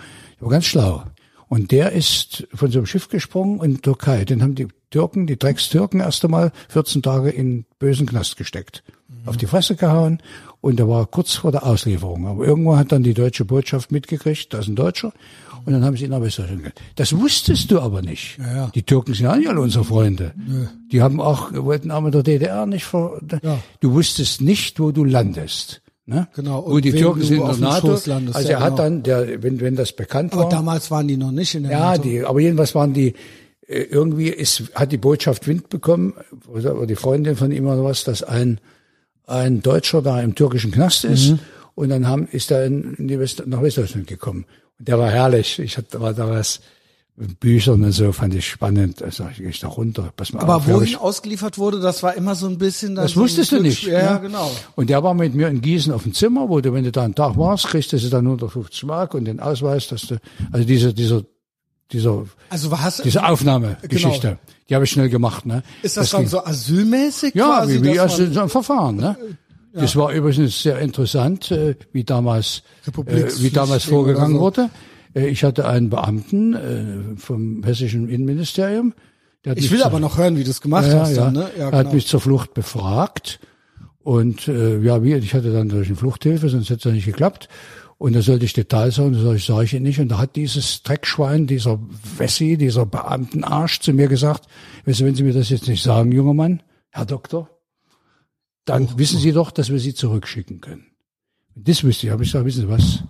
war 0.45 0.51
ganz 0.51 0.65
schlau. 0.65 1.03
Und 1.47 1.72
der 1.72 1.91
ist 1.91 2.47
von 2.53 2.72
so 2.72 2.80
einem 2.80 2.85
Schiff 2.88 3.07
gesprungen 3.09 3.61
in 3.63 3.76
die 3.76 3.81
Türkei. 3.81 4.26
Den 4.26 4.41
haben 4.41 4.55
die 4.55 4.67
Türken, 4.89 5.27
die 5.27 5.38
Dreckstürken 5.38 5.99
erst 5.99 6.23
einmal 6.26 6.51
14 6.69 7.01
Tage 7.03 7.30
in 7.30 7.65
bösen 7.77 8.07
Knast 8.07 8.38
gesteckt. 8.38 8.84
Auf 9.26 9.38
die 9.38 9.45
Fresse 9.47 9.76
gehauen 9.76 10.22
und 10.61 10.77
der 10.77 10.88
war 10.88 11.05
kurz 11.07 11.34
vor 11.34 11.51
der 11.51 11.65
Auslieferung. 11.65 12.27
Aber 12.27 12.45
irgendwo 12.45 12.77
hat 12.77 12.91
dann 12.91 13.03
die 13.03 13.13
deutsche 13.13 13.43
Botschaft 13.45 13.91
mitgekriegt, 13.91 14.53
da 14.53 14.59
ist 14.59 14.67
ein 14.67 14.76
Deutscher. 14.76 15.13
und 15.65 15.73
dann 15.73 15.84
haben 15.84 15.97
sie 15.97 16.07
nach 16.07 16.22
Westdeutschland 16.22 16.63
gegangen. 16.63 16.76
Das 16.95 17.15
wusstest 17.17 17.72
du 17.72 17.80
aber 17.80 18.01
nicht. 18.03 18.38
Ja, 18.38 18.55
ja. 18.55 18.72
Die 18.76 18.84
Türken 18.84 19.13
sind 19.15 19.26
ja 19.26 19.35
nicht 19.35 19.49
alle 19.49 19.61
unsere 19.61 19.84
Freunde. 19.84 20.34
Die 20.91 21.01
haben 21.01 21.19
auch, 21.19 21.51
wollten 21.53 21.89
auch 21.91 22.01
mit 22.01 22.13
der 22.13 22.22
DDR 22.23 22.65
nicht 22.67 22.85
vor, 22.85 23.19
Ja. 23.43 23.59
du 23.80 23.93
wusstest 23.93 24.41
nicht, 24.41 24.80
wo 24.80 24.91
du 24.91 25.03
landest. 25.03 25.81
Ne? 26.07 26.27
Genau, 26.36 26.64
Wo 26.65 26.76
und 26.76 26.86
die 26.86 26.91
Türken 26.91 27.23
sind 27.23 27.40
in 27.41 27.48
der 27.48 27.57
NATO. 27.57 27.94
Also 27.94 28.11
ja, 28.11 28.19
er 28.19 28.60
hat 28.60 28.76
genau. 28.76 28.76
dann, 28.76 29.03
der, 29.03 29.41
wenn, 29.41 29.60
wenn 29.60 29.76
das 29.76 29.91
bekannt 29.91 30.34
Aber 30.34 30.44
war. 30.44 30.49
damals 30.49 30.91
waren 30.91 31.07
die 31.07 31.18
noch 31.18 31.32
nicht 31.32 31.56
in 31.56 31.64
der 31.64 31.72
Ja, 31.72 31.80
NATO. 31.91 32.03
die, 32.03 32.23
aber 32.23 32.40
jedenfalls 32.40 32.76
waren 32.76 32.94
die, 32.94 33.15
äh, 33.68 33.82
irgendwie 33.82 34.30
ist, 34.30 34.72
hat 34.76 34.91
die 34.91 34.98
Botschaft 34.98 35.48
Wind 35.48 35.69
bekommen, 35.69 36.14
oder 36.48 36.76
oder 36.76 36.86
die 36.86 36.95
Freundin 36.95 37.36
von 37.36 37.52
ihm 37.52 37.65
oder 37.65 37.84
was, 37.84 38.03
dass 38.03 38.22
ein, 38.22 38.60
ein 39.26 39.64
Deutscher 39.64 40.03
da 40.03 40.22
im 40.22 40.36
türkischen 40.36 40.72
Knast 40.72 41.06
ist. 41.06 41.32
Mhm. 41.32 41.40
Und 41.73 41.90
dann 41.90 42.07
haben, 42.07 42.27
ist 42.32 42.52
er 42.52 42.65
in, 42.65 42.94
in 42.94 43.07
die 43.07 43.19
West, 43.19 43.44
nach 43.48 43.64
Westdeutschland 43.64 44.06
gekommen. 44.06 44.45
Und 44.77 44.88
der 44.88 44.99
war 44.99 45.10
herrlich. 45.10 45.57
Ich 45.60 45.77
hatte, 45.77 45.99
war 45.99 46.14
da 46.14 46.30
was, 46.30 46.60
mit 46.60 46.65
Büchern 47.17 47.81
und 47.83 47.91
so, 47.93 48.11
fand 48.11 48.33
ich 48.35 48.45
spannend. 48.47 48.99
Da 48.99 49.09
sag 49.09 49.31
ich, 49.31 49.37
geh 49.37 49.47
ich 49.47 49.59
da 49.61 49.67
runter, 49.67 50.11
pass 50.17 50.33
mal 50.33 50.41
Aber 50.41 50.57
auf. 50.57 50.67
wohin 50.67 50.83
ich, 50.83 50.97
ausgeliefert 50.97 51.57
wurde, 51.57 51.79
das 51.79 52.03
war 52.03 52.13
immer 52.15 52.35
so 52.35 52.47
ein 52.47 52.57
bisschen. 52.57 52.95
das 52.95 53.11
so 53.13 53.21
wusstest 53.21 53.53
du 53.53 53.61
nicht. 53.61 53.83
Ja, 53.83 54.15
ne? 54.15 54.19
genau. 54.21 54.51
Und 54.75 54.89
der 54.89 55.01
war 55.01 55.13
mit 55.13 55.33
mir 55.33 55.47
in 55.47 55.61
Gießen 55.61 55.93
auf 55.93 56.03
dem 56.03 56.13
Zimmer, 56.13 56.49
wo 56.49 56.59
du, 56.59 56.73
wenn 56.73 56.83
du 56.83 56.91
da 56.91 57.03
einen 57.03 57.15
Tag 57.15 57.37
warst, 57.37 57.67
kriegst 57.67 57.93
du 57.93 57.97
dann 58.09 58.25
150 58.25 58.83
Mark 58.83 59.13
und 59.13 59.25
den 59.25 59.39
Ausweis, 59.39 59.87
dass 59.87 60.01
du, 60.07 60.17
also 60.51 60.67
diese, 60.67 60.93
dieser, 60.93 61.21
dieser, 61.91 62.25
Also 62.49 62.69
was 62.71 62.97
diese 62.97 63.25
Aufnahmegeschichte, 63.25 64.37
die 64.67 64.75
habe 64.75 64.83
ich 64.83 64.91
schnell 64.91 65.07
gemacht, 65.09 65.45
ne? 65.45 65.63
Ist 65.83 65.95
das, 65.95 66.09
dann 66.09 66.21
ging- 66.21 66.29
so 66.29 66.43
asylmäßig 66.43 67.33
Ja, 67.33 67.59
quasi? 67.59 67.81
wie, 67.81 67.93
wie 67.93 67.99
also 67.99 68.25
so 68.29 68.41
ein 68.41 68.49
Verfahren, 68.49 68.97
ne? 68.97 69.15
Das 69.73 69.95
war 69.97 70.11
übrigens 70.13 70.61
sehr 70.61 70.79
interessant, 70.79 71.51
äh, 71.51 71.75
wie 71.91 72.03
damals, 72.05 72.63
äh, 72.87 72.91
wie 72.91 73.49
damals 73.49 73.87
Republiksflüchtling 73.87 73.89
vorgegangen 73.89 74.35
so. 74.35 74.39
wurde. 74.41 74.69
Äh, 75.15 75.27
Ich 75.27 75.43
hatte 75.43 75.67
einen 75.67 75.89
Beamten 75.89 76.53
äh, 76.53 77.17
vom 77.17 77.63
hessischen 77.63 78.09
Innenministerium. 78.09 78.93
Der 79.43 79.51
hat 79.51 79.59
ich 79.59 79.71
will 79.71 79.83
aber 79.83 79.99
noch 79.99 80.17
hören, 80.17 80.37
wie 80.37 80.43
du 80.43 80.49
es 80.49 80.61
gemacht 80.61 80.87
ja, 80.87 80.99
hast 80.99 81.15
ja. 81.15 81.25
dann, 81.25 81.33
ne? 81.33 81.49
Ja, 81.57 81.69
Er 81.69 81.77
hat 81.77 81.85
genau. 81.85 81.93
mich 81.95 82.07
zur 82.07 82.19
Flucht 82.19 82.53
befragt 82.53 83.39
und 83.99 84.47
äh, 84.47 84.79
ja, 84.81 85.01
wie, 85.03 85.15
ich 85.15 85.33
hatte 85.33 85.51
dann 85.51 85.69
durch 85.69 85.87
eine 85.87 85.95
Fluchthilfe, 85.95 86.49
sonst 86.49 86.69
hätte 86.69 86.89
es 86.89 86.95
nicht 86.95 87.05
geklappt. 87.05 87.49
Und 87.97 88.13
da 88.13 88.21
sollte 88.21 88.45
ich 88.45 88.53
Details 88.53 88.95
sagen, 88.95 89.13
das 89.13 89.23
sage 89.23 89.37
ich, 89.37 89.45
sage 89.45 89.63
ich 89.63 89.73
Ihnen 89.73 89.83
nicht. 89.83 89.99
Und 89.99 90.09
da 90.09 90.17
hat 90.17 90.35
dieses 90.35 90.83
Dreckschwein, 90.83 91.47
dieser 91.47 91.79
Wessi, 92.17 92.57
dieser 92.57 92.85
Beamtenarsch 92.85 93.79
zu 93.79 93.93
mir 93.93 94.07
gesagt, 94.07 94.47
weißt 94.85 94.99
du, 94.99 95.05
wenn 95.05 95.15
Sie 95.15 95.23
mir 95.23 95.33
das 95.33 95.49
jetzt 95.49 95.67
nicht 95.67 95.81
sagen, 95.81 96.11
junger 96.11 96.33
Mann, 96.33 96.61
Herr 96.89 97.05
Doktor, 97.05 97.49
dann 98.65 98.99
wissen 98.99 99.19
Sie 99.19 99.31
doch, 99.31 99.49
dass 99.49 99.71
wir 99.71 99.79
Sie 99.79 99.93
zurückschicken 99.93 100.59
können. 100.59 100.85
Das 101.55 101.83
wüsste 101.83 102.07
ich, 102.07 102.11
habe 102.11 102.23
ich 102.23 102.29
gesagt, 102.29 102.45
wissen 102.45 102.61
Sie 102.61 102.69
was? 102.69 103.03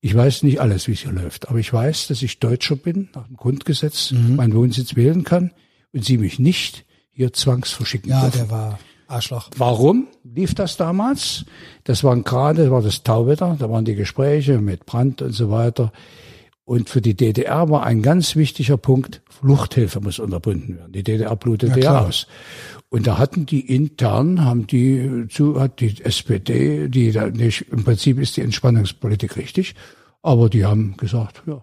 Ich 0.00 0.14
weiß 0.14 0.44
nicht 0.44 0.60
alles, 0.60 0.88
wie 0.88 0.92
es 0.92 1.00
hier 1.00 1.12
läuft, 1.12 1.48
aber 1.50 1.58
ich 1.58 1.72
weiß, 1.72 2.06
dass 2.08 2.22
ich 2.22 2.38
Deutscher 2.38 2.76
bin, 2.76 3.10
nach 3.14 3.26
dem 3.26 3.36
Grundgesetz, 3.36 4.12
Mhm. 4.12 4.36
meinen 4.36 4.54
Wohnsitz 4.54 4.96
wählen 4.96 5.24
kann 5.24 5.52
und 5.92 6.04
Sie 6.04 6.16
mich 6.16 6.38
nicht 6.38 6.84
hier 7.10 7.32
zwangsverschicken 7.32 8.10
Ja, 8.10 8.22
dürfen. 8.22 8.38
der 8.38 8.50
war 8.50 8.78
Arschloch. 9.08 9.50
Warum 9.56 10.06
lief 10.24 10.54
das 10.54 10.76
damals? 10.78 11.44
Das 11.84 12.02
waren 12.04 12.24
gerade, 12.24 12.70
war 12.70 12.80
das 12.80 13.02
Tauwetter, 13.02 13.56
da 13.58 13.68
waren 13.68 13.84
die 13.84 13.94
Gespräche 13.96 14.58
mit 14.58 14.86
Brandt 14.86 15.20
und 15.20 15.32
so 15.32 15.50
weiter. 15.50 15.92
Und 16.70 16.88
für 16.88 17.00
die 17.00 17.16
DDR 17.16 17.68
war 17.68 17.82
ein 17.82 18.00
ganz 18.00 18.36
wichtiger 18.36 18.76
Punkt, 18.76 19.22
Fluchthilfe 19.28 20.00
muss 20.00 20.20
unterbunden 20.20 20.76
werden. 20.76 20.92
Die 20.92 21.02
DDR 21.02 21.34
blutete 21.34 21.80
ja, 21.80 22.02
aus. 22.02 22.28
Und 22.90 23.08
da 23.08 23.18
hatten 23.18 23.44
die 23.44 23.74
intern, 23.74 24.44
haben 24.44 24.68
die 24.68 25.26
zu, 25.28 25.60
hat 25.60 25.80
die 25.80 26.00
SPD, 26.00 26.86
die 26.86 27.10
da 27.10 27.26
nicht, 27.28 27.72
im 27.72 27.82
Prinzip 27.82 28.20
ist 28.20 28.36
die 28.36 28.42
Entspannungspolitik 28.42 29.36
richtig, 29.36 29.74
aber 30.22 30.48
die 30.48 30.64
haben 30.64 30.96
gesagt, 30.96 31.42
ja, 31.44 31.60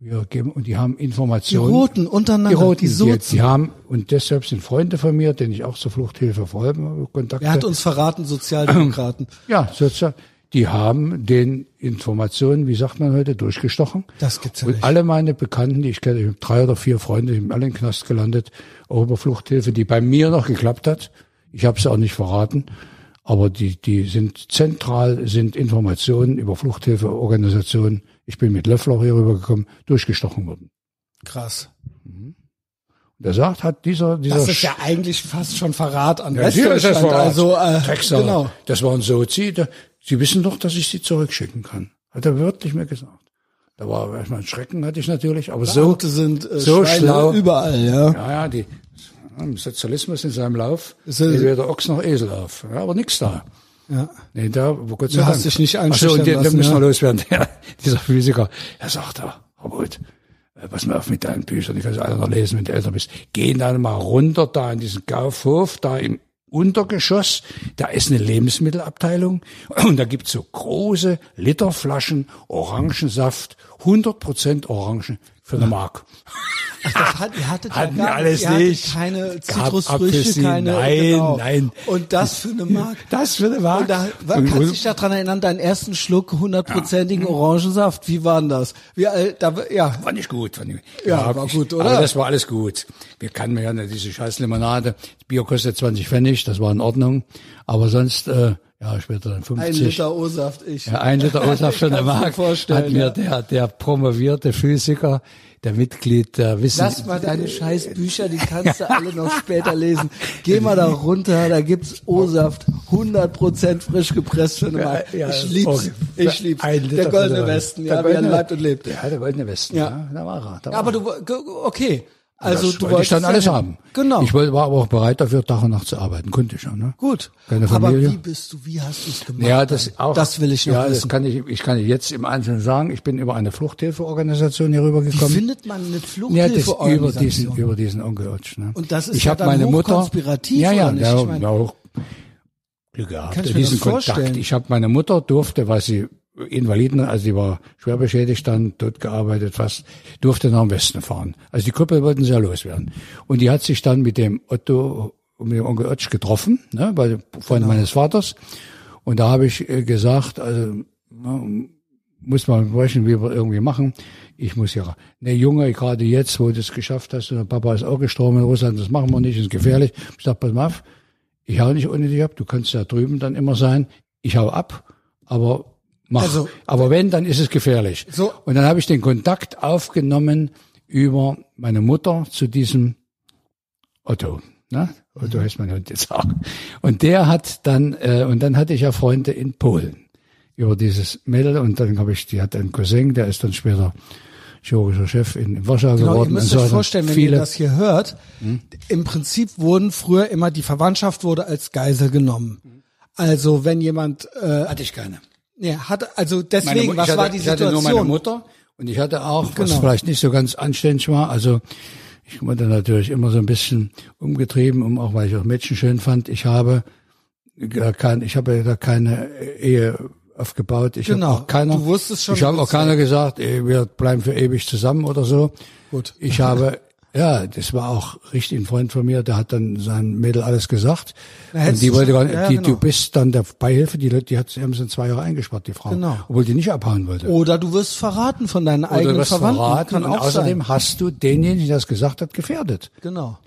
wir 0.00 0.24
geben, 0.24 0.50
und 0.50 0.66
die 0.66 0.78
haben 0.78 0.96
Die 0.96 1.04
Informationen. 1.04 1.70
Roten 1.70 2.06
untereinander, 2.06 2.56
Die 2.56 2.64
Roten, 2.64 2.80
die 2.80 2.86
die, 2.86 2.92
Sozen. 2.92 3.36
die 3.36 3.42
haben, 3.42 3.70
und 3.86 4.12
deshalb 4.12 4.46
sind 4.46 4.62
Freunde 4.62 4.96
von 4.96 5.14
mir, 5.14 5.34
denen 5.34 5.52
ich 5.52 5.62
auch 5.62 5.76
zur 5.76 5.90
Fluchthilfe 5.90 6.46
vorher 6.46 6.72
Kontakte. 7.12 7.44
Er 7.44 7.52
hat 7.52 7.64
uns 7.64 7.80
verraten, 7.80 8.24
Sozialdemokraten. 8.24 9.26
ja, 9.46 9.68
sozusagen, 9.74 10.14
die 10.52 10.68
haben 10.68 11.24
den 11.24 11.66
Informationen, 11.78 12.66
wie 12.66 12.74
sagt 12.74 13.00
man 13.00 13.12
heute, 13.12 13.34
durchgestochen. 13.34 14.04
Das 14.18 14.40
gibt's 14.40 14.60
ja 14.60 14.66
Und 14.66 14.74
nicht. 14.74 14.84
alle 14.84 15.02
meine 15.02 15.34
Bekannten, 15.34 15.82
die 15.82 15.90
ich 15.90 16.00
kenne, 16.00 16.20
ich 16.20 16.26
habe 16.26 16.36
drei 16.40 16.62
oder 16.64 16.76
vier 16.76 16.98
Freunde, 16.98 17.32
die 17.32 17.40
sind 17.40 17.52
alle 17.52 17.66
in 17.66 17.72
den 17.72 17.78
Knast 17.78 18.06
gelandet, 18.06 18.50
auch 18.88 19.02
über 19.04 19.16
Fluchthilfe, 19.16 19.72
die 19.72 19.84
bei 19.84 20.00
mir 20.00 20.30
noch 20.30 20.46
geklappt 20.46 20.86
hat. 20.86 21.10
Ich 21.52 21.64
habe 21.64 21.78
es 21.78 21.86
auch 21.86 21.96
nicht 21.96 22.14
verraten. 22.14 22.66
Aber 23.24 23.50
die, 23.50 23.80
die 23.80 24.04
sind 24.08 24.50
zentral, 24.50 25.28
sind 25.28 25.54
Informationen 25.54 26.38
über 26.38 26.56
Fluchthilfeorganisationen. 26.56 28.02
Ich 28.26 28.36
bin 28.38 28.52
mit 28.52 28.66
Löffler 28.66 29.00
hier 29.00 29.14
rübergekommen, 29.14 29.66
durchgestochen 29.86 30.46
worden. 30.46 30.70
Krass. 31.24 31.68
Der 33.18 33.32
sagt, 33.32 33.62
hat 33.62 33.84
dieser, 33.84 34.18
dieser 34.18 34.34
Das 34.34 34.48
ist 34.48 34.62
ja 34.62 34.74
eigentlich 34.82 35.22
fast 35.22 35.56
schon 35.56 35.72
Verrat 35.72 36.20
an 36.20 36.34
Ja, 36.34 36.48
hier 36.48 36.72
ist 36.72 36.84
das 36.84 36.96
Westdeutschland. 36.96 37.08
Verrat. 37.12 37.26
Also, 37.26 37.54
äh, 37.56 37.80
Drecksau. 37.86 38.20
genau. 38.20 38.50
Das 38.66 38.82
waren 38.82 39.00
Sozi. 39.00 39.52
Da, 39.52 39.68
Sie 40.04 40.18
wissen 40.20 40.42
doch, 40.42 40.58
dass 40.58 40.74
ich 40.74 40.88
Sie 40.88 41.00
zurückschicken 41.00 41.62
kann. 41.62 41.90
Hat 42.10 42.26
er 42.26 42.38
wörtlich 42.38 42.74
mir 42.74 42.86
gesagt. 42.86 43.12
Da 43.76 43.88
war 43.88 44.14
erstmal 44.16 44.40
ein 44.40 44.46
Schrecken, 44.46 44.84
hatte 44.84 45.00
ich 45.00 45.08
natürlich, 45.08 45.52
aber 45.52 45.64
so, 45.64 45.96
sind 46.00 46.50
äh, 46.50 46.60
so 46.60 46.84
Schweine 46.84 46.98
schlau. 47.06 47.32
überall, 47.32 47.78
ja. 47.78 48.12
ja, 48.12 48.30
ja, 48.32 48.48
die, 48.48 48.66
im 49.38 49.56
Sozialismus 49.56 50.24
in 50.24 50.30
seinem 50.30 50.56
Lauf, 50.56 50.94
Ist 51.06 51.20
er- 51.20 51.40
weder 51.40 51.68
Ochs 51.70 51.88
noch 51.88 52.02
Esel 52.02 52.28
auf. 52.30 52.66
Ja, 52.72 52.82
aber 52.82 52.94
nix 52.94 53.18
da. 53.18 53.44
ja. 53.88 54.10
Nee, 54.34 54.50
da, 54.50 54.76
wo 54.78 54.96
Gott 54.96 55.10
sei 55.10 55.18
Du 55.20 55.24
Dank. 55.24 55.34
hast 55.36 55.44
dich 55.46 55.58
nicht 55.58 55.76
Ach 55.78 55.80
so, 55.82 55.86
einschüchtern 55.86 56.18
und 56.20 56.26
den, 56.26 56.34
den 56.34 56.44
lassen, 56.44 56.56
müssen 56.58 56.72
ja. 56.72 56.76
wir 56.80 56.86
loswerden. 56.86 57.22
Der, 57.30 57.48
dieser 57.84 57.98
Physiker, 57.98 58.50
er 58.78 58.88
sagt 58.90 59.20
da, 59.20 59.40
Robert, 59.64 59.98
pass 60.70 60.84
mal 60.86 60.98
auf 60.98 61.08
mit 61.08 61.24
deinen 61.24 61.44
Büchern, 61.44 61.76
ich 61.76 61.82
kann 61.82 61.92
es 61.92 61.98
alle 61.98 62.16
noch 62.16 62.28
lesen, 62.28 62.58
wenn 62.58 62.64
du 62.66 62.72
älter 62.72 62.90
bist. 62.92 63.08
Geh 63.32 63.54
dann 63.54 63.80
mal 63.80 63.94
runter 63.94 64.46
da 64.46 64.70
in 64.72 64.80
diesen 64.80 65.06
Kaufhof, 65.06 65.78
da 65.78 65.96
im 65.96 66.20
Untergeschoss, 66.52 67.42
da 67.76 67.86
ist 67.86 68.10
eine 68.10 68.18
Lebensmittelabteilung. 68.18 69.42
Und 69.84 69.96
da 69.96 70.04
gibt's 70.04 70.32
so 70.32 70.42
große 70.42 71.18
Literflaschen 71.36 72.28
Orangensaft, 72.48 73.56
100% 73.84 74.68
Orangen 74.68 75.18
für 75.42 75.56
eine 75.56 75.66
Mark. 75.66 76.04
Ach, 76.84 76.92
das 76.94 77.18
hat, 77.20 77.36
ihr 77.36 77.48
hattet 77.50 77.72
Hatten 77.76 77.96
ja 77.96 78.02
wir 78.02 78.06
gar 78.08 78.14
alles 78.16 78.42
ihr 78.42 78.48
hattet 78.50 78.68
nicht. 78.68 78.92
keine 78.94 79.40
Zitrusfrüchte, 79.40 80.42
keine, 80.42 80.72
nein, 80.72 80.98
genau. 80.98 81.36
nein. 81.36 81.72
Und 81.86 82.12
das 82.12 82.38
für 82.38 82.48
eine 82.50 82.64
Mark. 82.64 82.96
Das 83.10 83.36
für 83.36 83.46
eine 83.46 83.60
Mark. 83.60 83.82
Und 83.82 83.90
da, 83.90 84.02
Und- 84.04 84.28
kannst 84.46 84.54
du 84.54 84.66
dich 84.70 84.82
daran 84.82 85.12
erinnern, 85.12 85.40
deinen 85.40 85.60
ersten 85.60 85.94
Schluck 85.94 86.32
hundertprozentigen 86.32 87.26
Orangensaft, 87.26 88.08
wie 88.08 88.24
war 88.24 88.40
denn 88.40 88.48
das? 88.48 88.74
Wie, 88.96 89.04
äh, 89.04 89.34
da, 89.38 89.54
ja, 89.70 89.90
Fand 89.90 90.18
ich 90.18 90.28
gut. 90.28 90.56
Fand 90.56 90.70
ich, 90.70 90.80
Ja, 91.06 91.34
war 91.34 91.46
ich- 91.46 91.52
gut, 91.52 91.72
oder? 91.72 91.84
Aber 91.84 92.00
das 92.00 92.16
war 92.16 92.26
alles 92.26 92.46
gut. 92.48 92.86
Wir 93.20 93.28
kannten 93.28 93.58
ja 93.58 93.72
nicht 93.72 93.92
diese 93.94 94.12
scheiß 94.12 94.40
Limonade. 94.40 94.94
Das 95.18 95.24
Bier 95.28 95.44
kostet 95.44 95.76
20 95.76 96.08
Pfennig, 96.08 96.42
das 96.44 96.58
war 96.58 96.72
in 96.72 96.80
Ordnung. 96.80 97.22
Aber 97.66 97.88
sonst, 97.88 98.26
äh, 98.28 98.56
ja, 98.82 99.00
später 99.00 99.30
dann 99.30 99.42
50. 99.44 99.66
ein 99.68 99.74
Liter 99.86 100.14
O-Saft, 100.14 100.62
ich. 100.66 100.86
Ja, 100.86 101.00
ein 101.00 101.20
Liter 101.20 101.46
O-Saft 101.48 101.78
für 101.78 101.86
eine 101.86 101.96
Kannst 102.02 102.08
du 102.08 102.12
dir 102.14 102.20
Mark 102.20 102.34
vorstellen, 102.34 102.78
hat 102.84 102.90
mir 102.92 102.98
ja. 102.98 103.10
der, 103.10 103.42
der 103.42 103.66
promovierte 103.68 104.52
Physiker, 104.52 105.22
der 105.64 105.74
Mitglied 105.74 106.38
der 106.38 106.60
Wissen. 106.60 106.80
Lass 106.80 107.06
mal 107.06 107.20
deine 107.20 107.46
scheiß 107.46 107.94
Bücher, 107.94 108.28
die 108.28 108.36
kannst 108.38 108.80
du 108.80 108.90
alle 108.90 109.12
noch 109.14 109.30
später 109.38 109.74
lesen. 109.76 110.10
Geh 110.42 110.58
mal 110.58 110.74
da 110.74 110.86
runter, 110.86 111.48
da 111.48 111.60
gibt's 111.60 112.02
O-Saft, 112.06 112.66
100% 112.90 113.80
frisch 113.80 114.12
gepresst 114.14 114.58
für 114.58 114.66
eine 114.66 114.78
Mark. 114.82 115.14
Ja, 115.14 115.28
ich 115.30 115.48
lieb's, 115.50 115.68
okay. 115.68 115.90
ich 116.16 116.40
lieb's. 116.40 116.64
Ein 116.64 116.82
Liter 116.82 116.96
Der 116.96 117.10
goldene 117.10 117.46
Westen, 117.46 117.84
Der 117.84 117.94
ja, 117.94 118.04
wie 118.04 118.08
er 118.08 118.14
goldene- 118.22 118.36
lebt 118.36 118.52
und 118.52 118.60
lebt. 118.60 118.86
Ja, 118.88 119.08
der 119.08 119.18
goldene 119.18 119.46
Westen. 119.46 119.76
Ja. 119.76 119.84
Ja, 119.90 120.08
da 120.12 120.26
war 120.26 120.44
er. 120.44 120.60
Da 120.62 120.70
Ja, 120.70 120.76
war 120.84 120.94
aber 120.94 121.14
er. 121.16 121.22
du, 121.24 121.64
okay. 121.64 122.04
Also 122.44 122.66
das 122.68 122.78
du 122.78 122.82
wollte 122.82 122.86
ich 122.86 122.92
wolltest 122.96 123.12
dann 123.12 123.24
alles 123.24 123.44
ja- 123.44 123.52
haben. 123.54 123.78
Genau. 123.94 124.22
Ich 124.22 124.32
war 124.34 124.42
aber 124.46 124.62
auch 124.76 124.86
bereit 124.86 125.20
dafür, 125.20 125.44
Tag 125.44 125.62
und 125.62 125.70
Nacht 125.70 125.86
zu 125.86 125.98
arbeiten. 125.98 126.30
Konnte 126.30 126.56
ich 126.56 126.62
ja, 126.62 126.74
ne? 126.74 126.94
Gut. 126.96 127.30
Keine 127.48 127.66
Aber 127.66 127.88
Familie. 127.88 128.12
wie 128.12 128.16
bist 128.16 128.52
du, 128.52 128.58
wie 128.64 128.80
hast 128.80 129.06
du 129.06 129.10
es 129.10 129.24
gemacht? 129.24 129.46
Ja, 129.46 129.66
das 129.66 129.98
auch. 129.98 130.14
Das 130.14 130.40
will 130.40 130.50
ich 130.52 130.66
noch 130.66 130.74
Ja, 130.74 130.82
das 130.84 130.92
wissen. 130.98 131.08
kann 131.08 131.24
ich, 131.24 131.46
ich 131.46 131.62
kann 131.62 131.78
jetzt 131.78 132.10
im 132.12 132.24
Einzelnen 132.24 132.60
sagen. 132.60 132.90
Ich 132.90 133.02
bin 133.02 133.18
über 133.18 133.34
eine 133.36 133.52
Fluchthilfeorganisation 133.52 134.72
hier 134.72 134.82
Wie 134.82 134.86
rübergekommen. 134.86 135.28
findet 135.34 135.66
man 135.66 135.76
eine 135.84 135.88
Ja, 135.94 135.98
das 135.98 136.02
über 136.02 136.08
Fluchthilfeorganisation? 136.08 137.20
diesen, 137.20 137.56
über 137.56 137.76
diesen 137.76 138.02
Onkel 138.02 138.28
Otsch, 138.28 138.58
ne? 138.58 138.70
Und 138.74 138.90
das 138.92 139.08
ist 139.08 139.16
ich 139.16 139.24
ja 139.24 139.34
dann 139.34 139.46
meine 139.48 139.66
Mutter, 139.66 139.92
hochkonspirativ, 139.96 140.58
ja, 140.60 140.72
ja, 140.72 140.84
oder 140.84 140.92
nicht? 140.92 141.02
ja, 141.02 141.20
Ich 141.20 141.26
meine- 141.26 141.42
ja, 141.42 141.48
auch 141.50 141.74
Glück 142.94 143.08
gehabt. 143.08 143.54
Diesen 143.56 143.78
das? 143.78 143.80
Kontakt. 144.06 144.36
Ich 144.36 144.52
habe 144.52 144.64
meine 144.68 144.88
Mutter 144.88 145.20
durfte, 145.20 145.68
weil 145.68 145.80
sie 145.80 146.08
Invaliden, 146.48 147.00
also 147.00 147.24
die 147.24 147.34
war 147.34 147.60
schwer 147.76 147.96
beschädigt, 147.98 148.46
dann 148.48 148.76
tot 148.78 149.00
gearbeitet 149.00 149.54
fast, 149.54 149.84
durfte 150.20 150.48
nach 150.50 150.62
dem 150.62 150.70
Westen 150.70 151.02
fahren. 151.02 151.36
Also 151.50 151.66
die 151.66 151.72
Kuppel 151.72 152.02
wollten 152.02 152.24
ja 152.24 152.38
loswerden. 152.38 152.90
Und 153.26 153.40
die 153.40 153.50
hat 153.50 153.62
sich 153.62 153.82
dann 153.82 154.00
mit 154.00 154.16
dem 154.16 154.40
Otto, 154.48 155.14
mit 155.38 155.58
dem 155.58 155.66
Onkel 155.66 155.86
Otsch 155.86 156.08
getroffen, 156.10 156.60
ne, 156.72 156.92
bei 156.94 157.18
Freund 157.40 157.62
Genau. 157.62 157.66
meines 157.66 157.90
Vaters. 157.90 158.34
Und 159.04 159.20
da 159.20 159.28
habe 159.28 159.46
ich 159.46 159.68
äh, 159.68 159.82
gesagt, 159.82 160.40
also 160.40 160.84
na, 161.10 161.42
muss 162.24 162.48
man 162.48 162.68
sprechen, 162.68 163.06
wie 163.06 163.20
wir 163.20 163.32
irgendwie 163.32 163.60
machen. 163.60 163.92
Ich 164.36 164.56
muss 164.56 164.74
ja, 164.74 164.96
ne 165.20 165.34
Junge, 165.34 165.72
gerade 165.72 166.04
jetzt, 166.04 166.40
wo 166.40 166.50
du 166.50 166.60
es 166.60 166.72
geschafft 166.72 167.12
hast, 167.12 167.30
und 167.30 167.38
der 167.38 167.44
Papa 167.44 167.74
ist 167.74 167.82
auch 167.82 167.98
gestorben 167.98 168.38
in 168.38 168.44
Russland, 168.44 168.78
das 168.78 168.90
machen 168.90 169.10
wir 169.10 169.20
nicht, 169.20 169.36
ist 169.36 169.50
gefährlich. 169.50 169.92
Ich 170.16 170.24
sag, 170.24 170.40
pass 170.40 170.52
mal 170.52 170.66
auf, 170.66 170.82
ich 171.44 171.60
hau 171.60 171.72
nicht 171.72 171.88
ohne 171.88 172.08
dich 172.08 172.22
ab, 172.22 172.36
du 172.36 172.44
kannst 172.44 172.72
ja 172.72 172.84
drüben 172.84 173.18
dann 173.18 173.34
immer 173.34 173.56
sein. 173.56 173.86
Ich 174.22 174.36
hau 174.36 174.48
ab, 174.48 174.84
aber 175.26 175.64
mach. 176.12 176.22
Also- 176.22 176.48
Aber 176.66 176.90
wenn, 176.90 177.10
dann 177.10 177.24
ist 177.26 177.38
es 177.40 177.48
gefährlich. 177.50 178.06
So. 178.10 178.32
Und 178.44 178.54
dann 178.54 178.64
habe 178.64 178.78
ich 178.78 178.86
den 178.86 179.00
Kontakt 179.00 179.62
aufgenommen 179.62 180.50
über 180.86 181.36
meine 181.56 181.80
Mutter 181.80 182.24
zu 182.30 182.46
diesem 182.46 182.96
Otto. 184.04 184.40
Ne? 184.70 184.88
Otto 185.14 185.40
heißt 185.40 185.58
mein 185.58 185.70
Hund 185.72 185.90
jetzt 185.90 186.10
auch. 186.10 186.24
Und 186.80 187.02
der 187.02 187.26
hat 187.28 187.66
dann, 187.66 187.94
äh, 188.00 188.24
und 188.28 188.40
dann 188.42 188.56
hatte 188.56 188.74
ich 188.74 188.82
ja 188.82 188.92
Freunde 188.92 189.30
in 189.32 189.54
Polen 189.54 189.96
über 190.56 190.76
dieses 190.76 191.20
Mädel 191.24 191.58
und 191.58 191.80
dann 191.80 191.98
habe 191.98 192.12
ich, 192.12 192.26
die 192.26 192.40
hat 192.42 192.54
einen 192.56 192.72
Cousin, 192.72 193.14
der 193.14 193.26
ist 193.26 193.42
dann 193.44 193.52
später 193.52 193.94
chirurgischer 194.62 195.08
Chef 195.08 195.36
in 195.36 195.66
Warschau 195.66 195.96
Genau, 195.96 196.06
ihr 196.08 196.12
geworden. 196.12 196.32
müsst 196.34 196.52
und 196.54 196.60
euch 196.62 196.68
vorstellen, 196.70 197.08
wenn 197.08 197.14
Hm? 197.16 197.22
ihr 197.22 197.30
das 197.32 197.52
hier 197.54 197.74
hört, 197.76 198.16
im 198.88 199.04
Prinzip 199.04 199.50
wurden 199.56 199.90
früher 199.90 200.28
immer 200.28 200.50
die 200.50 200.62
Verwandtschaft 200.62 201.24
wurde 201.24 201.46
als 201.46 201.72
Geisel 201.72 202.10
genommen. 202.10 202.60
Also 203.16 203.64
wenn 203.64 203.80
jemand 203.80 204.28
äh, 204.40 204.64
hatte 204.66 204.82
ich 204.82 204.92
keine. 204.92 205.20
Nee, 205.62 205.76
hat 205.76 206.18
also 206.18 206.36
Meine 206.36 206.48
deswegen, 206.50 206.86
Mu- 206.92 206.96
was 206.96 207.06
ich 207.06 207.10
hatte, 207.12 207.18
war 207.22 207.28
die 207.30 207.36
ich 207.38 207.48
hatte 207.48 207.58
Situation? 207.64 207.82
nur 207.84 207.92
meine 207.94 208.04
Mutter 208.08 208.44
und 208.78 208.88
ich 208.88 208.98
hatte 208.98 209.24
auch, 209.24 209.46
was 209.56 209.70
Genau. 209.70 209.80
vielleicht 209.80 210.06
nicht 210.06 210.20
so 210.20 210.30
ganz 210.30 210.54
anständig 210.54 211.08
war, 211.08 211.30
also 211.30 211.60
ich 212.24 212.40
wurde 212.42 212.64
natürlich 212.64 213.10
immer 213.10 213.30
so 213.30 213.38
ein 213.38 213.46
bisschen 213.46 213.90
umgetrieben, 214.18 214.82
um 214.82 214.98
auch 214.98 215.12
weil 215.14 215.28
ich 215.28 215.36
auch 215.36 215.44
Mädchen 215.44 215.76
schön 215.76 215.98
fand. 216.00 216.28
Ich 216.28 216.44
habe 216.46 216.82
gar 217.68 217.92
kein, 217.92 218.22
ich 218.22 218.36
habe 218.36 218.62
da 218.64 218.76
keine 218.76 219.28
Ehe 219.60 219.98
aufgebaut. 220.38 220.96
Ich 220.96 221.06
Genau. 221.08 221.26
habe 221.28 221.36
auch 221.42 221.46
keiner. 221.46 221.76
Du 221.76 221.84
wusstest 221.84 222.24
schon, 222.24 222.34
Ich 222.36 222.42
habe 222.42 222.58
auch 222.60 222.70
keiner 222.70 222.96
gesagt, 222.96 223.38
ey, 223.38 223.66
wir 223.66 223.84
bleiben 223.86 224.22
für 224.22 224.32
ewig 224.32 224.66
zusammen 224.66 225.04
oder 225.04 225.24
so. 225.24 225.52
Gut. 225.90 226.14
Ich 226.20 226.40
habe 226.40 226.80
ja, 227.14 227.46
das 227.46 227.74
war 227.74 227.90
auch 227.90 228.16
richtig 228.32 228.58
ein 228.58 228.64
Freund 228.66 228.90
von 228.92 229.04
mir, 229.04 229.22
der 229.22 229.36
hat 229.36 229.52
dann 229.52 229.76
sein 229.78 230.18
Mädel 230.18 230.42
alles 230.42 230.68
gesagt. 230.68 231.14
Na, 231.52 231.68
und 231.68 231.82
die 231.82 231.88
du 231.88 231.94
wollte 231.94 232.12
nicht, 232.24 232.32
ja, 232.34 232.48
die, 232.48 232.56
genau. 232.56 232.68
du 232.68 232.76
bist 232.76 233.14
dann 233.16 233.32
der 233.32 233.44
Beihilfe, 233.58 233.98
die, 233.98 234.08
Leute, 234.08 234.24
die 234.24 234.38
hat, 234.38 234.48
haben 234.56 234.72
sie 234.72 234.82
in 234.82 234.88
zwei 234.88 235.08
Jahre 235.08 235.20
eingespart, 235.22 235.66
die 235.66 235.74
Frau. 235.74 235.90
Genau. 235.90 236.16
Obwohl 236.28 236.44
die 236.44 236.54
nicht 236.54 236.72
abhauen 236.72 237.06
wollte. 237.06 237.28
Oder 237.28 237.58
du 237.58 237.72
wirst 237.72 237.96
verraten 237.96 238.48
von 238.48 238.64
deinen 238.64 238.84
Oder 238.84 238.92
eigenen 238.92 239.14
du 239.14 239.20
wirst 239.20 239.28
Verwandten. 239.30 239.58
verraten 239.62 239.90
Kann 239.90 240.04
und 240.04 240.10
auch 240.10 240.20
außerdem 240.26 240.58
sein. 240.60 240.68
hast 240.68 241.00
du 241.02 241.10
denjenigen, 241.10 241.66
der 241.66 241.76
das 241.76 241.86
gesagt 241.86 242.22
hat, 242.22 242.32
gefährdet. 242.32 242.90
Genau. 243.02 243.38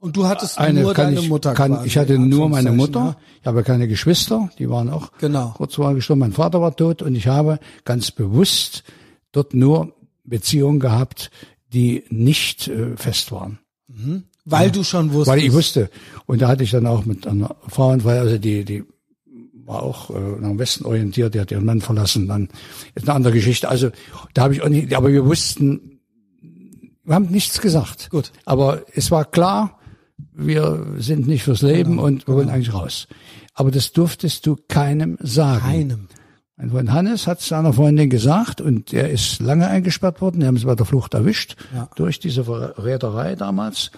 Und 0.00 0.16
du 0.16 0.26
hattest 0.26 0.58
Eine 0.58 0.82
nur 0.82 0.94
deine 0.94 1.20
ich, 1.20 1.28
Mutter 1.28 1.54
kann, 1.54 1.74
quasi, 1.74 1.86
ich 1.86 1.96
hatte 1.96 2.18
nur 2.18 2.48
meine 2.48 2.72
Mutter. 2.72 3.16
Ich 3.40 3.46
habe 3.46 3.62
keine 3.62 3.86
Geschwister, 3.86 4.50
die 4.58 4.68
waren 4.68 4.90
auch 4.90 5.12
Genau. 5.20 5.52
kurz 5.56 5.76
vorher 5.76 5.94
gestorben. 5.94 6.18
Mein 6.20 6.32
Vater 6.32 6.60
war 6.60 6.74
tot 6.74 7.02
und 7.02 7.14
ich 7.14 7.28
habe 7.28 7.60
ganz 7.84 8.10
bewusst 8.10 8.82
dort 9.30 9.54
nur 9.54 9.92
Beziehungen 10.24 10.80
gehabt, 10.80 11.30
die 11.72 12.04
nicht 12.10 12.68
äh, 12.68 12.96
fest 12.96 13.32
waren. 13.32 13.58
Ja. 13.88 14.20
Weil 14.44 14.70
du 14.70 14.82
schon 14.82 15.12
wusstest. 15.12 15.28
Weil 15.28 15.44
ich 15.44 15.52
wusste. 15.52 15.90
Und 16.26 16.42
da 16.42 16.48
hatte 16.48 16.64
ich 16.64 16.70
dann 16.70 16.86
auch 16.86 17.04
mit 17.04 17.26
einer 17.26 17.54
Frau, 17.68 17.94
weil 18.04 18.18
also 18.18 18.38
die, 18.38 18.64
die 18.64 18.84
war 19.64 19.82
auch 19.82 20.10
äh, 20.10 20.14
nach 20.40 20.48
dem 20.48 20.58
Westen 20.58 20.84
orientiert, 20.84 21.34
die 21.34 21.40
hat 21.40 21.50
ihren 21.50 21.64
Mann 21.64 21.80
verlassen, 21.80 22.26
dann 22.26 22.48
ist 22.94 23.08
eine 23.08 23.14
andere 23.14 23.32
Geschichte. 23.32 23.68
Also 23.68 23.90
da 24.34 24.42
habe 24.42 24.54
ich 24.54 24.62
auch 24.62 24.68
nicht, 24.68 24.92
aber 24.94 25.12
wir 25.12 25.24
wussten, 25.24 26.00
wir 27.04 27.14
haben 27.14 27.26
nichts 27.26 27.60
gesagt. 27.60 28.10
Gut. 28.10 28.32
Aber 28.44 28.82
es 28.94 29.10
war 29.10 29.24
klar, 29.24 29.78
wir 30.34 30.94
sind 30.98 31.26
nicht 31.26 31.44
fürs 31.44 31.62
Leben 31.62 31.92
Genau, 31.92 32.04
und 32.04 32.26
wir 32.26 32.34
wollen 32.34 32.48
eigentlich 32.48 32.74
raus. 32.74 33.06
Aber 33.54 33.70
das 33.70 33.92
durftest 33.92 34.46
du 34.46 34.56
keinem 34.68 35.18
sagen. 35.20 35.60
Keinem. 35.60 36.08
Mein 36.56 36.70
Freund 36.70 36.92
Hannes 36.92 37.26
hat 37.26 37.40
seiner 37.40 37.72
Freundin 37.72 38.10
gesagt 38.10 38.60
und 38.60 38.92
er 38.92 39.08
ist 39.10 39.40
lange 39.40 39.68
eingesperrt 39.68 40.20
worden. 40.20 40.40
Die 40.40 40.46
haben 40.46 40.58
sie 40.58 40.66
bei 40.66 40.74
der 40.74 40.84
Flucht 40.84 41.14
erwischt 41.14 41.56
Ja. 41.74 41.88
durch 41.96 42.20
diese 42.20 42.44
Verräterei 42.44 43.34
damals. 43.36 43.90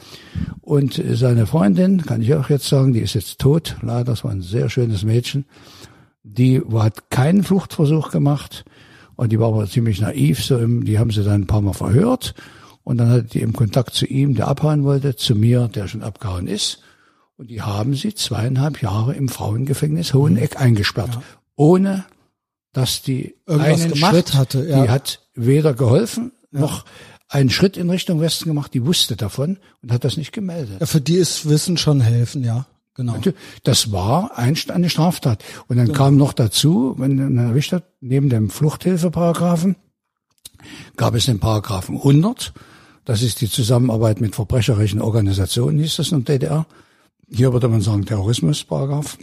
Und 0.60 1.02
seine 1.12 1.47
Freundin, 1.47 2.02
kann 2.06 2.22
ich 2.22 2.32
auch 2.35 2.48
jetzt 2.51 2.68
sagen, 2.68 2.93
die 2.93 3.01
ist 3.01 3.14
jetzt 3.14 3.40
tot. 3.40 3.76
Leider, 3.82 4.05
das 4.05 4.22
war 4.24 4.31
ein 4.31 4.40
sehr 4.40 4.70
schönes 4.70 5.05
Mädchen. 5.05 5.47
Die 6.22 6.62
hat 6.74 7.10
keinen 7.10 7.43
Fluchtversuch 7.43 8.10
gemacht 8.10 8.64
und 9.16 9.32
die 9.32 9.40
war 9.40 9.48
aber 9.48 9.66
ziemlich 9.68 10.01
naiv. 10.01 10.43
So 10.43 10.64
die 10.64 10.98
haben 10.98 11.10
sie 11.10 11.24
dann 11.24 11.43
ein 11.43 11.47
paar 11.47 11.60
Mal 11.60 11.74
verhört 11.74 12.35
und 12.85 12.98
dann 12.98 13.09
hatte 13.10 13.24
die 13.24 13.43
im 13.43 13.52
Kontakt 13.52 13.94
zu 13.94 14.06
ihm, 14.06 14.36
der 14.36 14.47
abhauen 14.48 14.85
wollte, 14.85 15.16
zu 15.16 15.35
mir, 15.35 15.68
der 15.68 15.89
schon 15.89 16.02
abgehauen 16.02 16.47
ist. 16.47 16.81
Und 17.36 17.51
die 17.51 17.62
haben 17.62 17.94
sie 17.94 18.14
zweieinhalb 18.14 18.81
Jahre 18.81 19.14
im 19.14 19.28
Frauengefängnis 19.28 20.14
Hoheneck 20.14 20.60
eingesperrt, 20.60 21.18
ohne 21.56 22.05
dass 22.74 23.01
die 23.01 23.34
Irgendwas 23.46 23.82
einen 23.82 23.94
gemacht 23.94 24.14
Schritt 24.14 24.34
hatte, 24.34 24.68
ja. 24.68 24.82
Die 24.82 24.90
hat 24.90 25.20
weder 25.34 25.72
geholfen 25.72 26.32
noch 26.51 26.84
einen 27.28 27.51
Schritt 27.51 27.76
in 27.76 27.90
Richtung 27.90 28.20
Westen 28.20 28.48
gemacht. 28.48 28.74
Die 28.74 28.84
wusste 28.84 29.16
davon 29.16 29.59
und 29.82 29.90
hat 29.90 30.05
das 30.05 30.16
nicht 30.16 30.32
gemeldet. 30.32 30.80
Ja, 30.80 30.86
für 30.86 31.01
die 31.01 31.16
ist 31.16 31.48
Wissen 31.48 31.76
schon 31.76 32.01
helfen, 32.01 32.44
ja. 32.44 32.66
Genau. 32.96 33.16
Das 33.64 33.90
war 33.90 34.38
ein, 34.38 34.56
eine 34.68 34.88
Straftat. 34.88 35.42
Und 35.66 35.78
dann 35.78 35.92
kam 35.92 36.16
noch 36.16 36.32
dazu, 36.32 36.94
wenn 36.96 37.16
man 37.16 37.48
erwischt 37.48 37.72
hat, 37.72 37.82
neben 38.01 38.28
dem 38.28 38.51
Fluchthilfeparagraphen 38.51 39.74
gab 40.96 41.14
es 41.14 41.26
den 41.26 41.40
Paragraphen 41.40 41.96
100. 41.96 42.52
Das 43.05 43.22
ist 43.22 43.40
die 43.40 43.51
Zusammenarbeit 43.51 44.20
mit 44.20 44.36
verbrecherischen 44.36 45.02
Organisationen, 45.02 45.78
hieß 45.78 45.96
das 45.96 46.12
in 46.12 46.24
der 46.24 46.38
DDR. 46.38 46.66
Hier 47.28 47.52
würde 47.52 47.68
man 47.68 47.80
sagen 47.80 48.06
Terrorismusparagraph. 48.06 49.18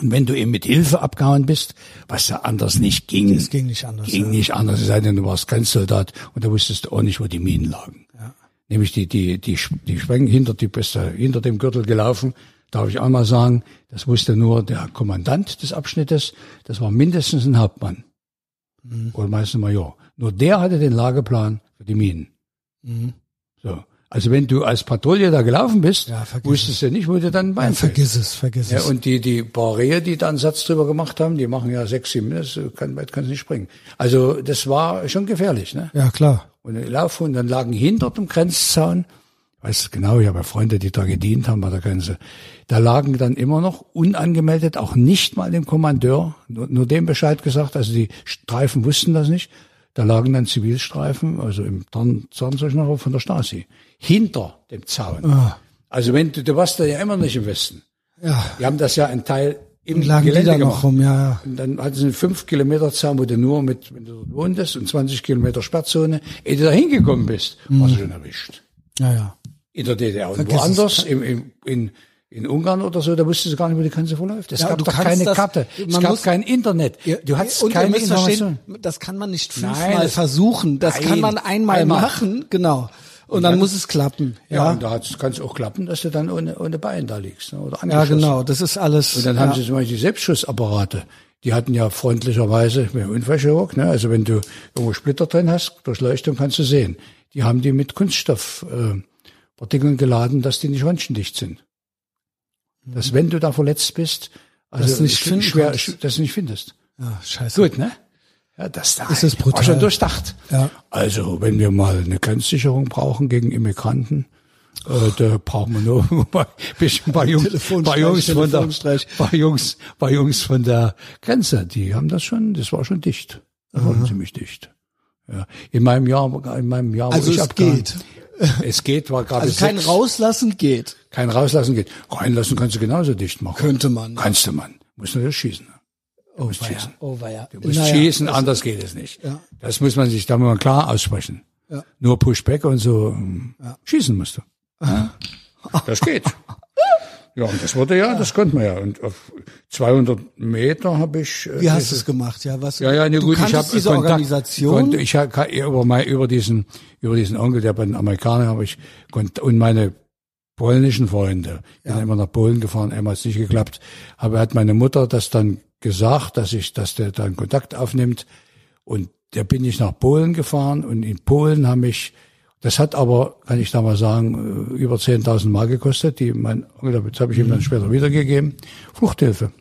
Und 0.00 0.10
wenn 0.12 0.26
du 0.26 0.34
eben 0.36 0.50
mit 0.50 0.64
Hilfe 0.64 1.00
abgehauen 1.02 1.46
bist, 1.46 1.74
was 2.06 2.28
ja 2.28 2.42
anders 2.42 2.78
nicht 2.78 3.08
ging, 3.08 3.34
Es 3.34 3.50
ging 3.50 3.66
nicht 3.66 3.84
anders. 3.84 4.06
ging 4.06 4.24
ja. 4.26 4.30
nicht 4.30 4.54
anders, 4.54 4.80
es 4.80 4.86
sei 4.86 5.00
denn, 5.00 5.16
du 5.16 5.24
warst 5.24 5.48
Grenzsoldat 5.48 6.12
und 6.34 6.44
da 6.44 6.50
wusstest 6.50 6.86
du 6.86 6.92
auch 6.92 7.02
nicht, 7.02 7.20
wo 7.20 7.26
die 7.26 7.40
Minen 7.40 7.70
lagen. 7.70 8.06
Nämlich 8.68 8.92
die, 8.92 9.06
die, 9.06 9.38
die, 9.38 9.58
die 9.86 9.98
Spreng 9.98 10.26
hinter, 10.26 10.54
die 10.54 10.68
bist 10.68 10.94
du 10.94 11.00
hinter 11.10 11.40
dem 11.40 11.58
Gürtel 11.58 11.84
gelaufen. 11.84 12.34
Darf 12.70 12.90
ich 12.90 13.00
einmal 13.00 13.24
sagen, 13.24 13.62
das 13.88 14.06
wusste 14.06 14.36
nur 14.36 14.62
der 14.62 14.88
Kommandant 14.92 15.62
des 15.62 15.72
Abschnittes. 15.72 16.34
Das 16.64 16.80
war 16.82 16.90
mindestens 16.90 17.46
ein 17.46 17.58
Hauptmann. 17.58 18.04
Mhm. 18.82 19.10
Oder 19.14 19.28
meistens 19.28 19.54
ein 19.54 19.60
Major. 19.62 19.96
Nur 20.18 20.32
der 20.32 20.60
hatte 20.60 20.78
den 20.78 20.92
Lageplan 20.92 21.60
für 21.78 21.84
die 21.84 21.94
Minen. 21.94 22.28
Mhm. 22.82 23.14
So. 24.10 24.14
Also 24.16 24.30
wenn 24.30 24.46
du 24.46 24.64
als 24.64 24.84
Patrouille 24.84 25.30
da 25.30 25.42
gelaufen 25.42 25.80
bist, 25.80 26.08
Ja, 26.08 26.24
wusstest 26.42 26.82
du 26.82 26.90
nicht, 26.90 27.08
wo 27.08 27.18
du 27.18 27.30
dann 27.30 27.48
Ja, 27.48 27.52
Bein 27.54 27.74
vergiss 27.74 28.16
es, 28.16 28.34
vergiss 28.34 28.70
ja, 28.70 28.78
es. 28.78 28.86
und 28.86 29.04
die, 29.04 29.20
die 29.20 29.42
paar 29.42 29.76
Rehe, 29.76 30.00
die 30.00 30.16
da 30.16 30.28
einen 30.28 30.38
Satz 30.38 30.64
drüber 30.64 30.86
gemacht 30.86 31.20
haben, 31.20 31.36
die 31.36 31.46
machen 31.46 31.70
ja 31.70 31.86
sechs, 31.86 32.12
sieben, 32.12 32.30
das 32.30 32.58
kann, 32.76 32.96
weit 32.96 33.12
kannst 33.12 33.28
du 33.28 33.32
nicht 33.32 33.40
springen. 33.40 33.68
Also, 33.98 34.40
das 34.40 34.66
war 34.66 35.06
schon 35.08 35.26
gefährlich, 35.26 35.74
ne? 35.74 35.90
ja, 35.94 36.10
klar. 36.10 36.46
Und 36.62 36.74
die 36.74 36.82
Laufhunden 36.82 37.34
dann 37.34 37.48
lagen 37.48 37.72
hinter 37.72 38.10
dem 38.10 38.28
Grenzzaun, 38.28 39.04
weiß 39.62 39.90
genau, 39.90 40.20
ich 40.20 40.26
habe 40.26 40.38
ja 40.38 40.42
Freunde, 40.42 40.78
die 40.78 40.90
da 40.90 41.04
gedient 41.04 41.48
haben 41.48 41.60
bei 41.60 41.70
der 41.70 41.80
Grenze, 41.80 42.18
da 42.66 42.78
lagen 42.78 43.18
dann 43.18 43.34
immer 43.34 43.60
noch 43.60 43.84
unangemeldet, 43.92 44.76
auch 44.76 44.94
nicht 44.94 45.36
mal 45.36 45.50
dem 45.50 45.66
Kommandeur, 45.66 46.34
nur, 46.48 46.66
nur 46.68 46.86
dem 46.86 47.06
Bescheid 47.06 47.42
gesagt, 47.42 47.76
also 47.76 47.92
die 47.92 48.08
Streifen 48.24 48.84
wussten 48.84 49.12
das 49.14 49.28
nicht, 49.28 49.50
da 49.98 50.04
lagen 50.04 50.32
dann 50.32 50.46
Zivilstreifen, 50.46 51.40
also 51.40 51.64
im 51.64 51.84
Tarnzeichner 51.90 52.98
von 52.98 53.12
der 53.12 53.18
Stasi, 53.18 53.66
hinter 53.98 54.60
dem 54.70 54.86
Zaun. 54.86 55.24
Ah. 55.24 55.58
Also 55.88 56.12
wenn 56.12 56.30
du, 56.30 56.44
du 56.44 56.54
warst 56.54 56.78
da 56.78 56.84
ja 56.84 57.00
immer 57.00 57.16
nicht 57.16 57.34
im 57.34 57.46
Westen. 57.46 57.82
Ja. 58.22 58.44
Die 58.60 58.64
haben 58.64 58.78
das 58.78 58.94
ja 58.94 59.06
ein 59.06 59.24
Teil 59.24 59.58
im 59.82 60.02
Gelände 60.02 60.56
gemacht. 60.56 60.84
rum, 60.84 61.00
ja, 61.00 61.30
ja. 61.30 61.40
Und 61.44 61.56
dann 61.56 61.82
hatten 61.82 61.96
sie 61.96 62.04
einen 62.04 62.12
5 62.12 62.46
Kilometer 62.46 62.92
Zaun, 62.92 63.18
wo 63.18 63.24
du 63.24 63.36
nur 63.36 63.60
mit, 63.64 63.92
wenn 63.92 64.04
du 64.04 64.18
dort 64.18 64.32
wohntest, 64.32 64.76
und 64.76 64.86
20 64.86 65.20
Kilometer 65.24 65.62
Sperrzone, 65.62 66.20
ehe 66.44 66.56
du 66.56 66.62
da 66.62 66.70
hingekommen 66.70 67.26
bist, 67.26 67.58
warst 67.68 67.96
du 67.96 67.98
schon 67.98 68.12
erwischt. 68.12 68.62
Ja, 69.00 69.12
ja. 69.12 69.36
In 69.72 69.84
der 69.84 69.96
DDR. 69.96 70.28
Und 70.28 70.36
Vergiss 70.36 70.58
woanders, 70.58 71.02
im, 71.02 71.24
im, 71.24 71.50
in, 71.64 71.90
in 72.30 72.46
Ungarn 72.46 72.82
oder 72.82 73.00
so, 73.00 73.16
da 73.16 73.24
wusstest 73.26 73.54
du 73.54 73.56
gar 73.56 73.68
nicht, 73.68 73.78
wo 73.78 73.82
die 73.82 73.88
Grenze 73.90 74.16
verläuft. 74.16 74.52
Es 74.52 74.60
Ja, 74.60 74.68
gab 74.68 74.78
doch 74.78 74.86
keine 74.92 75.24
das- 75.24 75.36
Karte. 75.36 75.66
man 75.78 75.88
Es 75.88 76.00
gab 76.00 76.10
muss- 76.10 76.22
kein 76.22 76.42
Internet. 76.42 76.98
Du 77.24 77.38
hattest 77.38 77.62
und 77.62 77.72
keine 77.72 77.96
Information. 77.96 78.58
das 78.80 79.00
kann 79.00 79.16
man 79.16 79.30
nicht 79.30 79.56
Nein, 79.60 79.74
fünfmal 79.74 80.02
das- 80.04 80.12
versuchen. 80.12 80.78
Das 80.78 80.94
Nein, 81.00 81.08
kann 81.08 81.20
man 81.20 81.38
einmal, 81.38 81.78
einmal. 81.80 82.02
machen, 82.02 82.44
genau. 82.50 82.90
Und, 83.28 83.42
dann, 83.42 83.58
muss 83.58 83.74
es 83.74 83.88
klappen. 83.88 84.36
Ja, 84.48 84.56
Ja, 84.64 84.70
und 84.72 84.82
da 84.82 85.00
kann 85.18 85.32
es 85.32 85.40
auch 85.40 85.54
klappen, 85.54 85.84
dass 85.84 86.00
du 86.00 86.10
dann 86.10 86.30
ohne, 86.30 86.58
ohne 86.58 86.78
Bein 86.78 87.06
da 87.06 87.18
liegst. 87.18 87.52
Ne, 87.52 87.60
oder 87.60 87.78
ja, 87.86 88.04
genau. 88.06 88.42
Das 88.42 88.62
ist 88.62 88.78
alles. 88.78 89.16
Und 89.16 89.26
dann 89.26 89.36
ja. 89.36 89.42
haben 89.42 89.54
sie 89.54 89.64
zum 89.66 89.74
Beispiel 89.74 89.96
die 89.96 90.00
Selbstschussapparate. 90.02 91.02
Die 91.44 91.52
hatten 91.52 91.72
ja 91.74 91.88
freundlicherweise, 91.90 92.88
ja 92.94 93.06
Unfallchirurg, 93.06 93.76
ne? 93.76 93.84
also 93.84 94.10
wenn 94.10 94.24
du 94.24 94.40
irgendwo 94.74 94.92
Splitter 94.94 95.26
drin 95.26 95.50
hast, 95.50 95.76
durch 95.84 96.00
Leuchtung 96.00 96.36
kannst 96.36 96.58
du 96.58 96.62
sehen. 96.62 96.96
Die 97.34 97.42
haben 97.44 97.60
die 97.60 97.72
mit 97.72 97.94
Kunststoffpartikeln 97.94 99.00
äh, 99.00 99.58
Partikeln 99.58 99.96
geladen, 99.98 100.40
dass 100.42 100.60
die 100.60 100.68
nicht 100.68 100.84
röntgendicht 100.84 101.36
sind. 101.36 101.62
Dass 102.94 103.12
wenn 103.12 103.30
du 103.30 103.38
da 103.38 103.52
verletzt 103.52 103.94
bist, 103.94 104.30
also 104.70 104.84
Dass 104.88 104.96
du 104.98 105.02
nicht 105.04 105.18
finden 105.18 105.42
schwer, 105.42 105.72
dass 106.00 106.14
du 106.16 106.22
nicht 106.22 106.32
findest. 106.32 106.74
ja, 106.98 107.20
scheiße. 107.24 107.60
Gut, 107.62 107.78
ne? 107.78 107.90
Ja, 108.56 108.68
das 108.68 108.96
da 108.96 109.06
Das 109.08 109.22
ist 109.22 109.36
brutal. 109.38 109.58
war 109.58 109.62
schon 109.64 109.80
durchdacht. 109.80 110.34
Ja. 110.50 110.70
Also, 110.90 111.40
wenn 111.40 111.58
wir 111.58 111.70
mal 111.70 111.98
eine 112.04 112.18
Grenzsicherung 112.18 112.86
brauchen 112.86 113.28
gegen 113.28 113.52
Immigranten, 113.52 114.26
äh, 114.86 115.10
da 115.16 115.38
brauchen 115.42 115.74
wir 115.74 115.80
nur 115.80 116.02
ein 116.10 116.26
bei 117.12 117.24
Jungs, 117.26 117.50
bei 117.82 117.98
Jungs 117.98 118.30
von 118.30 118.50
der, 118.50 118.98
bei 119.18 119.36
Jungs, 119.36 119.76
bei 119.98 120.10
Jungs 120.12 120.42
von 120.42 120.62
der 120.64 120.94
Grenze. 121.22 121.66
Die 121.66 121.94
haben 121.94 122.08
das 122.08 122.22
schon, 122.24 122.54
das 122.54 122.72
war 122.72 122.84
schon 122.84 123.00
dicht. 123.00 123.40
Das 123.72 123.84
war 123.84 124.04
ziemlich 124.04 124.32
dicht. 124.32 124.70
Ja. 125.30 125.46
In 125.70 125.82
meinem 125.82 126.06
Jahr, 126.06 126.26
in 126.58 126.68
meinem 126.68 126.94
Jahr, 126.94 127.08
wo 127.10 127.14
Also 127.14 127.30
ich 127.30 127.36
es 127.38 127.42
abgehauen- 127.42 127.76
geht. 127.76 127.96
Es 128.62 128.82
geht, 128.84 129.10
war 129.10 129.24
gerade 129.24 129.42
Also 129.42 129.58
kein 129.58 129.76
sechs. 129.76 129.88
rauslassen 129.88 130.56
geht. 130.56 130.96
Kein 131.10 131.30
rauslassen 131.30 131.74
geht. 131.74 131.90
Reinlassen 132.10 132.56
kannst 132.56 132.76
du 132.76 132.80
genauso 132.80 133.14
dicht 133.14 133.40
machen. 133.42 133.56
Könnte 133.56 133.88
man. 133.88 134.14
Kannst 134.14 134.46
du, 134.46 134.52
man. 134.52 134.74
Muss 134.96 135.14
natürlich 135.14 135.36
schießen. 135.36 135.66
Du 135.66 136.42
Oh, 136.42 136.46
musst 136.46 136.60
weia. 136.62 136.68
schießen. 136.68 136.94
Oh, 137.00 137.20
weia. 137.20 137.48
Du 137.50 137.60
musst 137.60 137.78
Naja, 137.78 137.94
schießen, 137.94 138.28
anders 138.28 138.62
geht 138.62 138.82
es 138.82 138.94
nicht. 138.94 139.22
Ja. 139.24 139.40
Das 139.60 139.80
muss 139.80 139.96
man 139.96 140.08
sich 140.10 140.26
da 140.26 140.36
mal 140.38 140.56
klar 140.56 140.88
aussprechen. 140.90 141.42
Ja. 141.68 141.82
Nur 141.98 142.18
Pushback 142.18 142.64
und 142.64 142.78
so 142.78 143.08
ähm, 143.10 143.54
schießen 143.84 144.16
musst 144.16 144.36
du. 144.38 144.42
Ja. 144.84 145.14
Das 145.86 146.00
geht. 146.00 146.22
Ja, 147.34 147.44
und 147.44 147.62
das 147.62 147.76
wurde 147.76 147.96
ja, 147.98 148.14
das 148.16 148.32
konnte 148.34 148.54
man 148.56 148.64
ja. 148.64 148.78
Und 148.78 149.02
auf 149.02 149.30
200 149.70 150.18
Meter 150.38 150.98
habe 150.98 151.20
ich. 151.20 151.46
äh, 151.46 151.60
Wie 151.60 151.70
hast 151.70 151.82
du 151.82 151.88
diese- 151.90 151.94
es 151.96 152.04
gemacht? 152.04 152.44
Ja, 152.44 152.60
was? 152.62 152.78
Ja, 152.78 152.92
ja, 152.92 153.08
ne, 153.08 153.18
du 153.20 153.26
gut, 153.26 153.38
ich 153.44 153.54
habe 153.54 153.68
diese 153.72 153.90
Organisation. 153.90 154.74
Konnte, 154.74 154.96
ich 154.98 155.14
habe 155.14 155.44
über, 155.50 155.84
mein, 155.84 156.06
über 156.06 156.26
diesen 156.26 156.66
über 157.00 157.16
diesen 157.16 157.36
Onkel, 157.36 157.60
der 157.60 157.72
bei 157.74 157.84
den 157.84 157.94
Amerikanern 157.96 158.46
habe 158.48 158.64
ich 158.64 158.76
konnt, 159.12 159.38
und 159.40 159.58
meine 159.58 159.92
polnischen 160.58 161.08
Freunde, 161.08 161.60
ich 161.82 161.90
bin 161.90 162.02
immer 162.02 162.16
nach 162.16 162.30
Polen 162.30 162.60
gefahren, 162.60 162.92
einmal 162.92 163.12
hat 163.12 163.20
es 163.20 163.24
nicht 163.24 163.38
geklappt, 163.38 163.80
aber 164.18 164.38
hat 164.38 164.54
meine 164.54 164.74
Mutter 164.74 165.06
das 165.06 165.30
dann 165.30 165.58
gesagt, 165.80 166.36
dass 166.36 166.52
ich, 166.52 166.74
dass 166.74 166.94
der 166.94 167.12
dann 167.12 167.36
Kontakt 167.36 167.74
aufnimmt. 167.74 168.26
Und 168.84 169.08
da 169.30 169.44
bin 169.44 169.64
ich 169.64 169.80
nach 169.80 169.98
Polen 169.98 170.34
gefahren 170.34 170.84
und 170.84 171.02
in 171.02 171.18
Polen 171.20 171.66
haben 171.66 171.80
mich, 171.80 172.12
das 172.60 172.78
hat 172.78 172.94
aber, 172.94 173.36
kann 173.46 173.60
ich 173.60 173.70
da 173.70 173.80
mal 173.80 173.96
sagen, 173.96 174.74
äh, 174.74 174.74
über 174.74 174.96
10.000 174.96 175.48
Mark 175.48 175.70
gekostet, 175.70 176.20
die 176.20 176.34
mein 176.34 176.66
Onkel, 176.80 177.02
das 177.10 177.20
habe 177.20 177.32
ich 177.32 177.38
ihm 177.38 177.48
dann 177.48 177.62
später 177.62 177.90
wiedergegeben, 177.90 178.54
Fluchthilfe. 178.92 179.52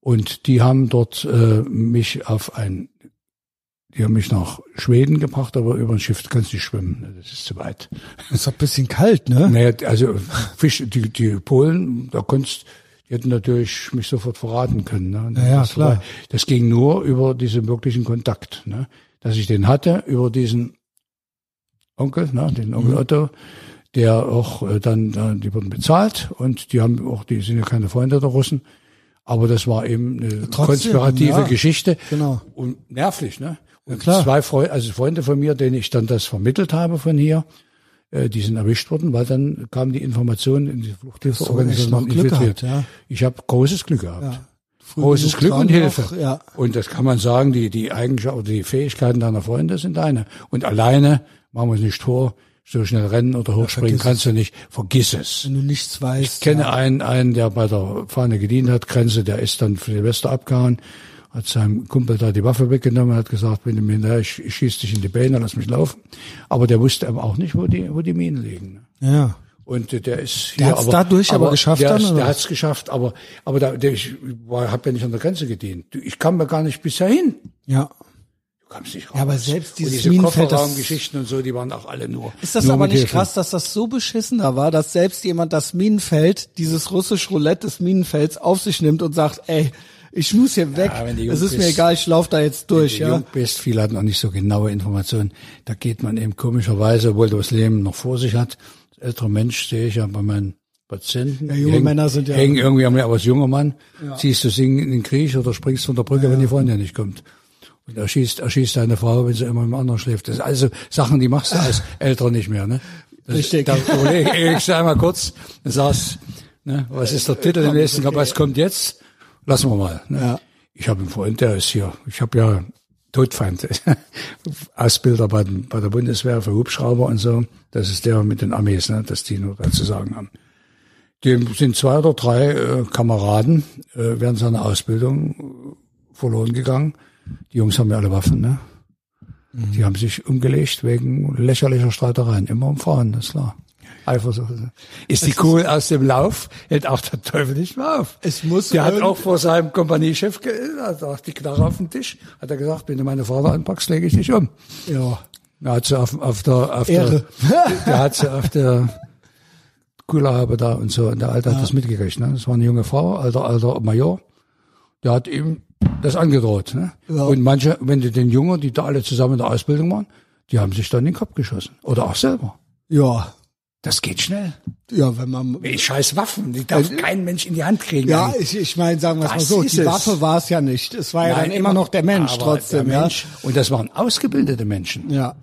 Und 0.00 0.46
die 0.46 0.60
haben 0.60 0.88
dort 0.88 1.24
äh, 1.24 1.62
mich 1.62 2.26
auf 2.26 2.56
ein, 2.56 2.88
die 3.96 4.04
haben 4.04 4.12
mich 4.12 4.30
nach 4.30 4.60
Schweden 4.76 5.18
gebracht, 5.20 5.56
aber 5.56 5.74
über 5.74 5.92
ein 5.94 5.98
Schiff 5.98 6.22
kannst 6.28 6.52
du 6.52 6.56
nicht 6.56 6.64
schwimmen, 6.64 7.14
das 7.18 7.32
ist 7.32 7.44
zu 7.44 7.56
weit. 7.56 7.88
ist 8.30 8.46
doch 8.46 8.52
ein 8.52 8.58
bisschen 8.58 8.86
kalt, 8.88 9.28
ne? 9.28 9.48
Naja, 9.50 9.72
also 9.86 10.14
Fisch, 10.56 10.82
die, 10.86 11.08
die 11.10 11.40
Polen, 11.40 12.08
da 12.10 12.20
konntest, 12.22 12.64
die 13.08 13.14
hätten 13.14 13.28
natürlich 13.28 13.92
mich 13.92 14.06
sofort 14.06 14.38
verraten 14.38 14.84
können. 14.84 15.10
Ne? 15.10 15.32
Das 15.34 15.72
klar. 15.72 15.88
war- 15.96 16.02
Das 16.28 16.46
ging 16.46 16.68
nur 16.68 17.02
über 17.02 17.34
diesen 17.34 17.66
wirklichen 17.66 18.04
Kontakt, 18.04 18.62
ne? 18.66 18.86
dass 19.20 19.36
ich 19.36 19.46
den 19.46 19.66
hatte 19.66 20.04
über 20.06 20.30
diesen 20.30 20.74
Onkel, 21.96 22.28
ne? 22.32 22.52
den 22.52 22.68
Mhm. 22.68 22.74
Onkel 22.76 22.94
Otto, 22.96 23.30
der 23.94 24.26
auch 24.26 24.62
äh, 24.68 24.78
dann, 24.80 25.12
dann, 25.12 25.40
die 25.40 25.52
wurden 25.52 25.68
bezahlt 25.70 26.30
und 26.38 26.72
die 26.72 26.80
haben 26.80 27.06
auch, 27.08 27.24
die 27.24 27.40
sind 27.40 27.58
ja 27.58 27.64
keine 27.64 27.88
Freunde 27.88 28.20
der 28.20 28.28
Russen, 28.28 28.62
aber 29.24 29.48
das 29.48 29.66
war 29.66 29.84
eben 29.86 30.20
eine 30.20 30.28
Trotzdem, 30.50 30.66
konspirative 30.92 31.30
ja. 31.40 31.42
Geschichte 31.42 31.96
Genau. 32.08 32.40
und 32.54 32.90
nervlich, 32.90 33.40
ne? 33.40 33.58
Und 33.90 34.00
klar. 34.00 34.22
zwei 34.22 34.40
Freunde, 34.40 34.72
also 34.72 34.92
Freunde 34.92 35.22
von 35.22 35.38
mir, 35.38 35.54
denen 35.54 35.74
ich 35.74 35.90
dann 35.90 36.06
das 36.06 36.24
vermittelt 36.24 36.72
habe 36.72 36.98
von 36.98 37.18
hier, 37.18 37.44
äh, 38.10 38.28
die 38.28 38.40
sind 38.40 38.56
erwischt 38.56 38.90
worden, 38.90 39.12
weil 39.12 39.26
dann 39.26 39.66
kam 39.70 39.92
die 39.92 40.02
Information 40.02 40.68
in 40.68 40.82
die 40.82 40.92
Fluchthilfeorganisation 40.92 42.06
infiltriert. 42.06 42.60
gehabt, 42.60 42.62
ja. 42.62 42.84
Ich 43.08 43.24
habe 43.24 43.36
großes 43.46 43.84
Glück 43.84 44.02
gehabt. 44.02 44.22
Ja. 44.22 44.40
Früh 44.78 45.02
Großes 45.02 45.36
Glück 45.36 45.54
und 45.54 45.68
Hilfe. 45.68 46.00
noch, 46.02 46.16
ja. 46.16 46.40
Und 46.56 46.74
das 46.74 46.88
kann 46.88 47.04
man 47.04 47.18
sagen, 47.18 47.52
die, 47.52 47.70
die 47.70 47.92
Eigenschaften 47.92 48.40
oder 48.40 48.48
die 48.48 48.62
Fähigkeiten 48.64 49.20
deiner 49.20 49.42
Freunde 49.42 49.78
sind 49.78 49.96
deine. 49.96 50.26
Und 50.50 50.64
alleine, 50.64 51.22
machen 51.52 51.68
wir 51.70 51.74
es 51.74 51.80
nicht 51.80 52.02
vor, 52.02 52.34
so 52.64 52.84
schnell 52.84 53.06
rennen 53.06 53.34
oder 53.34 53.56
hochspringen 53.56 53.98
vergiss 53.98 54.02
kannst 54.04 54.26
du 54.26 54.32
nicht. 54.32 54.54
Vergiss 54.68 55.14
es. 55.14 55.44
Wenn 55.44 55.54
du 55.54 55.60
nichts 55.60 56.00
weißt. 56.00 56.34
Ich 56.34 56.40
kenne 56.40 56.72
einen, 56.72 57.02
einen, 57.02 57.34
der 57.34 57.50
bei 57.50 57.66
der 57.66 58.04
Fahne 58.06 58.38
gedient 58.38 58.70
hat, 58.70 58.86
Grenze, 58.86 59.24
der 59.24 59.40
ist 59.40 59.60
dann 59.60 59.76
für 59.76 59.92
Silvester 59.92 60.30
abgehauen, 60.30 60.78
hat 61.30 61.46
seinem 61.46 61.86
Kumpel 61.86 62.18
da 62.18 62.32
die 62.32 62.42
Waffe 62.42 62.70
weggenommen, 62.70 63.14
hat 63.14 63.28
gesagt, 63.30 63.60
wenn 63.64 63.76
du 63.76 63.82
mir 63.82 63.92
hinterher, 63.92 64.18
ich, 64.18 64.38
ich 64.44 64.54
schieß 64.54 64.78
dich 64.78 64.94
in 64.94 65.00
die 65.00 65.08
Beine, 65.08 65.38
lass 65.38 65.54
mich 65.56 65.68
laufen. 65.68 66.00
Aber 66.48 66.66
der 66.66 66.80
wusste 66.80 67.06
aber 67.08 67.22
auch 67.22 67.36
nicht, 67.36 67.54
wo 67.54 67.66
die, 67.66 67.92
wo 67.94 68.02
die 68.02 68.14
Minen 68.14 68.42
liegen. 68.42 68.86
Ja. 69.00 69.12
ja. 69.12 69.36
Und 69.64 69.92
äh, 69.92 70.00
der 70.00 70.18
ist 70.18 70.54
Der 70.58 70.66
hier, 70.66 70.76
hat's 70.76 70.88
dadurch 70.88 71.32
aber 71.32 71.50
geschafft 71.52 71.80
der 71.82 71.90
dann, 71.90 72.04
oder 72.04 72.14
Der 72.16 72.26
hat's 72.26 72.48
geschafft, 72.48 72.90
aber, 72.90 73.14
aber 73.44 73.60
da, 73.60 73.76
der, 73.76 73.92
ich 73.92 74.16
habe 74.50 74.82
ja 74.88 74.92
nicht 74.92 75.04
an 75.04 75.12
der 75.12 75.20
Grenze 75.20 75.46
gedient. 75.46 75.94
Ich 75.94 76.18
kam 76.18 76.40
ja 76.40 76.46
gar 76.46 76.64
nicht 76.64 76.82
bisher 76.82 77.06
hin. 77.06 77.36
Ja. 77.66 77.88
Du 78.62 78.66
kamst 78.74 78.96
nicht 78.96 79.08
raus. 79.10 79.16
Ja, 79.16 79.22
aber 79.22 79.38
selbst 79.38 79.78
diese 79.78 80.10
das- 80.10 80.18
Kofferraumgeschichten 80.24 81.20
und 81.20 81.28
so, 81.28 81.42
die 81.42 81.54
waren 81.54 81.70
auch 81.70 81.86
alle 81.86 82.08
nur. 82.08 82.32
Ist 82.42 82.56
das 82.56 82.64
nur 82.64 82.74
aber 82.74 82.88
nicht 82.88 82.98
Hilfe. 82.98 83.12
krass, 83.12 83.34
dass 83.34 83.50
das 83.50 83.72
so 83.72 83.86
beschissen 83.86 84.38
da 84.38 84.56
war, 84.56 84.72
dass 84.72 84.92
selbst 84.92 85.22
jemand 85.24 85.52
das 85.52 85.72
Minenfeld, 85.74 86.58
dieses 86.58 86.90
russische 86.90 87.28
Roulette 87.30 87.68
des 87.68 87.78
Minenfelds 87.78 88.36
auf 88.38 88.60
sich 88.60 88.82
nimmt 88.82 89.02
und 89.02 89.14
sagt, 89.14 89.42
ey, 89.46 89.70
ich 90.12 90.34
muss 90.34 90.54
hier 90.54 90.76
weg. 90.76 90.90
jung 91.16 91.30
Es 91.30 91.40
ist 91.40 91.52
mir 91.52 91.58
bist, 91.58 91.70
egal, 91.70 91.94
ich 91.94 92.06
lauf 92.06 92.28
da 92.28 92.40
jetzt 92.40 92.70
durch, 92.70 92.94
Wenn 92.94 93.06
du 93.06 93.12
ja. 93.12 93.16
jung 93.18 93.24
bist, 93.32 93.58
viele 93.58 93.82
hatten 93.82 93.96
auch 93.96 94.02
nicht 94.02 94.18
so 94.18 94.30
genaue 94.30 94.70
Informationen. 94.70 95.32
Da 95.64 95.74
geht 95.74 96.02
man 96.02 96.16
eben 96.16 96.36
komischerweise, 96.36 97.10
obwohl 97.10 97.28
das 97.30 97.50
Leben 97.50 97.82
noch 97.82 97.94
vor 97.94 98.18
sich 98.18 98.34
hat. 98.34 98.58
Als 98.96 98.98
älterer 99.08 99.28
Mensch 99.28 99.68
sehe 99.68 99.86
ich 99.86 99.94
ja 99.96 100.06
bei 100.06 100.22
meinen 100.22 100.54
Patienten. 100.88 101.48
Ja, 101.48 101.54
junge 101.54 101.72
hängen, 101.74 101.84
Männer 101.84 102.08
sind 102.08 102.28
ja- 102.28 102.34
Hängen 102.34 102.56
irgendwie 102.56 102.84
am 102.86 102.96
aber 102.96 103.12
als 103.14 103.24
junger 103.24 103.46
Mann 103.46 103.74
ziehst 104.18 104.42
du 104.44 104.50
singen 104.50 104.78
in 104.80 104.90
den 104.90 105.02
Krieg 105.02 105.34
oder 105.36 105.54
springst 105.54 105.86
von 105.86 105.94
der 105.96 106.02
Brücke, 106.02 106.30
wenn 106.30 106.40
die 106.40 106.48
Freundin 106.48 106.78
nicht 106.78 106.94
kommt. 106.94 107.22
Und 107.86 107.96
erschießt, 107.96 108.40
erschießt 108.40 108.76
deine 108.76 108.96
Frau, 108.96 109.26
wenn 109.26 109.34
sie 109.34 109.44
immer 109.44 109.62
mit 109.62 109.70
dem 109.70 109.74
anderen 109.74 109.98
schläft. 109.98 110.28
Das 110.28 110.36
sind 110.36 110.44
also 110.44 110.68
Sachen, 110.90 111.18
die 111.20 111.28
machst 111.28 111.52
du 111.52 111.56
als 111.60 111.82
Älterer 112.00 112.30
nicht 112.30 112.48
mehr, 112.48 112.66
ne? 112.66 112.80
Das, 113.26 113.36
Richtig. 113.36 113.66
Da 113.66 113.76
überlege 113.76 114.56
ich 114.58 114.72
einmal 114.72 114.96
kurz, 114.96 115.32
sagst, 115.64 116.18
ne, 116.64 116.86
was 116.90 117.12
ist 117.12 117.28
der 117.28 117.40
Titel 117.40 117.60
im 117.60 117.74
nächsten, 117.74 118.04
was 118.04 118.34
kommt 118.34 118.56
jetzt? 118.56 118.99
Lassen 119.50 119.68
wir 119.68 119.76
mal. 119.76 120.00
Ne? 120.08 120.20
Ja. 120.20 120.40
Ich 120.74 120.88
habe 120.88 121.00
einen 121.00 121.08
Freund, 121.08 121.40
der 121.40 121.56
ist 121.56 121.70
hier. 121.70 121.92
Ich 122.06 122.20
habe 122.20 122.38
ja 122.38 122.64
Todfeind, 123.10 123.66
Ausbilder 124.76 125.26
bei, 125.26 125.42
bei 125.42 125.80
der 125.80 125.88
Bundeswehr 125.88 126.40
für 126.40 126.52
Hubschrauber 126.52 127.06
und 127.06 127.18
so. 127.18 127.42
Das 127.72 127.90
ist 127.90 128.06
der 128.06 128.22
mit 128.22 128.42
den 128.42 128.52
Armees, 128.52 128.90
ne, 128.90 129.02
dass 129.02 129.24
die 129.24 129.38
nur 129.38 129.56
da 129.56 129.68
zu 129.72 129.82
sagen 129.82 130.14
haben. 130.14 130.30
Dem 131.24 131.52
sind 131.52 131.74
zwei 131.74 131.98
oder 131.98 132.14
drei 132.14 132.52
äh, 132.52 132.84
Kameraden 132.84 133.64
äh, 133.94 134.20
während 134.20 134.38
seiner 134.38 134.64
Ausbildung 134.64 135.34
äh, 136.12 136.14
verloren 136.14 136.52
gegangen. 136.52 136.94
Die 137.52 137.58
Jungs 137.58 137.76
haben 137.80 137.90
ja 137.90 137.96
alle 137.96 138.12
Waffen, 138.12 138.40
ne? 138.40 138.60
Die 139.52 139.84
haben 139.84 139.96
sich 139.96 140.26
umgelegt 140.26 140.84
wegen 140.84 141.34
lächerlicher 141.34 141.90
Streitereien, 141.90 142.46
immer 142.46 142.68
um 142.68 142.76
Frauen, 142.76 143.10
das 143.10 143.26
ist 143.26 143.30
klar. 143.32 143.56
Eifersucht. 144.06 144.52
Ist 145.08 145.26
die 145.26 145.32
Kugel 145.32 145.66
aus 145.66 145.88
dem 145.88 146.06
Lauf, 146.06 146.48
hält 146.68 146.86
auch 146.86 147.00
der 147.00 147.20
Teufel 147.22 147.56
nicht 147.56 147.76
mehr 147.76 148.00
auf. 148.00 148.18
Es 148.22 148.44
muss 148.44 148.70
Der 148.70 148.84
hat 148.84 149.00
auch 149.02 149.16
vor 149.16 149.38
seinem 149.38 149.72
Kompaniechef, 149.72 150.40
hat 150.80 151.02
auch 151.02 151.20
die 151.20 151.32
Knarre 151.32 151.66
auf 151.66 151.76
den 151.76 151.90
Tisch, 151.90 152.18
hat 152.40 152.50
er 152.50 152.56
gesagt, 152.56 152.88
wenn 152.88 152.98
du 152.98 153.04
meine 153.04 153.24
Frau 153.24 153.44
anpackst, 153.44 153.90
lege 153.90 154.06
ich 154.06 154.14
dich 154.14 154.32
um. 154.32 154.48
Ja. 154.86 155.18
Da 155.60 155.72
hat 155.74 155.84
sie 155.84 155.98
auf, 155.98 156.18
auf 156.20 156.42
der, 156.42 156.80
auf 156.80 156.88
Ehre. 156.88 157.26
der, 157.48 157.66
der 157.86 157.98
hat 157.98 158.14
sie 158.14 158.32
auf 158.32 158.48
der 158.48 158.88
Kühlerhaube 160.06 160.56
da 160.56 160.72
und 160.72 160.90
so, 160.90 161.08
und 161.08 161.20
der 161.20 161.30
Alte 161.30 161.54
hat 161.54 161.62
das 161.62 161.72
mitgekriegt, 161.72 162.18
ne? 162.18 162.30
Das 162.32 162.46
war 162.48 162.54
eine 162.54 162.64
junge 162.64 162.82
Frau, 162.84 163.16
alter, 163.16 163.44
alter 163.44 163.80
Major. 163.80 164.20
Der 165.04 165.12
hat 165.12 165.28
ihm 165.28 165.62
das 166.02 166.16
angedroht, 166.16 166.74
ne? 166.74 166.92
Ja. 167.08 167.24
Und 167.24 167.42
manche, 167.42 167.78
wenn 167.80 168.00
du 168.00 168.10
den 168.10 168.30
Jungen, 168.30 168.60
die 168.60 168.72
da 168.72 168.84
alle 168.84 169.02
zusammen 169.02 169.34
in 169.34 169.38
der 169.38 169.48
Ausbildung 169.48 169.90
waren, 169.92 170.06
die 170.50 170.58
haben 170.58 170.72
sich 170.72 170.88
dann 170.88 171.00
in 171.00 171.06
den 171.06 171.14
Kopf 171.14 171.34
geschossen. 171.34 171.76
Oder 171.82 172.06
auch 172.06 172.16
selber. 172.16 172.58
Ja. 172.88 173.34
Das 173.82 174.02
geht 174.02 174.20
schnell. 174.20 174.52
Ja, 174.90 175.16
wenn 175.16 175.30
man, 175.30 175.58
Scheiß 175.78 176.14
Waffen, 176.16 176.52
die 176.52 176.66
darf 176.66 176.94
kein 176.96 177.24
Mensch 177.24 177.46
in 177.46 177.54
die 177.54 177.64
Hand 177.64 177.80
kriegen. 177.80 178.08
ja, 178.10 178.34
ich, 178.38 178.56
ich 178.56 178.76
meine, 178.76 179.00
sagen 179.00 179.20
wir 179.20 179.26
es 179.26 179.30
mal 179.32 179.40
so, 179.40 179.62
die? 179.62 179.84
Waffe 179.86 180.20
war 180.20 180.36
es 180.36 180.48
ja 180.50 180.60
nicht. 180.60 180.94
Es 180.94 181.14
war 181.14 181.28
ja 181.28 181.36
dann 181.36 181.50
immer 181.50 181.72
noch 181.72 181.88
der 181.88 182.02
Mensch 182.02 182.36
trotzdem, 182.36 182.86
der 182.86 182.94
ja. 182.94 183.00
Mensch. 183.02 183.26
Und 183.42 183.56
das 183.56 183.70
waren 183.70 183.90
ausgebildete 183.92 184.64
Menschen. 184.64 185.08
Ja. 185.10 185.34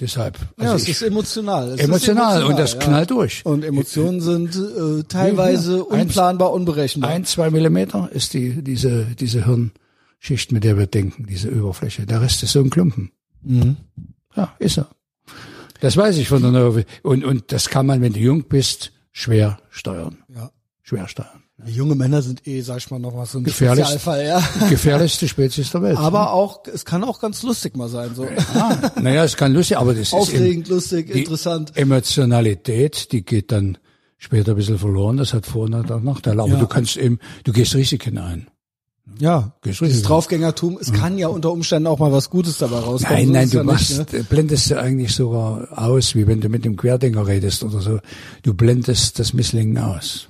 Deshalb. 0.00 0.38
Ja, 0.58 0.64
Also 0.72 0.74
es 0.76 0.82
ich, 0.84 0.88
ist 0.90 1.02
emotional. 1.02 1.68
Es 1.68 1.74
ist 1.74 1.84
emotional, 1.84 2.44
und 2.44 2.58
das 2.58 2.72
ja. 2.72 2.78
knallt 2.80 3.10
durch. 3.12 3.46
Und 3.46 3.62
Emotionen 3.64 4.20
sind 4.20 4.56
äh, 4.56 5.04
teilweise 5.04 5.86
Eins- 5.88 6.02
unplanbar, 6.06 6.52
unberechenbar. 6.52 7.10
Ein, 7.10 7.24
zwei 7.24 7.50
Millimeter 7.50 8.10
ist 8.12 8.34
die, 8.34 8.60
diese, 8.64 9.04
diese 9.18 9.44
Hirnschicht, 9.44 10.50
mit 10.50 10.64
der 10.64 10.76
wir 10.78 10.88
denken, 10.88 11.26
diese 11.28 11.48
Oberfläche. 11.52 12.06
Der 12.06 12.20
Rest 12.20 12.42
ist 12.42 12.52
so 12.52 12.60
ein 12.60 12.70
Klumpen. 12.70 13.12
Mhm. 13.42 13.76
Ja, 14.34 14.52
ist 14.58 14.78
er. 14.78 14.88
Das 15.84 15.98
weiß 15.98 16.16
ich 16.16 16.28
von 16.28 16.40
der 16.40 16.50
Nerve. 16.50 16.86
Und, 17.02 17.24
und 17.24 17.52
das 17.52 17.68
kann 17.68 17.84
man, 17.84 18.00
wenn 18.00 18.14
du 18.14 18.18
jung 18.18 18.44
bist, 18.44 18.90
schwer 19.12 19.58
steuern. 19.68 20.16
Ja. 20.34 20.50
Schwer 20.82 21.08
steuern. 21.08 21.42
Junge 21.66 21.94
Männer 21.94 22.22
sind 22.22 22.46
eh, 22.48 22.62
sag 22.62 22.78
ich 22.78 22.90
mal, 22.90 22.98
noch 22.98 23.14
was 23.14 23.32
so 23.32 23.38
ein 23.38 23.44
Gefährlich. 23.44 23.84
Spezialfall, 23.84 24.24
ja. 24.24 24.42
Gefährlichste 24.70 25.28
Spezies 25.28 25.70
der 25.72 25.82
Welt. 25.82 25.98
Aber 25.98 26.32
auch, 26.32 26.62
es 26.72 26.86
kann 26.86 27.04
auch 27.04 27.20
ganz 27.20 27.42
lustig 27.42 27.76
mal 27.76 27.90
sein, 27.90 28.14
so. 28.14 28.26
ah, 28.54 28.92
naja, 28.98 29.24
es 29.24 29.36
kann 29.36 29.52
lustig, 29.52 29.76
aber 29.76 29.92
das 29.92 30.04
ist 30.08 30.14
Aufregend, 30.14 30.68
lustig, 30.68 31.12
die 31.12 31.18
interessant. 31.18 31.76
Emotionalität, 31.76 33.12
die 33.12 33.22
geht 33.22 33.52
dann 33.52 33.76
später 34.16 34.52
ein 34.52 34.56
bisschen 34.56 34.78
verloren. 34.78 35.18
Das 35.18 35.34
hat 35.34 35.44
Vor- 35.44 35.64
und 35.64 36.04
Nachteile. 36.04 36.40
Aber 36.42 36.52
Ja. 36.52 36.58
du 36.60 36.66
kannst 36.66 36.96
eben, 36.96 37.18
du 37.44 37.52
gehst 37.52 37.74
Risiken 37.74 38.16
ein. 38.16 38.48
Ja, 39.18 39.52
dieses 39.64 39.82
richtig. 39.82 40.02
Draufgängertum, 40.02 40.78
es 40.80 40.92
kann 40.92 41.18
ja 41.18 41.28
unter 41.28 41.52
Umständen 41.52 41.86
auch 41.86 41.98
mal 41.98 42.10
was 42.10 42.30
Gutes 42.30 42.58
dabei 42.58 42.78
rauskommen. 42.78 43.24
Nein, 43.24 43.32
nein, 43.32 43.50
du 43.50 43.58
ja 43.58 43.62
machst, 43.62 43.98
nicht, 43.98 44.12
ne? 44.12 44.24
blendest 44.24 44.70
du 44.70 44.80
eigentlich 44.80 45.14
sogar 45.14 45.68
aus, 45.78 46.14
wie 46.14 46.26
wenn 46.26 46.40
du 46.40 46.48
mit 46.48 46.64
dem 46.64 46.76
Querdenker 46.76 47.26
redest 47.26 47.62
oder 47.64 47.80
so. 47.80 48.00
Du 48.42 48.54
blendest 48.54 49.18
das 49.18 49.34
Misslingen 49.34 49.76
aus. 49.78 50.26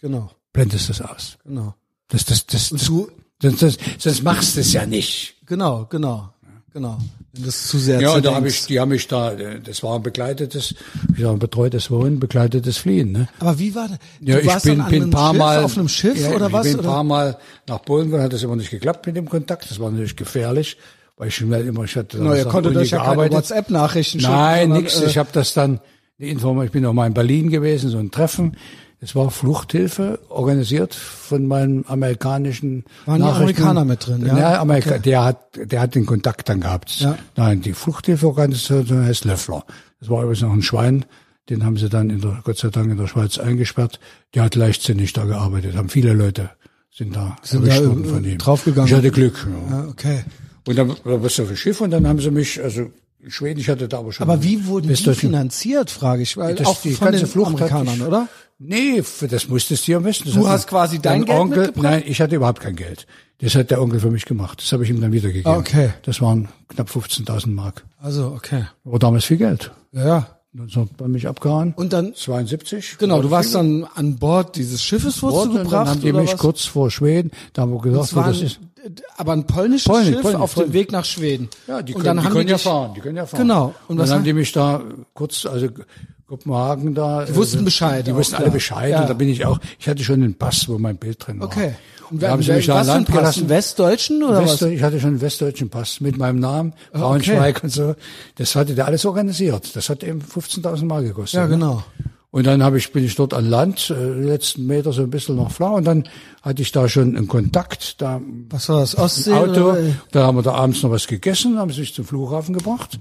Genau, 0.00 0.30
Blendest 0.52 0.88
das 0.88 1.02
aus. 1.02 1.38
genau. 1.44 1.74
Das, 2.08 2.24
das, 2.24 2.46
das, 2.46 2.70
das, 2.70 2.84
du, 2.86 3.10
das, 3.40 3.56
das, 3.56 3.76
sonst 3.98 4.22
machst 4.22 4.56
du 4.56 4.60
es 4.60 4.72
ja 4.72 4.86
nicht. 4.86 5.36
genau, 5.44 5.86
genau, 5.86 6.32
Genau. 6.76 6.98
Wenn 7.32 7.44
das 7.46 7.68
zu 7.68 7.78
sehr 7.78 8.02
Ja, 8.02 8.10
und 8.10 8.16
da 8.16 8.32
zerdenkst. 8.32 8.36
habe 8.36 8.48
ich, 8.48 8.66
die 8.66 8.80
haben 8.80 8.88
mich 8.90 9.08
da, 9.08 9.32
das 9.34 9.82
war 9.82 9.96
ein 9.96 10.02
begleitetes, 10.02 10.74
gesagt, 11.14 11.32
ein 11.32 11.38
betreutes 11.38 11.90
Wohnen, 11.90 12.20
begleitetes 12.20 12.76
Fliehen, 12.76 13.12
ne? 13.12 13.28
Aber 13.38 13.58
wie 13.58 13.74
war 13.74 13.88
das? 13.88 13.96
Ja, 14.20 14.34
du 14.34 14.40
ich 14.42 14.46
warst 14.46 14.66
bin, 14.66 14.84
bin 14.90 15.02
einem 15.04 15.10
paar 15.10 15.30
Schiff, 15.32 15.38
Mal 15.38 15.64
auf 15.64 15.78
einem 15.78 15.88
Schiff 15.88 16.20
ja, 16.20 16.32
oder 16.32 16.52
was? 16.52 16.66
Ich 16.66 16.76
bin 16.76 16.84
ein 16.84 16.86
paar 16.92 17.02
Mal 17.02 17.38
nach 17.66 17.80
Polen 17.82 18.06
gegangen, 18.08 18.24
hat 18.24 18.34
das 18.34 18.42
immer 18.42 18.56
nicht 18.56 18.70
geklappt 18.70 19.06
mit 19.06 19.16
dem 19.16 19.26
Kontakt. 19.26 19.70
Das 19.70 19.80
war 19.80 19.90
natürlich 19.90 20.16
gefährlich, 20.16 20.76
weil 21.16 21.28
ich 21.28 21.40
immer, 21.40 21.84
ich 21.84 21.96
hatte 21.96 22.18
No, 22.22 22.34
ihr 22.34 22.44
konntet 22.44 22.76
euch 22.76 22.90
ja 22.90 23.02
keine. 23.02 23.30
WhatsApp-Nachrichten 23.32 24.20
schicken. 24.20 24.32
Nein, 24.34 24.68
nix. 24.72 25.00
äh, 25.00 25.06
Ich 25.06 25.16
habe 25.16 25.30
das 25.32 25.54
dann, 25.54 25.80
die 26.18 26.28
Information, 26.28 26.66
ich 26.66 26.72
bin 26.72 26.84
auch 26.84 26.92
mal 26.92 27.06
in 27.06 27.14
Berlin 27.14 27.48
gewesen, 27.48 27.88
so 27.88 27.96
ein 27.96 28.10
Treffen. 28.10 28.54
Es 29.00 29.14
war 29.14 29.30
Fluchthilfe, 29.30 30.18
organisiert 30.30 30.94
von 30.94 31.46
meinem 31.46 31.84
amerikanischen 31.86 32.84
Waren 33.04 33.16
die 33.16 33.20
Nachrichten. 33.22 33.42
Amerikaner 33.62 33.84
mit 33.84 34.06
drin, 34.06 34.24
ja? 34.26 34.38
Ja, 34.38 34.60
Amerika, 34.60 34.98
der 34.98 35.22
hat, 35.24 35.38
der 35.54 35.80
hat 35.80 35.94
den 35.94 36.06
Kontakt 36.06 36.48
dann 36.48 36.60
gehabt. 36.62 37.00
Ja. 37.00 37.18
Nein, 37.36 37.60
die 37.60 37.74
Fluchthilfeorganisation 37.74 39.04
heißt 39.04 39.24
Löffler. 39.24 39.64
Das 40.00 40.08
war 40.08 40.22
übrigens 40.22 40.42
noch 40.42 40.52
ein 40.52 40.62
Schwein. 40.62 41.04
Den 41.48 41.64
haben 41.64 41.76
sie 41.76 41.88
dann 41.88 42.10
in 42.10 42.20
der, 42.20 42.40
Gott 42.42 42.58
sei 42.58 42.68
Dank 42.70 42.90
in 42.90 42.96
der 42.96 43.06
Schweiz 43.06 43.38
eingesperrt. 43.38 44.00
Der 44.34 44.44
hat 44.44 44.54
leichtsinnig 44.54 45.12
da 45.12 45.24
gearbeitet. 45.24 45.76
Haben 45.76 45.88
viele 45.90 46.12
Leute 46.12 46.50
sind 46.90 47.14
da 47.14 47.36
Sind 47.42 47.66
da, 47.68 47.76
worden 47.86 48.04
äh, 48.04 48.08
von 48.08 48.24
ihm. 48.24 48.38
draufgegangen? 48.38 48.88
Ich 48.88 48.94
hatte 48.94 49.10
Glück. 49.10 49.46
Ja. 49.70 49.76
Ja, 49.82 49.88
okay. 49.88 50.24
Und 50.66 50.76
dann 50.76 50.88
war 50.88 51.22
was 51.22 51.38
auf 51.38 51.48
dem 51.48 51.56
Schiff 51.56 51.80
und 51.82 51.90
dann 51.90 52.08
haben 52.08 52.18
sie 52.20 52.30
mich, 52.30 52.60
also 52.62 52.90
Schweden, 53.28 53.60
ich 53.60 53.68
hatte 53.68 53.86
da 53.88 53.98
aber 53.98 54.12
schon. 54.12 54.28
Aber 54.28 54.42
wie 54.42 54.66
wurden 54.66 54.88
die 54.92 54.96
finanziert, 55.14 55.90
frage 55.90 56.22
ich, 56.22 56.36
weil 56.36 56.54
Das- 56.54 56.66
auch 56.66 56.80
die 56.80 56.92
von 56.92 57.08
ganze 57.10 57.26
Flucht 57.26 57.54
Amerikanern, 57.54 57.96
ich- 57.96 58.02
oder? 58.02 58.28
Nee, 58.58 59.02
für 59.02 59.28
das 59.28 59.48
musstest 59.48 59.86
du 59.86 59.92
ja 59.92 60.04
wissen. 60.04 60.24
Das 60.26 60.34
Du 60.34 60.48
hast 60.48 60.66
quasi 60.66 60.98
dein 60.98 61.24
Geld 61.26 61.38
Onkel, 61.38 61.62
mitgebracht? 61.66 61.82
Nein, 61.92 62.02
ich 62.06 62.20
hatte 62.20 62.36
überhaupt 62.36 62.60
kein 62.60 62.74
Geld. 62.76 63.06
Das 63.38 63.54
hat 63.54 63.70
der 63.70 63.82
Onkel 63.82 64.00
für 64.00 64.10
mich 64.10 64.24
gemacht. 64.24 64.62
Das 64.62 64.72
habe 64.72 64.82
ich 64.84 64.88
ihm 64.90 65.00
dann 65.00 65.12
wiedergegeben. 65.12 65.50
Ah, 65.52 65.58
okay. 65.58 65.90
Das 66.04 66.22
waren 66.22 66.48
knapp 66.68 66.88
15.000 66.88 67.48
Mark. 67.50 67.84
Also, 68.00 68.28
okay. 68.28 68.64
War 68.84 68.98
damals 68.98 69.26
viel 69.26 69.36
Geld. 69.36 69.72
Ja, 69.92 70.06
ja. 70.06 70.26
Dann 70.54 70.70
hat 70.74 70.98
man 70.98 71.10
mich 71.10 71.28
abgehauen. 71.28 71.74
Und 71.76 71.92
dann, 71.92 72.14
72. 72.14 72.96
genau, 72.98 73.20
du 73.20 73.30
warst 73.30 73.54
dann 73.54 73.84
an 73.94 74.16
Bord 74.16 74.56
dieses 74.56 74.82
Schiffes, 74.82 75.22
wurdest 75.22 75.44
du 75.48 75.52
gebracht, 75.52 75.72
Dann 75.72 75.88
haben 75.88 76.00
die 76.00 76.12
mich 76.14 76.32
was? 76.32 76.38
kurz 76.40 76.64
vor 76.64 76.90
Schweden, 76.90 77.30
da 77.52 77.62
haben 77.62 77.72
wir 77.74 77.80
gesagt, 77.82 78.04
Es 78.06 78.16
wo 78.16 78.20
das 78.22 78.38
ein, 78.40 78.46
ist. 78.46 78.60
aber 79.18 79.32
ein 79.34 79.46
polnisches 79.46 79.84
Polnisch, 79.86 80.14
Schiff 80.14 80.22
Polnisch, 80.22 80.40
auf 80.40 80.54
dem 80.54 80.56
Polnisch. 80.60 80.72
Weg 80.72 80.92
nach 80.92 81.04
Schweden. 81.04 81.48
Ja, 81.66 81.82
die 81.82 81.92
Und 81.92 82.00
können, 82.02 82.04
dann 82.06 82.16
die 82.16 82.24
haben 82.24 82.32
können 82.32 82.46
die 82.46 82.50
ja 82.52 82.56
dich- 82.56 82.64
fahren, 82.64 82.92
die 82.94 83.00
können 83.02 83.16
ja 83.18 83.26
fahren. 83.26 83.38
Genau. 83.42 83.66
Und 83.66 83.74
Und, 83.88 83.96
dann 83.98 84.08
haben- 84.08 84.24
die 84.24 84.32
mich 84.32 84.52
da 84.52 84.82
kurz, 85.12 85.44
also 85.44 85.68
Kopenhagen 86.26 86.94
da. 86.94 87.24
Die 87.24 87.34
wussten 87.36 87.64
Bescheid 87.64 88.06
Die 88.06 88.14
wussten 88.14 88.36
alle. 88.36 88.50
Bescheid. 88.50 88.90
Ja. 88.90 89.02
Und 89.02 89.10
da 89.10 89.14
bin 89.14 89.28
ich 89.28 89.44
auch, 89.46 89.58
ich 89.78 89.88
hatte 89.88 90.02
schon 90.02 90.22
einen 90.22 90.34
Pass, 90.34 90.68
wo 90.68 90.76
mein 90.78 90.96
Bild 90.96 91.24
drin 91.26 91.38
war. 91.40 91.46
Okay. 91.46 91.74
Und 92.10 92.22
da 92.22 92.30
haben 92.30 92.42
sie 92.42 92.52
mich 92.52 92.68
was 92.68 92.86
Land 92.86 93.06
Pass? 93.08 93.16
gelassen. 93.16 93.40
Einen 93.40 93.48
Westdeutschen 93.48 94.22
oder 94.22 94.42
West, 94.42 94.62
was? 94.62 94.68
ich 94.70 94.82
hatte 94.82 95.00
schon 95.00 95.10
einen 95.10 95.20
westdeutschen 95.20 95.70
Pass 95.70 96.00
mit 96.00 96.18
meinem 96.18 96.38
Namen, 96.40 96.72
Ah, 96.92 96.98
Braunschweig 96.98 97.62
und 97.62 97.70
so. 97.70 97.94
Das 98.36 98.54
hatte 98.56 98.74
der 98.74 98.86
alles 98.86 99.04
organisiert. 99.04 99.74
Das 99.74 99.88
hat 99.88 100.02
eben 100.04 100.20
15.000 100.20 100.84
Mark 100.84 101.04
gekostet. 101.04 101.38
Ja, 101.38 101.44
ne? 101.44 101.50
genau. 101.54 101.84
Und 102.32 102.46
dann 102.46 102.62
habe 102.62 102.76
ich, 102.78 102.92
bin 102.92 103.04
ich 103.04 103.14
dort 103.14 103.32
an 103.32 103.46
Land, 103.48 103.90
äh, 103.90 103.94
letzten 103.94 104.66
Meter 104.66 104.92
so 104.92 105.02
ein 105.02 105.10
bisschen 105.10 105.36
noch 105.36 105.50
flach. 105.52 105.70
Und 105.72 105.84
dann 105.84 106.08
hatte 106.42 106.60
ich 106.60 106.70
da 106.70 106.88
schon 106.88 107.16
einen 107.16 107.28
Kontakt, 107.28 108.00
da 108.02 108.20
Was 108.50 108.68
war 108.68 108.80
das? 108.80 108.96
Ostsee? 108.98 109.32
Auto. 109.32 109.70
Oder? 109.70 109.78
Da 110.12 110.26
haben 110.26 110.36
wir 110.36 110.42
da 110.42 110.52
abends 110.52 110.82
noch 110.82 110.90
was 110.90 111.06
gegessen, 111.06 111.58
haben 111.58 111.72
sie 111.72 111.80
mich 111.80 111.94
zum 111.94 112.04
Flughafen 112.04 112.52
gebracht. 112.54 112.98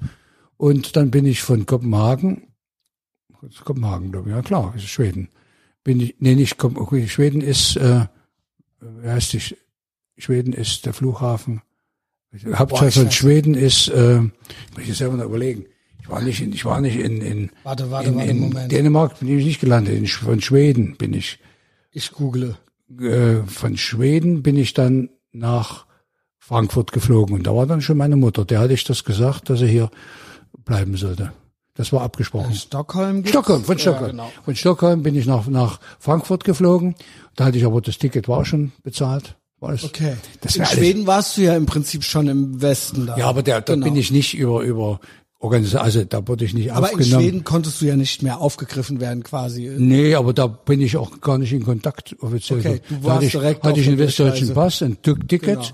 Und 0.57 0.95
dann 0.95 1.11
bin 1.11 1.26
ich 1.26 1.41
von 1.43 1.65
Kopenhagen, 1.65 2.43
Kopenhagen, 3.63 4.11
glaube 4.11 4.30
ich, 4.30 4.35
ja 4.35 4.41
klar, 4.41 4.73
ist 4.76 4.88
Schweden. 4.88 5.30
Bin 5.84 5.99
ich, 5.99 6.15
nee, 6.19 6.35
nicht 6.35 6.57
Kopenhagen, 6.57 7.07
Schweden 7.07 7.41
ist, 7.41 7.76
äh, 7.77 8.05
wie 8.81 9.09
heißt 9.09 9.34
die, 9.34 9.41
Schweden 10.17 10.53
ist 10.53 10.85
der 10.85 10.93
Flughafen. 10.93 11.61
Hauptstadt 12.53 12.93
von 12.93 13.11
Schweden 13.11 13.53
ist, 13.53 13.88
äh, 13.89 14.19
muss 14.19 14.31
ich 14.88 14.97
selber 14.97 15.15
noch 15.15 15.26
überlegen. 15.26 15.65
Ich 16.01 16.09
war 16.09 16.22
nicht 16.22 16.41
in, 16.41 16.53
ich 16.53 16.65
war 16.65 16.81
nicht 16.81 16.97
in, 16.97 17.22
in, 17.22 17.51
Warte, 17.63 17.89
warte, 17.89 18.09
in, 18.09 18.15
warte, 18.15 18.30
in 18.30 18.39
Moment. 18.39 18.72
Dänemark 18.72 19.19
bin 19.19 19.39
ich 19.39 19.45
nicht 19.45 19.61
gelandet. 19.61 19.95
In, 19.95 20.05
von 20.07 20.41
Schweden 20.41 20.97
bin 20.97 21.13
ich 21.13 21.39
Ich 21.91 22.11
google. 22.11 22.57
äh, 22.99 23.38
von 23.47 23.77
Schweden 23.77 24.43
bin 24.43 24.57
ich 24.57 24.73
dann 24.73 25.09
nach 25.31 25.85
Frankfurt 26.38 26.91
geflogen 26.91 27.35
und 27.35 27.47
da 27.47 27.55
war 27.55 27.65
dann 27.65 27.81
schon 27.81 27.97
meine 27.97 28.15
Mutter. 28.17 28.45
Der 28.45 28.59
hatte 28.59 28.73
ich 28.73 28.84
das 28.84 29.03
gesagt, 29.03 29.49
dass 29.49 29.61
er 29.61 29.67
hier 29.67 29.89
bleiben 30.63 30.95
sollte. 30.95 31.31
Das 31.76 31.91
war 31.93 32.02
abgesprochen. 32.02 32.53
Stockholm 32.56 33.18
gibt's? 33.18 33.30
Stockholm, 33.31 33.64
von 33.64 33.76
Ja, 33.76 33.81
Stockholm. 33.81 34.11
genau. 34.11 34.31
Von 34.43 34.56
Stockholm 34.56 35.03
bin 35.03 35.15
ich 35.15 35.26
nach, 35.26 35.45
nach 35.47 35.80
Frankfurt 35.99 36.43
geflogen. 36.45 36.95
Da 37.35 37.45
hatte 37.45 37.57
ich 37.57 37.65
aber 37.65 37.81
das 37.81 37.97
Ticket 37.97 38.27
war 38.27 38.45
schon 38.45 38.72
bezahlt. 38.84 39.35
Das, 39.61 39.84
Okay. 39.84 40.15
Das 40.41 40.56
In 40.56 40.61
wär 40.61 40.68
alles- 40.69 40.80
Schweden 40.80 41.07
warst 41.07 41.38
du 41.38 41.41
ja 41.41 41.56
im 41.56 41.65
Prinzip 41.65 42.03
schon 42.03 42.27
im 42.27 42.61
Westen 42.61 43.07
da. 43.07 43.18
Ja, 43.18 43.27
aber 43.27 43.41
der, 43.43 43.61
da 43.61 43.73
Genau. 43.73 43.85
bin 43.85 43.95
ich 43.95 44.11
nicht 44.11 44.38
über, 44.38 44.61
über 44.61 44.99
Organisation, 45.39 45.81
also 45.81 46.03
da 46.06 46.26
wurde 46.27 46.45
ich 46.45 46.53
nicht 46.53 46.72
Aber 46.72 46.89
in 46.91 46.95
aufgenommen. 46.99 47.23
Schweden 47.23 47.43
konntest 47.43 47.81
du 47.81 47.85
ja 47.85 47.95
nicht 47.95 48.22
mehr 48.23 48.39
aufgegriffen 48.39 48.99
werden, 49.02 49.23
quasi. 49.23 49.69
Nee, 49.77 50.15
aber 50.15 50.34
da 50.34 50.47
bin 50.47 50.81
ich 50.81 50.95
auch 50.97 51.19
gar 51.19 51.38
nicht 51.38 51.52
in 51.52 51.64
Kontakt 51.65 52.15
offiziell. 52.22 52.60
Okay, 52.60 52.81
du 52.88 52.95
da 52.95 53.03
warst 53.03 53.15
hatte 53.15 53.26
ich, 53.26 53.31
direkt 53.34 53.64
hatte 53.64 53.73
auf 53.73 53.77
ich 53.80 53.88
einen 53.88 53.97
westdeutschen. 53.97 54.53
Pass, 54.53 54.81
ein 54.81 54.97
Tick- 55.02 55.27
Ticket. 55.27 55.56
Genau. 55.56 55.68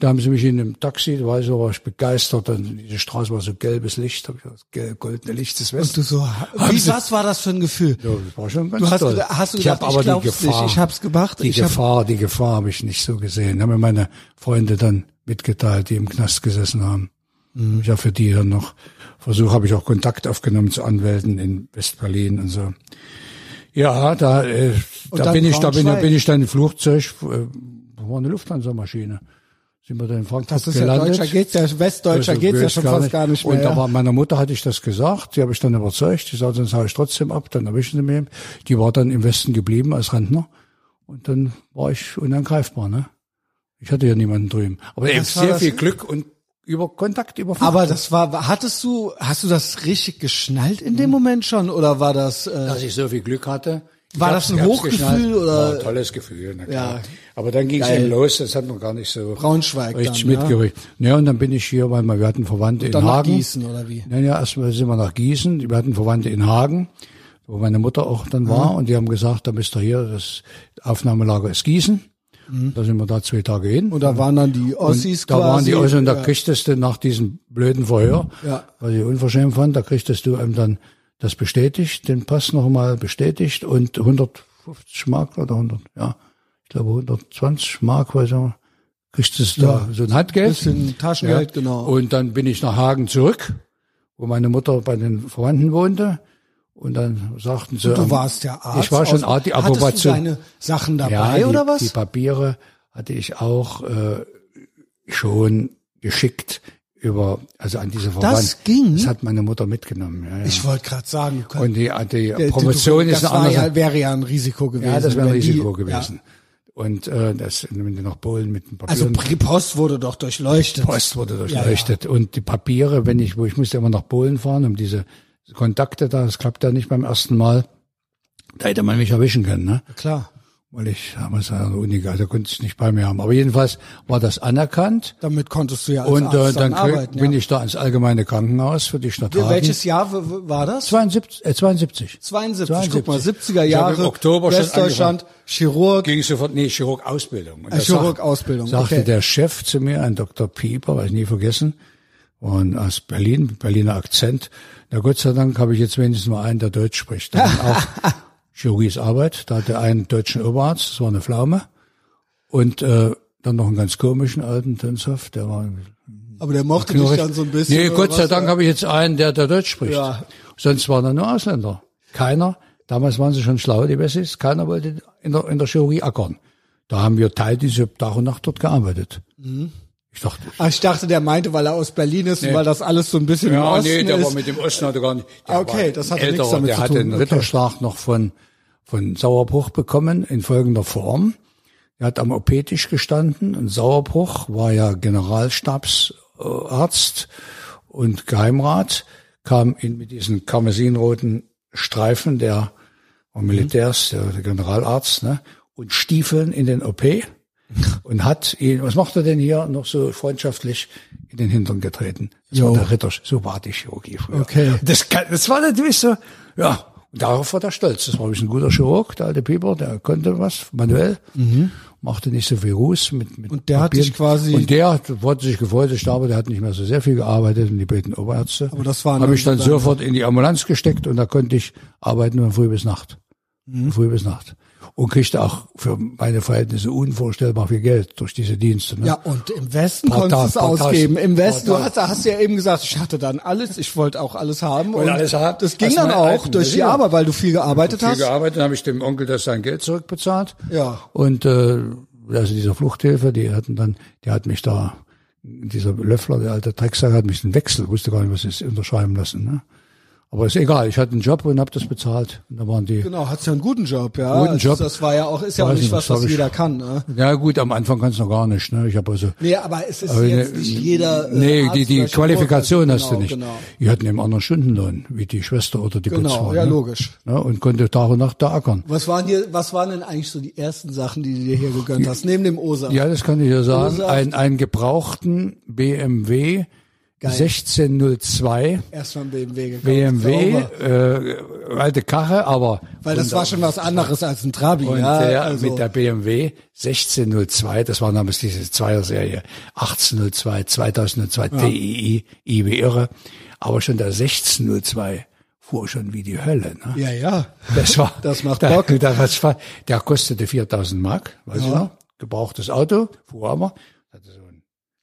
Da 0.00 0.06
haben 0.08 0.20
sie 0.20 0.28
mich 0.30 0.44
in 0.44 0.60
einem 0.60 0.78
Taxi, 0.78 1.16
da 1.18 1.26
war 1.26 1.40
ich, 1.40 1.46
so, 1.46 1.58
war 1.58 1.70
ich 1.70 1.82
begeistert. 1.82 2.48
Dann, 2.48 2.78
diese 2.78 3.00
Straße 3.00 3.30
war 3.30 3.40
so 3.40 3.52
gelbes 3.54 3.96
Licht, 3.96 4.28
hab 4.28 4.36
ich 4.36 4.42
das 4.44 4.60
gelb, 4.70 5.00
goldene 5.00 5.32
Licht 5.32 5.58
des 5.58 5.72
Und 5.72 5.80
Westens. 5.80 6.10
du 6.10 6.16
so, 6.18 6.28
wie, 6.70 6.86
was 6.86 7.10
war 7.10 7.24
das 7.24 7.40
für 7.40 7.50
ein 7.50 7.58
Gefühl? 7.58 7.96
Ja, 8.02 8.10
das 8.10 8.38
war 8.38 8.48
schon 8.48 8.70
ganz 8.70 8.84
Du 8.84 8.90
hast, 8.90 9.00
toll. 9.00 9.20
hast 9.28 9.54
du 9.54 9.58
ich 9.58 9.64
gedacht, 9.64 9.82
hab 9.82 9.90
ich 9.90 10.08
aber 10.08 10.20
die 10.20 10.26
Gefahr, 10.26 10.62
nicht, 10.62 10.72
ich 10.72 10.78
hab's 10.78 11.00
gemacht. 11.00 11.42
Die 11.42 11.48
ich 11.48 11.60
hab, 11.60 11.68
Gefahr, 11.68 12.04
die 12.04 12.16
Gefahr 12.16 12.56
habe 12.56 12.70
ich 12.70 12.84
nicht 12.84 13.02
so 13.02 13.16
gesehen. 13.16 13.60
Haben 13.60 13.70
mir 13.70 13.78
meine 13.78 14.08
Freunde 14.36 14.76
dann 14.76 15.04
mitgeteilt, 15.26 15.90
die 15.90 15.96
im 15.96 16.08
Knast 16.08 16.42
gesessen 16.42 16.84
haben. 16.84 17.10
Mhm. 17.54 17.80
Ich 17.82 17.88
habe 17.88 17.98
für 18.00 18.12
die 18.12 18.32
dann 18.32 18.48
noch 18.48 18.74
versucht, 19.18 19.52
habe 19.52 19.66
ich 19.66 19.74
auch 19.74 19.84
Kontakt 19.84 20.28
aufgenommen 20.28 20.70
zu 20.70 20.84
Anwälten 20.84 21.38
in 21.40 21.68
Westberlin 21.72 22.38
und 22.38 22.48
so. 22.50 22.72
Ja, 23.74 24.14
da, 24.14 24.44
äh, 24.44 24.74
Und 25.10 25.18
da 25.24 25.32
bin 25.32 25.44
ich, 25.44 25.58
da 25.58 25.70
bin, 25.70 25.86
da 25.86 25.96
bin 25.96 26.12
ich 26.14 26.24
dann 26.24 26.42
im 26.42 26.48
Flugzeug, 26.48 27.14
äh, 27.22 27.46
war 28.08 28.18
eine 28.18 28.28
Lufthansa-Maschine. 28.28 29.18
Sind 29.88 29.98
wir 30.02 30.06
dann 30.06 30.18
in 30.18 30.26
Frankfurt 30.26 30.50
das 30.50 30.66
ist 30.66 30.74
ja 30.74 30.80
gelandet. 30.82 31.18
Deutscher 31.18 31.26
geht's 31.32 31.54
ja, 31.54 31.78
Westdeutscher 31.78 32.32
Also, 32.32 32.40
geht's 32.42 32.60
ja 32.60 32.68
schon 32.68 32.82
fast 32.82 33.10
gar 33.10 33.26
nicht 33.26 33.46
mehr. 33.46 33.54
Und 33.54 33.62
ja. 33.62 33.74
war 33.74 33.88
meiner 33.88 34.12
Mutter 34.12 34.36
hatte 34.36 34.52
ich 34.52 34.60
das 34.60 34.82
gesagt, 34.82 35.34
die 35.34 35.40
habe 35.40 35.52
ich 35.52 35.60
dann 35.60 35.72
überzeugt, 35.72 36.30
die 36.30 36.36
sagte, 36.36 36.56
sonst 36.56 36.74
hau 36.74 36.84
ich 36.84 36.92
trotzdem 36.92 37.32
ab, 37.32 37.48
dann 37.50 37.64
erwischen 37.66 37.96
sie 37.96 38.02
mich. 38.02 38.28
Die 38.66 38.78
war 38.78 38.92
dann 38.92 39.10
im 39.10 39.24
Westen 39.24 39.54
geblieben 39.54 39.94
als 39.94 40.12
Rentner 40.12 40.46
und 41.06 41.26
dann 41.26 41.54
war 41.72 41.90
ich 41.90 42.18
unangreifbar, 42.18 42.90
ne? 42.90 43.06
Ich 43.80 43.90
hatte 43.90 44.06
ja 44.06 44.14
niemanden 44.14 44.50
drüben. 44.50 44.76
Aber 44.94 45.10
eben 45.10 45.24
sehr 45.24 45.54
viel 45.54 45.72
Glück 45.72 46.04
und 46.04 46.26
über 46.66 46.90
Kontakt 46.90 47.38
über 47.38 47.54
Funk. 47.54 47.66
Aber 47.66 47.86
das 47.86 48.12
war, 48.12 48.46
hattest 48.46 48.84
du, 48.84 49.14
hast 49.16 49.42
du 49.42 49.48
das 49.48 49.86
richtig 49.86 50.20
geschnallt 50.20 50.82
in 50.82 50.98
dem 50.98 51.08
Moment 51.08 51.46
schon 51.46 51.70
oder 51.70 51.98
war 51.98 52.12
das, 52.12 52.46
äh, 52.46 52.52
dass 52.52 52.82
ich 52.82 52.94
so 52.94 53.08
viel 53.08 53.22
Glück 53.22 53.46
hatte. 53.46 53.80
War 54.16 54.32
das 54.32 54.50
ein 54.50 54.64
Hochgefühl 54.64 55.34
oder- 55.34 55.74
ein 55.74 55.80
tolles 55.80 56.12
Gefühl, 56.12 56.54
na 56.56 56.64
klar. 56.64 56.94
Ja. 56.96 57.02
Aber 57.34 57.50
dann 57.52 57.68
ging 57.68 57.82
es 57.82 57.90
eben 57.90 58.08
los, 58.08 58.38
das 58.38 58.54
hat 58.54 58.66
man 58.66 58.80
gar 58.80 58.94
nicht 58.94 59.10
so 59.10 59.34
Braunschweig 59.38 59.96
richtig 59.96 60.22
dann, 60.22 60.32
ja? 60.32 60.40
mitgekriegt. 60.40 60.78
Ja. 60.98 61.16
und 61.16 61.26
dann 61.26 61.36
bin 61.38 61.52
ich 61.52 61.66
hier, 61.66 61.90
weil 61.90 62.02
wir 62.04 62.26
hatten 62.26 62.46
Verwandte 62.46 62.86
in 62.86 62.92
dann 62.92 63.04
nach 63.04 63.16
Hagen. 63.18 63.36
Gießen 63.36 63.64
oder 63.66 63.86
wie? 63.88 64.02
Nein, 64.08 64.24
ja, 64.24 64.38
erstmal 64.40 64.72
sind 64.72 64.88
wir 64.88 64.96
nach 64.96 65.12
Gießen. 65.14 65.68
Wir 65.68 65.76
hatten 65.76 65.94
Verwandte 65.94 66.30
in 66.30 66.46
Hagen, 66.46 66.88
wo 67.46 67.58
meine 67.58 67.78
Mutter 67.78 68.06
auch 68.06 68.26
dann 68.28 68.48
war. 68.48 68.74
Und 68.76 68.88
die 68.88 68.96
haben 68.96 69.08
gesagt, 69.08 69.46
da 69.46 69.52
müsst 69.52 69.76
ihr 69.76 69.80
hier, 69.82 70.02
das 70.04 70.42
Aufnahmelager 70.82 71.50
ist 71.50 71.64
Gießen. 71.64 72.00
Da 72.74 72.82
sind 72.82 72.96
wir 72.96 73.04
da 73.04 73.22
zwei 73.22 73.42
Tage 73.42 73.68
hin. 73.68 73.92
Und 73.92 74.02
da 74.02 74.16
waren 74.16 74.36
dann 74.36 74.54
die 74.54 74.74
Ossis 74.74 75.26
da 75.26 75.34
quasi. 75.36 75.48
waren 75.48 75.64
die 75.66 75.74
Ossis 75.74 75.98
und 75.98 76.06
da 76.06 76.14
ja. 76.16 76.22
kriegtest 76.22 76.66
du 76.66 76.76
nach 76.76 76.96
diesem 76.96 77.40
blöden 77.50 77.84
Verhör, 77.84 78.30
Ja. 78.42 78.64
was 78.80 78.90
ich 78.94 79.02
unverschämt 79.04 79.52
fand, 79.54 79.76
da 79.76 79.82
kriegtest 79.82 80.24
du 80.24 80.36
einem 80.36 80.54
dann 80.54 80.78
das 81.18 81.34
bestätigt, 81.34 82.08
den 82.08 82.24
Pass 82.24 82.52
nochmal 82.52 82.96
bestätigt 82.96 83.64
und 83.64 83.98
150 83.98 85.06
Mark 85.06 85.36
oder 85.38 85.54
100, 85.54 85.80
ja, 85.96 86.16
ich 86.62 86.68
glaube 86.68 86.90
120 86.90 87.82
Mark, 87.82 88.14
weiß 88.14 88.30
ich, 88.30 88.52
kriegst 89.12 89.38
du 89.38 89.60
da 89.60 89.88
so 89.92 90.04
ein 90.04 90.14
Handgeld. 90.14 90.50
Bisschen 90.50 90.96
Taschengeld, 90.98 91.52
genau. 91.54 91.84
Und 91.84 92.12
dann 92.12 92.32
bin 92.34 92.46
ich 92.46 92.62
nach 92.62 92.76
Hagen 92.76 93.08
zurück, 93.08 93.54
wo 94.16 94.26
meine 94.26 94.48
Mutter 94.48 94.80
bei 94.82 94.96
den 94.96 95.28
Verwandten 95.28 95.72
wohnte. 95.72 96.20
Und 96.74 96.94
dann 96.94 97.34
sagten 97.38 97.78
sie, 97.78 97.92
Du 97.92 98.02
ähm, 98.02 98.10
warst 98.10 98.44
ja 98.44 98.60
Arzt. 98.62 98.84
Ich 98.84 98.92
war 98.92 99.04
schon 99.04 99.24
Arzt, 99.24 99.46
die 99.46 99.52
Hattest 99.52 99.68
du 99.68 99.74
Approbation. 99.74 100.14
deine 100.14 100.38
Sachen 100.60 100.98
dabei 100.98 101.12
ja, 101.12 101.36
die, 101.38 101.44
oder 101.44 101.66
was? 101.66 101.80
Die 101.80 101.88
Papiere 101.88 102.56
hatte 102.92 103.12
ich 103.14 103.40
auch 103.40 103.82
äh, 103.82 104.24
schon 105.08 105.70
geschickt 106.00 106.60
über, 107.00 107.40
also 107.58 107.78
an 107.78 107.90
diese 107.90 108.10
Verwandten. 108.10 108.48
ging? 108.64 108.96
Das 108.96 109.06
hat 109.06 109.22
meine 109.22 109.42
Mutter 109.42 109.66
mitgenommen. 109.66 110.26
Ja, 110.28 110.38
ja. 110.38 110.44
ich 110.44 110.64
wollte 110.64 110.84
gerade 110.88 111.06
sagen, 111.08 111.44
du 111.52 111.58
und 111.60 111.74
die, 111.74 111.90
die 112.10 112.28
der- 112.28 112.50
Promotion 112.50 113.06
du, 113.06 113.12
ist 113.12 113.22
das 113.22 113.30
eine 113.32 113.40
andere. 113.46 113.66
ja, 113.68 113.74
wäre 113.74 113.98
ja 113.98 114.12
ein 114.12 114.22
Risiko 114.22 114.70
gewesen. 114.70 114.92
ja, 114.92 115.00
das 115.00 115.14
wäre 115.16 115.28
ein 115.28 115.34
wenn 115.34 115.40
die- 115.40 115.48
Risiko 115.48 115.72
gewesen. 115.72 116.20
Und 116.74 117.08
äh, 117.08 117.34
das, 117.34 117.66
wenn 117.70 117.96
du 117.96 118.02
noch 118.02 118.20
Polen 118.20 118.52
mit 118.52 118.70
den 118.70 118.78
Ja. 118.80 118.86
Also 118.86 119.06
die 119.10 119.34
Post 119.36 119.76
wurde 119.76 119.98
doch 119.98 120.14
durchleuchtet. 120.14 120.84
Post 120.84 121.16
wurde 121.16 121.36
durchleuchtet. 121.36 122.06
Und 122.06 122.36
die 122.36 122.40
Papiere, 122.40 123.04
wenn 123.04 123.18
ich, 123.18 123.36
wo 123.36 123.46
ich 123.46 123.56
musste 123.56 123.78
immer 123.78 123.90
nach 123.90 124.06
Polen 124.08 124.38
fahren, 124.38 124.64
um 124.64 124.76
diese 124.76 125.04
Kontakte 125.54 126.08
da, 126.08 126.24
das 126.24 126.38
klappt 126.38 126.62
ja 126.62 126.70
nicht 126.70 126.88
beim 126.88 127.02
ersten 127.04 127.36
Mal. 127.36 127.64
Da 128.58 128.68
hätte 128.68 128.82
man 128.84 128.96
mich 128.98 129.10
erwischen 129.10 129.42
können, 129.44 129.64
ne? 129.64 129.82
Klar. 129.96 130.30
Weil 130.70 130.88
ich 130.88 131.14
damals 131.18 131.50
an 131.50 131.70
der 131.72 131.78
Uni, 131.80 132.02
da 132.02 132.14
konnte 132.26 132.50
ich 132.52 132.60
nicht 132.62 132.76
bei 132.76 132.92
mir 132.92 133.06
haben. 133.06 133.20
Aber 133.22 133.32
jedenfalls 133.32 133.78
war 134.06 134.20
das 134.20 134.38
anerkannt. 134.38 135.14
Damit 135.20 135.48
konntest 135.48 135.88
du 135.88 135.92
ja 135.92 136.02
als 136.02 136.10
Und 136.10 136.24
äh, 136.34 136.36
Arzt 136.36 136.56
dann 136.56 136.72
dann 136.72 136.72
krieg- 136.74 136.94
arbeiten. 136.94 137.18
bin 137.18 137.32
ja. 137.32 137.38
ich 137.38 137.46
da 137.46 137.62
ins 137.62 137.74
allgemeine 137.74 138.26
Krankenhaus 138.26 138.86
für 138.86 139.00
die 139.00 139.10
Stadt 139.10 139.34
Hagen. 139.34 139.48
Welches 139.48 139.82
Jahr 139.84 140.08
war 140.48 140.66
das? 140.66 140.86
72, 140.86 141.46
äh, 141.46 141.54
72. 141.54 142.20
72. 142.20 142.90
Guck 142.92 143.06
mal, 143.06 143.18
70er 143.18 143.50
Ich 143.50 143.56
habe 143.56 143.66
Jahre, 143.68 143.94
im 143.94 144.04
Oktober 144.08 144.52
Westdeutschland, 144.52 145.24
Chirurg. 145.46 146.04
Ging 146.04 146.22
sofort, 146.22 146.54
nee, 146.54 146.68
Chirurg-Ausbildung. 146.68 147.64
Und 147.64 147.72
Äh, 147.72 147.76
das 147.76 147.86
Chirurg-Ausbildung, 147.86 148.66
Sagte 148.66 148.96
okay. 148.96 149.04
der 149.04 149.22
Chef 149.22 149.64
zu 149.64 149.80
mir, 149.80 150.02
ein 150.02 150.16
Dr. 150.16 150.48
Pieper, 150.48 150.96
weiß 150.96 151.06
ich 151.06 151.12
nie 151.12 151.24
vergessen, 151.26 151.74
und 152.40 152.76
aus 152.76 153.00
Berlin, 153.00 153.56
Berliner 153.58 153.94
Akzent. 153.96 154.50
Na 154.90 154.98
Gott 155.00 155.18
sei 155.18 155.32
Dank 155.32 155.58
habe 155.58 155.72
ich 155.74 155.80
jetzt 155.80 155.96
wenigstens 155.98 156.28
mal 156.28 156.42
einen, 156.44 156.58
der 156.58 156.70
Deutsch 156.70 156.98
spricht. 156.98 157.34
Dann 157.34 157.50
auch 157.60 157.82
Chirurgie 158.60 158.88
ist 158.88 158.98
Arbeit. 158.98 159.48
Da 159.50 159.58
hatte 159.58 159.74
er 159.74 159.80
einen 159.80 160.08
deutschen 160.08 160.42
Oberarzt, 160.42 160.90
das 160.90 161.00
war 161.00 161.08
eine 161.08 161.20
Pflaume. 161.20 161.62
Und 162.48 162.82
äh, 162.82 163.12
dann 163.42 163.56
noch 163.56 163.68
einen 163.68 163.76
ganz 163.76 163.98
komischen 163.98 164.42
alten 164.42 164.76
Tönsoff, 164.76 165.30
der 165.30 165.48
war 165.48 165.68
Aber 166.40 166.52
der 166.52 166.64
mochte 166.64 166.94
dich 166.94 167.16
dann 167.16 167.32
so 167.32 167.42
ein 167.42 167.50
bisschen. 167.52 167.76
Nee, 167.76 167.90
Gott 167.90 168.12
sei? 168.14 168.26
Dank 168.26 168.48
habe 168.48 168.62
ich 168.62 168.68
jetzt 168.68 168.84
einen, 168.84 169.16
der, 169.16 169.32
der 169.32 169.46
Deutsch 169.46 169.70
spricht. 169.70 169.92
Ja. 169.92 170.24
Sonst 170.56 170.88
waren 170.88 171.04
da 171.04 171.12
nur 171.12 171.32
Ausländer. 171.32 171.84
Keiner, 172.12 172.58
damals 172.88 173.20
waren 173.20 173.32
sie 173.32 173.42
schon 173.42 173.58
schlau, 173.58 173.86
die 173.86 173.98
Wessis, 173.98 174.38
keiner 174.38 174.66
wollte 174.66 174.96
in 175.22 175.32
der, 175.32 175.46
in 175.48 175.58
der 175.58 175.68
Chirurgie 175.68 176.02
ackern. 176.02 176.38
Da 176.88 177.00
haben 177.00 177.16
wir 177.16 177.32
teilweise 177.32 177.92
Tag 177.94 178.16
und 178.16 178.24
Nacht 178.24 178.44
dort 178.46 178.58
gearbeitet. 178.58 179.20
Mhm. 179.36 179.70
Ich 180.10 180.20
dachte, 180.22 180.42
Ach, 180.56 180.68
ich 180.68 180.80
dachte, 180.80 181.06
der 181.06 181.20
meinte, 181.20 181.52
weil 181.52 181.66
er 181.66 181.74
aus 181.74 181.92
Berlin 181.92 182.26
ist 182.26 182.42
und 182.42 182.52
weil 182.54 182.64
das 182.64 182.82
alles 182.82 183.08
so 183.10 183.18
ein 183.18 183.26
bisschen 183.26 183.50
im 183.50 183.54
ja, 183.54 183.70
Osten 183.70 183.88
nee, 183.88 184.02
der 184.02 184.16
ist. 184.16 184.24
war 184.24 184.32
mit 184.32 184.48
dem 184.48 184.58
Osten 184.58 184.86
hatte 184.86 185.00
gar 185.00 185.14
nicht. 185.14 185.26
Der 185.46 185.60
Okay, 185.60 185.92
das 185.92 186.10
hatte 186.10 186.22
älterer, 186.22 186.38
nichts 186.38 186.50
damit 186.50 186.68
der 186.70 186.76
zu 186.76 186.82
hatte 186.82 186.92
tun. 186.94 187.00
einen 187.02 187.12
Okay. 187.12 187.22
Ritterschlag 187.22 187.80
noch 187.80 187.96
von, 187.98 188.32
von 188.88 189.14
Sauerbruch 189.16 189.70
bekommen 189.70 190.24
in 190.24 190.40
folgender 190.40 190.82
Form. 190.82 191.34
Er 191.98 192.06
hat 192.06 192.18
am 192.18 192.30
OP-Tisch 192.30 192.88
gestanden 192.88 193.54
und 193.54 193.68
Sauerbruch 193.68 194.48
war 194.48 194.72
ja 194.72 194.94
Generalstabsarzt 194.94 197.28
und 197.86 198.26
Geheimrat, 198.26 199.04
kam 199.44 199.76
ihn 199.78 199.98
mit 199.98 200.10
diesen 200.10 200.46
karmesinroten 200.46 201.50
Streifen 201.74 202.38
der 202.38 202.72
war 203.34 203.42
Militärs, 203.42 204.08
der, 204.08 204.22
der 204.22 204.40
Generalarzt, 204.40 205.22
ne, 205.22 205.42
und 205.74 205.92
Stiefeln 205.92 206.50
in 206.50 206.64
den 206.64 206.82
OP 206.82 207.04
und 208.04 208.24
hat 208.24 208.56
ihn, 208.58 208.82
was 208.82 208.94
macht 208.94 209.16
er 209.16 209.22
denn 209.22 209.38
hier, 209.38 209.66
noch 209.66 209.84
so 209.84 210.12
freundschaftlich 210.12 210.88
in 211.28 211.36
den 211.36 211.50
Hintern 211.50 211.82
getreten. 211.82 212.30
Das 212.48 212.60
Jo. 212.60 212.70
war 212.70 212.78
der 212.78 212.90
Ritter, 212.90 213.10
so 213.22 213.44
war 213.44 213.60
die 213.60 213.72
Chirurgie 213.72 214.16
früher. 214.16 214.40
Okay. 214.40 214.76
Das, 214.80 215.10
kann, 215.10 215.26
das 215.30 215.50
war 215.50 215.60
natürlich 215.60 215.98
so, 215.98 216.16
ja, 216.56 216.86
und 217.12 217.22
darauf 217.22 217.52
war 217.52 217.62
er 217.64 217.70
stolz. 217.70 218.06
Das 218.06 218.18
war 218.18 218.26
ein 218.28 218.46
guter 218.46 218.70
Chirurg, 218.70 219.16
der 219.16 219.26
alte 219.26 219.42
Pieper, 219.42 219.74
der 219.76 219.98
konnte 219.98 220.38
was, 220.38 220.66
manuell, 220.72 221.18
machte 222.02 222.30
nicht 222.30 222.46
so 222.46 222.56
viel 222.56 222.72
Ruß 222.72 223.12
mit, 223.12 223.38
mit 223.38 223.50
Mhm. 223.50 223.58
Und 223.58 223.68
der 223.68 223.80
hat 223.80 223.90
Papieren. 223.90 224.06
dich 224.06 224.14
quasi- 224.14 224.54
Und 224.54 224.70
der 224.70 224.90
hat, 224.90 225.22
wollte 225.22 225.46
sich 225.46 225.58
gefreut, 225.58 225.90
ich 225.90 226.02
glaube, 226.02 226.28
der 226.28 226.36
hat 226.36 226.48
nicht 226.48 226.60
mehr 226.60 226.72
so 226.72 226.84
sehr 226.84 227.00
viel 227.02 227.16
gearbeitet 227.16 227.70
und 227.70 227.78
die 227.78 227.86
beiden 227.86 228.14
Oberärzte. 228.14 228.68
Aber 228.72 228.84
das 228.84 229.04
waren 229.04 229.22
Habe 229.22 229.34
ich 229.34 229.42
dann- 229.44 229.58
sofort 229.58 230.00
in 230.00 230.14
die 230.14 230.24
Ambulanz 230.24 230.64
gesteckt 230.66 231.06
und 231.06 231.16
da 231.16 231.26
konnte 231.26 231.56
ich 231.56 231.72
arbeiten 232.00 232.38
von 232.38 232.52
früh 232.52 232.68
bis 232.68 232.84
Nacht. 232.84 233.18
Mhm. 233.70 233.92
Früh 233.92 234.08
bis 234.08 234.24
Nacht. 234.24 234.56
Und 234.94 235.10
kriegte 235.10 235.40
auch 235.42 235.68
für 235.76 235.96
meine 235.96 236.40
Verhältnisse 236.40 236.90
unvorstellbar 236.90 237.68
viel 237.68 237.80
Geld 237.80 238.18
durch 238.20 238.34
diese 238.34 238.56
Dienste. 238.56 238.98
Ne? 238.98 239.06
Ja, 239.08 239.14
und 239.14 239.50
im 239.50 239.72
Westen 239.72 240.08
Paar 240.08 240.22
konntest 240.22 240.42
du 240.42 240.48
es 240.48 240.56
ausgeben. 240.56 241.16
Im 241.16 241.36
Westen, 241.36 241.66
du 241.66 241.74
paar 241.74 241.84
hast, 241.84 241.96
hast 241.96 242.24
ja 242.24 242.40
eben 242.40 242.56
gesagt, 242.56 242.82
ich 242.84 242.98
hatte 242.98 243.18
dann 243.18 243.38
alles, 243.38 243.78
ich 243.78 243.96
wollte 243.96 244.20
auch 244.20 244.34
alles 244.34 244.62
haben. 244.62 244.94
Wollte 244.94 245.10
und 245.10 245.16
alles 245.16 245.34
haben. 245.34 245.58
Das 245.60 245.78
ging 245.78 245.94
dann 245.94 246.10
auch 246.10 246.26
alten 246.26 246.50
durch 246.50 246.72
die. 246.72 246.82
Arbeit, 246.82 247.12
weil 247.12 247.24
du 247.24 247.32
viel 247.32 247.52
gearbeitet 247.52 248.00
viel 248.00 248.08
hast. 248.08 248.18
gearbeitet, 248.18 248.56
dann 248.56 248.64
habe 248.64 248.74
ich 248.74 248.82
dem 248.82 249.02
Onkel 249.02 249.26
das 249.26 249.44
sein 249.44 249.62
Geld 249.62 249.82
zurückbezahlt. 249.82 250.56
Ja. 250.70 251.00
Und 251.12 251.44
äh, 251.44 251.80
also 252.30 252.54
dieser 252.54 252.74
Fluchthilfe, 252.74 253.32
die 253.32 253.54
hatten 253.54 253.76
dann, 253.76 253.96
die 254.24 254.30
hat 254.30 254.46
mich 254.46 254.62
da, 254.62 254.96
dieser 255.42 255.92
Löffler, 255.92 256.38
der 256.38 256.52
alte 256.52 256.72
Drecksack, 256.72 257.12
hat 257.12 257.26
mich 257.26 257.42
den 257.42 257.54
Wechsel, 257.54 257.88
wusste 257.88 258.10
gar 258.10 258.22
nicht, 258.22 258.32
was 258.32 258.44
ist, 258.44 258.62
unterschreiben 258.62 259.14
lassen. 259.14 259.44
Ne? 259.44 259.62
Aber 260.30 260.44
ist 260.44 260.56
egal, 260.56 260.88
ich 260.88 260.98
hatte 260.98 261.12
einen 261.12 261.22
Job 261.22 261.46
und 261.46 261.58
habe 261.58 261.70
das 261.70 261.86
bezahlt. 261.86 262.42
Und 262.50 262.58
da 262.60 262.68
waren 262.68 262.84
die. 262.84 263.00
Genau, 263.00 263.26
hast 263.30 263.46
ja 263.46 263.52
einen 263.52 263.62
guten 263.62 263.86
Job, 263.86 264.18
ja. 264.18 264.44
Guten 264.44 264.58
Job. 264.58 264.78
Das 264.78 265.00
war 265.00 265.14
ja 265.14 265.24
auch, 265.24 265.42
ist 265.42 265.56
ja 265.56 265.64
auch 265.64 265.70
nicht 265.72 265.80
nicht, 265.84 265.92
was, 265.92 266.10
was 266.10 266.28
jeder 266.28 266.50
kann. 266.50 266.76
Ne? 266.76 267.02
Ja 267.16 267.32
gut, 267.32 267.58
am 267.58 267.72
Anfang 267.72 267.98
kannst 267.98 268.18
du 268.18 268.24
noch 268.24 268.28
gar 268.28 268.46
nicht. 268.46 268.70
Ne? 268.70 268.88
Ich 268.88 268.96
habe 268.96 269.10
also 269.12 269.28
Nee, 269.40 269.56
aber 269.56 269.88
es 269.88 270.02
ist 270.02 270.14
jetzt 270.20 270.52
ne- 270.52 270.58
nicht 270.58 270.78
jeder. 270.80 271.30
äh, 271.32 271.34
Nee, 271.34 271.62
Arzt 271.62 271.76
die, 271.76 271.84
die 271.86 272.04
Qualifikation 272.04 272.90
hast 272.92 273.10
du 273.10 273.16
nicht. 273.16 273.30
Genau, 273.30 273.46
Die 273.80 273.88
hatten 273.88 274.04
eben 274.04 274.20
anderen 274.20 274.42
Stundenlohn, 274.42 275.06
wie 275.08 275.24
die 275.24 275.42
Schwester 275.42 275.80
oder 275.80 275.98
die 276.00 276.10
genau. 276.10 276.28
Putzfrau. 276.28 276.48
Genau, 276.50 276.54
ja, 276.56 276.64
ne? 276.66 276.70
logisch. 276.70 277.12
Ja, 277.24 277.36
und 277.38 277.60
konnte 277.60 277.88
Tag 277.88 278.10
und 278.10 278.18
Nacht 278.18 278.42
da 278.42 278.50
ackern. 278.52 278.84
Was 278.86 279.08
waren 279.08 279.26
hier, 279.26 279.46
was 279.50 279.72
waren 279.72 279.88
denn 279.88 280.02
eigentlich 280.02 280.30
so 280.30 280.40
die 280.40 280.58
ersten 280.58 280.92
Sachen, 280.92 281.22
die 281.22 281.32
du 281.32 281.40
dir 281.44 281.56
hier 281.56 281.70
gegönnt 281.70 282.06
hast, 282.06 282.26
neben 282.26 282.44
dem 282.44 282.58
Osa? 282.58 282.90
Ja, 282.90 283.06
das 283.08 283.24
kann 283.24 283.40
ich 283.40 283.48
ja 283.48 283.62
sagen. 283.62 283.94
Ursache- 283.96 284.10
Ein, 284.10 284.34
einen 284.34 284.58
gebrauchten 284.58 285.56
BMW 285.66 286.66
Geil. 287.20 287.32
1602 287.32 288.80
Erstmal 288.92 289.24
BMW 289.24 289.70
gekauft. 289.70 289.84
BMW, 289.84 290.54
äh, 290.80 291.36
alte 291.76 292.02
Karre, 292.02 292.46
aber 292.46 292.80
Weil 293.02 293.16
das 293.16 293.32
war 293.32 293.44
schon 293.44 293.60
was 293.60 293.76
anderes 293.76 294.22
als 294.22 294.44
ein 294.44 294.52
Trabi, 294.52 294.86
und 294.86 295.00
ja. 295.00 295.18
der 295.26 295.42
also, 295.42 295.66
mit 295.66 295.78
der 295.80 295.88
BMW 295.88 296.52
1602, 296.76 297.82
das 297.82 298.00
war 298.00 298.12
damals 298.12 298.38
diese 298.38 298.70
Zweierserie, 298.70 299.42
1802, 299.74 300.62
2002, 300.62 301.48
TII, 301.48 302.24
I 302.46 302.64
wie 302.64 302.78
irre, 302.78 303.08
aber 303.58 303.80
schon 303.80 303.96
der 303.96 304.06
1602 304.08 305.26
fuhr 305.58 305.88
schon 305.88 306.12
wie 306.12 306.22
die 306.22 306.40
Hölle. 306.40 306.76
Ne? 306.76 306.94
ja, 307.02 307.10
ja. 307.10 307.46
Das 307.74 307.98
war, 307.98 308.14
Das 308.22 308.44
macht 308.44 308.62
der, 308.62 308.68
Bock. 308.68 308.86
Der, 308.86 309.18
war, 309.18 309.58
der 309.88 310.00
kostete 310.00 310.46
4000 310.46 311.02
Mark, 311.02 311.36
weiß 311.46 311.62
ich 311.62 311.66
noch, 311.66 311.90
gebrauchtes 312.18 312.70
Auto, 312.70 313.08
fuhr 313.26 313.50
aber, 313.50 313.74
hatte 314.12 314.30
so 314.30 314.47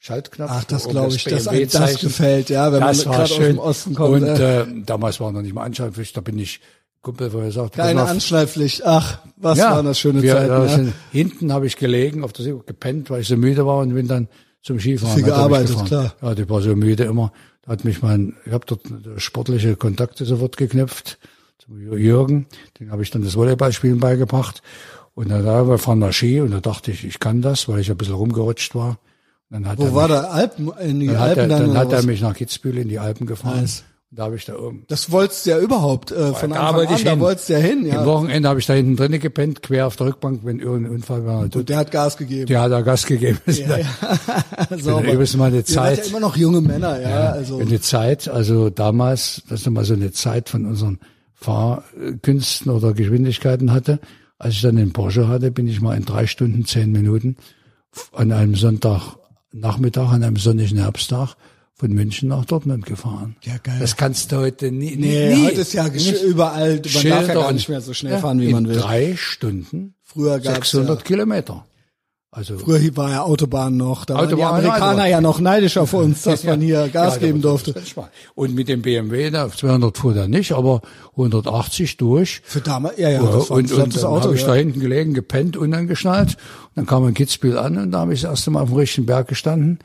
Schaltknopf. 0.05 0.51
Ach, 0.53 0.63
das 0.65 0.87
glaube 0.87 1.15
ich, 1.15 1.23
dass 1.23 1.47
einem 1.47 1.67
das 1.67 1.99
gefällt, 1.99 2.49
ja, 2.51 2.71
wenn 2.71 2.81
das 2.81 3.05
man 3.05 3.15
gerade 3.15 3.23
aus 3.33 3.39
dem 3.39 3.57
Osten 3.57 3.95
kommt. 3.95 4.21
Und 4.21 4.27
äh, 4.27 4.61
äh, 4.61 4.65
damals 4.85 5.19
war 5.19 5.31
noch 5.31 5.41
nicht 5.41 5.55
mal 5.55 5.63
Anscheinpflicht, 5.63 6.15
da 6.15 6.21
bin 6.21 6.37
ich 6.37 6.61
Kumpel, 7.01 7.33
wo 7.33 7.39
er 7.39 7.51
sagt, 7.51 7.75
keine 7.75 8.03
Anschneidpflicht. 8.03 8.85
Ach, 8.85 9.17
was 9.37 9.57
ja, 9.57 9.71
waren 9.71 9.85
das 9.85 9.97
schöne 9.97 10.21
wir, 10.21 10.33
Zeiten. 10.33 10.49
da 10.49 10.65
Ja. 10.65 10.75
sind, 10.75 10.93
Hinten 11.11 11.51
habe 11.51 11.65
ich 11.65 11.77
gelegen, 11.77 12.23
auf 12.23 12.33
der 12.33 12.45
See 12.45 12.53
gepennt, 12.67 13.09
weil 13.09 13.21
ich 13.21 13.27
so 13.27 13.35
müde 13.35 13.65
war 13.65 13.79
und 13.79 13.95
bin 13.95 14.07
dann 14.07 14.27
zum 14.61 14.79
Skifahren. 14.79 15.15
Viel 15.15 15.23
gearbeitet, 15.23 15.85
klar. 15.85 16.13
Ja, 16.21 16.33
ich 16.33 16.49
war 16.49 16.61
so 16.61 16.75
müde 16.75 17.05
immer. 17.05 17.31
Da 17.63 17.71
hat 17.71 17.83
mich 17.83 18.03
mein, 18.03 18.35
ich 18.45 18.53
habe 18.53 18.65
dort 18.67 18.81
sportliche 19.17 19.75
Kontakte 19.75 20.23
sofort 20.25 20.55
geknüpft 20.55 21.17
zum 21.57 21.79
Jürgen. 21.79 22.45
Den 22.79 22.91
habe 22.91 23.01
ich 23.01 23.09
dann 23.09 23.23
das 23.23 23.35
Volleyballspielen 23.35 23.99
beigebracht. 23.99 24.61
Und 25.15 25.31
dann 25.31 25.43
da 25.43 25.67
wir 25.67 25.79
fahren 25.79 25.97
nach 25.97 26.13
Ski 26.13 26.41
und 26.41 26.51
da 26.51 26.59
dachte 26.59 26.91
ich, 26.91 27.05
ich 27.05 27.19
kann 27.19 27.41
das, 27.41 27.67
weil 27.67 27.79
ich 27.79 27.89
ein 27.89 27.97
bisschen 27.97 28.13
rumgerutscht 28.13 28.75
war. 28.75 28.99
Hat 29.51 29.63
er 29.65 29.77
Wo 29.77 29.95
war 29.95 30.07
mich, 30.07 30.17
der 30.17 30.31
Alpen? 30.33 30.71
In 30.81 30.99
die 30.99 31.07
dann 31.07 31.19
hat 31.19 31.27
Alpen 31.29 31.39
er, 31.51 31.59
dann, 31.59 31.67
dann 31.67 31.77
hat 31.77 31.93
er 31.93 32.03
mich 32.03 32.21
nach 32.21 32.33
Kitzbühel 32.35 32.77
in 32.79 32.89
die 32.89 32.99
Alpen 32.99 33.25
gefahren. 33.27 33.61
Nice. 33.61 33.83
Und 34.11 34.19
da 34.19 34.23
habe 34.25 34.35
ich 34.35 34.45
da 34.45 34.55
oben 34.57 34.83
Das 34.87 35.11
wolltest 35.11 35.45
du 35.45 35.49
ja 35.51 35.59
überhaupt 35.59 36.11
äh, 36.11 36.33
von 36.33 36.51
da 36.51 36.67
Anfang 36.69 36.87
an. 36.87 36.95
ich 36.95 37.03
Da 37.03 37.11
hin. 37.11 37.19
wolltest 37.19 37.49
du 37.49 37.53
ja 37.53 37.59
hin, 37.59 37.79
Am 37.81 37.85
ja. 37.87 38.05
Wochenende 38.05 38.47
habe 38.49 38.59
ich 38.59 38.65
da 38.65 38.73
hinten 38.73 38.95
drinnen 38.95 39.19
gepennt, 39.19 39.61
quer 39.61 39.87
auf 39.87 39.95
der 39.97 40.07
Rückbank, 40.07 40.41
wenn 40.43 40.59
irgendein 40.59 40.93
Unfall 40.95 41.25
war. 41.25 41.39
Und 41.41 41.69
der 41.69 41.77
hat 41.77 41.91
Gas 41.91 42.15
gegeben. 42.17 42.45
Der 42.47 42.61
hat 42.61 42.71
da 42.71 42.81
Gas 42.81 43.05
gegeben. 43.05 43.39
Ja, 43.47 43.77
ja. 43.77 43.85
Sauber. 44.77 45.03
übrigens 45.03 45.35
mal 45.35 45.45
eine 45.47 45.63
Zeit- 45.63 45.97
ja 45.99 46.03
immer 46.05 46.19
noch 46.19 46.37
junge 46.37 46.61
Männer, 46.61 46.99
ja. 47.01 47.31
also 47.31 47.59
Eine 47.59 47.81
Zeit, 47.81 48.27
also 48.27 48.69
damals, 48.69 49.43
das 49.49 49.61
ist 49.61 49.69
mal 49.69 49.83
so 49.85 49.93
eine 49.95 50.11
Zeit 50.11 50.49
von 50.49 50.65
unseren 50.65 50.99
Fahrkünsten 51.33 52.71
oder 52.71 52.93
Geschwindigkeiten 52.93 53.71
hatte. 53.71 53.99
Als 54.37 54.55
ich 54.55 54.61
dann 54.61 54.75
den 54.75 54.91
Porsche 54.93 55.27
hatte, 55.27 55.51
bin 55.51 55.67
ich 55.67 55.81
mal 55.81 55.95
in 55.95 56.05
drei 56.05 56.27
Stunden, 56.27 56.65
zehn 56.65 56.91
Minuten 56.91 57.37
an 58.13 58.31
einem 58.31 58.55
Sonntagnachmittag, 59.55 60.11
an 60.11 60.23
einem 60.23 60.35
sonnigen 60.35 60.77
Herbsttag 60.77 61.35
von 61.75 61.91
München 61.91 62.29
nach 62.29 62.45
Dortmund 62.45 62.85
gefahren. 62.85 63.35
Ja, 63.43 63.57
geil. 63.61 63.77
Das 63.79 63.95
kannst 63.95 64.31
du 64.31 64.37
heute 64.37 64.71
nie. 64.71 64.95
Nee, 64.95 65.33
nie. 65.35 65.45
heute 65.45 65.61
ist 65.61 65.73
ja 65.73 65.85
gesch- 65.85 66.21
überall, 66.21 66.81
man 66.93 67.03
darf 67.09 67.27
ja 67.27 67.33
gar 67.33 67.51
nicht 67.51 67.69
mehr 67.69 67.81
so 67.81 67.93
schnell 67.93 68.13
Ja, 68.13 68.19
fahren, 68.19 68.39
wie 68.41 68.51
man 68.51 68.67
will. 68.67 68.77
Drei 68.77 69.15
Stunden, 69.17 69.95
Früher 70.03 70.39
gab's 70.39 70.71
600 70.71 70.99
ja, 70.99 71.05
Kilometer. 71.05 71.65
Also 72.35 72.57
früher 72.57 72.81
war 72.97 73.11
ja 73.11 73.21
Autobahn 73.21 73.77
noch. 73.77 74.03
Da 74.03 74.15
waren 74.15 74.27
die 74.27 74.33
Autobahn, 74.33 74.55
Amerikaner 74.55 74.87
Autobahn. 74.87 75.09
ja 75.09 75.21
noch 75.21 75.39
neidisch 75.39 75.77
auf 75.77 75.93
uns, 75.93 76.23
dass 76.23 76.43
man 76.43 76.59
hier 76.59 76.89
Gas 76.89 77.13
Ja, 77.15 77.19
geben 77.21 77.41
das 77.41 77.63
durfte. 77.63 77.81
Und 78.35 78.53
mit 78.53 78.67
dem 78.67 78.81
BMW, 78.81 79.29
da 79.29 79.45
auf 79.45 79.55
200 79.55 79.97
fuhr 79.97 80.13
er 80.17 80.27
nicht, 80.27 80.51
aber 80.51 80.81
180 81.11 81.95
durch. 81.95 82.41
Für 82.43 82.59
damals, 82.59 82.97
ja, 82.97 83.09
ja, 83.09 83.23
Ja, 83.23 83.31
das 83.31 83.49
war 83.49 83.57
und, 83.57 83.63
und 83.63 83.69
flottes 83.69 84.01
dann 84.01 84.11
Auto. 84.11 84.23
habe 84.25 84.35
ich 84.35 84.41
ja. 84.41 84.47
da 84.47 84.55
hinten 84.55 84.81
gelegen, 84.81 85.13
gepennt, 85.13 85.55
unangeschnallt. 85.55 86.31
Und 86.31 86.71
dann 86.75 86.85
kam 86.85 87.05
ein 87.05 87.13
Kitzbühel 87.13 87.57
an 87.57 87.77
und 87.77 87.91
da 87.91 87.99
habe 87.99 88.13
ich 88.13 88.23
das 88.23 88.31
erste 88.31 88.51
Mal 88.51 88.63
auf 88.63 88.69
dem 88.69 88.79
richtigen 88.79 89.05
Berg 89.05 89.29
gestanden. 89.29 89.79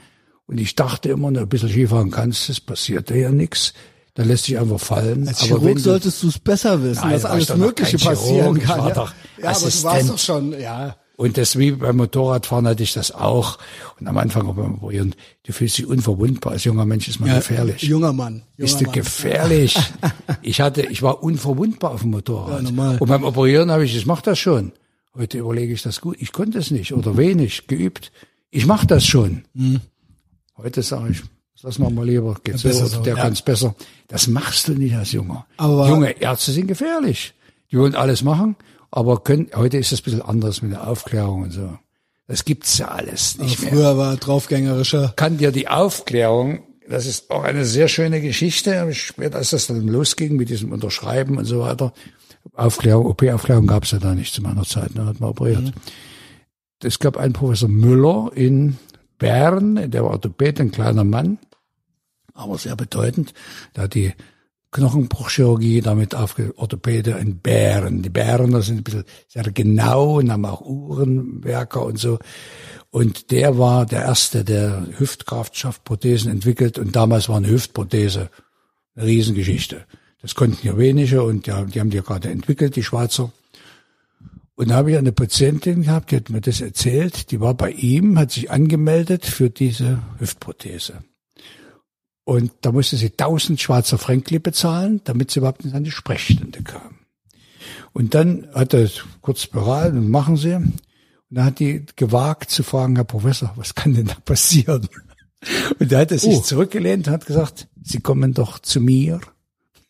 Und 0.48 0.58
ich 0.58 0.74
dachte 0.74 1.08
immer, 1.08 1.30
na, 1.30 1.42
ein 1.42 1.48
bisschen 1.48 1.68
Skifahren 1.68 2.10
kannst 2.10 2.48
es 2.48 2.60
passiert 2.60 3.10
ja 3.10 3.30
nichts. 3.30 3.74
Da 4.14 4.24
lässt 4.24 4.46
sich 4.46 4.58
einfach 4.58 4.80
fallen. 4.80 5.28
Als 5.28 5.42
aber 5.42 5.60
wenn 5.60 5.60
Chirurg 5.60 5.78
solltest 5.78 6.24
du 6.24 6.28
es 6.28 6.38
besser 6.40 6.82
wissen, 6.82 7.02
Nein, 7.02 7.12
dass 7.12 7.24
alles 7.24 7.56
Mögliche 7.56 7.96
passieren 7.96 8.56
Chirurg, 8.56 8.58
ich 8.58 8.64
kann. 8.64 8.80
war 8.80 8.88
ja, 8.88 8.94
doch 8.94 9.12
ja 9.40 9.50
aber 9.50 9.60
du 9.60 9.82
warst 9.84 10.10
doch 10.10 10.18
schon, 10.18 10.60
ja. 10.60 10.96
Und 11.20 11.36
das 11.36 11.58
wie 11.58 11.72
beim 11.72 11.98
Motorradfahren 11.98 12.66
hatte 12.66 12.82
ich 12.82 12.94
das 12.94 13.12
auch. 13.12 13.58
Und 14.00 14.08
am 14.08 14.16
Anfang 14.16 14.46
auch 14.46 14.54
beim 14.54 14.76
Operieren, 14.76 15.14
du 15.42 15.52
fühlst 15.52 15.76
dich 15.76 15.84
unverwundbar. 15.84 16.54
Als 16.54 16.64
junger 16.64 16.86
Mensch 16.86 17.08
ist 17.08 17.20
man 17.20 17.28
gefährlich. 17.28 17.82
Junger 17.82 18.14
Mann. 18.14 18.36
Junger 18.36 18.44
Bist 18.56 18.80
du 18.80 18.84
Mann. 18.84 18.92
gefährlich? 18.94 19.76
ich 20.40 20.62
hatte, 20.62 20.80
ich 20.80 21.02
war 21.02 21.22
unverwundbar 21.22 21.90
auf 21.90 22.00
dem 22.00 22.12
Motorrad. 22.12 22.62
Ja. 22.70 22.96
Und 22.98 23.06
beim 23.06 23.24
Operieren 23.24 23.70
habe 23.70 23.84
ich, 23.84 23.94
ich 23.94 24.06
mach 24.06 24.22
das 24.22 24.38
schon. 24.38 24.72
Heute 25.14 25.36
überlege 25.36 25.74
ich 25.74 25.82
das 25.82 26.00
gut. 26.00 26.16
Ich 26.20 26.32
konnte 26.32 26.56
es 26.56 26.70
nicht 26.70 26.94
oder 26.94 27.18
wenig 27.18 27.66
geübt. 27.66 28.12
Ich 28.50 28.64
mache 28.64 28.86
das 28.86 29.04
schon. 29.04 29.44
Mhm. 29.52 29.82
Heute 30.56 30.82
sage 30.82 31.10
ich, 31.10 31.22
das 31.52 31.64
lassen 31.64 31.82
wir 31.82 31.90
mal 31.90 32.06
lieber. 32.06 32.34
Geht 32.42 32.62
ja, 32.62 32.72
so, 32.72 32.86
so, 32.86 33.02
der 33.02 33.16
ja. 33.16 33.22
kann 33.22 33.34
es 33.34 33.42
besser. 33.42 33.74
Das 34.08 34.26
machst 34.26 34.68
du 34.68 34.72
nicht 34.72 34.94
als 34.94 35.12
Junger. 35.12 35.44
Aber 35.58 35.86
Junge 35.86 36.12
Ärzte 36.12 36.52
sind 36.52 36.66
gefährlich. 36.66 37.34
Die 37.70 37.76
wollen 37.76 37.94
alles 37.94 38.22
machen, 38.22 38.56
aber 38.90 39.20
können, 39.20 39.50
heute 39.54 39.78
ist 39.78 39.92
es 39.92 40.00
ein 40.00 40.04
bisschen 40.04 40.22
anders 40.22 40.62
mit 40.62 40.72
der 40.72 40.86
Aufklärung 40.86 41.42
und 41.42 41.50
so. 41.52 41.78
Das 42.26 42.44
gibt's 42.44 42.78
ja 42.78 42.88
alles 42.88 43.38
nicht 43.38 43.58
früher 43.58 43.94
mehr. 43.94 43.98
war 43.98 44.16
draufgängerischer. 44.16 45.14
Kann 45.16 45.38
dir 45.38 45.50
die 45.50 45.68
Aufklärung, 45.68 46.62
das 46.88 47.06
ist 47.06 47.30
auch 47.30 47.42
eine 47.42 47.64
sehr 47.64 47.88
schöne 47.88 48.20
Geschichte, 48.20 48.92
später 48.94 49.38
als 49.38 49.50
das 49.50 49.66
dann 49.66 49.86
losging 49.86 50.36
mit 50.36 50.48
diesem 50.48 50.72
Unterschreiben 50.72 51.38
und 51.38 51.44
so 51.44 51.60
weiter, 51.60 51.92
Aufklärung, 52.54 53.06
OP-Aufklärung 53.06 53.66
gab's 53.66 53.90
ja 53.90 53.98
da 53.98 54.14
nicht 54.14 54.34
zu 54.34 54.42
meiner 54.42 54.64
Zeit, 54.64 54.90
da 54.94 55.02
ne, 55.02 55.08
hat 55.08 55.20
man 55.20 55.30
operiert. 55.30 55.62
Mhm. 55.62 55.72
Es 56.82 56.98
gab 56.98 57.16
einen 57.16 57.32
Professor 57.32 57.68
Müller 57.68 58.30
in 58.34 58.78
Bern, 59.18 59.90
der 59.90 60.04
war 60.04 60.12
Orthopäd, 60.12 60.60
ein 60.60 60.70
kleiner 60.70 61.04
Mann, 61.04 61.38
aber 62.32 62.56
sehr 62.58 62.76
bedeutend. 62.76 63.34
Der 63.76 63.84
hat 63.84 63.94
die 63.94 64.12
Knochenbruchchirurgie 64.72 65.80
damit 65.80 66.14
aufge 66.14 66.52
Orthopäde 66.56 67.12
in 67.12 67.38
Bären. 67.38 68.02
Die 68.02 68.10
Bären, 68.10 68.52
das 68.52 68.66
sind 68.66 68.78
ein 68.78 68.84
bisschen 68.84 69.04
sehr 69.26 69.42
genau 69.52 70.18
und 70.18 70.30
haben 70.30 70.44
auch 70.44 70.60
Uhrenwerker 70.60 71.84
und 71.84 71.98
so. 71.98 72.18
Und 72.90 73.30
der 73.30 73.58
war 73.58 73.86
der 73.86 74.02
erste, 74.02 74.44
der 74.44 74.86
Hüftkraftschaftprothesen 74.98 76.30
entwickelt 76.30 76.78
und 76.78 76.94
damals 76.94 77.28
war 77.28 77.36
eine 77.36 77.50
Hüftprothese 77.50 78.30
eine 78.94 79.06
Riesengeschichte. 79.06 79.86
Das 80.22 80.34
konnten 80.34 80.66
ja 80.66 80.76
wenige 80.76 81.22
und 81.22 81.46
die, 81.46 81.52
die 81.72 81.80
haben 81.80 81.90
die 81.90 81.96
ja 81.96 82.02
gerade 82.02 82.30
entwickelt, 82.30 82.76
die 82.76 82.82
Schweizer. 82.82 83.32
Und 84.54 84.68
da 84.68 84.74
habe 84.74 84.90
ich 84.90 84.98
eine 84.98 85.12
Patientin 85.12 85.82
gehabt, 85.82 86.10
die 86.10 86.16
hat 86.16 86.28
mir 86.28 86.42
das 86.42 86.60
erzählt, 86.60 87.30
die 87.30 87.40
war 87.40 87.54
bei 87.54 87.70
ihm, 87.70 88.18
hat 88.18 88.32
sich 88.32 88.50
angemeldet 88.50 89.24
für 89.24 89.48
diese 89.48 90.02
Hüftprothese. 90.18 91.02
Und 92.30 92.52
da 92.60 92.70
musste 92.70 92.96
sie 92.96 93.10
1000 93.10 93.60
Schwarzer 93.60 93.98
Fränkli 93.98 94.38
bezahlen, 94.38 95.00
damit 95.02 95.32
sie 95.32 95.40
überhaupt 95.40 95.64
in 95.64 95.72
eine 95.72 95.90
Sprechstunde 95.90 96.62
kam. 96.62 97.00
Und 97.92 98.14
dann 98.14 98.46
hat 98.54 98.72
er 98.72 98.88
kurz 99.20 99.48
beraten 99.48 99.98
und 99.98 100.10
machen 100.10 100.36
sie. 100.36 100.54
Und 100.54 100.78
dann 101.28 101.44
hat 101.44 101.58
die 101.58 101.84
gewagt 101.96 102.52
zu 102.52 102.62
fragen, 102.62 102.94
Herr 102.94 103.04
Professor, 103.04 103.52
was 103.56 103.74
kann 103.74 103.94
denn 103.94 104.06
da 104.06 104.14
passieren? 104.24 104.88
Und 105.80 105.90
da 105.90 105.98
hat 105.98 106.12
er 106.12 106.20
sich 106.20 106.36
oh. 106.36 106.40
zurückgelehnt 106.40 107.08
und 107.08 107.12
hat 107.12 107.26
gesagt, 107.26 107.66
Sie 107.82 107.98
kommen 107.98 108.32
doch 108.32 108.60
zu 108.60 108.80
mir. 108.80 109.20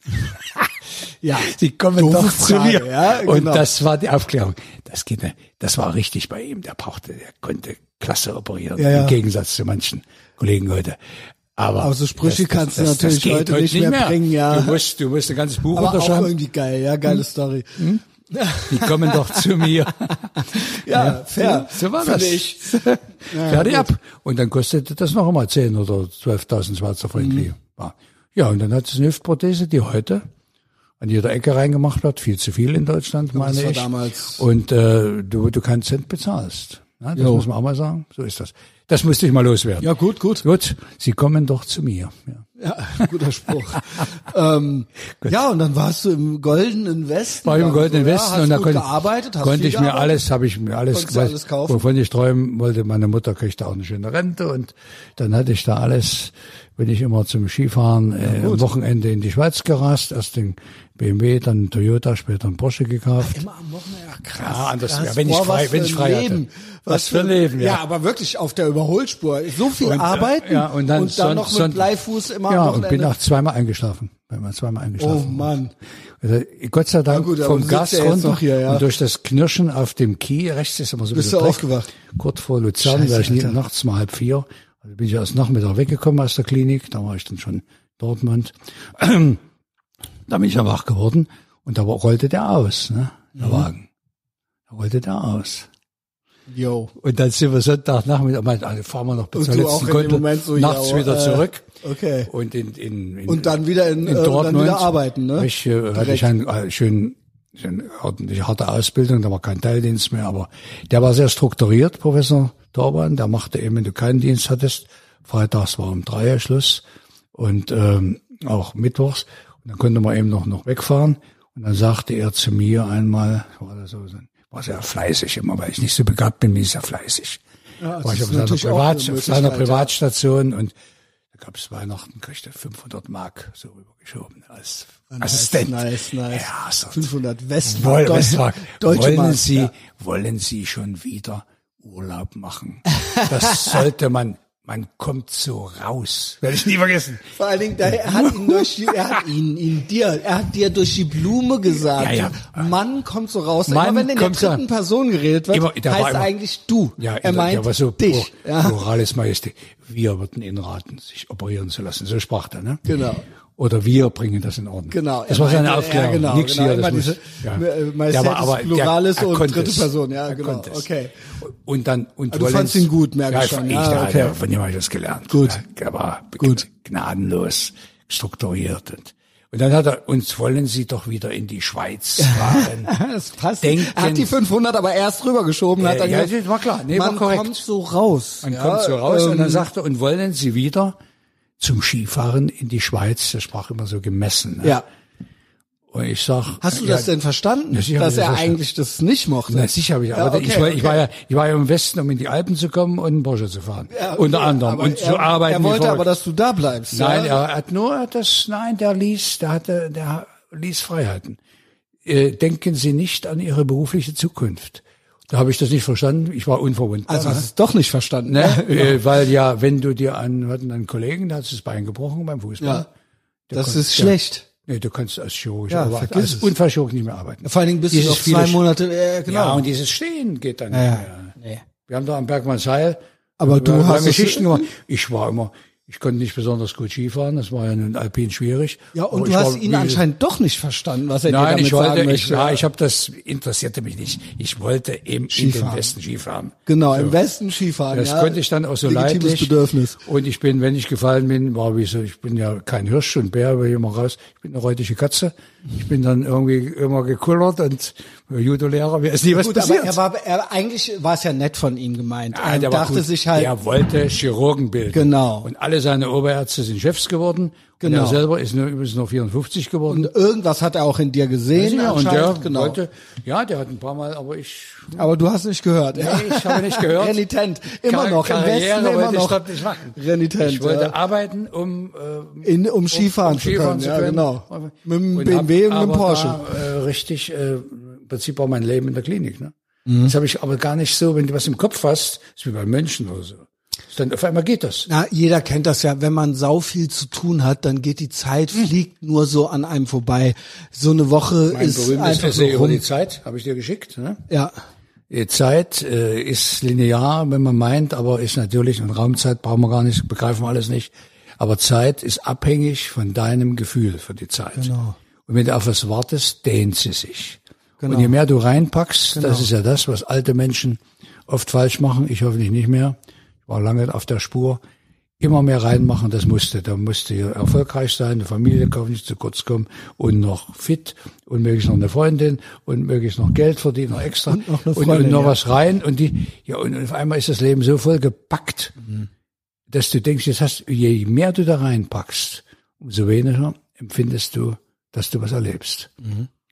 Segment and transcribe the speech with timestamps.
[1.21, 2.87] ja, sie kommen doch zu mir.
[2.87, 3.33] Ja, genau.
[3.33, 4.55] Und das war die Aufklärung.
[4.85, 5.21] Das geht,
[5.59, 6.63] das war richtig bei ihm.
[6.63, 8.79] Der brauchte, der konnte klasse operieren.
[8.79, 9.03] Ja, ja.
[9.03, 10.05] Im Gegensatz zu manchen
[10.37, 10.97] Kollegen heute.
[11.61, 14.31] Aber, aber so Sprüche das, kannst das, du natürlich heute, heute, nicht mehr, mehr, bringen,
[14.31, 14.61] ja.
[14.61, 16.25] Du musst, du musst ein ganzes Buch aber unterschreiben.
[16.25, 17.25] Auch irgendwie geil, ja, geile hm?
[17.25, 17.65] Story.
[17.77, 18.01] Hm?
[18.71, 19.85] Die kommen doch zu mir.
[20.87, 21.67] ja, ja, fair.
[21.71, 22.23] So war das.
[22.23, 22.59] Ich.
[23.37, 23.87] Ja, Fertig ab.
[24.23, 27.37] Und dann kostete das noch einmal 10 oder 12.000 Schweizer Franken.
[27.37, 27.55] Mhm.
[28.35, 30.23] Ja, und dann hat es eine Hüftprothese, die heute
[31.01, 33.77] an jeder Ecke reingemacht wird, viel zu viel in Deutschland, meine das war ich.
[33.77, 36.83] Damals und äh, du, du keinen Cent bezahlst.
[37.01, 37.37] Ja, das jo.
[37.37, 38.07] muss man auch mal sagen.
[38.15, 38.53] So ist das.
[38.91, 39.85] Das musste ich mal loswerden.
[39.85, 40.43] Ja, gut, gut.
[40.43, 42.11] Gut, Sie kommen doch zu mir.
[42.61, 43.65] Ja, ja guter Spruch.
[44.35, 44.87] ähm,
[45.29, 47.47] ja, und dann warst du im Goldenen Westen.
[47.47, 50.03] War ich im Goldenen so, Westen ja, und da konnte, gearbeitet, konnte ich mir gearbeitet?
[50.03, 51.73] alles, habe ich mir alles, was, alles kaufen?
[51.73, 52.83] wovon ich träumen wollte.
[52.83, 54.75] Meine Mutter kriegte auch eine schöne Rente und
[55.15, 56.33] dann hatte ich da alles
[56.81, 60.57] bin ich immer zum Skifahren äh, am Wochenende in die Schweiz gerast, erst den
[61.01, 63.39] BMW, dann Toyota, später ein Porsche gekauft.
[63.39, 64.39] Immer am Wochenende, ja krass.
[64.41, 65.07] Ja, anders, krass.
[65.07, 66.41] Ja, wenn ich frei, wenn ich frei Leben.
[66.41, 66.49] hatte.
[66.85, 67.67] Was, was für ein Leben, ja.
[67.67, 69.41] Ja, aber wirklich auf der Überholspur.
[69.57, 72.87] So viel und, arbeiten ja, und dann, und dann noch mit Bleifuß immer ja, und
[72.91, 74.11] bin auch zweimal eingeschlafen.
[74.29, 75.25] Bin mal zweimal eingeschlafen.
[75.27, 75.71] Oh Mann.
[76.21, 78.73] Also, Gott sei Dank gut, vom Gas runter hier, ja.
[78.75, 81.91] und durch das Knirschen auf dem Kieh, rechts ist immer so ein Bist du aufgewacht?
[82.19, 84.45] Kurz vor Luzern, da ich nachts mal halb vier
[84.83, 87.63] also bin ich erst Nachmittag weggekommen aus der Klinik, da war ich dann schon
[87.99, 88.53] Dortmund.
[90.31, 91.29] Da bin ich ja wach geworden
[91.65, 93.53] und da rollte der aus, ne, der mhm.
[93.53, 93.89] Wagen.
[94.69, 95.69] Da rollte der aus.
[96.55, 96.89] Jo.
[97.03, 100.91] Und dann sind wir Sonntagnachmittag, also fahren wir noch bis zur letzten Gondel, so, nachts
[100.91, 101.63] ja, wieder äh, zurück.
[101.89, 102.27] Okay.
[102.33, 105.47] Und in, in, in und dann wieder in, in äh, Dortmund dann wieder arbeiten, ne?
[105.47, 107.17] Ich, äh, hatte ich einen äh, schönen
[107.63, 110.49] eine ordentlich harte Ausbildung, da war kein Teildienst mehr, aber
[110.91, 114.87] der war sehr strukturiert, Professor Torban, der machte eben, wenn du keinen Dienst hattest,
[115.25, 116.85] freitags war um drei Schluss
[117.33, 119.27] und ähm, auch mittwochs
[119.65, 121.19] und dann konnte man eben noch noch wegfahren
[121.55, 124.05] und dann sagte er zu mir einmal, war das so,
[124.51, 127.41] war sehr fleißig immer, weil ich nicht so begabt bin, ich sehr fleißig.
[127.81, 130.75] Ja, war ich auf seiner, Privat, auf seiner Privatstation und
[131.41, 135.71] gab es Weihnachten, kriegte 500 Mark so rübergeschoben als nice, Assistent.
[135.71, 136.43] Nice, nice.
[136.43, 138.09] Ja, so 500 Westmark.
[138.09, 138.55] Woll, Westmark.
[138.79, 139.73] Deutsche wollen Mark, Sie, ja.
[139.99, 141.47] wollen Sie schon wieder
[141.83, 142.83] Urlaub machen?
[143.29, 144.39] Das sollte man
[144.71, 146.39] man kommt so raus.
[146.41, 147.19] Werde ich nie vergessen.
[147.37, 150.55] Vor allen Dingen, er hat ihn durch die, er hat ihn, ihn dir, er hat
[150.55, 152.13] dir durch die Blume gesagt.
[152.13, 152.63] Ja, ja.
[152.63, 153.67] Mann kommt so raus.
[153.67, 156.93] Mann immer wenn in der dritten Person geredet wird, immer, heißt immer, eigentlich du.
[156.99, 158.33] Ja, er meint ja, so dich.
[158.47, 158.63] Ja.
[158.63, 159.57] Morales Majestät.
[159.89, 162.07] Wir würden ihn raten, sich operieren zu lassen.
[162.07, 162.79] So sprach er, ne?
[162.85, 163.17] Genau
[163.61, 164.89] oder wir bringen das in Ordnung.
[164.89, 165.23] Genau.
[165.29, 166.13] Das war seine Aufklärung.
[166.13, 166.65] Ja, genau, Nix genau.
[166.65, 167.07] hier, das muss,
[167.45, 167.59] ja.
[167.95, 169.79] Majestätis ja, aber, Pluralis der, und dritte es.
[169.79, 170.11] Person.
[170.11, 170.63] Ja, genau.
[170.73, 171.11] Okay.
[171.67, 173.67] Und dann und aber du fandst ihn gut, merke ja, ich schon.
[173.67, 174.19] Ich, ja, okay.
[174.21, 175.29] ja, von ihm habe ich das gelernt.
[175.29, 175.51] Gut.
[175.79, 176.69] Er war gut.
[176.85, 177.75] gnadenlos
[178.09, 179.15] strukturiert und
[179.53, 182.87] und dann hat er uns wollen Sie doch wieder in die Schweiz fahren.
[183.13, 183.63] das passt.
[183.63, 185.85] Denken, er hat die 500 aber erst rübergeschoben.
[185.85, 186.81] Äh, hat dann ja, gesagt, war klar.
[186.87, 187.43] Nee, man war korrekt.
[187.43, 188.41] kommt so raus.
[188.43, 190.97] Man ja, kommt so raus ähm, und dann ähm, sagte und wollen Sie wieder
[191.61, 193.31] zum Skifahren in die Schweiz.
[193.31, 194.59] Der sprach immer so gemessen.
[194.59, 194.69] Ne?
[194.69, 194.85] Ja.
[195.93, 198.39] Und ich sag, hast du das denn verstanden, dass er verstanden.
[198.39, 199.55] eigentlich das nicht mochte?
[199.57, 200.15] Na, sicher habe ich.
[200.15, 200.77] Aber ja, okay, ich, war, okay.
[200.77, 203.07] ich war ja, ich war ja im Westen, um in die Alpen zu kommen und
[203.07, 203.89] einen Porsche zu fahren.
[203.99, 205.65] Ja, okay, Unter anderem und er, zu arbeiten.
[205.65, 206.97] Er wollte aber, dass du da bleibst.
[207.01, 207.47] Nein, ja?
[207.47, 208.47] er hat nur das.
[208.47, 211.39] Nein, der ließ, der hatte, der ließ Freiheiten.
[212.05, 214.85] Äh, denken Sie nicht an Ihre berufliche Zukunft.
[215.31, 216.33] Da habe ich das nicht verstanden.
[216.33, 217.17] Ich war unverwundbar.
[217.17, 217.35] Also ne?
[217.35, 218.33] hast du es doch nicht verstanden.
[218.33, 218.69] ne?
[218.69, 221.85] äh, weil ja, wenn du dir einen, hatten einen Kollegen, der hat sich das Bein
[221.85, 222.69] gebrochen beim Fußball.
[222.69, 222.87] Ja.
[223.49, 224.47] Das kon- ist der- schlecht.
[224.67, 226.43] Nee, du kannst als Chirurg, Ja, vergiss als.
[226.43, 227.49] Unfallchirurg nicht mehr arbeiten.
[227.49, 229.39] Vor allen Dingen bist du Dieses noch zwei Monate, äh, genau.
[229.47, 230.99] Ja, und dieses Stehen geht dann Ja, nicht ja.
[230.99, 231.35] mehr.
[231.55, 231.61] nee.
[231.89, 232.99] Wir haben da am Bergmannsheil.
[233.39, 234.61] Aber du hast es- Geschichten gemacht.
[234.87, 235.51] Ich war immer,
[235.91, 237.35] ich konnte nicht besonders gut Skifahren.
[237.37, 238.79] Das war ja nun alpin schwierig.
[238.95, 241.51] Ja, und Aber du hast war- ihn anscheinend doch nicht verstanden, was er dir Nein,
[241.51, 242.33] damit ich wollte, sagen ich, möchte.
[242.35, 244.21] ja, ich habe das interessierte mich nicht.
[244.39, 245.71] Ich wollte eben in Skifahren.
[245.73, 246.53] den Westen Skifahren.
[246.65, 247.99] genau, im Westen Skifahren.
[247.99, 248.21] Das ja.
[248.21, 249.49] konnte ich dann auch so Legitimes leidlich.
[249.49, 249.99] Bedürfnis.
[250.07, 253.17] Und ich bin, wenn ich gefallen bin, war wie so, ich bin ja kein Hirsch
[253.17, 254.17] und Bär, will ich immer raus.
[254.37, 255.35] Ich bin eine reutige Katze.
[255.79, 257.95] Ich bin dann irgendwie immer gekullert und
[258.39, 259.81] Judo-Lehrer, mir ist nie was Gut, passiert.
[259.81, 262.37] aber er war, er, eigentlich war es ja nett von ihm gemeint.
[262.39, 263.05] Ja, er dachte gut.
[263.05, 264.93] sich halt, Er wollte Chirurgen bilden.
[264.93, 265.43] Genau.
[265.47, 267.45] Und alle seine Oberärzte sind Chefs geworden.
[267.83, 268.03] Und Genau.
[268.03, 270.05] er selber ist nur, ist nur 54 geworden.
[270.05, 271.79] und irgendwas hat er auch in dir gesehen.
[271.81, 272.61] ja, und der genau.
[272.61, 272.91] wollte,
[273.25, 274.65] ja, der hat ein paar Mal, aber ich,
[274.99, 275.97] aber du hast nicht gehört.
[275.97, 277.09] nee, ich habe nicht gehört.
[277.09, 277.59] Renitent.
[277.81, 278.29] Immer Kar- noch.
[278.29, 279.49] Im Karriere Westen wollte immer ich noch.
[279.49, 279.95] nicht machen.
[279.97, 280.53] Renitent.
[280.53, 280.93] Ich wollte ja.
[280.95, 281.95] arbeiten, um,
[282.45, 284.15] äh, In, um Skifahren, um Skifahren zu zu können.
[284.15, 284.19] können.
[284.19, 284.71] Ja, genau.
[284.85, 286.27] Mit dem Und BMW hab und einem aber Porsche.
[286.53, 287.63] Da, äh, richtig, äh, im
[288.11, 289.41] Prinzip war mein Leben in der Klinik.
[289.41, 289.55] Ne?
[289.87, 290.05] Mhm.
[290.05, 292.51] Das habe ich aber gar nicht so, wenn du was im Kopf hast, ist wie
[292.51, 293.37] bei Menschen oder so.
[293.97, 294.87] Dann auf einmal geht das.
[294.89, 296.01] Na, jeder kennt das ja.
[296.01, 299.65] Wenn man sau viel zu tun hat, dann geht die Zeit, fliegt nur so an
[299.65, 300.35] einem vorbei.
[300.71, 302.71] So eine Woche Mein ist einfach so Essay über rum.
[302.71, 303.97] die Zeit habe ich dir geschickt.
[303.97, 304.17] Ne?
[304.29, 304.53] Ja.
[305.09, 309.69] Die Zeit äh, ist linear, wenn man meint, aber ist natürlich, und Raumzeit brauchen wir
[309.69, 310.93] gar nicht, begreifen wir alles nicht.
[311.37, 314.63] Aber Zeit ist abhängig von deinem Gefühl für die Zeit.
[314.63, 314.95] Genau.
[315.27, 317.41] Und wenn du auf was wartest, dehnt sie sich.
[317.81, 317.95] Genau.
[317.97, 320.79] Und je mehr du reinpackst, das ist ja das, was alte Menschen
[321.27, 322.97] oft falsch machen, ich hoffentlich nicht mehr,
[323.43, 324.61] ich war lange auf der Spur,
[325.19, 326.63] immer mehr reinmachen, das musste.
[326.63, 329.67] Da musste ja erfolgreich sein, eine Familie darf nicht zu kurz kommen
[329.99, 330.95] und noch fit
[331.27, 334.75] und möglichst noch eine Freundin und möglichst noch Geld verdienen, noch extra Und noch eine
[334.75, 335.27] und, Freundin, und noch ja.
[335.27, 339.09] was rein und die, ja, und auf einmal ist das Leben so voll gepackt, Mhm.
[339.67, 342.45] dass du denkst, jetzt hast, je mehr du da reinpackst,
[342.79, 344.57] umso weniger empfindest du,
[344.93, 345.91] dass du was erlebst.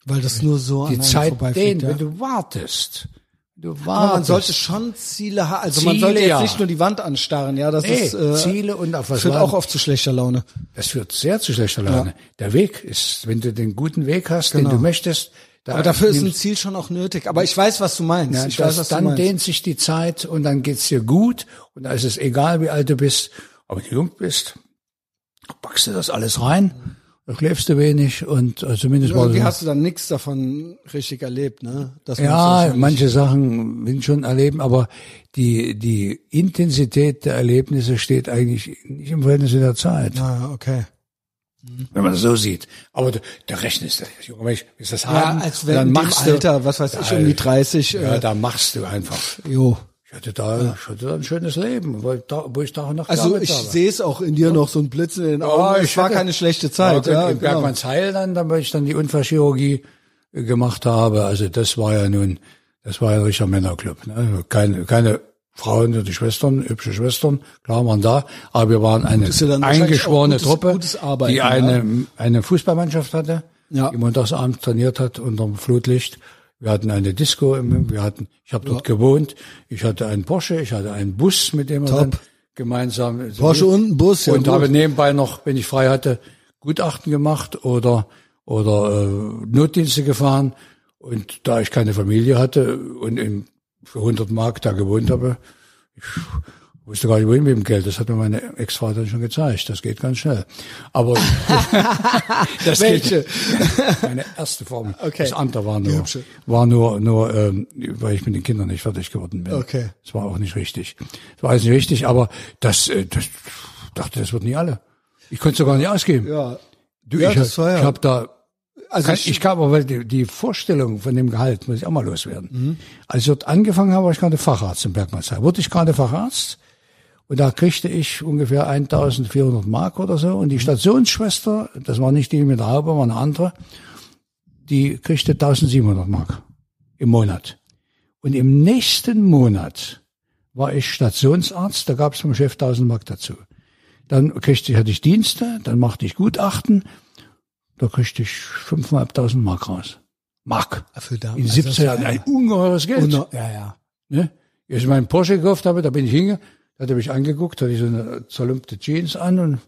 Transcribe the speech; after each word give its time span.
Weil 0.09 0.21
das 0.23 0.43
nur 0.43 0.59
so 0.59 0.89
Die 0.89 0.99
Zeit 1.01 1.35
dehnt, 1.55 1.83
ja. 1.83 1.89
wenn 1.91 1.99
du 1.99 2.19
wartest. 2.21 3.09
Du 3.57 3.71
wartest. 3.71 3.89
Aber 3.89 4.13
man 4.15 4.25
sollte 4.25 4.53
schon 4.53 4.95
Ziele 4.95 5.49
haben. 5.51 5.65
Also 5.65 5.81
man 5.83 5.95
Ziele, 5.95 6.07
sollte 6.07 6.21
jetzt 6.21 6.29
ja. 6.29 6.41
nicht 6.43 6.59
nur 6.61 6.69
die 6.69 6.79
Wand 6.79 7.01
anstarren. 7.01 7.57
Ja, 7.57 7.71
das 7.73 7.83
Nee, 7.85 7.95
ist 7.97 8.15
äh, 8.15 8.35
Ziele 8.37 8.77
und 8.77 8.95
auf 8.95 9.11
was 9.11 9.23
führt 9.23 9.35
auch 9.37 9.53
oft 9.53 9.69
zu 9.69 9.79
schlechter 9.79 10.13
Laune. 10.13 10.45
Das 10.75 10.87
führt 10.89 11.11
sehr 11.13 11.41
zu 11.41 11.53
schlechter 11.53 11.83
Laune. 11.83 12.15
Der 12.39 12.53
Weg 12.53 12.85
ist, 12.85 13.27
wenn 13.27 13.41
du 13.41 13.53
den 13.53 13.75
guten 13.75 14.07
Weg 14.07 14.31
hast, 14.31 14.55
den 14.55 14.61
Genau. 14.61 14.71
du 14.71 14.79
möchtest, 14.79 15.33
da 15.65 15.75
Aber 15.75 15.83
dafür 15.83 16.09
ist 16.09 16.23
ein 16.23 16.33
Ziel 16.33 16.57
schon 16.57 16.77
auch 16.77 16.89
nötig. 16.89 17.27
Aber 17.27 17.43
ich 17.43 17.55
weiß, 17.57 17.81
was 17.81 17.97
du 17.97 18.05
meinst. 18.05 18.35
ja, 18.41 18.47
ich 18.47 18.57
das, 18.57 18.69
weiß, 18.69 18.79
was 18.79 18.89
dann 18.89 19.03
du 19.05 19.11
meinst. 19.11 19.19
dehnt 19.25 19.41
sich 19.43 19.63
die 19.63 19.77
Zeit 19.77 20.25
und 20.25 20.45
dann 20.45 20.63
geht's 20.63 20.87
dir 20.89 21.01
gut 21.01 21.45
und 21.75 21.83
da 21.83 21.91
ist 21.91 22.05
es 22.05 22.17
egal, 22.17 22.61
wie 22.61 22.71
alt 22.71 22.89
du 22.89 22.95
bist. 22.97 23.31
Aber 23.67 23.81
wenn 23.81 23.89
du 23.89 23.95
jung 23.97 24.11
bist, 24.17 24.55
packst 25.63 25.89
du 25.89 25.93
das 25.93 26.11
alles 26.11 26.41
rein, 26.41 26.97
da 27.29 27.35
schläfst 27.37 27.69
du 27.69 27.77
wenig 27.77 28.27
und 28.27 28.63
äh, 28.63 28.75
zumindest 28.77 29.13
mal 29.15 29.25
Irgendwie 29.25 29.43
hast 29.43 29.61
du 29.61 29.67
dann 29.67 29.83
nichts 29.83 30.09
davon 30.09 30.79
richtig 30.95 31.21
erlebt, 31.21 31.63
ne? 31.63 31.93
Das 32.07 32.17
meinst 32.19 32.31
du 32.31 32.35
Ja, 32.35 32.73
manche 32.75 33.11
Sachen 33.11 33.87
ich 33.87 34.03
schon 34.03 34.25
erleben, 34.25 34.63
aber 34.63 34.89
die, 35.37 35.79
die 35.79 36.19
Intensität 36.31 37.27
der 37.27 37.35
Erlebnisse 37.35 37.99
steht 37.99 38.31
eigentlich 38.31 38.79
nicht 38.85 39.11
im 39.11 39.21
Verhältnis 39.21 39.51
zu 39.51 39.59
der 39.59 39.75
Zeit, 39.75 40.19
Ah, 40.19 40.51
okay. 40.55 40.87
wenn 41.93 42.03
man 42.03 42.13
das 42.13 42.23
so 42.23 42.35
sieht. 42.35 42.67
Aber 42.95 43.13
du, 43.13 43.21
der 43.51 43.63
rechnest, 43.63 44.05
junger 44.23 44.45
Mensch, 44.45 44.65
ist 44.79 44.93
das 44.95 45.03
Ja, 45.03 45.11
haben, 45.11 45.43
als 45.43 45.65
und 45.65 45.69
wenn 45.69 45.75
dann 45.75 45.93
machst 45.93 46.23
Alter, 46.27 46.61
du, 46.61 46.65
was 46.65 46.81
weiß 46.81 46.95
ich, 47.03 47.13
um 47.13 47.27
die 47.27 47.37
30. 47.37 47.93
ja, 47.93 48.15
Äh, 48.15 48.21
da 48.21 48.35
machst 48.35 48.75
du 48.75 48.87
einfach. 48.87 49.19
jo. 49.47 49.77
Ich 50.11 50.17
hatte 50.17 50.33
da, 50.33 50.75
ich 50.75 50.89
hatte 50.89 51.05
da 51.07 51.15
ein 51.17 51.23
schönes 51.23 51.57
Leben, 51.57 52.03
wo 52.03 52.13
ich, 52.15 52.23
da, 52.29 52.45
wo 52.49 52.63
ich 52.63 52.73
Tag 52.73 52.89
und 52.89 52.97
Nacht 52.97 53.11
Also 53.11 53.37
ich 53.37 53.53
sehe 53.53 53.89
es 53.89 54.01
auch 54.01 54.23
in 54.23 54.35
dir 54.35 54.53
noch 54.53 54.69
so 54.69 54.79
ein 54.79 54.89
Blitzen 54.89 55.25
in 55.25 55.31
den 55.33 55.43
Augen. 55.43 55.61
Ja, 55.77 55.83
ich 55.83 55.95
war 55.99 56.05
hatte- 56.07 56.15
keine 56.15 56.33
schlechte 56.33 56.71
Zeit. 56.71 57.07
Ja, 57.07 57.13
Ja, 57.13 57.29
in 57.31 57.39
genau. 57.39 57.53
Bergmannsheil 57.53 58.13
dann, 58.15 58.35
dann, 58.35 58.49
weil 58.49 58.61
ich 58.63 58.71
dann 58.71 58.87
die 58.87 58.95
Unfallchirurgie 58.95 59.83
äh, 60.33 60.43
gemacht 60.45 60.87
habe. 60.87 61.25
Also 61.25 61.49
das 61.51 61.77
war 61.77 61.93
ja 61.93 62.09
nun, 62.09 62.39
das 62.85 63.03
war 63.03 63.13
ja 63.13 63.19
ein 63.19 63.25
richtiger 63.25 63.49
Männerclub. 63.49 64.07
Ne? 64.07 64.45
Keine, 64.49 64.85
keine 64.87 65.21
Frauen, 65.53 65.91
nur 65.91 66.05
die 66.05 66.15
Schwestern, 66.15 66.67
hübsche 66.67 66.93
Schwestern, 66.95 67.41
klar 67.65 67.85
waren 67.85 68.01
da, 68.01 68.25
aber 68.53 68.71
wir 68.71 68.83
waren 68.83 69.05
eine 69.05 69.29
ja 69.29 69.57
eingeschworene 69.59 70.37
auch 70.37 70.39
gutes- 70.39 70.49
Truppe, 70.49 70.73
gutes 70.73 71.03
Arbeiten, 71.03 71.33
die 71.35 71.43
eine, 71.43 71.85
eine 72.17 72.43
Fußballmannschaft 72.43 73.13
hatte, 73.13 73.43
Ja. 73.69 73.91
die 73.91 73.97
montagsabends 73.99 74.61
trainiert 74.61 75.01
hat 75.01 75.19
unter 75.19 75.45
dem 75.45 75.57
Flutlicht. 75.57 76.19
Wir 76.61 76.71
hatten 76.71 76.91
eine 76.91 77.15
Disco, 77.15 77.55
im- 77.55 77.91
wir 77.91 78.03
hatten, 78.03 78.29
ich 78.45 78.53
habe 78.53 78.67
dort 78.69 78.85
gewohnt, 78.85 79.35
ich 79.69 79.85
hatte 79.85 80.07
einen 80.07 80.25
Porsche, 80.25 80.61
ich 80.61 80.73
hatte 80.73 80.93
einen 80.93 81.17
Bus, 81.17 81.53
mit 81.53 81.71
dem 81.71 81.83
wir 81.85 81.91
Top. 81.91 81.99
dann 82.11 82.11
gemeinsam 82.55 83.31
Porsche 83.37 83.67
und 83.67 83.91
ein 83.91 83.97
Bus, 83.97 84.27
ja 84.27 84.33
und 84.33 84.41
gut. 84.45 84.49
habe 84.49 84.69
nebenbei 84.69 85.13
noch, 85.13 85.47
wenn 85.47 85.57
ich 85.57 85.67
frei 85.67 85.89
hatte, 85.89 86.19
Gutachten 86.61 87.13
gemacht 87.13 87.65
oder 87.65 88.09
oder 88.45 89.03
äh, 89.03 89.47
Notdienste 89.47 90.03
gefahren. 90.03 90.55
Und 90.99 91.47
da 91.47 91.61
ich 91.61 91.71
keine 91.71 91.95
Familie 91.95 92.39
hatte 92.39 92.77
und 92.79 93.19
in, 93.19 93.45
für 93.85 94.01
100 94.01 94.31
Mark 94.33 94.61
da 94.63 94.73
gewohnt 94.73 95.11
habe, 95.11 95.37
ich 95.95 96.03
wusste 96.89 97.07
gar 97.07 97.19
nicht, 97.19 97.29
wohin 97.29 97.45
mit 97.45 97.57
dem 97.57 97.65
Geld. 97.65 97.87
Das 97.87 97.99
hat 98.01 98.09
mir 98.09 98.15
meine 98.17 98.57
Ex-Frau 98.57 98.93
dann 98.93 99.07
schon 99.07 99.21
gezeigt. 99.21 99.69
Das 99.69 99.83
geht 99.83 100.01
ganz 100.01 100.19
schnell. 100.19 100.45
Aber 100.93 101.15
das 102.65 102.81
Welche? 102.81 103.23
Geht, 103.25 104.03
meine 104.03 104.25
erste 104.37 104.65
Form. 104.65 104.95
Okay. 105.01 105.25
Das 105.25 105.33
andere 105.33 105.65
war 105.65 105.81
nur, 105.81 106.05
war 106.47 106.67
nur, 106.67 106.99
nur, 107.01 107.35
ähm, 107.35 107.67
weil 107.77 108.15
ich 108.17 108.27
mit 108.27 108.35
den 108.35 108.43
Kindern 108.43 108.69
nicht 108.69 108.83
fertig 108.83 109.11
geworden 109.11 109.45
bin. 109.45 109.55
Okay. 109.55 109.91
Das 110.05 110.15
war 110.15 110.25
auch 110.25 110.39
nicht 110.39 110.57
richtig. 110.57 110.97
Das 111.37 111.43
war 111.43 111.51
alles 111.51 111.63
nicht 111.65 111.73
richtig, 111.73 112.07
aber 112.07 112.29
das, 112.61 112.89
äh, 112.89 113.07
das 113.07 113.25
dachte, 113.95 114.21
das 114.21 114.33
wird 114.33 114.43
nie 114.45 114.57
alle. 114.57 114.81
Ich 115.31 115.39
konnte 115.39 115.55
es 115.55 115.59
sogar 115.59 115.77
nicht 115.77 115.89
ausgeben. 115.89 116.27
Ja. 116.27 116.59
Du, 117.05 117.19
Ja, 117.19 117.31
ich, 117.31 117.37
das 117.37 117.57
war 117.59 117.71
ja- 117.73 117.79
ich 117.79 117.85
habe 117.85 118.01
da, 118.01 118.29
Also 118.91 119.13
ich, 119.13 119.29
ich 119.29 119.41
kam 119.41 119.61
aber 119.61 119.83
die, 119.85 120.05
die 120.07 120.25
Vorstellung 120.25 120.99
von 121.01 121.15
dem 121.15 121.31
Gehalt 121.31 121.69
muss 121.69 121.79
ich 121.79 121.87
auch 121.87 121.91
mal 121.91 122.05
loswerden. 122.05 122.49
Mhm. 122.51 122.77
Als 123.07 123.23
ich 123.23 123.27
dort 123.29 123.47
angefangen 123.47 123.93
habe, 123.93 124.05
war 124.07 124.13
ich 124.13 124.19
gerade 124.19 124.37
Facharzt 124.39 124.85
im 124.85 124.93
Bergmannsheim. 124.95 125.43
Wurde 125.43 125.61
ich 125.61 125.71
gerade 125.71 125.95
Facharzt 125.95 126.59
und 127.29 127.39
da 127.41 127.51
kriegte 127.51 127.89
ich 127.89 128.23
ungefähr 128.23 128.67
1400 128.67 129.67
Mark 129.67 129.99
oder 130.01 130.19
so 130.19 130.37
und 130.37 130.49
die 130.49 130.59
Stationsschwester, 130.61 131.71
das 131.75 132.01
war 132.01 132.11
nicht 132.13 132.33
die 132.33 132.43
mit 132.45 132.59
der 132.59 132.69
Haube, 132.69 132.97
war 132.97 133.03
eine 133.03 133.17
andere, 133.17 133.53
die 134.47 134.99
kriegte 134.99 135.33
1700 135.33 136.09
Mark 136.09 136.43
im 136.99 137.11
Monat. 137.11 137.59
Und 138.21 138.35
im 138.35 138.63
nächsten 138.63 139.23
Monat 139.23 140.03
war 140.55 140.73
ich 140.75 140.91
Stationsarzt, 140.93 141.89
da 141.89 141.95
gab 141.95 142.15
es 142.15 142.21
vom 142.21 142.35
Chef 142.35 142.53
1000 142.55 142.89
Mark 142.89 143.05
dazu. 143.07 143.35
Dann 144.09 144.35
kriegte 144.41 144.73
ich, 144.73 144.79
hatte 144.79 144.91
ich 144.91 145.01
Dienste, 145.01 145.61
dann 145.65 145.79
machte 145.79 146.05
ich 146.07 146.15
Gutachten, 146.17 146.85
da 147.77 147.87
kriegte 147.89 148.23
ich 148.23 148.31
5.500 148.31 149.37
Mark 149.37 149.69
raus. 149.69 150.01
Mark. 150.45 150.85
Für 150.97 151.15
In 151.17 151.23
also 151.29 151.43
17 151.47 151.65
das 151.65 151.79
war 151.79 151.85
Jahren 151.85 152.03
ja- 152.03 152.09
ein 152.09 152.23
ungeheures 152.25 152.87
Geld. 152.87 153.03
Und- 153.03 153.13
ja, 153.33 153.53
ja. 153.53 153.77
Ne? 154.09 154.31
Als 154.71 154.83
ich 154.83 154.87
meinen 154.87 155.07
Porsche 155.07 155.37
gekauft 155.37 155.67
habe, 155.67 155.83
da 155.83 155.91
bin 155.91 156.07
ich 156.07 156.11
hinge, 156.11 156.41
da 156.79 156.85
hat 156.85 156.91
er 156.91 156.97
mich 156.97 157.11
angeguckt, 157.11 157.61
hatte 157.61 157.71
ich 157.73 157.81
so 157.81 157.87
eine 157.87 158.27
zerlumpte 158.29 158.79
Jeans 158.79 159.17
an 159.17 159.39
und 159.39 159.59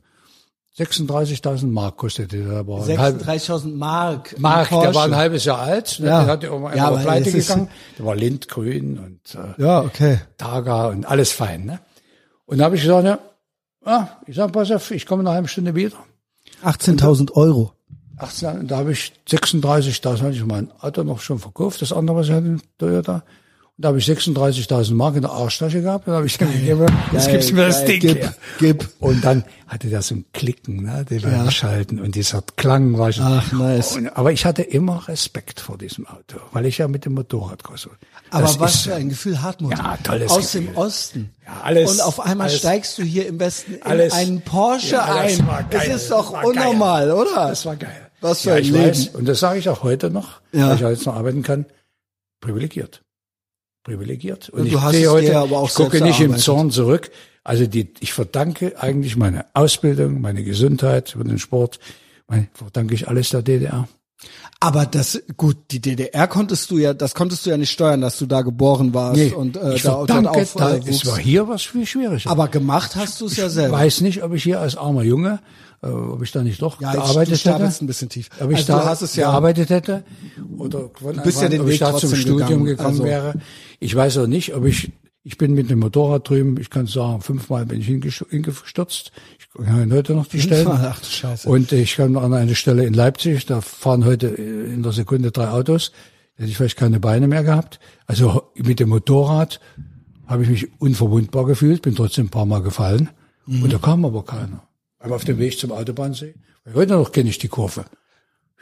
36.000 0.79 1.67
Mark 1.67 1.97
kostete 1.97 2.39
der. 2.45 2.67
war 2.67 2.87
ein 2.87 2.99
halb- 2.99 3.21
36.000 3.23 3.75
Mark. 3.77 4.39
Mark, 4.39 4.69
der 4.71 4.95
war 4.95 5.05
ein 5.05 5.17
halbes 5.17 5.45
Jahr 5.45 5.59
alt? 5.59 5.99
Ja. 5.99 6.23
der 6.25 6.33
hat 6.33 6.43
ja 6.45 6.49
irgendwann 6.51 6.73
Ja, 6.73 6.77
ja, 6.79 6.87
aber 6.89 6.99
pleite 7.01 7.33
gegangen. 7.33 7.69
Der 7.99 8.07
war 8.07 8.15
lindgrün 8.15 8.99
und 8.99 9.35
äh, 9.35 9.61
Ja, 9.63 9.81
okay. 9.83 10.21
Targa 10.39 10.87
und 10.87 11.05
alles 11.05 11.33
fein. 11.33 11.65
Ne? 11.67 11.81
Und 12.47 12.59
da 12.59 12.65
habe 12.65 12.77
ich 12.77 12.83
gesagt, 12.83 13.05
ja, 13.05 13.19
ah, 13.85 14.09
ich 14.27 14.37
sag, 14.37 14.53
pass 14.53 14.71
auf, 14.71 14.91
ich 14.93 15.05
komme 15.07 15.23
in 15.23 15.27
einer 15.27 15.35
halben 15.35 15.49
Stunde 15.49 15.75
wieder. 15.75 15.97
18.000 16.65 17.33
Euro. 17.33 17.73
18, 18.19 18.69
da 18.69 18.77
habe 18.79 18.93
ich 18.93 19.13
36.000, 19.29 20.21
hatte 20.21 20.31
ich 20.37 20.45
mein 20.45 20.71
Auto 20.81 21.03
noch 21.03 21.21
schon 21.21 21.39
verkauft, 21.41 21.83
das 21.83 21.93
andere, 21.93 22.19
was 22.19 22.29
ich 22.29 22.33
hatte, 22.33 22.59
Toyota. 22.79 23.25
Da 23.83 23.89
habe 23.89 23.99
ich 23.99 24.05
36.000 24.05 24.93
Mark 24.95 25.15
in 25.17 25.23
der 25.23 25.31
Arschtasche 25.31 25.81
gehabt. 25.81 26.07
Dann 26.07 26.15
habe 26.15 26.27
ich 26.27 26.37
dann 26.37 26.53
gegeben, 26.53 26.85
jetzt 27.13 27.25
Geil, 27.27 27.33
gibst 27.33 27.51
du 27.51 27.55
mir 27.55 27.67
das 27.67 27.79
geil, 27.79 27.87
Ding 27.87 28.01
gib, 28.01 28.31
gib. 28.59 28.89
Und 29.01 29.25
dann 29.25 29.43
hatte 29.69 29.89
der 29.89 30.03
so 30.03 30.17
ein 30.17 30.27
Klicken, 30.35 30.83
ne, 30.83 31.07
den 31.09 31.23
wir 31.23 31.51
schalten 31.51 31.99
und 31.99 32.15
dieser 32.15 32.43
Klang 32.57 32.99
war 32.99 33.11
schon. 33.11 33.25
Ach, 33.25 33.53
nice. 33.53 33.97
Und, 33.97 34.09
aber 34.15 34.33
ich 34.33 34.45
hatte 34.45 34.61
immer 34.61 35.09
Respekt 35.09 35.61
vor 35.61 35.79
diesem 35.79 36.07
Auto, 36.07 36.37
weil 36.53 36.67
ich 36.67 36.77
ja 36.77 36.89
mit 36.89 37.07
dem 37.07 37.15
Motorrad 37.15 37.63
groß 37.65 37.87
war. 37.87 37.95
Aber 38.29 38.43
Das 38.43 38.61
was 38.61 38.75
ist- 38.75 38.83
für 38.83 38.95
ein 38.97 39.09
Gefühl, 39.09 39.41
Hartmut. 39.41 39.73
Ja, 39.73 39.97
tolles 40.03 40.31
Aus 40.31 40.53
Gefühl. 40.53 40.67
dem 40.67 40.77
Osten. 40.77 41.31
Ja, 41.47 41.61
alles- 41.63 41.91
Und 41.91 42.01
auf 42.03 42.21
einmal 42.21 42.49
alles- 42.49 42.59
steigst 42.59 42.99
du 42.99 43.03
hier 43.03 43.27
im 43.29 43.41
Westen 43.41 43.77
in 43.77 43.83
Alles- 43.83 44.13
einen 44.13 44.43
Porsche 44.43 44.97
Ja, 44.97 45.23
das 45.23 45.39
ein. 45.41 45.47
war 45.47 45.63
geil. 45.63 45.89
Das 45.89 46.03
ist 46.03 46.11
doch 46.11 46.33
War 46.35 46.45
unnormal, 46.45 47.07
geil. 47.09 47.17
oder? 47.17 47.49
Das 47.49 47.65
war 47.65 47.77
geil. 47.77 48.11
Was 48.21 48.43
für 48.43 48.51
ja, 48.51 48.55
ein 48.57 48.63
ich 48.63 48.71
Leben. 48.73 48.85
weiß, 48.91 49.09
und 49.15 49.27
das 49.27 49.41
sage 49.41 49.59
ich 49.59 49.71
auch 49.71 49.83
heute 49.83 50.11
noch, 50.11 50.43
Ja. 50.53 50.69
weil 50.69 50.75
ich 50.75 50.81
ja 50.83 50.91
jetzt 50.91 51.07
noch 51.07 51.15
arbeiten 51.17 51.43
kann, 51.43 51.65
privilegiert. 52.43 53.01
Privilegiert. 53.91 54.49
Und 54.51 54.61
Und 54.61 54.73
du 54.73 54.77
ich 54.77 54.81
hast 54.81 54.93
sehe 54.93 55.11
heute, 55.11 55.39
aber 55.39 55.59
auch 55.59 55.69
ich 55.69 55.75
gucke 55.75 56.01
nicht 56.01 56.21
im. 56.21 56.37
Zorn 56.37 56.71
zurück. 56.71 57.11
Also 57.43 57.67
die, 57.67 57.93
ich 58.01 58.13
verdanke 58.13 58.81
eigentlich 58.81 59.17
meine 59.17 59.47
Ausbildung, 59.55 60.21
meine 60.21 60.45
Gesundheit 60.45 61.17
und 61.17 61.29
den 61.29 61.39
Sport, 61.39 61.79
mein, 62.29 62.49
verdanke 62.55 62.95
ich 62.95 63.09
alles 63.09 63.31
der 63.31 63.43
DDR. 63.43 63.89
Aber 64.61 64.85
das, 64.85 65.23
gut, 65.37 65.57
die 65.71 65.81
DDR 65.81 66.29
konntest 66.29 66.71
du 66.71 66.77
ja, 66.77 66.93
das 66.93 67.15
konntest 67.15 67.47
du 67.47 67.51
ja 67.51 67.57
nicht 67.57 67.71
steuern, 67.71 68.03
dass 68.03 68.19
du 68.19 68.27
da 68.27 68.43
geboren 68.43 68.93
warst 68.93 69.33
und 69.33 69.57
äh, 69.57 69.75
ich 69.75 69.83
da, 69.83 69.97
verdanke, 69.97 70.31
auf, 70.31 70.55
da, 70.55 70.75
äh, 70.75 70.83
es 70.87 71.07
war 71.07 71.19
hier 71.19 71.49
was 71.49 71.63
viel 71.63 71.87
schwieriger. 71.87 72.31
Aber 72.31 72.49
gemacht 72.49 72.95
hast 72.95 73.21
du 73.23 73.27
es 73.27 73.37
ja 73.37 73.47
ich 73.47 73.53
selber. 73.53 73.79
weiß 73.79 74.03
nicht, 74.03 74.23
ob 74.23 74.35
ich 74.35 74.43
hier 74.43 74.61
als 74.61 74.77
armer 74.77 75.03
Junge, 75.03 75.41
äh, 75.83 75.87
ob 75.87 76.23
ich 76.23 76.33
da 76.33 76.43
nicht 76.43 76.61
doch 76.61 76.81
ja, 76.81 76.93
jetzt, 76.93 76.97
du 76.97 77.03
gearbeitet 77.03 77.45
hätte. 77.45 77.65
ein 77.81 77.87
bisschen 77.87 78.09
tief. 78.09 78.29
Ob 78.41 78.51
ich 78.51 78.59
also, 78.59 78.73
da 78.73 78.81
du 78.81 78.85
hast 78.87 79.03
es 79.03 79.17
ja, 79.17 79.31
gearbeitet 79.31 79.71
hätte 79.71 80.05
oder 80.59 80.91
von 80.93 81.17
bist 81.23 81.41
ja 81.41 81.49
den 81.49 81.63
ob 81.63 81.69
ich 81.69 81.81
Weg 81.81 81.81
da 81.81 81.97
zum 81.97 82.15
Studium 82.15 82.39
gegangen, 82.39 82.65
gekommen 82.65 82.89
also- 82.89 83.05
wäre. 83.05 83.35
Ich 83.79 83.95
weiß 83.95 84.19
auch 84.19 84.27
nicht, 84.27 84.55
ob 84.55 84.67
ich, 84.67 84.93
ich 85.23 85.39
bin 85.39 85.55
mit 85.55 85.71
dem 85.71 85.79
Motorrad 85.79 86.29
drüben, 86.29 86.59
ich 86.61 86.69
kann 86.69 86.87
sagen, 86.87 87.23
fünfmal 87.23 87.65
bin 87.65 87.81
ich 87.81 87.87
hingestürzt. 87.87 89.13
Ich 89.39 89.49
kann 89.67 89.93
heute 89.93 90.15
noch 90.15 90.27
die 90.27 90.41
Stellen. 90.41 90.69
Ach 90.71 91.01
du 91.01 91.07
Scheiße. 91.07 91.49
Und 91.49 91.73
ich 91.73 91.97
kann 91.97 92.17
an 92.17 92.35
eine 92.35 92.55
Stelle 92.55 92.85
in 92.85 92.95
Leipzig, 92.95 93.47
da 93.47 93.61
fahren 93.63 94.05
heute 94.05 94.29
in 94.29 94.83
der 94.83 94.93
Sekunde 94.93 95.31
drei 95.33 95.49
Autos. 95.49 95.93
Da 96.37 96.43
hätte 96.43 96.51
ich 96.51 96.57
vielleicht 96.57 96.79
keine 96.79 97.01
Beine 97.01 97.27
mehr 97.27 97.43
gehabt. 97.43 97.81
Also 98.07 98.51
mit 98.55 98.81
dem 98.81 98.91
Motorrad 98.91 99.61
habe 100.27 100.43
ich 100.43 100.49
mich 100.51 100.69
unverwundbar 100.79 101.47
gefühlt, 101.47 101.83
bin 101.83 101.95
trotzdem 101.95 102.27
ein 102.27 102.31
paar 102.31 102.47
Mal 102.47 102.63
gefallen. 102.63 103.09
Mhm. 103.47 103.63
Und 103.63 103.73
da 103.73 103.79
kam 103.79 104.05
aber 104.05 104.25
keiner. 104.25 104.63
Aber 105.01 105.17
auf 105.17 105.25
dem 105.25 105.39
Weg 105.39 105.59
zum 105.59 105.73
Autobahnsee, 105.73 106.35
heute 106.75 106.93
noch 106.93 107.11
kenne 107.11 107.31
ich 107.31 107.39
die 107.39 107.49
Kurve. 107.49 107.85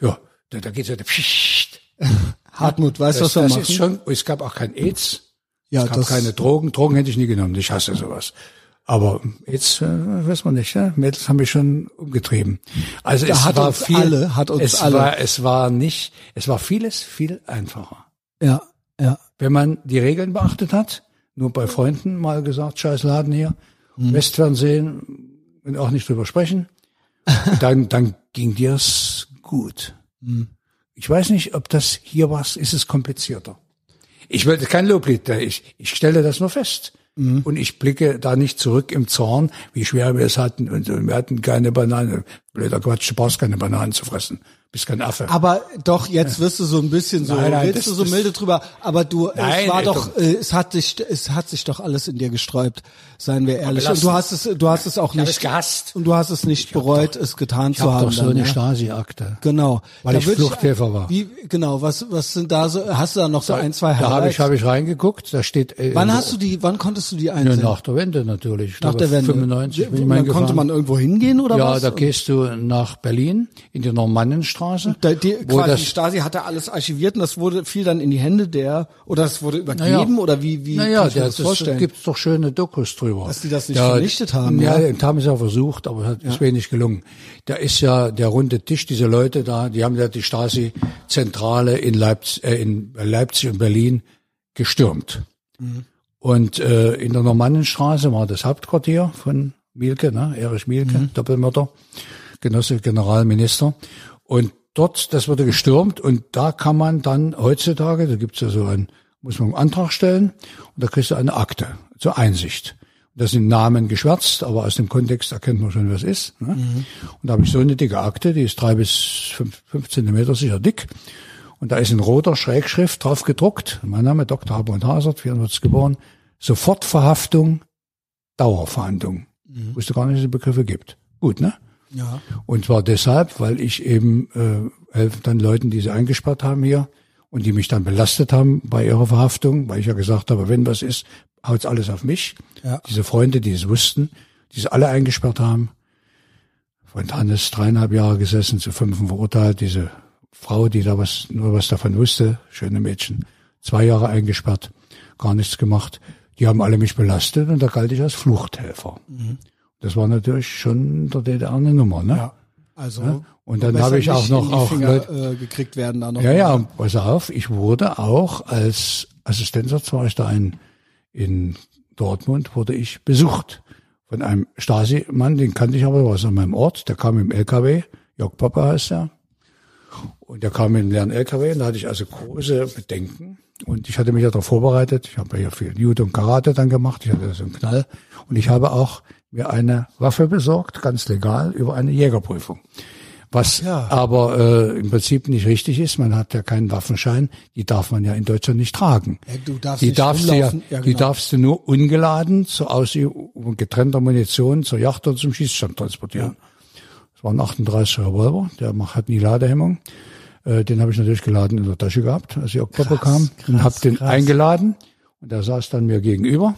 Ja, 0.01 0.19
da, 0.51 0.61
da 0.61 0.71
geht's 0.71 0.89
ja, 0.89 0.97
pssst. 0.97 1.81
Hartmut, 2.53 2.99
weißt 2.99 3.21
du, 3.21 3.25
was 3.25 3.35
wir 3.37 3.43
das 3.43 3.51
machen? 3.51 3.63
ist 3.63 3.73
schon, 3.75 4.01
es 4.07 4.25
gab 4.25 4.41
auch 4.41 4.55
kein 4.55 4.75
AIDS. 4.75 5.35
ja, 5.71 5.85
Es 5.85 5.91
gab 5.91 6.07
keine 6.07 6.33
Drogen. 6.33 6.73
Drogen 6.73 6.97
hätte 6.97 7.11
ich 7.11 7.17
nie 7.17 7.27
genommen. 7.27 7.55
Ich 7.57 7.71
hasse 7.71 7.95
sowas. 7.95 8.33
Aber 8.85 9.21
jetzt 9.47 9.83
äh, 9.83 10.27
weiß 10.27 10.45
man 10.47 10.55
nicht, 10.55 10.73
ja? 10.75 10.93
Mädels 10.97 11.29
haben 11.29 11.37
mich 11.37 11.51
schon 11.51 11.89
umgetrieben. 11.99 12.59
Also 13.03 13.27
Da 13.27 13.33
es 13.35 13.45
hat 13.45 13.57
war 13.57 13.67
uns 13.69 13.85
viel, 13.85 13.97
alle- 13.97 14.35
hat 14.37 14.51
uns 14.51 14.63
es 14.63 14.81
alle. 14.81 14.95
war, 14.97 15.19
es 15.19 15.43
war 15.43 15.69
nicht, 15.71 16.13
es 16.35 16.49
war 16.49 16.59
vieles 16.59 17.03
viel 17.03 17.41
einfacher. 17.47 18.07
ja, 18.41 18.63
ja. 19.01 19.19
Wenn 19.39 19.53
man 19.53 19.79
die 19.85 19.99
Regeln 20.01 20.33
beachtet 20.33 20.73
hat, 20.73 21.05
nur 21.37 21.53
bei 21.53 21.67
Freunden 21.69 22.17
mal 22.17 22.43
gesagt, 22.43 22.79
scheiß 22.79 23.03
Laden 23.03 23.33
hier, 23.33 23.55
Mhm. 24.01 24.13
Westfernsehen 24.15 25.28
und 25.69 25.77
auch 25.77 25.91
nicht 25.91 26.09
drüber 26.09 26.27
sprechen, 26.27 26.69
dann, 27.61 27.89
dann 27.89 28.15
ging 28.33 28.55
dir's 28.55 29.29
gut. 29.43 29.95
Mhm. 30.21 30.49
Ich 30.95 31.09
weiß 31.09 31.31
nicht, 31.31 31.55
ob 31.55 31.69
das 31.69 32.01
hier 32.03 32.31
was, 32.31 32.57
ist 32.57 32.73
es 32.73 32.87
komplizierter. 32.87 33.59
Ich 34.29 34.47
will 34.47 34.59
kein 34.59 34.87
Loblied, 34.87 35.29
ich, 35.29 35.75
ich 35.79 35.91
stelle 35.91 36.23
das 36.23 36.41
nur 36.41 36.51
fest. 36.51 36.93
Mhm. 37.17 37.43
Und 37.43 37.57
ich 37.57 37.79
blicke 37.79 38.19
da 38.19 38.37
nicht 38.37 38.59
zurück 38.59 38.93
im 38.93 39.09
Zorn, 39.09 39.51
wie 39.73 39.85
schwer 39.85 40.17
wir 40.17 40.25
es 40.25 40.39
hatten. 40.39 40.69
Und 40.69 40.89
wir 40.89 41.15
hatten 41.15 41.43
keine 41.43 41.73
Banane. 41.73 42.25
Blöder 42.53 42.81
Quatsch, 42.81 43.11
du 43.11 43.15
brauchst 43.15 43.39
keine 43.39 43.57
Bananen 43.57 43.93
zu 43.93 44.05
fressen. 44.05 44.41
Bist 44.71 44.85
kein 44.87 45.01
Affe. 45.01 45.31
Aber 45.31 45.63
doch, 45.83 46.09
jetzt 46.09 46.41
wirst 46.41 46.61
du 46.61 46.65
so 46.67 46.79
ein 46.79 46.91
bisschen 46.91 47.25
so, 47.25 47.35
Nein, 47.35 47.53
nein, 47.53 47.67
willst 47.69 47.89
das- 47.89 47.97
du 47.97 48.05
so 48.05 48.11
milde 48.15 48.33
drüber, 48.33 48.61
aber 48.83 49.07
du, 49.07 49.31
Nein, 49.35 49.63
es 49.65 49.69
war 49.71 49.79
ey, 49.79 49.85
doch, 49.87 50.09
doch. 50.09 50.19
äh, 50.19 50.35
es 50.35 50.53
hat 50.53 50.73
sich, 50.73 50.97
es 51.09 51.31
hat 51.31 51.49
sich 51.49 51.65
doch 51.65 51.81
alles 51.81 52.07
in 52.07 52.19
dir 52.19 52.29
gesträubt, 52.29 52.83
seien 53.17 53.47
wir 53.47 53.61
ehrlich. 53.61 53.89
Und 53.89 54.03
du 54.03 54.13
hast 54.13 54.31
es, 54.33 54.43
du 54.43 54.69
hast 54.69 54.85
es 54.85 54.99
auch 54.99 55.15
Ich 55.15 55.21
nicht 55.23 55.41
gehasst. 55.41 55.97
Und 55.97 56.05
du 56.05 56.13
hast 56.15 56.29
es 56.29 56.45
nicht 56.45 56.71
bereut, 56.75 57.17
es 57.17 57.39
getan 57.39 57.73
ich 57.73 57.79
zu 57.79 57.85
habe 57.85 57.93
haben. 57.95 58.05
doch 58.05 58.13
so 58.13 58.29
eine 58.29 58.41
ja? 58.41 58.45
Stasi-Akte. 58.45 59.39
Genau. 59.41 59.81
Weil 60.03 60.13
Da 60.13 60.19
ich 60.19 60.27
Fluchthelfer 60.27 60.93
war. 60.93 61.09
Wie, 61.09 61.31
genau, 61.49 61.81
was, 61.81 62.05
was 62.11 62.35
sind 62.35 62.53
da 62.53 62.69
so, 62.69 62.95
hast 62.95 63.17
du 63.17 63.21
da 63.21 63.29
noch 63.31 63.45
so 63.45 63.55
ein, 63.55 63.73
zwei 63.73 63.95
Da 63.95 64.01
habe 64.01 64.15
Highlights? 64.17 64.35
ich, 64.35 64.41
hab 64.41 64.53
ich 64.53 64.65
reingeguckt, 64.67 65.33
da 65.33 65.43
steht... 65.43 65.79
Äh, 65.79 65.95
wann 65.95 66.13
hast 66.13 66.31
du 66.31 66.37
die, 66.37 66.63
wann 66.63 66.77
konntest 66.77 67.11
du 67.11 67.17
die 67.17 67.25
Ja, 67.25 67.35
einsehen? 67.37 67.63
nach 67.63 67.81
der 67.81 67.95
Wende 67.95 68.23
natürlich. 68.27 68.75
Ich 68.75 68.81
Nach 68.83 68.95
der 68.95 69.11
Wende. 69.11 69.33
95 69.33 69.89
bin 69.89 70.03
ich 70.03 70.07
mal 70.07 70.17
dann 70.17 70.29
konnte 70.29 70.53
man 70.53 70.69
irgendwo 70.69 70.99
hingehen 70.99 71.41
oder 71.41 71.57
Ja, 71.57 71.71
was? 71.71 71.81
da 71.81 71.89
gehst 71.89 72.29
du 72.29 72.55
nach 72.55 72.97
Berlin 72.97 73.49
in 73.73 73.81
die 73.81 73.93
Normannenstraße. 73.93 74.58
Da, 75.01 75.15
die, 75.15 75.35
quasi 75.47 75.71
das, 75.71 75.81
die 75.81 75.87
Stasi 75.87 76.19
hatte 76.19 76.45
alles 76.45 76.69
archiviert 76.69 77.15
und 77.15 77.21
das 77.21 77.39
wurde 77.39 77.65
fiel 77.65 77.85
dann 77.85 78.01
in 78.01 78.11
die 78.11 78.19
Hände 78.19 78.49
der 78.49 78.89
oder 79.07 79.25
es 79.25 79.43
wurde 79.43 79.59
übergeben 79.59 80.19
oder 80.19 80.43
wie 80.43 80.67
wie 80.67 80.77
naja, 80.77 81.01
kann 81.01 81.09
ich 81.09 81.15
mir 81.15 81.21
das 81.23 81.37
das 81.37 81.47
vorstellen? 81.47 81.79
gibt's 81.79 82.03
doch 82.03 82.17
schöne 82.17 82.53
Dokus 82.53 82.97
drüber. 82.97 83.27
Dass 83.27 83.41
die 83.41 83.49
das 83.49 83.69
nicht 83.69 83.79
vernichtet 83.79 84.35
haben, 84.35 84.61
Ja, 84.61 84.79
ja? 84.79 84.89
ja. 84.89 85.03
haben 85.03 85.19
es 85.19 85.25
ja 85.27 85.37
versucht, 85.37 85.87
aber 85.87 86.03
es 86.03 86.07
hat 86.09 86.23
ist 86.25 86.41
wenig 86.41 86.71
gelungen. 86.71 87.03
Da 87.45 87.55
ist 87.55 87.81
ja 87.81 88.11
der 88.11 88.29
runde 88.29 88.61
Tisch, 88.61 88.87
diese 88.87 89.07
Leute 89.07 89.45
da, 89.45 89.69
die 89.69 89.85
haben 89.85 89.97
ja 89.97 90.09
die 90.09 90.23
Stasi-Zentrale 90.23 91.79
in, 91.79 91.95
Leipzig, 91.95 92.45
äh, 92.45 92.61
in 92.61 92.93
Leipzig 92.95 93.51
und 93.51 93.59
Berlin 93.59 94.03
gestürmt. 94.55 95.23
Mhm. 95.59 95.85
Und 96.19 96.59
äh, 96.59 96.95
in 96.95 97.13
der 97.13 97.23
Normannenstraße 97.23 98.13
war 98.13 98.27
das 98.27 98.45
Hauptquartier 98.45 99.13
von 99.15 99.53
Mielke, 99.75 100.11
ne? 100.11 100.35
Erich 100.37 100.67
Mielke, 100.67 100.99
Mhm. 100.99 101.11
Doppelmörder, 101.15 101.69
Genosse 102.41 102.79
Generalminister. 102.79 103.75
Und 104.29 104.53
dort, 104.75 105.15
das 105.15 105.27
wurde 105.27 105.47
gestürmt 105.47 106.01
und 106.01 106.23
da 106.33 106.53
kann 106.53 106.77
man 106.77 107.01
dann 107.01 107.35
heutzutage, 107.35 108.07
da 108.07 108.17
gibt's 108.17 108.41
ja 108.41 108.51
so 108.51 108.67
ein, 108.67 108.89
muss 109.23 109.39
man 109.39 109.49
einen 109.49 109.57
Antrag 109.57 109.91
stellen 109.91 110.35
und 110.77 110.85
da 110.85 110.87
kriegst 110.87 111.11
du 111.11 111.15
eine 111.15 111.33
Akte 111.33 111.79
zur 111.99 112.19
Einsicht. 112.19 112.77
Da 113.15 113.27
sind 113.27 113.49
Namen 113.49 113.89
geschwärzt, 113.89 114.45
aber 114.45 114.65
aus 114.65 114.75
dem 114.75 114.91
Kontext 114.91 115.33
erkennt 115.33 115.63
man 115.63 115.71
schon, 115.71 115.91
was 115.91 116.03
ist. 116.03 116.39
Ne? 116.43 116.53
Und 116.53 116.87
da 117.23 117.33
habe 117.33 117.45
ich 117.45 117.51
so 117.51 117.59
eine 117.59 117.75
dicke 117.75 117.99
Akte, 117.99 118.35
die 118.35 118.43
ist 118.43 118.61
drei 118.61 118.75
bis 118.75 119.31
fünf, 119.33 119.63
fünf 119.65 119.89
Zentimeter 119.89 120.35
sicher 120.35 120.61
dick. 120.61 120.87
Und 121.59 121.73
da 121.73 121.79
ist 121.79 121.91
in 121.91 121.99
roter 121.99 122.37
Schrägschrift 122.37 123.03
drauf 123.03 123.23
gedruckt, 123.23 123.81
mein 123.83 124.05
Name 124.05 124.27
Dr. 124.27 124.59
Hartmut 124.59 124.85
Hasert, 124.85 125.21
44 125.21 125.63
geboren, 125.63 125.97
Sofortverhaftung, 126.39 127.63
Dauerverhandlung. 128.37 129.27
Wusste 129.75 129.95
gar 129.95 130.05
nicht, 130.05 130.17
dass 130.17 130.19
es 130.19 130.25
die 130.25 130.29
Begriffe 130.29 130.65
gibt. 130.67 130.99
Gut, 131.19 131.41
ne? 131.41 131.55
Ja. 131.91 132.21
Und 132.47 132.67
zwar 132.67 132.83
deshalb, 132.83 133.41
weil 133.41 133.61
ich 133.61 133.85
eben 133.85 134.29
äh, 134.35 134.97
helfe 134.97 135.21
dann 135.23 135.39
Leuten, 135.39 135.71
die 135.71 135.81
sie 135.81 135.91
eingesperrt 135.91 136.43
haben 136.43 136.63
hier 136.63 136.89
und 137.31 137.47
die 137.47 137.53
mich 137.53 137.69
dann 137.69 137.85
belastet 137.85 138.33
haben 138.33 138.61
bei 138.65 138.87
ihrer 138.87 139.07
Verhaftung, 139.07 139.69
weil 139.69 139.81
ich 139.81 139.87
ja 139.87 139.95
gesagt 139.95 140.31
habe, 140.31 140.49
wenn 140.49 140.67
was 140.67 140.83
ist, 140.83 141.07
haut's 141.47 141.67
alles 141.67 141.91
auf 141.91 142.05
mich. 142.05 142.35
Ja. 142.63 142.81
Diese 142.89 143.05
Freunde, 143.05 143.41
die 143.41 143.53
es 143.53 143.69
wussten, 143.69 144.11
die 144.53 144.61
sie 144.61 144.73
alle 144.73 144.89
eingesperrt 144.89 145.41
haben, 145.41 145.71
von 146.85 147.11
Hannes 147.13 147.51
dreieinhalb 147.51 147.93
Jahre 147.93 148.19
gesessen, 148.19 148.59
zu 148.59 148.73
fünfen 148.73 149.09
verurteilt, 149.09 149.61
diese 149.61 149.91
Frau, 150.33 150.69
die 150.69 150.83
da 150.83 150.97
was, 150.97 151.27
nur 151.31 151.53
was 151.53 151.69
davon 151.69 151.97
wusste, 151.97 152.39
schöne 152.51 152.81
Mädchen, 152.81 153.27
zwei 153.61 153.85
Jahre 153.85 154.09
eingesperrt, 154.09 154.71
gar 155.19 155.35
nichts 155.35 155.59
gemacht. 155.59 156.01
Die 156.39 156.47
haben 156.47 156.63
alle 156.63 156.79
mich 156.79 156.95
belastet 156.95 157.49
und 157.49 157.61
da 157.61 157.67
galt 157.67 157.93
ich 157.93 158.01
als 158.01 158.15
Fluchthelfer. 158.15 159.01
Das 159.81 159.97
war 159.97 160.09
natürlich 160.09 160.49
schon 160.49 161.09
der 161.09 161.23
DDR 161.23 161.55
eine 161.55 161.75
Nummer, 161.75 162.03
ne? 162.03 162.17
ja. 162.17 162.33
Also 162.75 163.25
Und 163.45 163.63
dann 163.65 163.81
habe 163.81 163.99
ich 163.99 164.09
auch 164.11 164.29
noch 164.29 164.53
auch 164.53 164.69
Finger, 164.69 164.99
Leute, 164.99 165.33
äh, 165.33 165.35
gekriegt 165.35 165.77
werden 165.77 166.01
da 166.01 166.13
noch. 166.13 166.23
ja, 166.23 166.33
ja, 166.33 166.59
pass 166.77 166.95
auf, 166.95 167.29
ich 167.29 167.51
wurde 167.51 167.99
auch 167.99 168.47
als 168.47 169.09
Assistenzarzt 169.25 169.93
war 169.93 170.07
ich 170.07 170.15
da 170.15 170.31
in, 170.31 170.57
in 171.13 171.57
Dortmund, 171.97 172.55
wurde 172.55 172.75
ich 172.75 173.05
besucht 173.05 173.63
von 174.09 174.23
einem 174.23 174.47
Stasi-Mann, 174.57 175.37
den 175.37 175.55
kannte 175.55 175.77
ich 175.77 175.85
aber, 175.85 175.97
der 175.99 176.05
war 176.07 176.15
aus 176.15 176.23
meinem 176.23 176.55
Ort, 176.55 176.89
der 176.89 176.95
kam 176.95 177.19
im 177.19 177.33
LKW, 177.33 177.83
Jörg 178.17 178.37
Papa 178.37 178.69
heißt 178.69 178.93
er. 178.93 179.11
Und 180.21 180.43
der 180.43 180.51
kam 180.51 180.73
mit 180.73 180.83
einem 180.83 180.91
leeren 180.93 181.11
LKW 181.11 181.53
und 181.53 181.59
da 181.59 181.67
hatte 181.67 181.79
ich 181.79 181.89
also 181.89 182.07
große 182.07 182.67
Bedenken. 182.69 183.39
Und 183.67 183.89
ich 183.89 183.99
hatte 183.99 184.13
mich 184.13 184.23
ja 184.23 184.31
darauf 184.31 184.47
vorbereitet. 184.47 185.09
Ich 185.11 185.19
habe 185.19 185.41
ja 185.41 185.51
viel 185.51 185.77
Judo 185.77 186.05
und 186.05 186.13
Karate 186.13 186.55
dann 186.55 186.69
gemacht. 186.69 187.05
Ich 187.05 187.13
hatte 187.13 187.33
so 187.35 187.45
einen 187.45 187.53
Knall. 187.53 187.87
Und 188.29 188.37
ich 188.37 188.49
habe 188.49 188.71
auch 188.71 189.03
mir 189.31 189.51
eine 189.51 189.89
Waffe 189.99 190.29
besorgt, 190.29 190.83
ganz 190.83 191.09
legal, 191.09 191.53
über 191.53 191.75
eine 191.75 191.91
Jägerprüfung. 191.91 192.61
Was 193.31 193.61
ja. 193.61 193.87
aber 193.91 194.39
äh, 194.39 194.81
im 194.81 194.91
Prinzip 194.91 195.29
nicht 195.29 195.47
richtig 195.47 195.79
ist. 195.81 195.99
Man 195.99 196.17
hat 196.17 196.33
ja 196.33 196.43
keinen 196.43 196.71
Waffenschein. 196.71 197.29
Die 197.57 197.67
darf 197.67 197.91
man 197.91 198.03
ja 198.03 198.15
in 198.15 198.25
Deutschland 198.25 198.59
nicht 198.59 198.75
tragen. 198.75 199.19
Ja, 199.27 199.35
du 199.45 199.59
darfst 199.59 199.83
die 199.83 199.87
nicht 199.87 199.99
darfst 199.99 200.29
du 200.29 200.33
ja, 200.33 200.47
ja 200.47 200.51
genau. 200.71 200.83
die 200.83 200.95
darfst 200.95 201.33
du 201.33 201.37
nur 201.37 201.69
ungeladen 201.69 202.47
zur 202.47 202.71
Ausübung 202.71 203.57
getrennter 203.59 204.01
Munition 204.01 204.63
zur 204.63 204.79
Yacht 204.79 205.07
oder 205.07 205.17
zum 205.19 205.35
Schießstand 205.35 205.77
transportieren. 205.77 206.37
Das 207.15 207.25
war 207.25 207.33
ein 207.33 207.41
38er 207.41 208.07
Revolver, 208.07 208.51
der 208.61 208.75
hat 208.95 209.11
nie 209.11 209.19
Ladehemmung. 209.19 209.79
Äh, 210.45 210.65
den 210.65 210.81
habe 210.81 210.93
ich 210.93 210.99
natürlich 210.99 211.23
geladen 211.23 211.59
in 211.59 211.65
der 211.65 211.77
Tasche 211.77 212.01
gehabt, 212.01 212.39
als 212.39 212.55
ich 212.55 212.61
auch 212.63 212.71
Papa 212.71 212.97
kam 212.97 213.29
krass, 213.37 213.49
und 213.49 213.63
habe 213.63 213.75
den 213.83 213.97
krass. 213.97 214.09
eingeladen 214.09 214.75
und 215.21 215.33
der 215.33 215.43
saß 215.43 215.69
dann 215.69 215.85
mir 215.85 216.01
gegenüber 216.01 216.55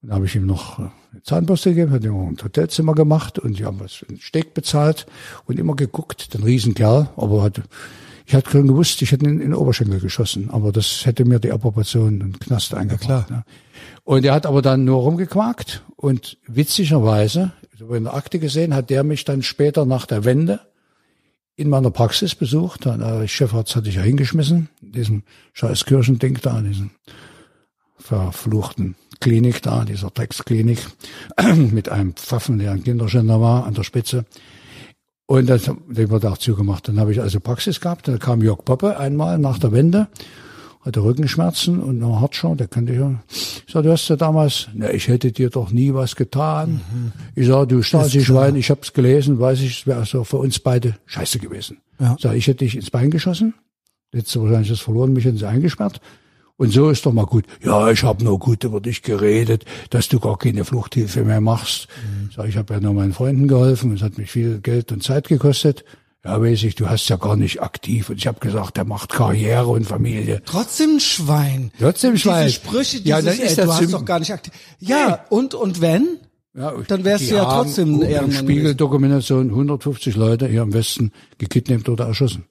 und 0.00 0.10
da 0.10 0.14
habe 0.14 0.26
ich 0.26 0.36
ihm 0.36 0.46
noch 0.46 0.78
eine 1.12 1.22
Zahnbürste 1.22 1.70
gegeben, 1.70 1.92
hat 1.92 2.04
ihm 2.04 2.14
ein 2.14 2.36
Hotelzimmer 2.42 2.94
gemacht 2.94 3.38
und 3.38 3.58
die 3.58 3.64
haben 3.64 3.80
was 3.80 4.04
einen 4.08 4.18
Steak 4.18 4.54
bezahlt 4.54 5.06
und 5.46 5.58
immer 5.58 5.76
geguckt, 5.76 6.34
den 6.34 6.42
Riesenkerl, 6.42 7.10
aber 7.16 7.42
hat, 7.42 7.60
ich 8.26 8.34
hatte 8.34 8.50
schon 8.50 8.66
gewusst, 8.66 9.02
ich 9.02 9.12
hätte 9.12 9.26
ihn 9.26 9.32
in 9.32 9.38
den 9.40 9.54
Oberschenkel 9.54 10.00
geschossen, 10.00 10.50
aber 10.50 10.72
das 10.72 11.06
hätte 11.06 11.24
mir 11.24 11.38
die 11.38 11.52
Approbation 11.52 12.22
und 12.22 12.40
Knast 12.40 12.74
eingebracht. 12.74 13.30
Ja, 13.30 13.36
ne? 13.36 13.44
Und 14.04 14.24
er 14.24 14.34
hat 14.34 14.46
aber 14.46 14.62
dann 14.62 14.84
nur 14.84 15.02
rumgequakt 15.02 15.82
und 15.96 16.38
witzigerweise, 16.46 17.52
habe 17.92 17.96
in 17.96 18.04
der 18.04 18.14
Akte 18.14 18.38
gesehen, 18.38 18.74
hat 18.74 18.90
der 18.90 19.04
mich 19.04 19.24
dann 19.24 19.42
später 19.42 19.84
nach 19.84 20.06
der 20.06 20.24
Wende 20.24 20.60
in 21.56 21.68
meiner 21.68 21.90
Praxis 21.90 22.34
besucht. 22.34 22.86
Der 22.86 23.28
Chefarzt 23.28 23.76
hatte 23.76 23.88
ich 23.88 23.96
ja 23.96 24.02
hingeschmissen, 24.02 24.68
in 24.80 24.92
diesem 24.92 25.22
scheiß 25.52 25.84
Kirchending 25.84 26.38
da, 26.42 26.58
in 26.58 26.68
diesem 26.68 26.90
verfluchten 28.02 28.96
Klinik 29.20 29.62
da, 29.62 29.84
dieser 29.84 30.10
Drecksklinik, 30.10 30.78
mit 31.72 31.88
einem 31.88 32.14
Pfaffen, 32.14 32.58
der 32.58 32.72
ein 32.72 32.82
Kinderschänder 32.82 33.40
war, 33.40 33.64
an 33.64 33.74
der 33.74 33.84
Spitze. 33.84 34.24
Und 35.26 35.48
das, 35.48 35.70
den 35.88 36.10
wird 36.10 36.26
auch 36.26 36.38
zugemacht. 36.38 36.88
Dann 36.88 36.98
habe 36.98 37.12
ich 37.12 37.20
also 37.20 37.40
Praxis 37.40 37.80
gehabt. 37.80 38.08
Dann 38.08 38.18
kam 38.18 38.42
Jörg 38.42 38.64
Poppe 38.64 38.98
einmal 38.98 39.38
nach 39.38 39.58
der 39.58 39.72
Wende, 39.72 40.08
hatte 40.80 41.02
Rückenschmerzen 41.02 41.80
und 41.80 42.00
noch 42.00 42.20
Hartschau, 42.20 42.56
der 42.56 42.66
kannte 42.66 42.92
ich 42.92 42.98
ja. 42.98 43.22
Ich 43.28 43.72
sag, 43.72 43.84
du 43.84 43.92
hast 43.92 44.08
ja 44.08 44.16
damals, 44.16 44.68
na, 44.74 44.92
ich 44.92 45.06
hätte 45.06 45.30
dir 45.30 45.48
doch 45.48 45.70
nie 45.70 45.94
was 45.94 46.16
getan. 46.16 46.80
Mhm. 46.92 47.12
Ich 47.36 47.46
sag, 47.46 47.68
du 47.68 47.82
Stasi-Schwein, 47.82 48.56
ich 48.56 48.70
hab's 48.70 48.92
gelesen, 48.92 49.38
weiß 49.38 49.60
ich, 49.60 49.80
es 49.80 49.86
wäre 49.86 50.04
so 50.04 50.24
für 50.24 50.38
uns 50.38 50.58
beide 50.58 50.96
scheiße 51.06 51.38
gewesen. 51.38 51.78
Ja. 52.00 52.14
Ich 52.16 52.22
sag, 52.22 52.34
ich 52.34 52.46
hätte 52.48 52.64
dich 52.64 52.74
ins 52.74 52.90
Bein 52.90 53.10
geschossen, 53.10 53.54
hättest 54.12 54.34
du 54.34 54.42
wahrscheinlich 54.42 54.70
das 54.70 54.80
verloren, 54.80 55.12
mich 55.12 55.24
hätten 55.24 55.38
sie 55.38 55.46
eingesperrt. 55.46 56.00
Und 56.62 56.70
so 56.70 56.90
ist 56.90 57.04
doch 57.04 57.12
mal 57.12 57.26
gut. 57.26 57.44
Ja, 57.64 57.90
ich 57.90 58.04
habe 58.04 58.22
nur 58.22 58.38
gut 58.38 58.62
über 58.62 58.80
dich 58.80 59.02
geredet, 59.02 59.64
dass 59.90 60.08
du 60.08 60.20
gar 60.20 60.38
keine 60.38 60.64
Fluchthilfe 60.64 61.24
mehr 61.24 61.40
machst. 61.40 61.88
Mhm. 61.96 62.30
Sag, 62.36 62.48
ich 62.48 62.56
habe 62.56 62.74
ja 62.74 62.78
nur 62.78 62.94
meinen 62.94 63.12
Freunden 63.12 63.48
geholfen, 63.48 63.92
es 63.96 64.00
hat 64.00 64.16
mich 64.16 64.30
viel 64.30 64.60
Geld 64.60 64.92
und 64.92 65.02
Zeit 65.02 65.26
gekostet. 65.26 65.84
Ja, 66.24 66.40
weiß 66.40 66.62
ich, 66.62 66.76
du 66.76 66.88
hast 66.88 67.08
ja 67.08 67.16
gar 67.16 67.34
nicht 67.34 67.60
aktiv. 67.60 68.10
Und 68.10 68.18
ich 68.18 68.28
habe 68.28 68.38
gesagt, 68.38 68.76
der 68.76 68.84
macht 68.84 69.12
Karriere 69.12 69.66
und 69.66 69.86
Familie. 69.86 70.40
Trotzdem 70.44 71.00
Schwein. 71.00 71.72
Trotzdem 71.80 72.16
Schwein. 72.16 72.46
Diese 72.46 72.60
Sprüche, 72.60 73.00
dieses, 73.00 73.06
ja, 73.06 73.22
dann 73.22 73.34
ist 73.40 73.58
ey, 73.58 73.64
du 73.64 73.74
hast 73.74 73.92
doch 73.92 74.04
gar 74.04 74.20
nicht 74.20 74.32
aktiv. 74.32 74.52
Ja, 74.78 75.08
hey. 75.08 75.16
und, 75.30 75.54
und 75.54 75.80
wenn? 75.80 76.18
Ja, 76.54 76.74
dann 76.86 77.02
wärst 77.02 77.28
du 77.28 77.34
ja 77.34 77.44
trotzdem 77.44 77.96
ein 77.96 78.02
Ehrenmann. 78.02 78.38
Spiegeldokumentation 78.38 79.50
150 79.50 80.14
Leute 80.14 80.46
hier 80.46 80.62
im 80.62 80.72
Westen 80.72 81.10
gekidnappt 81.38 81.88
oder 81.88 82.06
erschossen. 82.06 82.44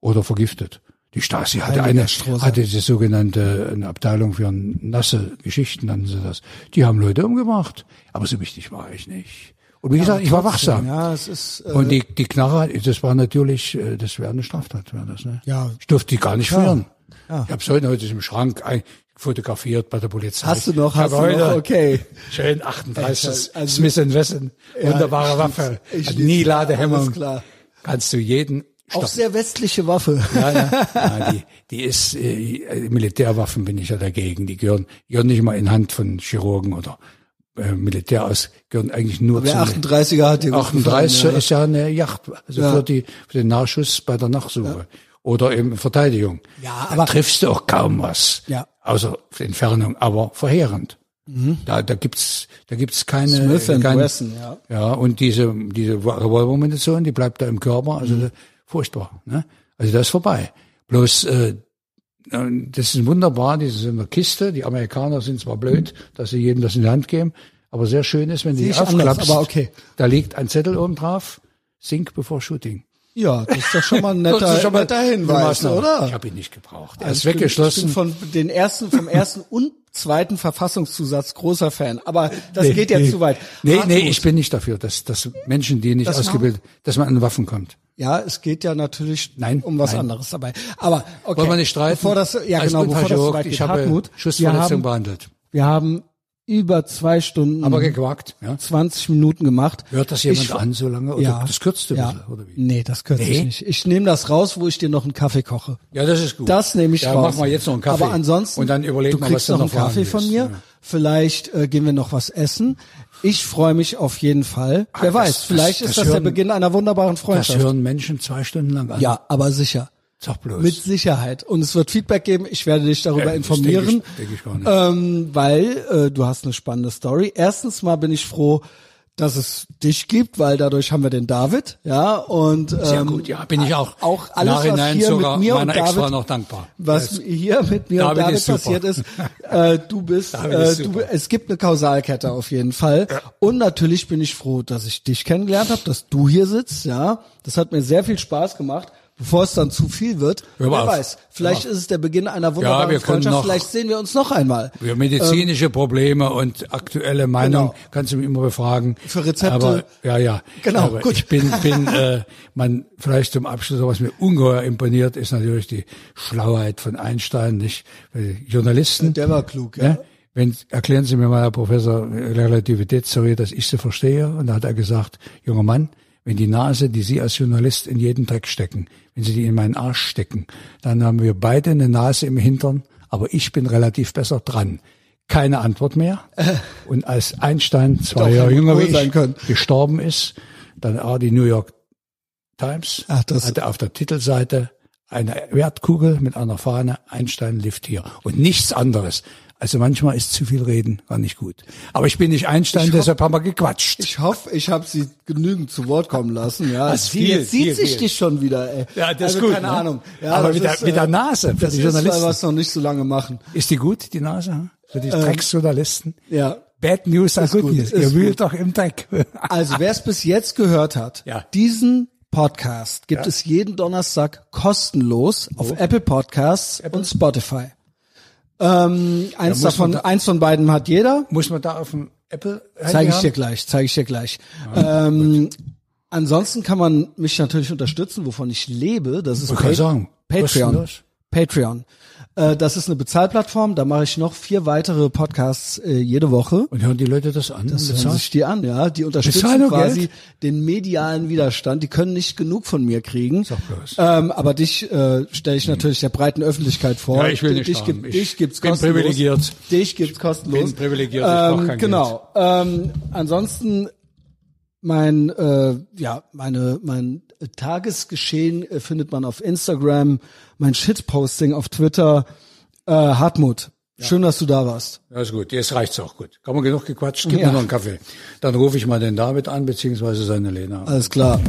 Oder 0.00 0.22
vergiftet. 0.22 0.80
Die 1.14 1.20
Stasi 1.20 1.58
hatte 1.58 1.82
eine, 1.82 2.06
hatte 2.06 2.62
die 2.62 2.80
sogenannte 2.80 3.70
eine 3.72 3.88
Abteilung 3.88 4.32
für 4.32 4.52
nasse 4.52 5.32
Geschichten, 5.42 5.86
nannten 5.86 6.06
sie 6.06 6.20
das. 6.22 6.40
Die 6.74 6.84
haben 6.84 7.00
Leute 7.00 7.26
umgebracht. 7.26 7.84
Aber 8.12 8.26
so 8.26 8.38
wichtig 8.38 8.70
war 8.70 8.92
ich 8.92 9.08
nicht. 9.08 9.54
Und 9.80 9.92
wie 9.92 9.96
ja, 9.96 10.02
gesagt, 10.02 10.22
ich 10.22 10.30
war 10.30 10.44
wachsam. 10.44 10.86
Ja, 10.86 11.12
es 11.12 11.26
ist, 11.26 11.64
äh, 11.66 11.72
und 11.72 11.88
die, 11.88 12.04
die 12.06 12.24
Knarre, 12.24 12.68
das 12.68 13.02
war 13.02 13.14
natürlich, 13.14 13.76
äh, 13.76 13.96
das 13.96 14.18
wäre 14.18 14.30
eine 14.30 14.42
Straftat, 14.42 14.92
wäre 14.92 15.06
das, 15.06 15.24
ne? 15.24 15.40
Ja. 15.46 15.70
Ich 15.80 15.86
durfte 15.86 16.14
die 16.14 16.20
gar 16.20 16.36
nicht 16.36 16.50
ja. 16.50 16.60
führen. 16.60 16.86
Ja. 17.28 17.44
Ich 17.44 17.52
habe 17.52 17.64
heute 17.68 17.88
heute 17.88 18.06
im 18.06 18.20
Schrank 18.20 18.64
ein, 18.64 18.82
fotografiert 19.16 19.90
bei 19.90 19.98
der 19.98 20.08
Polizei. 20.08 20.46
Hast 20.46 20.66
du 20.66 20.74
noch, 20.74 20.94
hast 20.94 21.12
du 21.12 21.36
noch, 21.36 21.56
okay. 21.56 22.00
Schön 22.30 22.64
38, 22.64 23.56
also, 23.56 23.66
Smith 23.66 23.96
Wesson, 24.14 24.50
wunderbare 24.80 25.38
Waffe, 25.38 25.80
ich, 25.92 26.10
ich 26.10 26.18
nie 26.18 26.42
Ladehemmung. 26.44 27.12
Klar. 27.12 27.42
Kannst 27.82 28.12
du 28.12 28.18
jeden 28.18 28.64
Stopp. 28.90 29.04
Auch 29.04 29.08
sehr 29.08 29.32
westliche 29.32 29.86
Waffe. 29.86 30.20
Ja, 30.34 30.50
ja. 30.50 30.88
ja 30.94 31.32
die, 31.32 31.42
die 31.70 31.82
ist, 31.82 32.16
äh, 32.16 32.88
Militärwaffen 32.90 33.64
bin 33.64 33.78
ich 33.78 33.90
ja 33.90 33.96
dagegen. 33.96 34.46
Die 34.46 34.56
gehören, 34.56 34.86
gehören 35.08 35.28
nicht 35.28 35.42
mal 35.42 35.56
in 35.56 35.70
Hand 35.70 35.92
von 35.92 36.18
Chirurgen 36.18 36.72
oder 36.72 36.98
äh, 37.56 37.72
Militär 37.72 38.24
aus, 38.24 38.50
gehören 38.68 38.90
eigentlich 38.90 39.20
nur 39.20 39.44
zu. 39.44 39.52
Der 39.52 39.64
38er 39.64 40.28
hat 40.28 40.42
die 40.42 40.52
38 40.52 41.22
ja. 41.22 41.30
ist 41.30 41.48
ja 41.50 41.62
eine 41.62 41.88
Yacht, 41.90 42.22
also 42.48 42.60
ja. 42.60 42.72
für, 42.72 42.82
die, 42.82 43.04
für 43.28 43.38
den 43.38 43.48
Nachschuss 43.48 44.00
bei 44.00 44.16
der 44.16 44.28
Nachsuche. 44.28 44.68
Ja. 44.68 44.98
Oder 45.22 45.56
eben 45.56 45.76
Verteidigung. 45.76 46.40
Ja, 46.62 46.88
aber. 46.90 47.04
Da 47.04 47.12
triffst 47.12 47.42
du 47.42 47.50
auch 47.50 47.66
kaum 47.66 48.02
was. 48.02 48.42
Ja. 48.46 48.66
Außer 48.82 49.18
Entfernung, 49.38 49.96
aber 49.96 50.30
verheerend. 50.34 50.98
Mhm. 51.26 51.58
Da, 51.64 51.82
da 51.82 51.94
gibt's, 51.94 52.48
da 52.66 52.76
gibt's 52.76 53.06
keine, 53.06 53.28
Smith 53.28 53.66
keine, 53.82 54.02
Wesson, 54.02 54.32
ja. 54.34 54.56
Ja, 54.68 54.92
und 54.92 55.20
diese, 55.20 55.54
diese 55.54 55.94
Revolvermunition, 55.94 57.04
die 57.04 57.12
bleibt 57.12 57.42
da 57.42 57.46
im 57.46 57.60
Körper, 57.60 57.98
also 57.98 58.14
mhm. 58.14 58.30
Furchtbar. 58.70 59.20
Ne? 59.24 59.44
Also 59.78 59.92
das 59.92 60.02
ist 60.02 60.10
vorbei. 60.10 60.52
Bloß 60.86 61.24
äh, 61.24 61.56
das 62.30 62.94
ist 62.94 63.04
wunderbar, 63.04 63.58
das 63.58 63.74
ist 63.74 63.84
in 63.84 63.96
der 63.96 64.06
Kiste. 64.06 64.52
Die 64.52 64.64
Amerikaner 64.64 65.20
sind 65.20 65.40
zwar 65.40 65.56
blöd, 65.56 65.92
dass 66.14 66.30
sie 66.30 66.38
jedem 66.38 66.62
das 66.62 66.76
in 66.76 66.82
die 66.82 66.88
Hand 66.88 67.08
geben, 67.08 67.32
aber 67.72 67.86
sehr 67.86 68.04
schön 68.04 68.30
ist, 68.30 68.44
wenn 68.44 68.56
du 68.56 68.62
die 68.62 68.72
aufklappst. 68.72 69.28
aber 69.28 69.40
okay. 69.40 69.70
Da 69.96 70.06
liegt 70.06 70.36
ein 70.36 70.48
Zettel 70.48 70.76
oben 70.76 70.94
drauf, 70.94 71.40
Sink 71.80 72.14
before 72.14 72.40
Shooting. 72.40 72.84
Ja, 73.14 73.44
das 73.44 73.58
ist 73.58 73.74
doch 73.74 73.82
schon 73.82 74.02
mal 74.02 74.14
ein 74.14 74.22
netter, 74.22 74.60
schon 74.60 74.72
mal 74.72 74.82
netter 74.82 75.02
Hinweis, 75.02 75.64
oder? 75.64 76.06
Ich 76.06 76.12
habe 76.12 76.28
ihn 76.28 76.34
nicht 76.34 76.52
gebraucht. 76.52 77.00
Er 77.00 77.08
also 77.08 77.28
ist 77.28 77.34
weggeschlossen. 77.34 77.88
Ich 77.88 77.94
bin 77.94 77.94
von 77.94 78.30
den 78.32 78.50
ersten, 78.50 78.88
vom 78.88 79.08
ersten 79.08 79.40
und 79.50 79.72
zweiten 79.90 80.36
Verfassungszusatz 80.36 81.34
großer 81.34 81.72
Fan. 81.72 82.00
Aber 82.04 82.30
das 82.54 82.68
nee, 82.68 82.74
geht 82.74 82.92
ja 82.92 83.00
nee, 83.00 83.10
zu 83.10 83.18
weit. 83.18 83.38
Nee, 83.64 83.78
Hartmut. 83.78 83.88
nee, 83.96 84.08
ich 84.08 84.22
bin 84.22 84.36
nicht 84.36 84.52
dafür, 84.52 84.78
dass, 84.78 85.02
dass 85.02 85.28
Menschen, 85.46 85.80
die 85.80 85.96
nicht 85.96 86.08
das 86.08 86.20
ausgebildet, 86.20 86.62
dass 86.84 86.96
man 86.96 87.08
an 87.08 87.20
Waffen 87.20 87.46
kommt. 87.46 87.76
Ja, 87.96 88.18
es 88.18 88.40
geht 88.40 88.64
ja 88.64 88.74
natürlich 88.74 89.34
nein, 89.36 89.62
um 89.62 89.78
was 89.78 89.92
nein. 89.92 90.00
anderes 90.00 90.30
dabei. 90.30 90.52
Aber 90.78 91.04
okay. 91.24 91.40
Wollen 91.40 91.50
wir 91.50 91.56
nicht 91.56 91.68
streiten? 91.68 91.96
Bevor 91.96 92.14
das, 92.14 92.38
ja 92.46 92.64
genau, 92.64 92.84
bevor 92.84 93.08
das 93.08 93.18
so 93.18 93.32
weit 93.34 93.44
geht, 93.44 93.52
ich 93.52 93.60
habe 93.60 93.80
Hartmut, 93.80 94.10
Schussverletzung 94.16 94.62
haben, 94.62 94.82
behandelt. 94.82 95.28
Wir 95.50 95.64
haben 95.64 96.02
über 96.50 96.84
zwei 96.84 97.20
Stunden. 97.20 97.62
Aber 97.62 97.78
gequakt, 97.80 98.34
ja. 98.40 98.58
20 98.58 99.10
Minuten 99.10 99.44
gemacht. 99.44 99.84
Hört 99.90 100.10
das 100.10 100.24
jemand 100.24 100.42
ich, 100.42 100.54
an 100.54 100.72
so 100.72 100.88
lange? 100.88 101.14
Oder 101.14 101.22
ja, 101.22 101.44
das 101.46 101.60
kürzt 101.60 101.88
du 101.90 101.94
ja. 101.94 102.10
bisschen, 102.10 102.26
oder 102.26 102.46
wie? 102.48 102.54
Nee, 102.56 102.82
das 102.82 103.04
kürzt 103.04 103.22
nee? 103.22 103.30
ich 103.30 103.44
nicht. 103.44 103.62
Ich 103.62 103.86
nehme 103.86 104.04
das 104.06 104.30
raus, 104.30 104.58
wo 104.58 104.66
ich 104.66 104.76
dir 104.76 104.88
noch 104.88 105.04
einen 105.04 105.12
Kaffee 105.12 105.44
koche. 105.44 105.78
Ja, 105.92 106.04
das 106.04 106.20
ist 106.20 106.38
gut. 106.38 106.48
Das 106.48 106.74
nehme 106.74 106.96
ich 106.96 107.02
ja, 107.02 107.12
raus. 107.12 107.34
mach 107.34 107.40
mal 107.40 107.48
jetzt 107.48 107.66
noch 107.66 107.74
einen 107.74 107.82
Kaffee. 107.82 108.02
Aber 108.02 108.12
ansonsten, 108.12 108.60
und 108.60 108.66
dann 108.66 108.82
überleg 108.82 109.12
du 109.12 109.18
mal, 109.18 109.28
kriegst 109.28 109.48
was 109.48 109.58
noch 109.58 109.60
einen 109.60 109.70
Kaffee 109.70 110.04
von 110.04 110.26
mir. 110.26 110.50
Ja. 110.50 110.62
Vielleicht 110.80 111.52
äh, 111.54 111.68
gehen 111.68 111.84
wir 111.84 111.92
noch 111.92 112.12
was 112.12 112.30
essen. 112.30 112.78
Ich 113.22 113.44
freue 113.44 113.74
mich 113.74 113.98
auf 113.98 114.18
jeden 114.18 114.44
Fall. 114.44 114.86
Ach, 114.92 115.02
Wer 115.02 115.12
das, 115.12 115.20
weiß, 115.20 115.44
vielleicht 115.44 115.82
das, 115.82 115.90
ist 115.90 115.98
das, 115.98 116.06
hören, 116.06 116.24
der 116.24 116.30
Beginn 116.30 116.50
einer 116.50 116.72
wunderbaren 116.72 117.16
Freundschaft. 117.16 117.58
Das 117.58 117.64
hören 117.64 117.82
Menschen 117.82 118.18
zwei 118.18 118.44
Stunden 118.44 118.70
lang 118.70 118.90
an. 118.90 119.00
Ja, 119.00 119.20
aber 119.28 119.52
sicher. 119.52 119.90
Sag 120.18 120.42
bloß. 120.42 120.62
Mit 120.62 120.74
Sicherheit. 120.74 121.42
Und 121.42 121.62
es 121.62 121.74
wird 121.74 121.90
Feedback 121.90 122.24
geben. 122.24 122.46
Ich 122.48 122.66
werde 122.66 122.84
dich 122.84 123.02
darüber 123.02 123.32
äh, 123.32 123.36
informieren. 123.36 124.02
Das 124.02 124.16
denk 124.18 124.30
ich, 124.32 124.42
denk 124.42 124.60
ich 124.60 124.66
ähm, 124.66 125.30
weil 125.32 125.84
äh, 125.90 126.10
du 126.10 126.26
hast 126.26 126.44
eine 126.44 126.52
spannende 126.52 126.90
Story. 126.90 127.32
Erstens 127.34 127.82
mal 127.82 127.96
bin 127.96 128.10
ich 128.10 128.26
froh, 128.26 128.62
dass 129.20 129.36
es 129.36 129.66
dich 129.82 130.08
gibt, 130.08 130.38
weil 130.38 130.56
dadurch 130.56 130.92
haben 130.92 131.02
wir 131.02 131.10
den 131.10 131.26
David, 131.26 131.78
ja 131.84 132.16
und 132.16 132.72
ähm, 132.72 132.84
sehr 132.84 133.04
gut, 133.04 133.28
ja, 133.28 133.44
bin 133.44 133.62
ich 133.62 133.74
auch. 133.74 133.96
Auch 134.00 134.28
alles, 134.32 134.54
was 134.54 134.92
hier 134.92 135.16
mit 135.16 135.38
mir 135.38 135.56
und 135.56 135.68
David, 135.68 136.10
noch 136.10 136.24
dankbar. 136.24 136.68
Was 136.78 137.20
hier 137.20 137.62
mit 137.62 137.90
mir 137.90 138.00
David 138.00 138.10
und 138.10 138.18
David 138.18 138.34
ist 138.36 138.46
passiert 138.46 138.84
ist, 138.84 139.02
äh, 139.42 139.78
du 139.88 140.02
bist, 140.02 140.34
äh, 140.34 140.76
du, 140.76 141.00
es 141.00 141.28
gibt 141.28 141.50
eine 141.50 141.58
Kausalkette 141.58 142.32
auf 142.32 142.50
jeden 142.50 142.72
Fall. 142.72 143.06
Ja. 143.10 143.20
Und 143.38 143.58
natürlich 143.58 144.08
bin 144.08 144.20
ich 144.20 144.34
froh, 144.34 144.62
dass 144.62 144.86
ich 144.86 145.04
dich 145.04 145.24
kennengelernt 145.24 145.70
habe, 145.70 145.82
dass 145.84 146.08
du 146.08 146.28
hier 146.28 146.46
sitzt, 146.46 146.84
ja. 146.84 147.20
Das 147.42 147.56
hat 147.56 147.72
mir 147.72 147.82
sehr 147.82 148.04
viel 148.04 148.18
Spaß 148.18 148.56
gemacht 148.56 148.92
bevor 149.20 149.44
es 149.44 149.52
dann 149.52 149.70
zu 149.70 149.88
viel 149.88 150.18
wird. 150.18 150.42
Wer 150.58 150.70
weiß, 150.70 151.18
vielleicht 151.30 151.66
ist 151.66 151.76
es 151.76 151.86
der 151.86 151.98
Beginn 151.98 152.26
einer 152.26 152.56
wunderbaren 152.56 152.90
ja, 152.90 152.98
Freundschaft, 152.98 153.36
noch, 153.36 153.44
vielleicht 153.44 153.70
sehen 153.70 153.88
wir 153.88 153.98
uns 153.98 154.14
noch 154.14 154.32
einmal. 154.32 154.72
Für 154.80 154.96
medizinische 154.96 155.66
ähm, 155.66 155.72
Probleme 155.72 156.30
und 156.30 156.72
aktuelle 156.72 157.26
Meinung 157.26 157.68
genau. 157.68 157.74
kannst 157.90 158.12
du 158.12 158.16
mich 158.16 158.26
immer 158.26 158.40
befragen. 158.40 158.96
Für 159.06 159.24
Rezepte. 159.24 159.54
Aber, 159.54 159.84
ja, 160.02 160.16
ja. 160.16 160.42
Genau, 160.62 160.80
Aber 160.80 161.00
gut. 161.00 161.12
Ich 161.12 161.26
bin, 161.26 161.52
bin 161.62 161.86
äh, 161.86 162.22
man 162.54 162.86
vielleicht 162.98 163.32
zum 163.34 163.46
Abschluss, 163.46 163.82
was 163.82 164.00
mir 164.00 164.10
ungeheuer 164.18 164.62
imponiert, 164.62 165.16
ist 165.16 165.32
natürlich 165.32 165.66
die 165.66 165.84
Schlauheit 166.14 166.80
von 166.80 166.96
Einstein, 166.96 167.58
nicht? 167.58 167.84
Weil 168.14 168.38
Journalisten. 168.48 169.12
Der 169.12 169.28
war 169.28 169.42
klug, 169.42 169.76
ja. 169.76 169.84
Ne? 169.84 169.98
Wenn, 170.32 170.56
erklären 170.70 171.04
Sie 171.04 171.16
mir 171.16 171.28
mal, 171.28 171.42
Herr 171.42 171.50
Professor, 171.50 172.08
Relativitätstheorie, 172.10 173.34
dass 173.34 173.52
ich 173.52 173.66
sie 173.66 173.78
verstehe. 173.78 174.28
Und 174.28 174.46
da 174.46 174.54
hat 174.54 174.64
er 174.64 174.74
gesagt, 174.74 175.18
junger 175.44 175.64
Mann, 175.64 175.90
wenn 176.24 176.36
die 176.36 176.46
Nase, 176.46 176.90
die 176.90 177.02
Sie 177.02 177.20
als 177.20 177.38
Journalist 177.38 177.86
in 177.86 177.98
jeden 177.98 178.26
Dreck 178.26 178.46
stecken, 178.46 178.86
wenn 179.14 179.24
Sie 179.24 179.32
die 179.32 179.46
in 179.46 179.54
meinen 179.54 179.76
Arsch 179.76 180.02
stecken, 180.02 180.46
dann 180.82 181.02
haben 181.02 181.22
wir 181.22 181.34
beide 181.34 181.70
eine 181.70 181.88
Nase 181.88 182.26
im 182.26 182.36
Hintern, 182.36 182.82
aber 183.08 183.32
ich 183.32 183.52
bin 183.52 183.66
relativ 183.66 184.12
besser 184.12 184.40
dran. 184.40 184.80
Keine 185.28 185.60
Antwort 185.60 185.96
mehr. 185.96 186.24
Und 186.86 187.06
als 187.06 187.38
Einstein, 187.40 188.00
zwei 188.00 188.30
Jahre 188.30 188.52
jünger 188.52 188.78
ich, 188.80 189.46
gestorben 189.46 190.00
ist, 190.00 190.34
dann 190.76 190.96
war 190.96 191.18
die 191.18 191.30
New 191.30 191.44
York 191.44 191.72
Times, 192.56 193.04
Ach, 193.08 193.24
das 193.24 193.46
hatte 193.46 193.66
auf 193.66 193.78
der 193.78 193.92
Titelseite 193.92 194.70
eine 195.08 195.48
Wertkugel 195.50 196.18
mit 196.20 196.36
einer 196.36 196.58
Fahne, 196.58 196.98
Einstein 197.08 197.58
lift 197.58 197.86
hier. 197.86 198.04
Und 198.22 198.38
nichts 198.38 198.72
anderes. 198.72 199.22
Also 199.60 199.78
manchmal 199.78 200.16
ist 200.16 200.32
zu 200.32 200.46
viel 200.46 200.62
Reden 200.62 201.02
gar 201.06 201.18
nicht 201.18 201.36
gut. 201.36 201.64
Aber 201.92 202.06
ich 202.06 202.16
bin 202.16 202.30
nicht 202.30 202.48
Einstein, 202.48 202.86
ich 202.86 202.92
deshalb 202.92 203.20
haben 203.20 203.34
wir 203.34 203.40
gequatscht. 203.40 204.00
Ich 204.00 204.18
hoffe, 204.18 204.50
ich 204.52 204.70
habe 204.70 204.86
Sie 204.86 205.10
genügend 205.26 205.70
zu 205.70 205.86
Wort 205.86 206.08
kommen 206.08 206.30
lassen. 206.30 206.72
Ja, 206.72 206.90
das 206.90 207.08
viel, 207.08 207.28
jetzt 207.28 207.50
sieht 207.50 207.64
viel, 207.64 207.74
sich 207.74 207.90
viel. 207.90 207.98
dich 207.98 208.16
schon 208.16 208.40
wieder. 208.40 208.72
Ey. 208.72 208.86
Ja, 208.94 209.12
das 209.12 209.34
also, 209.34 209.38
ist 209.38 209.44
gut. 209.44 209.52
Keine 209.52 209.66
ne? 209.66 209.72
Ahnung. 209.72 210.02
Ja, 210.22 210.36
Aber 210.36 210.48
mit, 210.48 210.64
ist, 210.64 210.80
der, 210.80 210.86
mit 210.86 210.96
der 210.96 211.06
Nase 211.06 211.48
für 211.48 211.66
das 211.66 211.74
die 211.74 211.80
ist, 211.80 211.84
Journalisten. 211.84 212.22
was 212.22 212.42
noch 212.42 212.52
nicht 212.52 212.70
so 212.70 212.80
lange 212.80 213.04
machen. 213.04 213.38
Ist 213.52 213.68
die 213.68 213.76
gut, 213.76 214.14
die 214.14 214.20
Nase? 214.22 214.70
Für 214.88 215.00
die 215.00 215.08
ähm, 215.08 215.20
Drecksjournalisten? 215.20 216.14
Ja. 216.30 216.56
Bad 216.80 217.06
News 217.06 217.36
are 217.36 217.46
good, 217.46 217.64
news. 217.74 217.92
Ihr 217.92 218.14
wühlt 218.14 218.40
doch 218.40 218.54
im 218.54 218.72
Dreck. 218.72 219.08
Also 219.34 219.74
wer 219.76 219.90
es 219.90 220.02
bis 220.02 220.24
jetzt 220.24 220.56
gehört 220.56 220.96
hat, 220.96 221.22
ja. 221.26 221.44
diesen 221.52 222.08
Podcast 222.30 223.08
gibt 223.08 223.22
ja. 223.22 223.28
es 223.28 223.44
jeden 223.44 223.76
Donnerstag 223.76 224.50
kostenlos 224.50 225.50
auf 225.56 225.72
oh. 225.72 225.74
Apple 225.74 226.00
Podcasts 226.00 226.80
Apple? 226.80 227.00
und 227.00 227.04
Spotify. 227.04 227.72
Ähm, 228.60 229.30
eins 229.38 229.62
davon, 229.62 229.92
da, 229.92 230.00
eins 230.00 230.24
von 230.24 230.38
beiden 230.38 230.70
hat 230.70 230.88
jeder. 230.88 231.26
Muss 231.30 231.48
man 231.50 231.62
da 231.62 231.78
auf 231.78 231.90
dem 231.90 232.10
Apple? 232.28 232.62
Zeige 232.86 233.10
ich 233.10 233.18
dir 233.18 233.30
gleich, 233.30 233.66
zeige 233.66 233.86
ich 233.86 233.94
dir 233.94 234.04
gleich. 234.04 234.38
Ah, 234.74 235.06
ähm, 235.06 235.48
ansonsten 236.10 236.62
kann 236.62 236.78
man 236.78 237.08
mich 237.16 237.38
natürlich 237.38 237.72
unterstützen, 237.72 238.26
wovon 238.26 238.50
ich 238.50 238.68
lebe. 238.68 239.22
Das 239.22 239.42
ist 239.42 239.54
pa 239.54 239.62
Patreon. 240.28 240.86
Patreon. 241.30 241.84
Äh, 242.36 242.56
das 242.56 242.76
ist 242.76 242.88
eine 242.88 242.96
Bezahlplattform, 242.96 243.74
da 243.74 243.84
mache 243.84 244.04
ich 244.04 244.16
noch 244.16 244.34
vier 244.34 244.64
weitere 244.64 245.10
Podcasts 245.10 245.78
äh, 245.78 245.98
jede 245.98 246.30
Woche. 246.30 246.66
Und 246.68 246.82
hören 246.82 246.96
die 246.96 247.04
Leute 247.04 247.32
das 247.32 247.50
an? 247.50 247.66
Das 247.66 247.88
hören 247.88 248.12
sich 248.12 248.30
die 248.30 248.44
an, 248.44 248.62
ja. 248.62 248.88
Die 248.88 249.04
unterstützen 249.04 249.68
quasi 249.68 250.00
Geld? 250.00 250.10
den 250.42 250.64
medialen 250.64 251.28
Widerstand. 251.28 251.82
Die 251.82 251.88
können 251.88 252.12
nicht 252.12 252.36
genug 252.36 252.66
von 252.66 252.84
mir 252.84 253.00
kriegen. 253.00 253.44
Ähm, 253.98 254.30
aber 254.30 254.54
dich 254.54 254.90
äh, 254.92 255.26
stelle 255.32 255.56
ich 255.56 255.66
natürlich 255.66 256.00
der 256.00 256.08
breiten 256.08 256.42
Öffentlichkeit 256.42 256.98
vor. 256.98 257.16
Ja, 257.24 257.28
ich 257.28 257.42
will 257.42 257.54
nicht 257.54 257.66
dich, 257.66 257.84
gibt, 257.84 258.14
dich 258.14 258.36
gibt's 258.36 258.60
bin 258.60 258.70
kostenlos. 258.70 258.96
privilegiert. 258.96 259.52
Dich 259.70 259.96
gibt's 259.96 260.18
kostenlos. 260.20 260.60
Ich 260.60 260.66
bin 260.66 260.76
privilegiert, 260.76 261.26
ich 261.26 261.68
ähm, 261.70 261.78
Genau. 261.78 262.28
Ähm, 262.36 262.92
ansonsten 263.10 263.88
mein 264.82 265.30
äh, 265.30 265.74
ja 265.96 266.22
meine 266.32 266.78
mein 266.82 267.22
Tagesgeschehen 267.56 268.62
äh, 268.70 268.80
findet 268.80 269.12
man 269.12 269.24
auf 269.24 269.42
Instagram, 269.42 270.20
mein 270.58 270.74
Shitposting 270.74 271.52
auf 271.52 271.68
Twitter. 271.68 272.26
Äh, 272.86 272.92
Hartmut, 272.92 273.70
ja. 273.96 274.04
schön, 274.04 274.22
dass 274.22 274.38
du 274.38 274.46
da 274.46 274.66
warst. 274.66 275.02
Ja, 275.10 275.20
ist 275.20 275.32
gut. 275.32 275.52
Jetzt 275.52 275.72
reicht's 275.72 275.98
auch 276.00 276.16
gut. 276.16 276.40
Kann 276.42 276.54
man 276.54 276.64
genug 276.64 276.86
gequatscht? 276.86 277.28
Gib 277.28 277.40
ja. 277.40 277.46
mir 277.46 277.52
noch 277.52 277.60
einen 277.60 277.68
Kaffee. 277.68 277.98
Dann 278.40 278.54
rufe 278.54 278.76
ich 278.76 278.86
mal 278.86 279.00
den 279.00 279.16
David 279.16 279.48
an, 279.48 279.66
beziehungsweise 279.66 280.24
seine 280.24 280.50
Lena. 280.50 280.84
Alles 280.84 281.10
klar. 281.10 281.40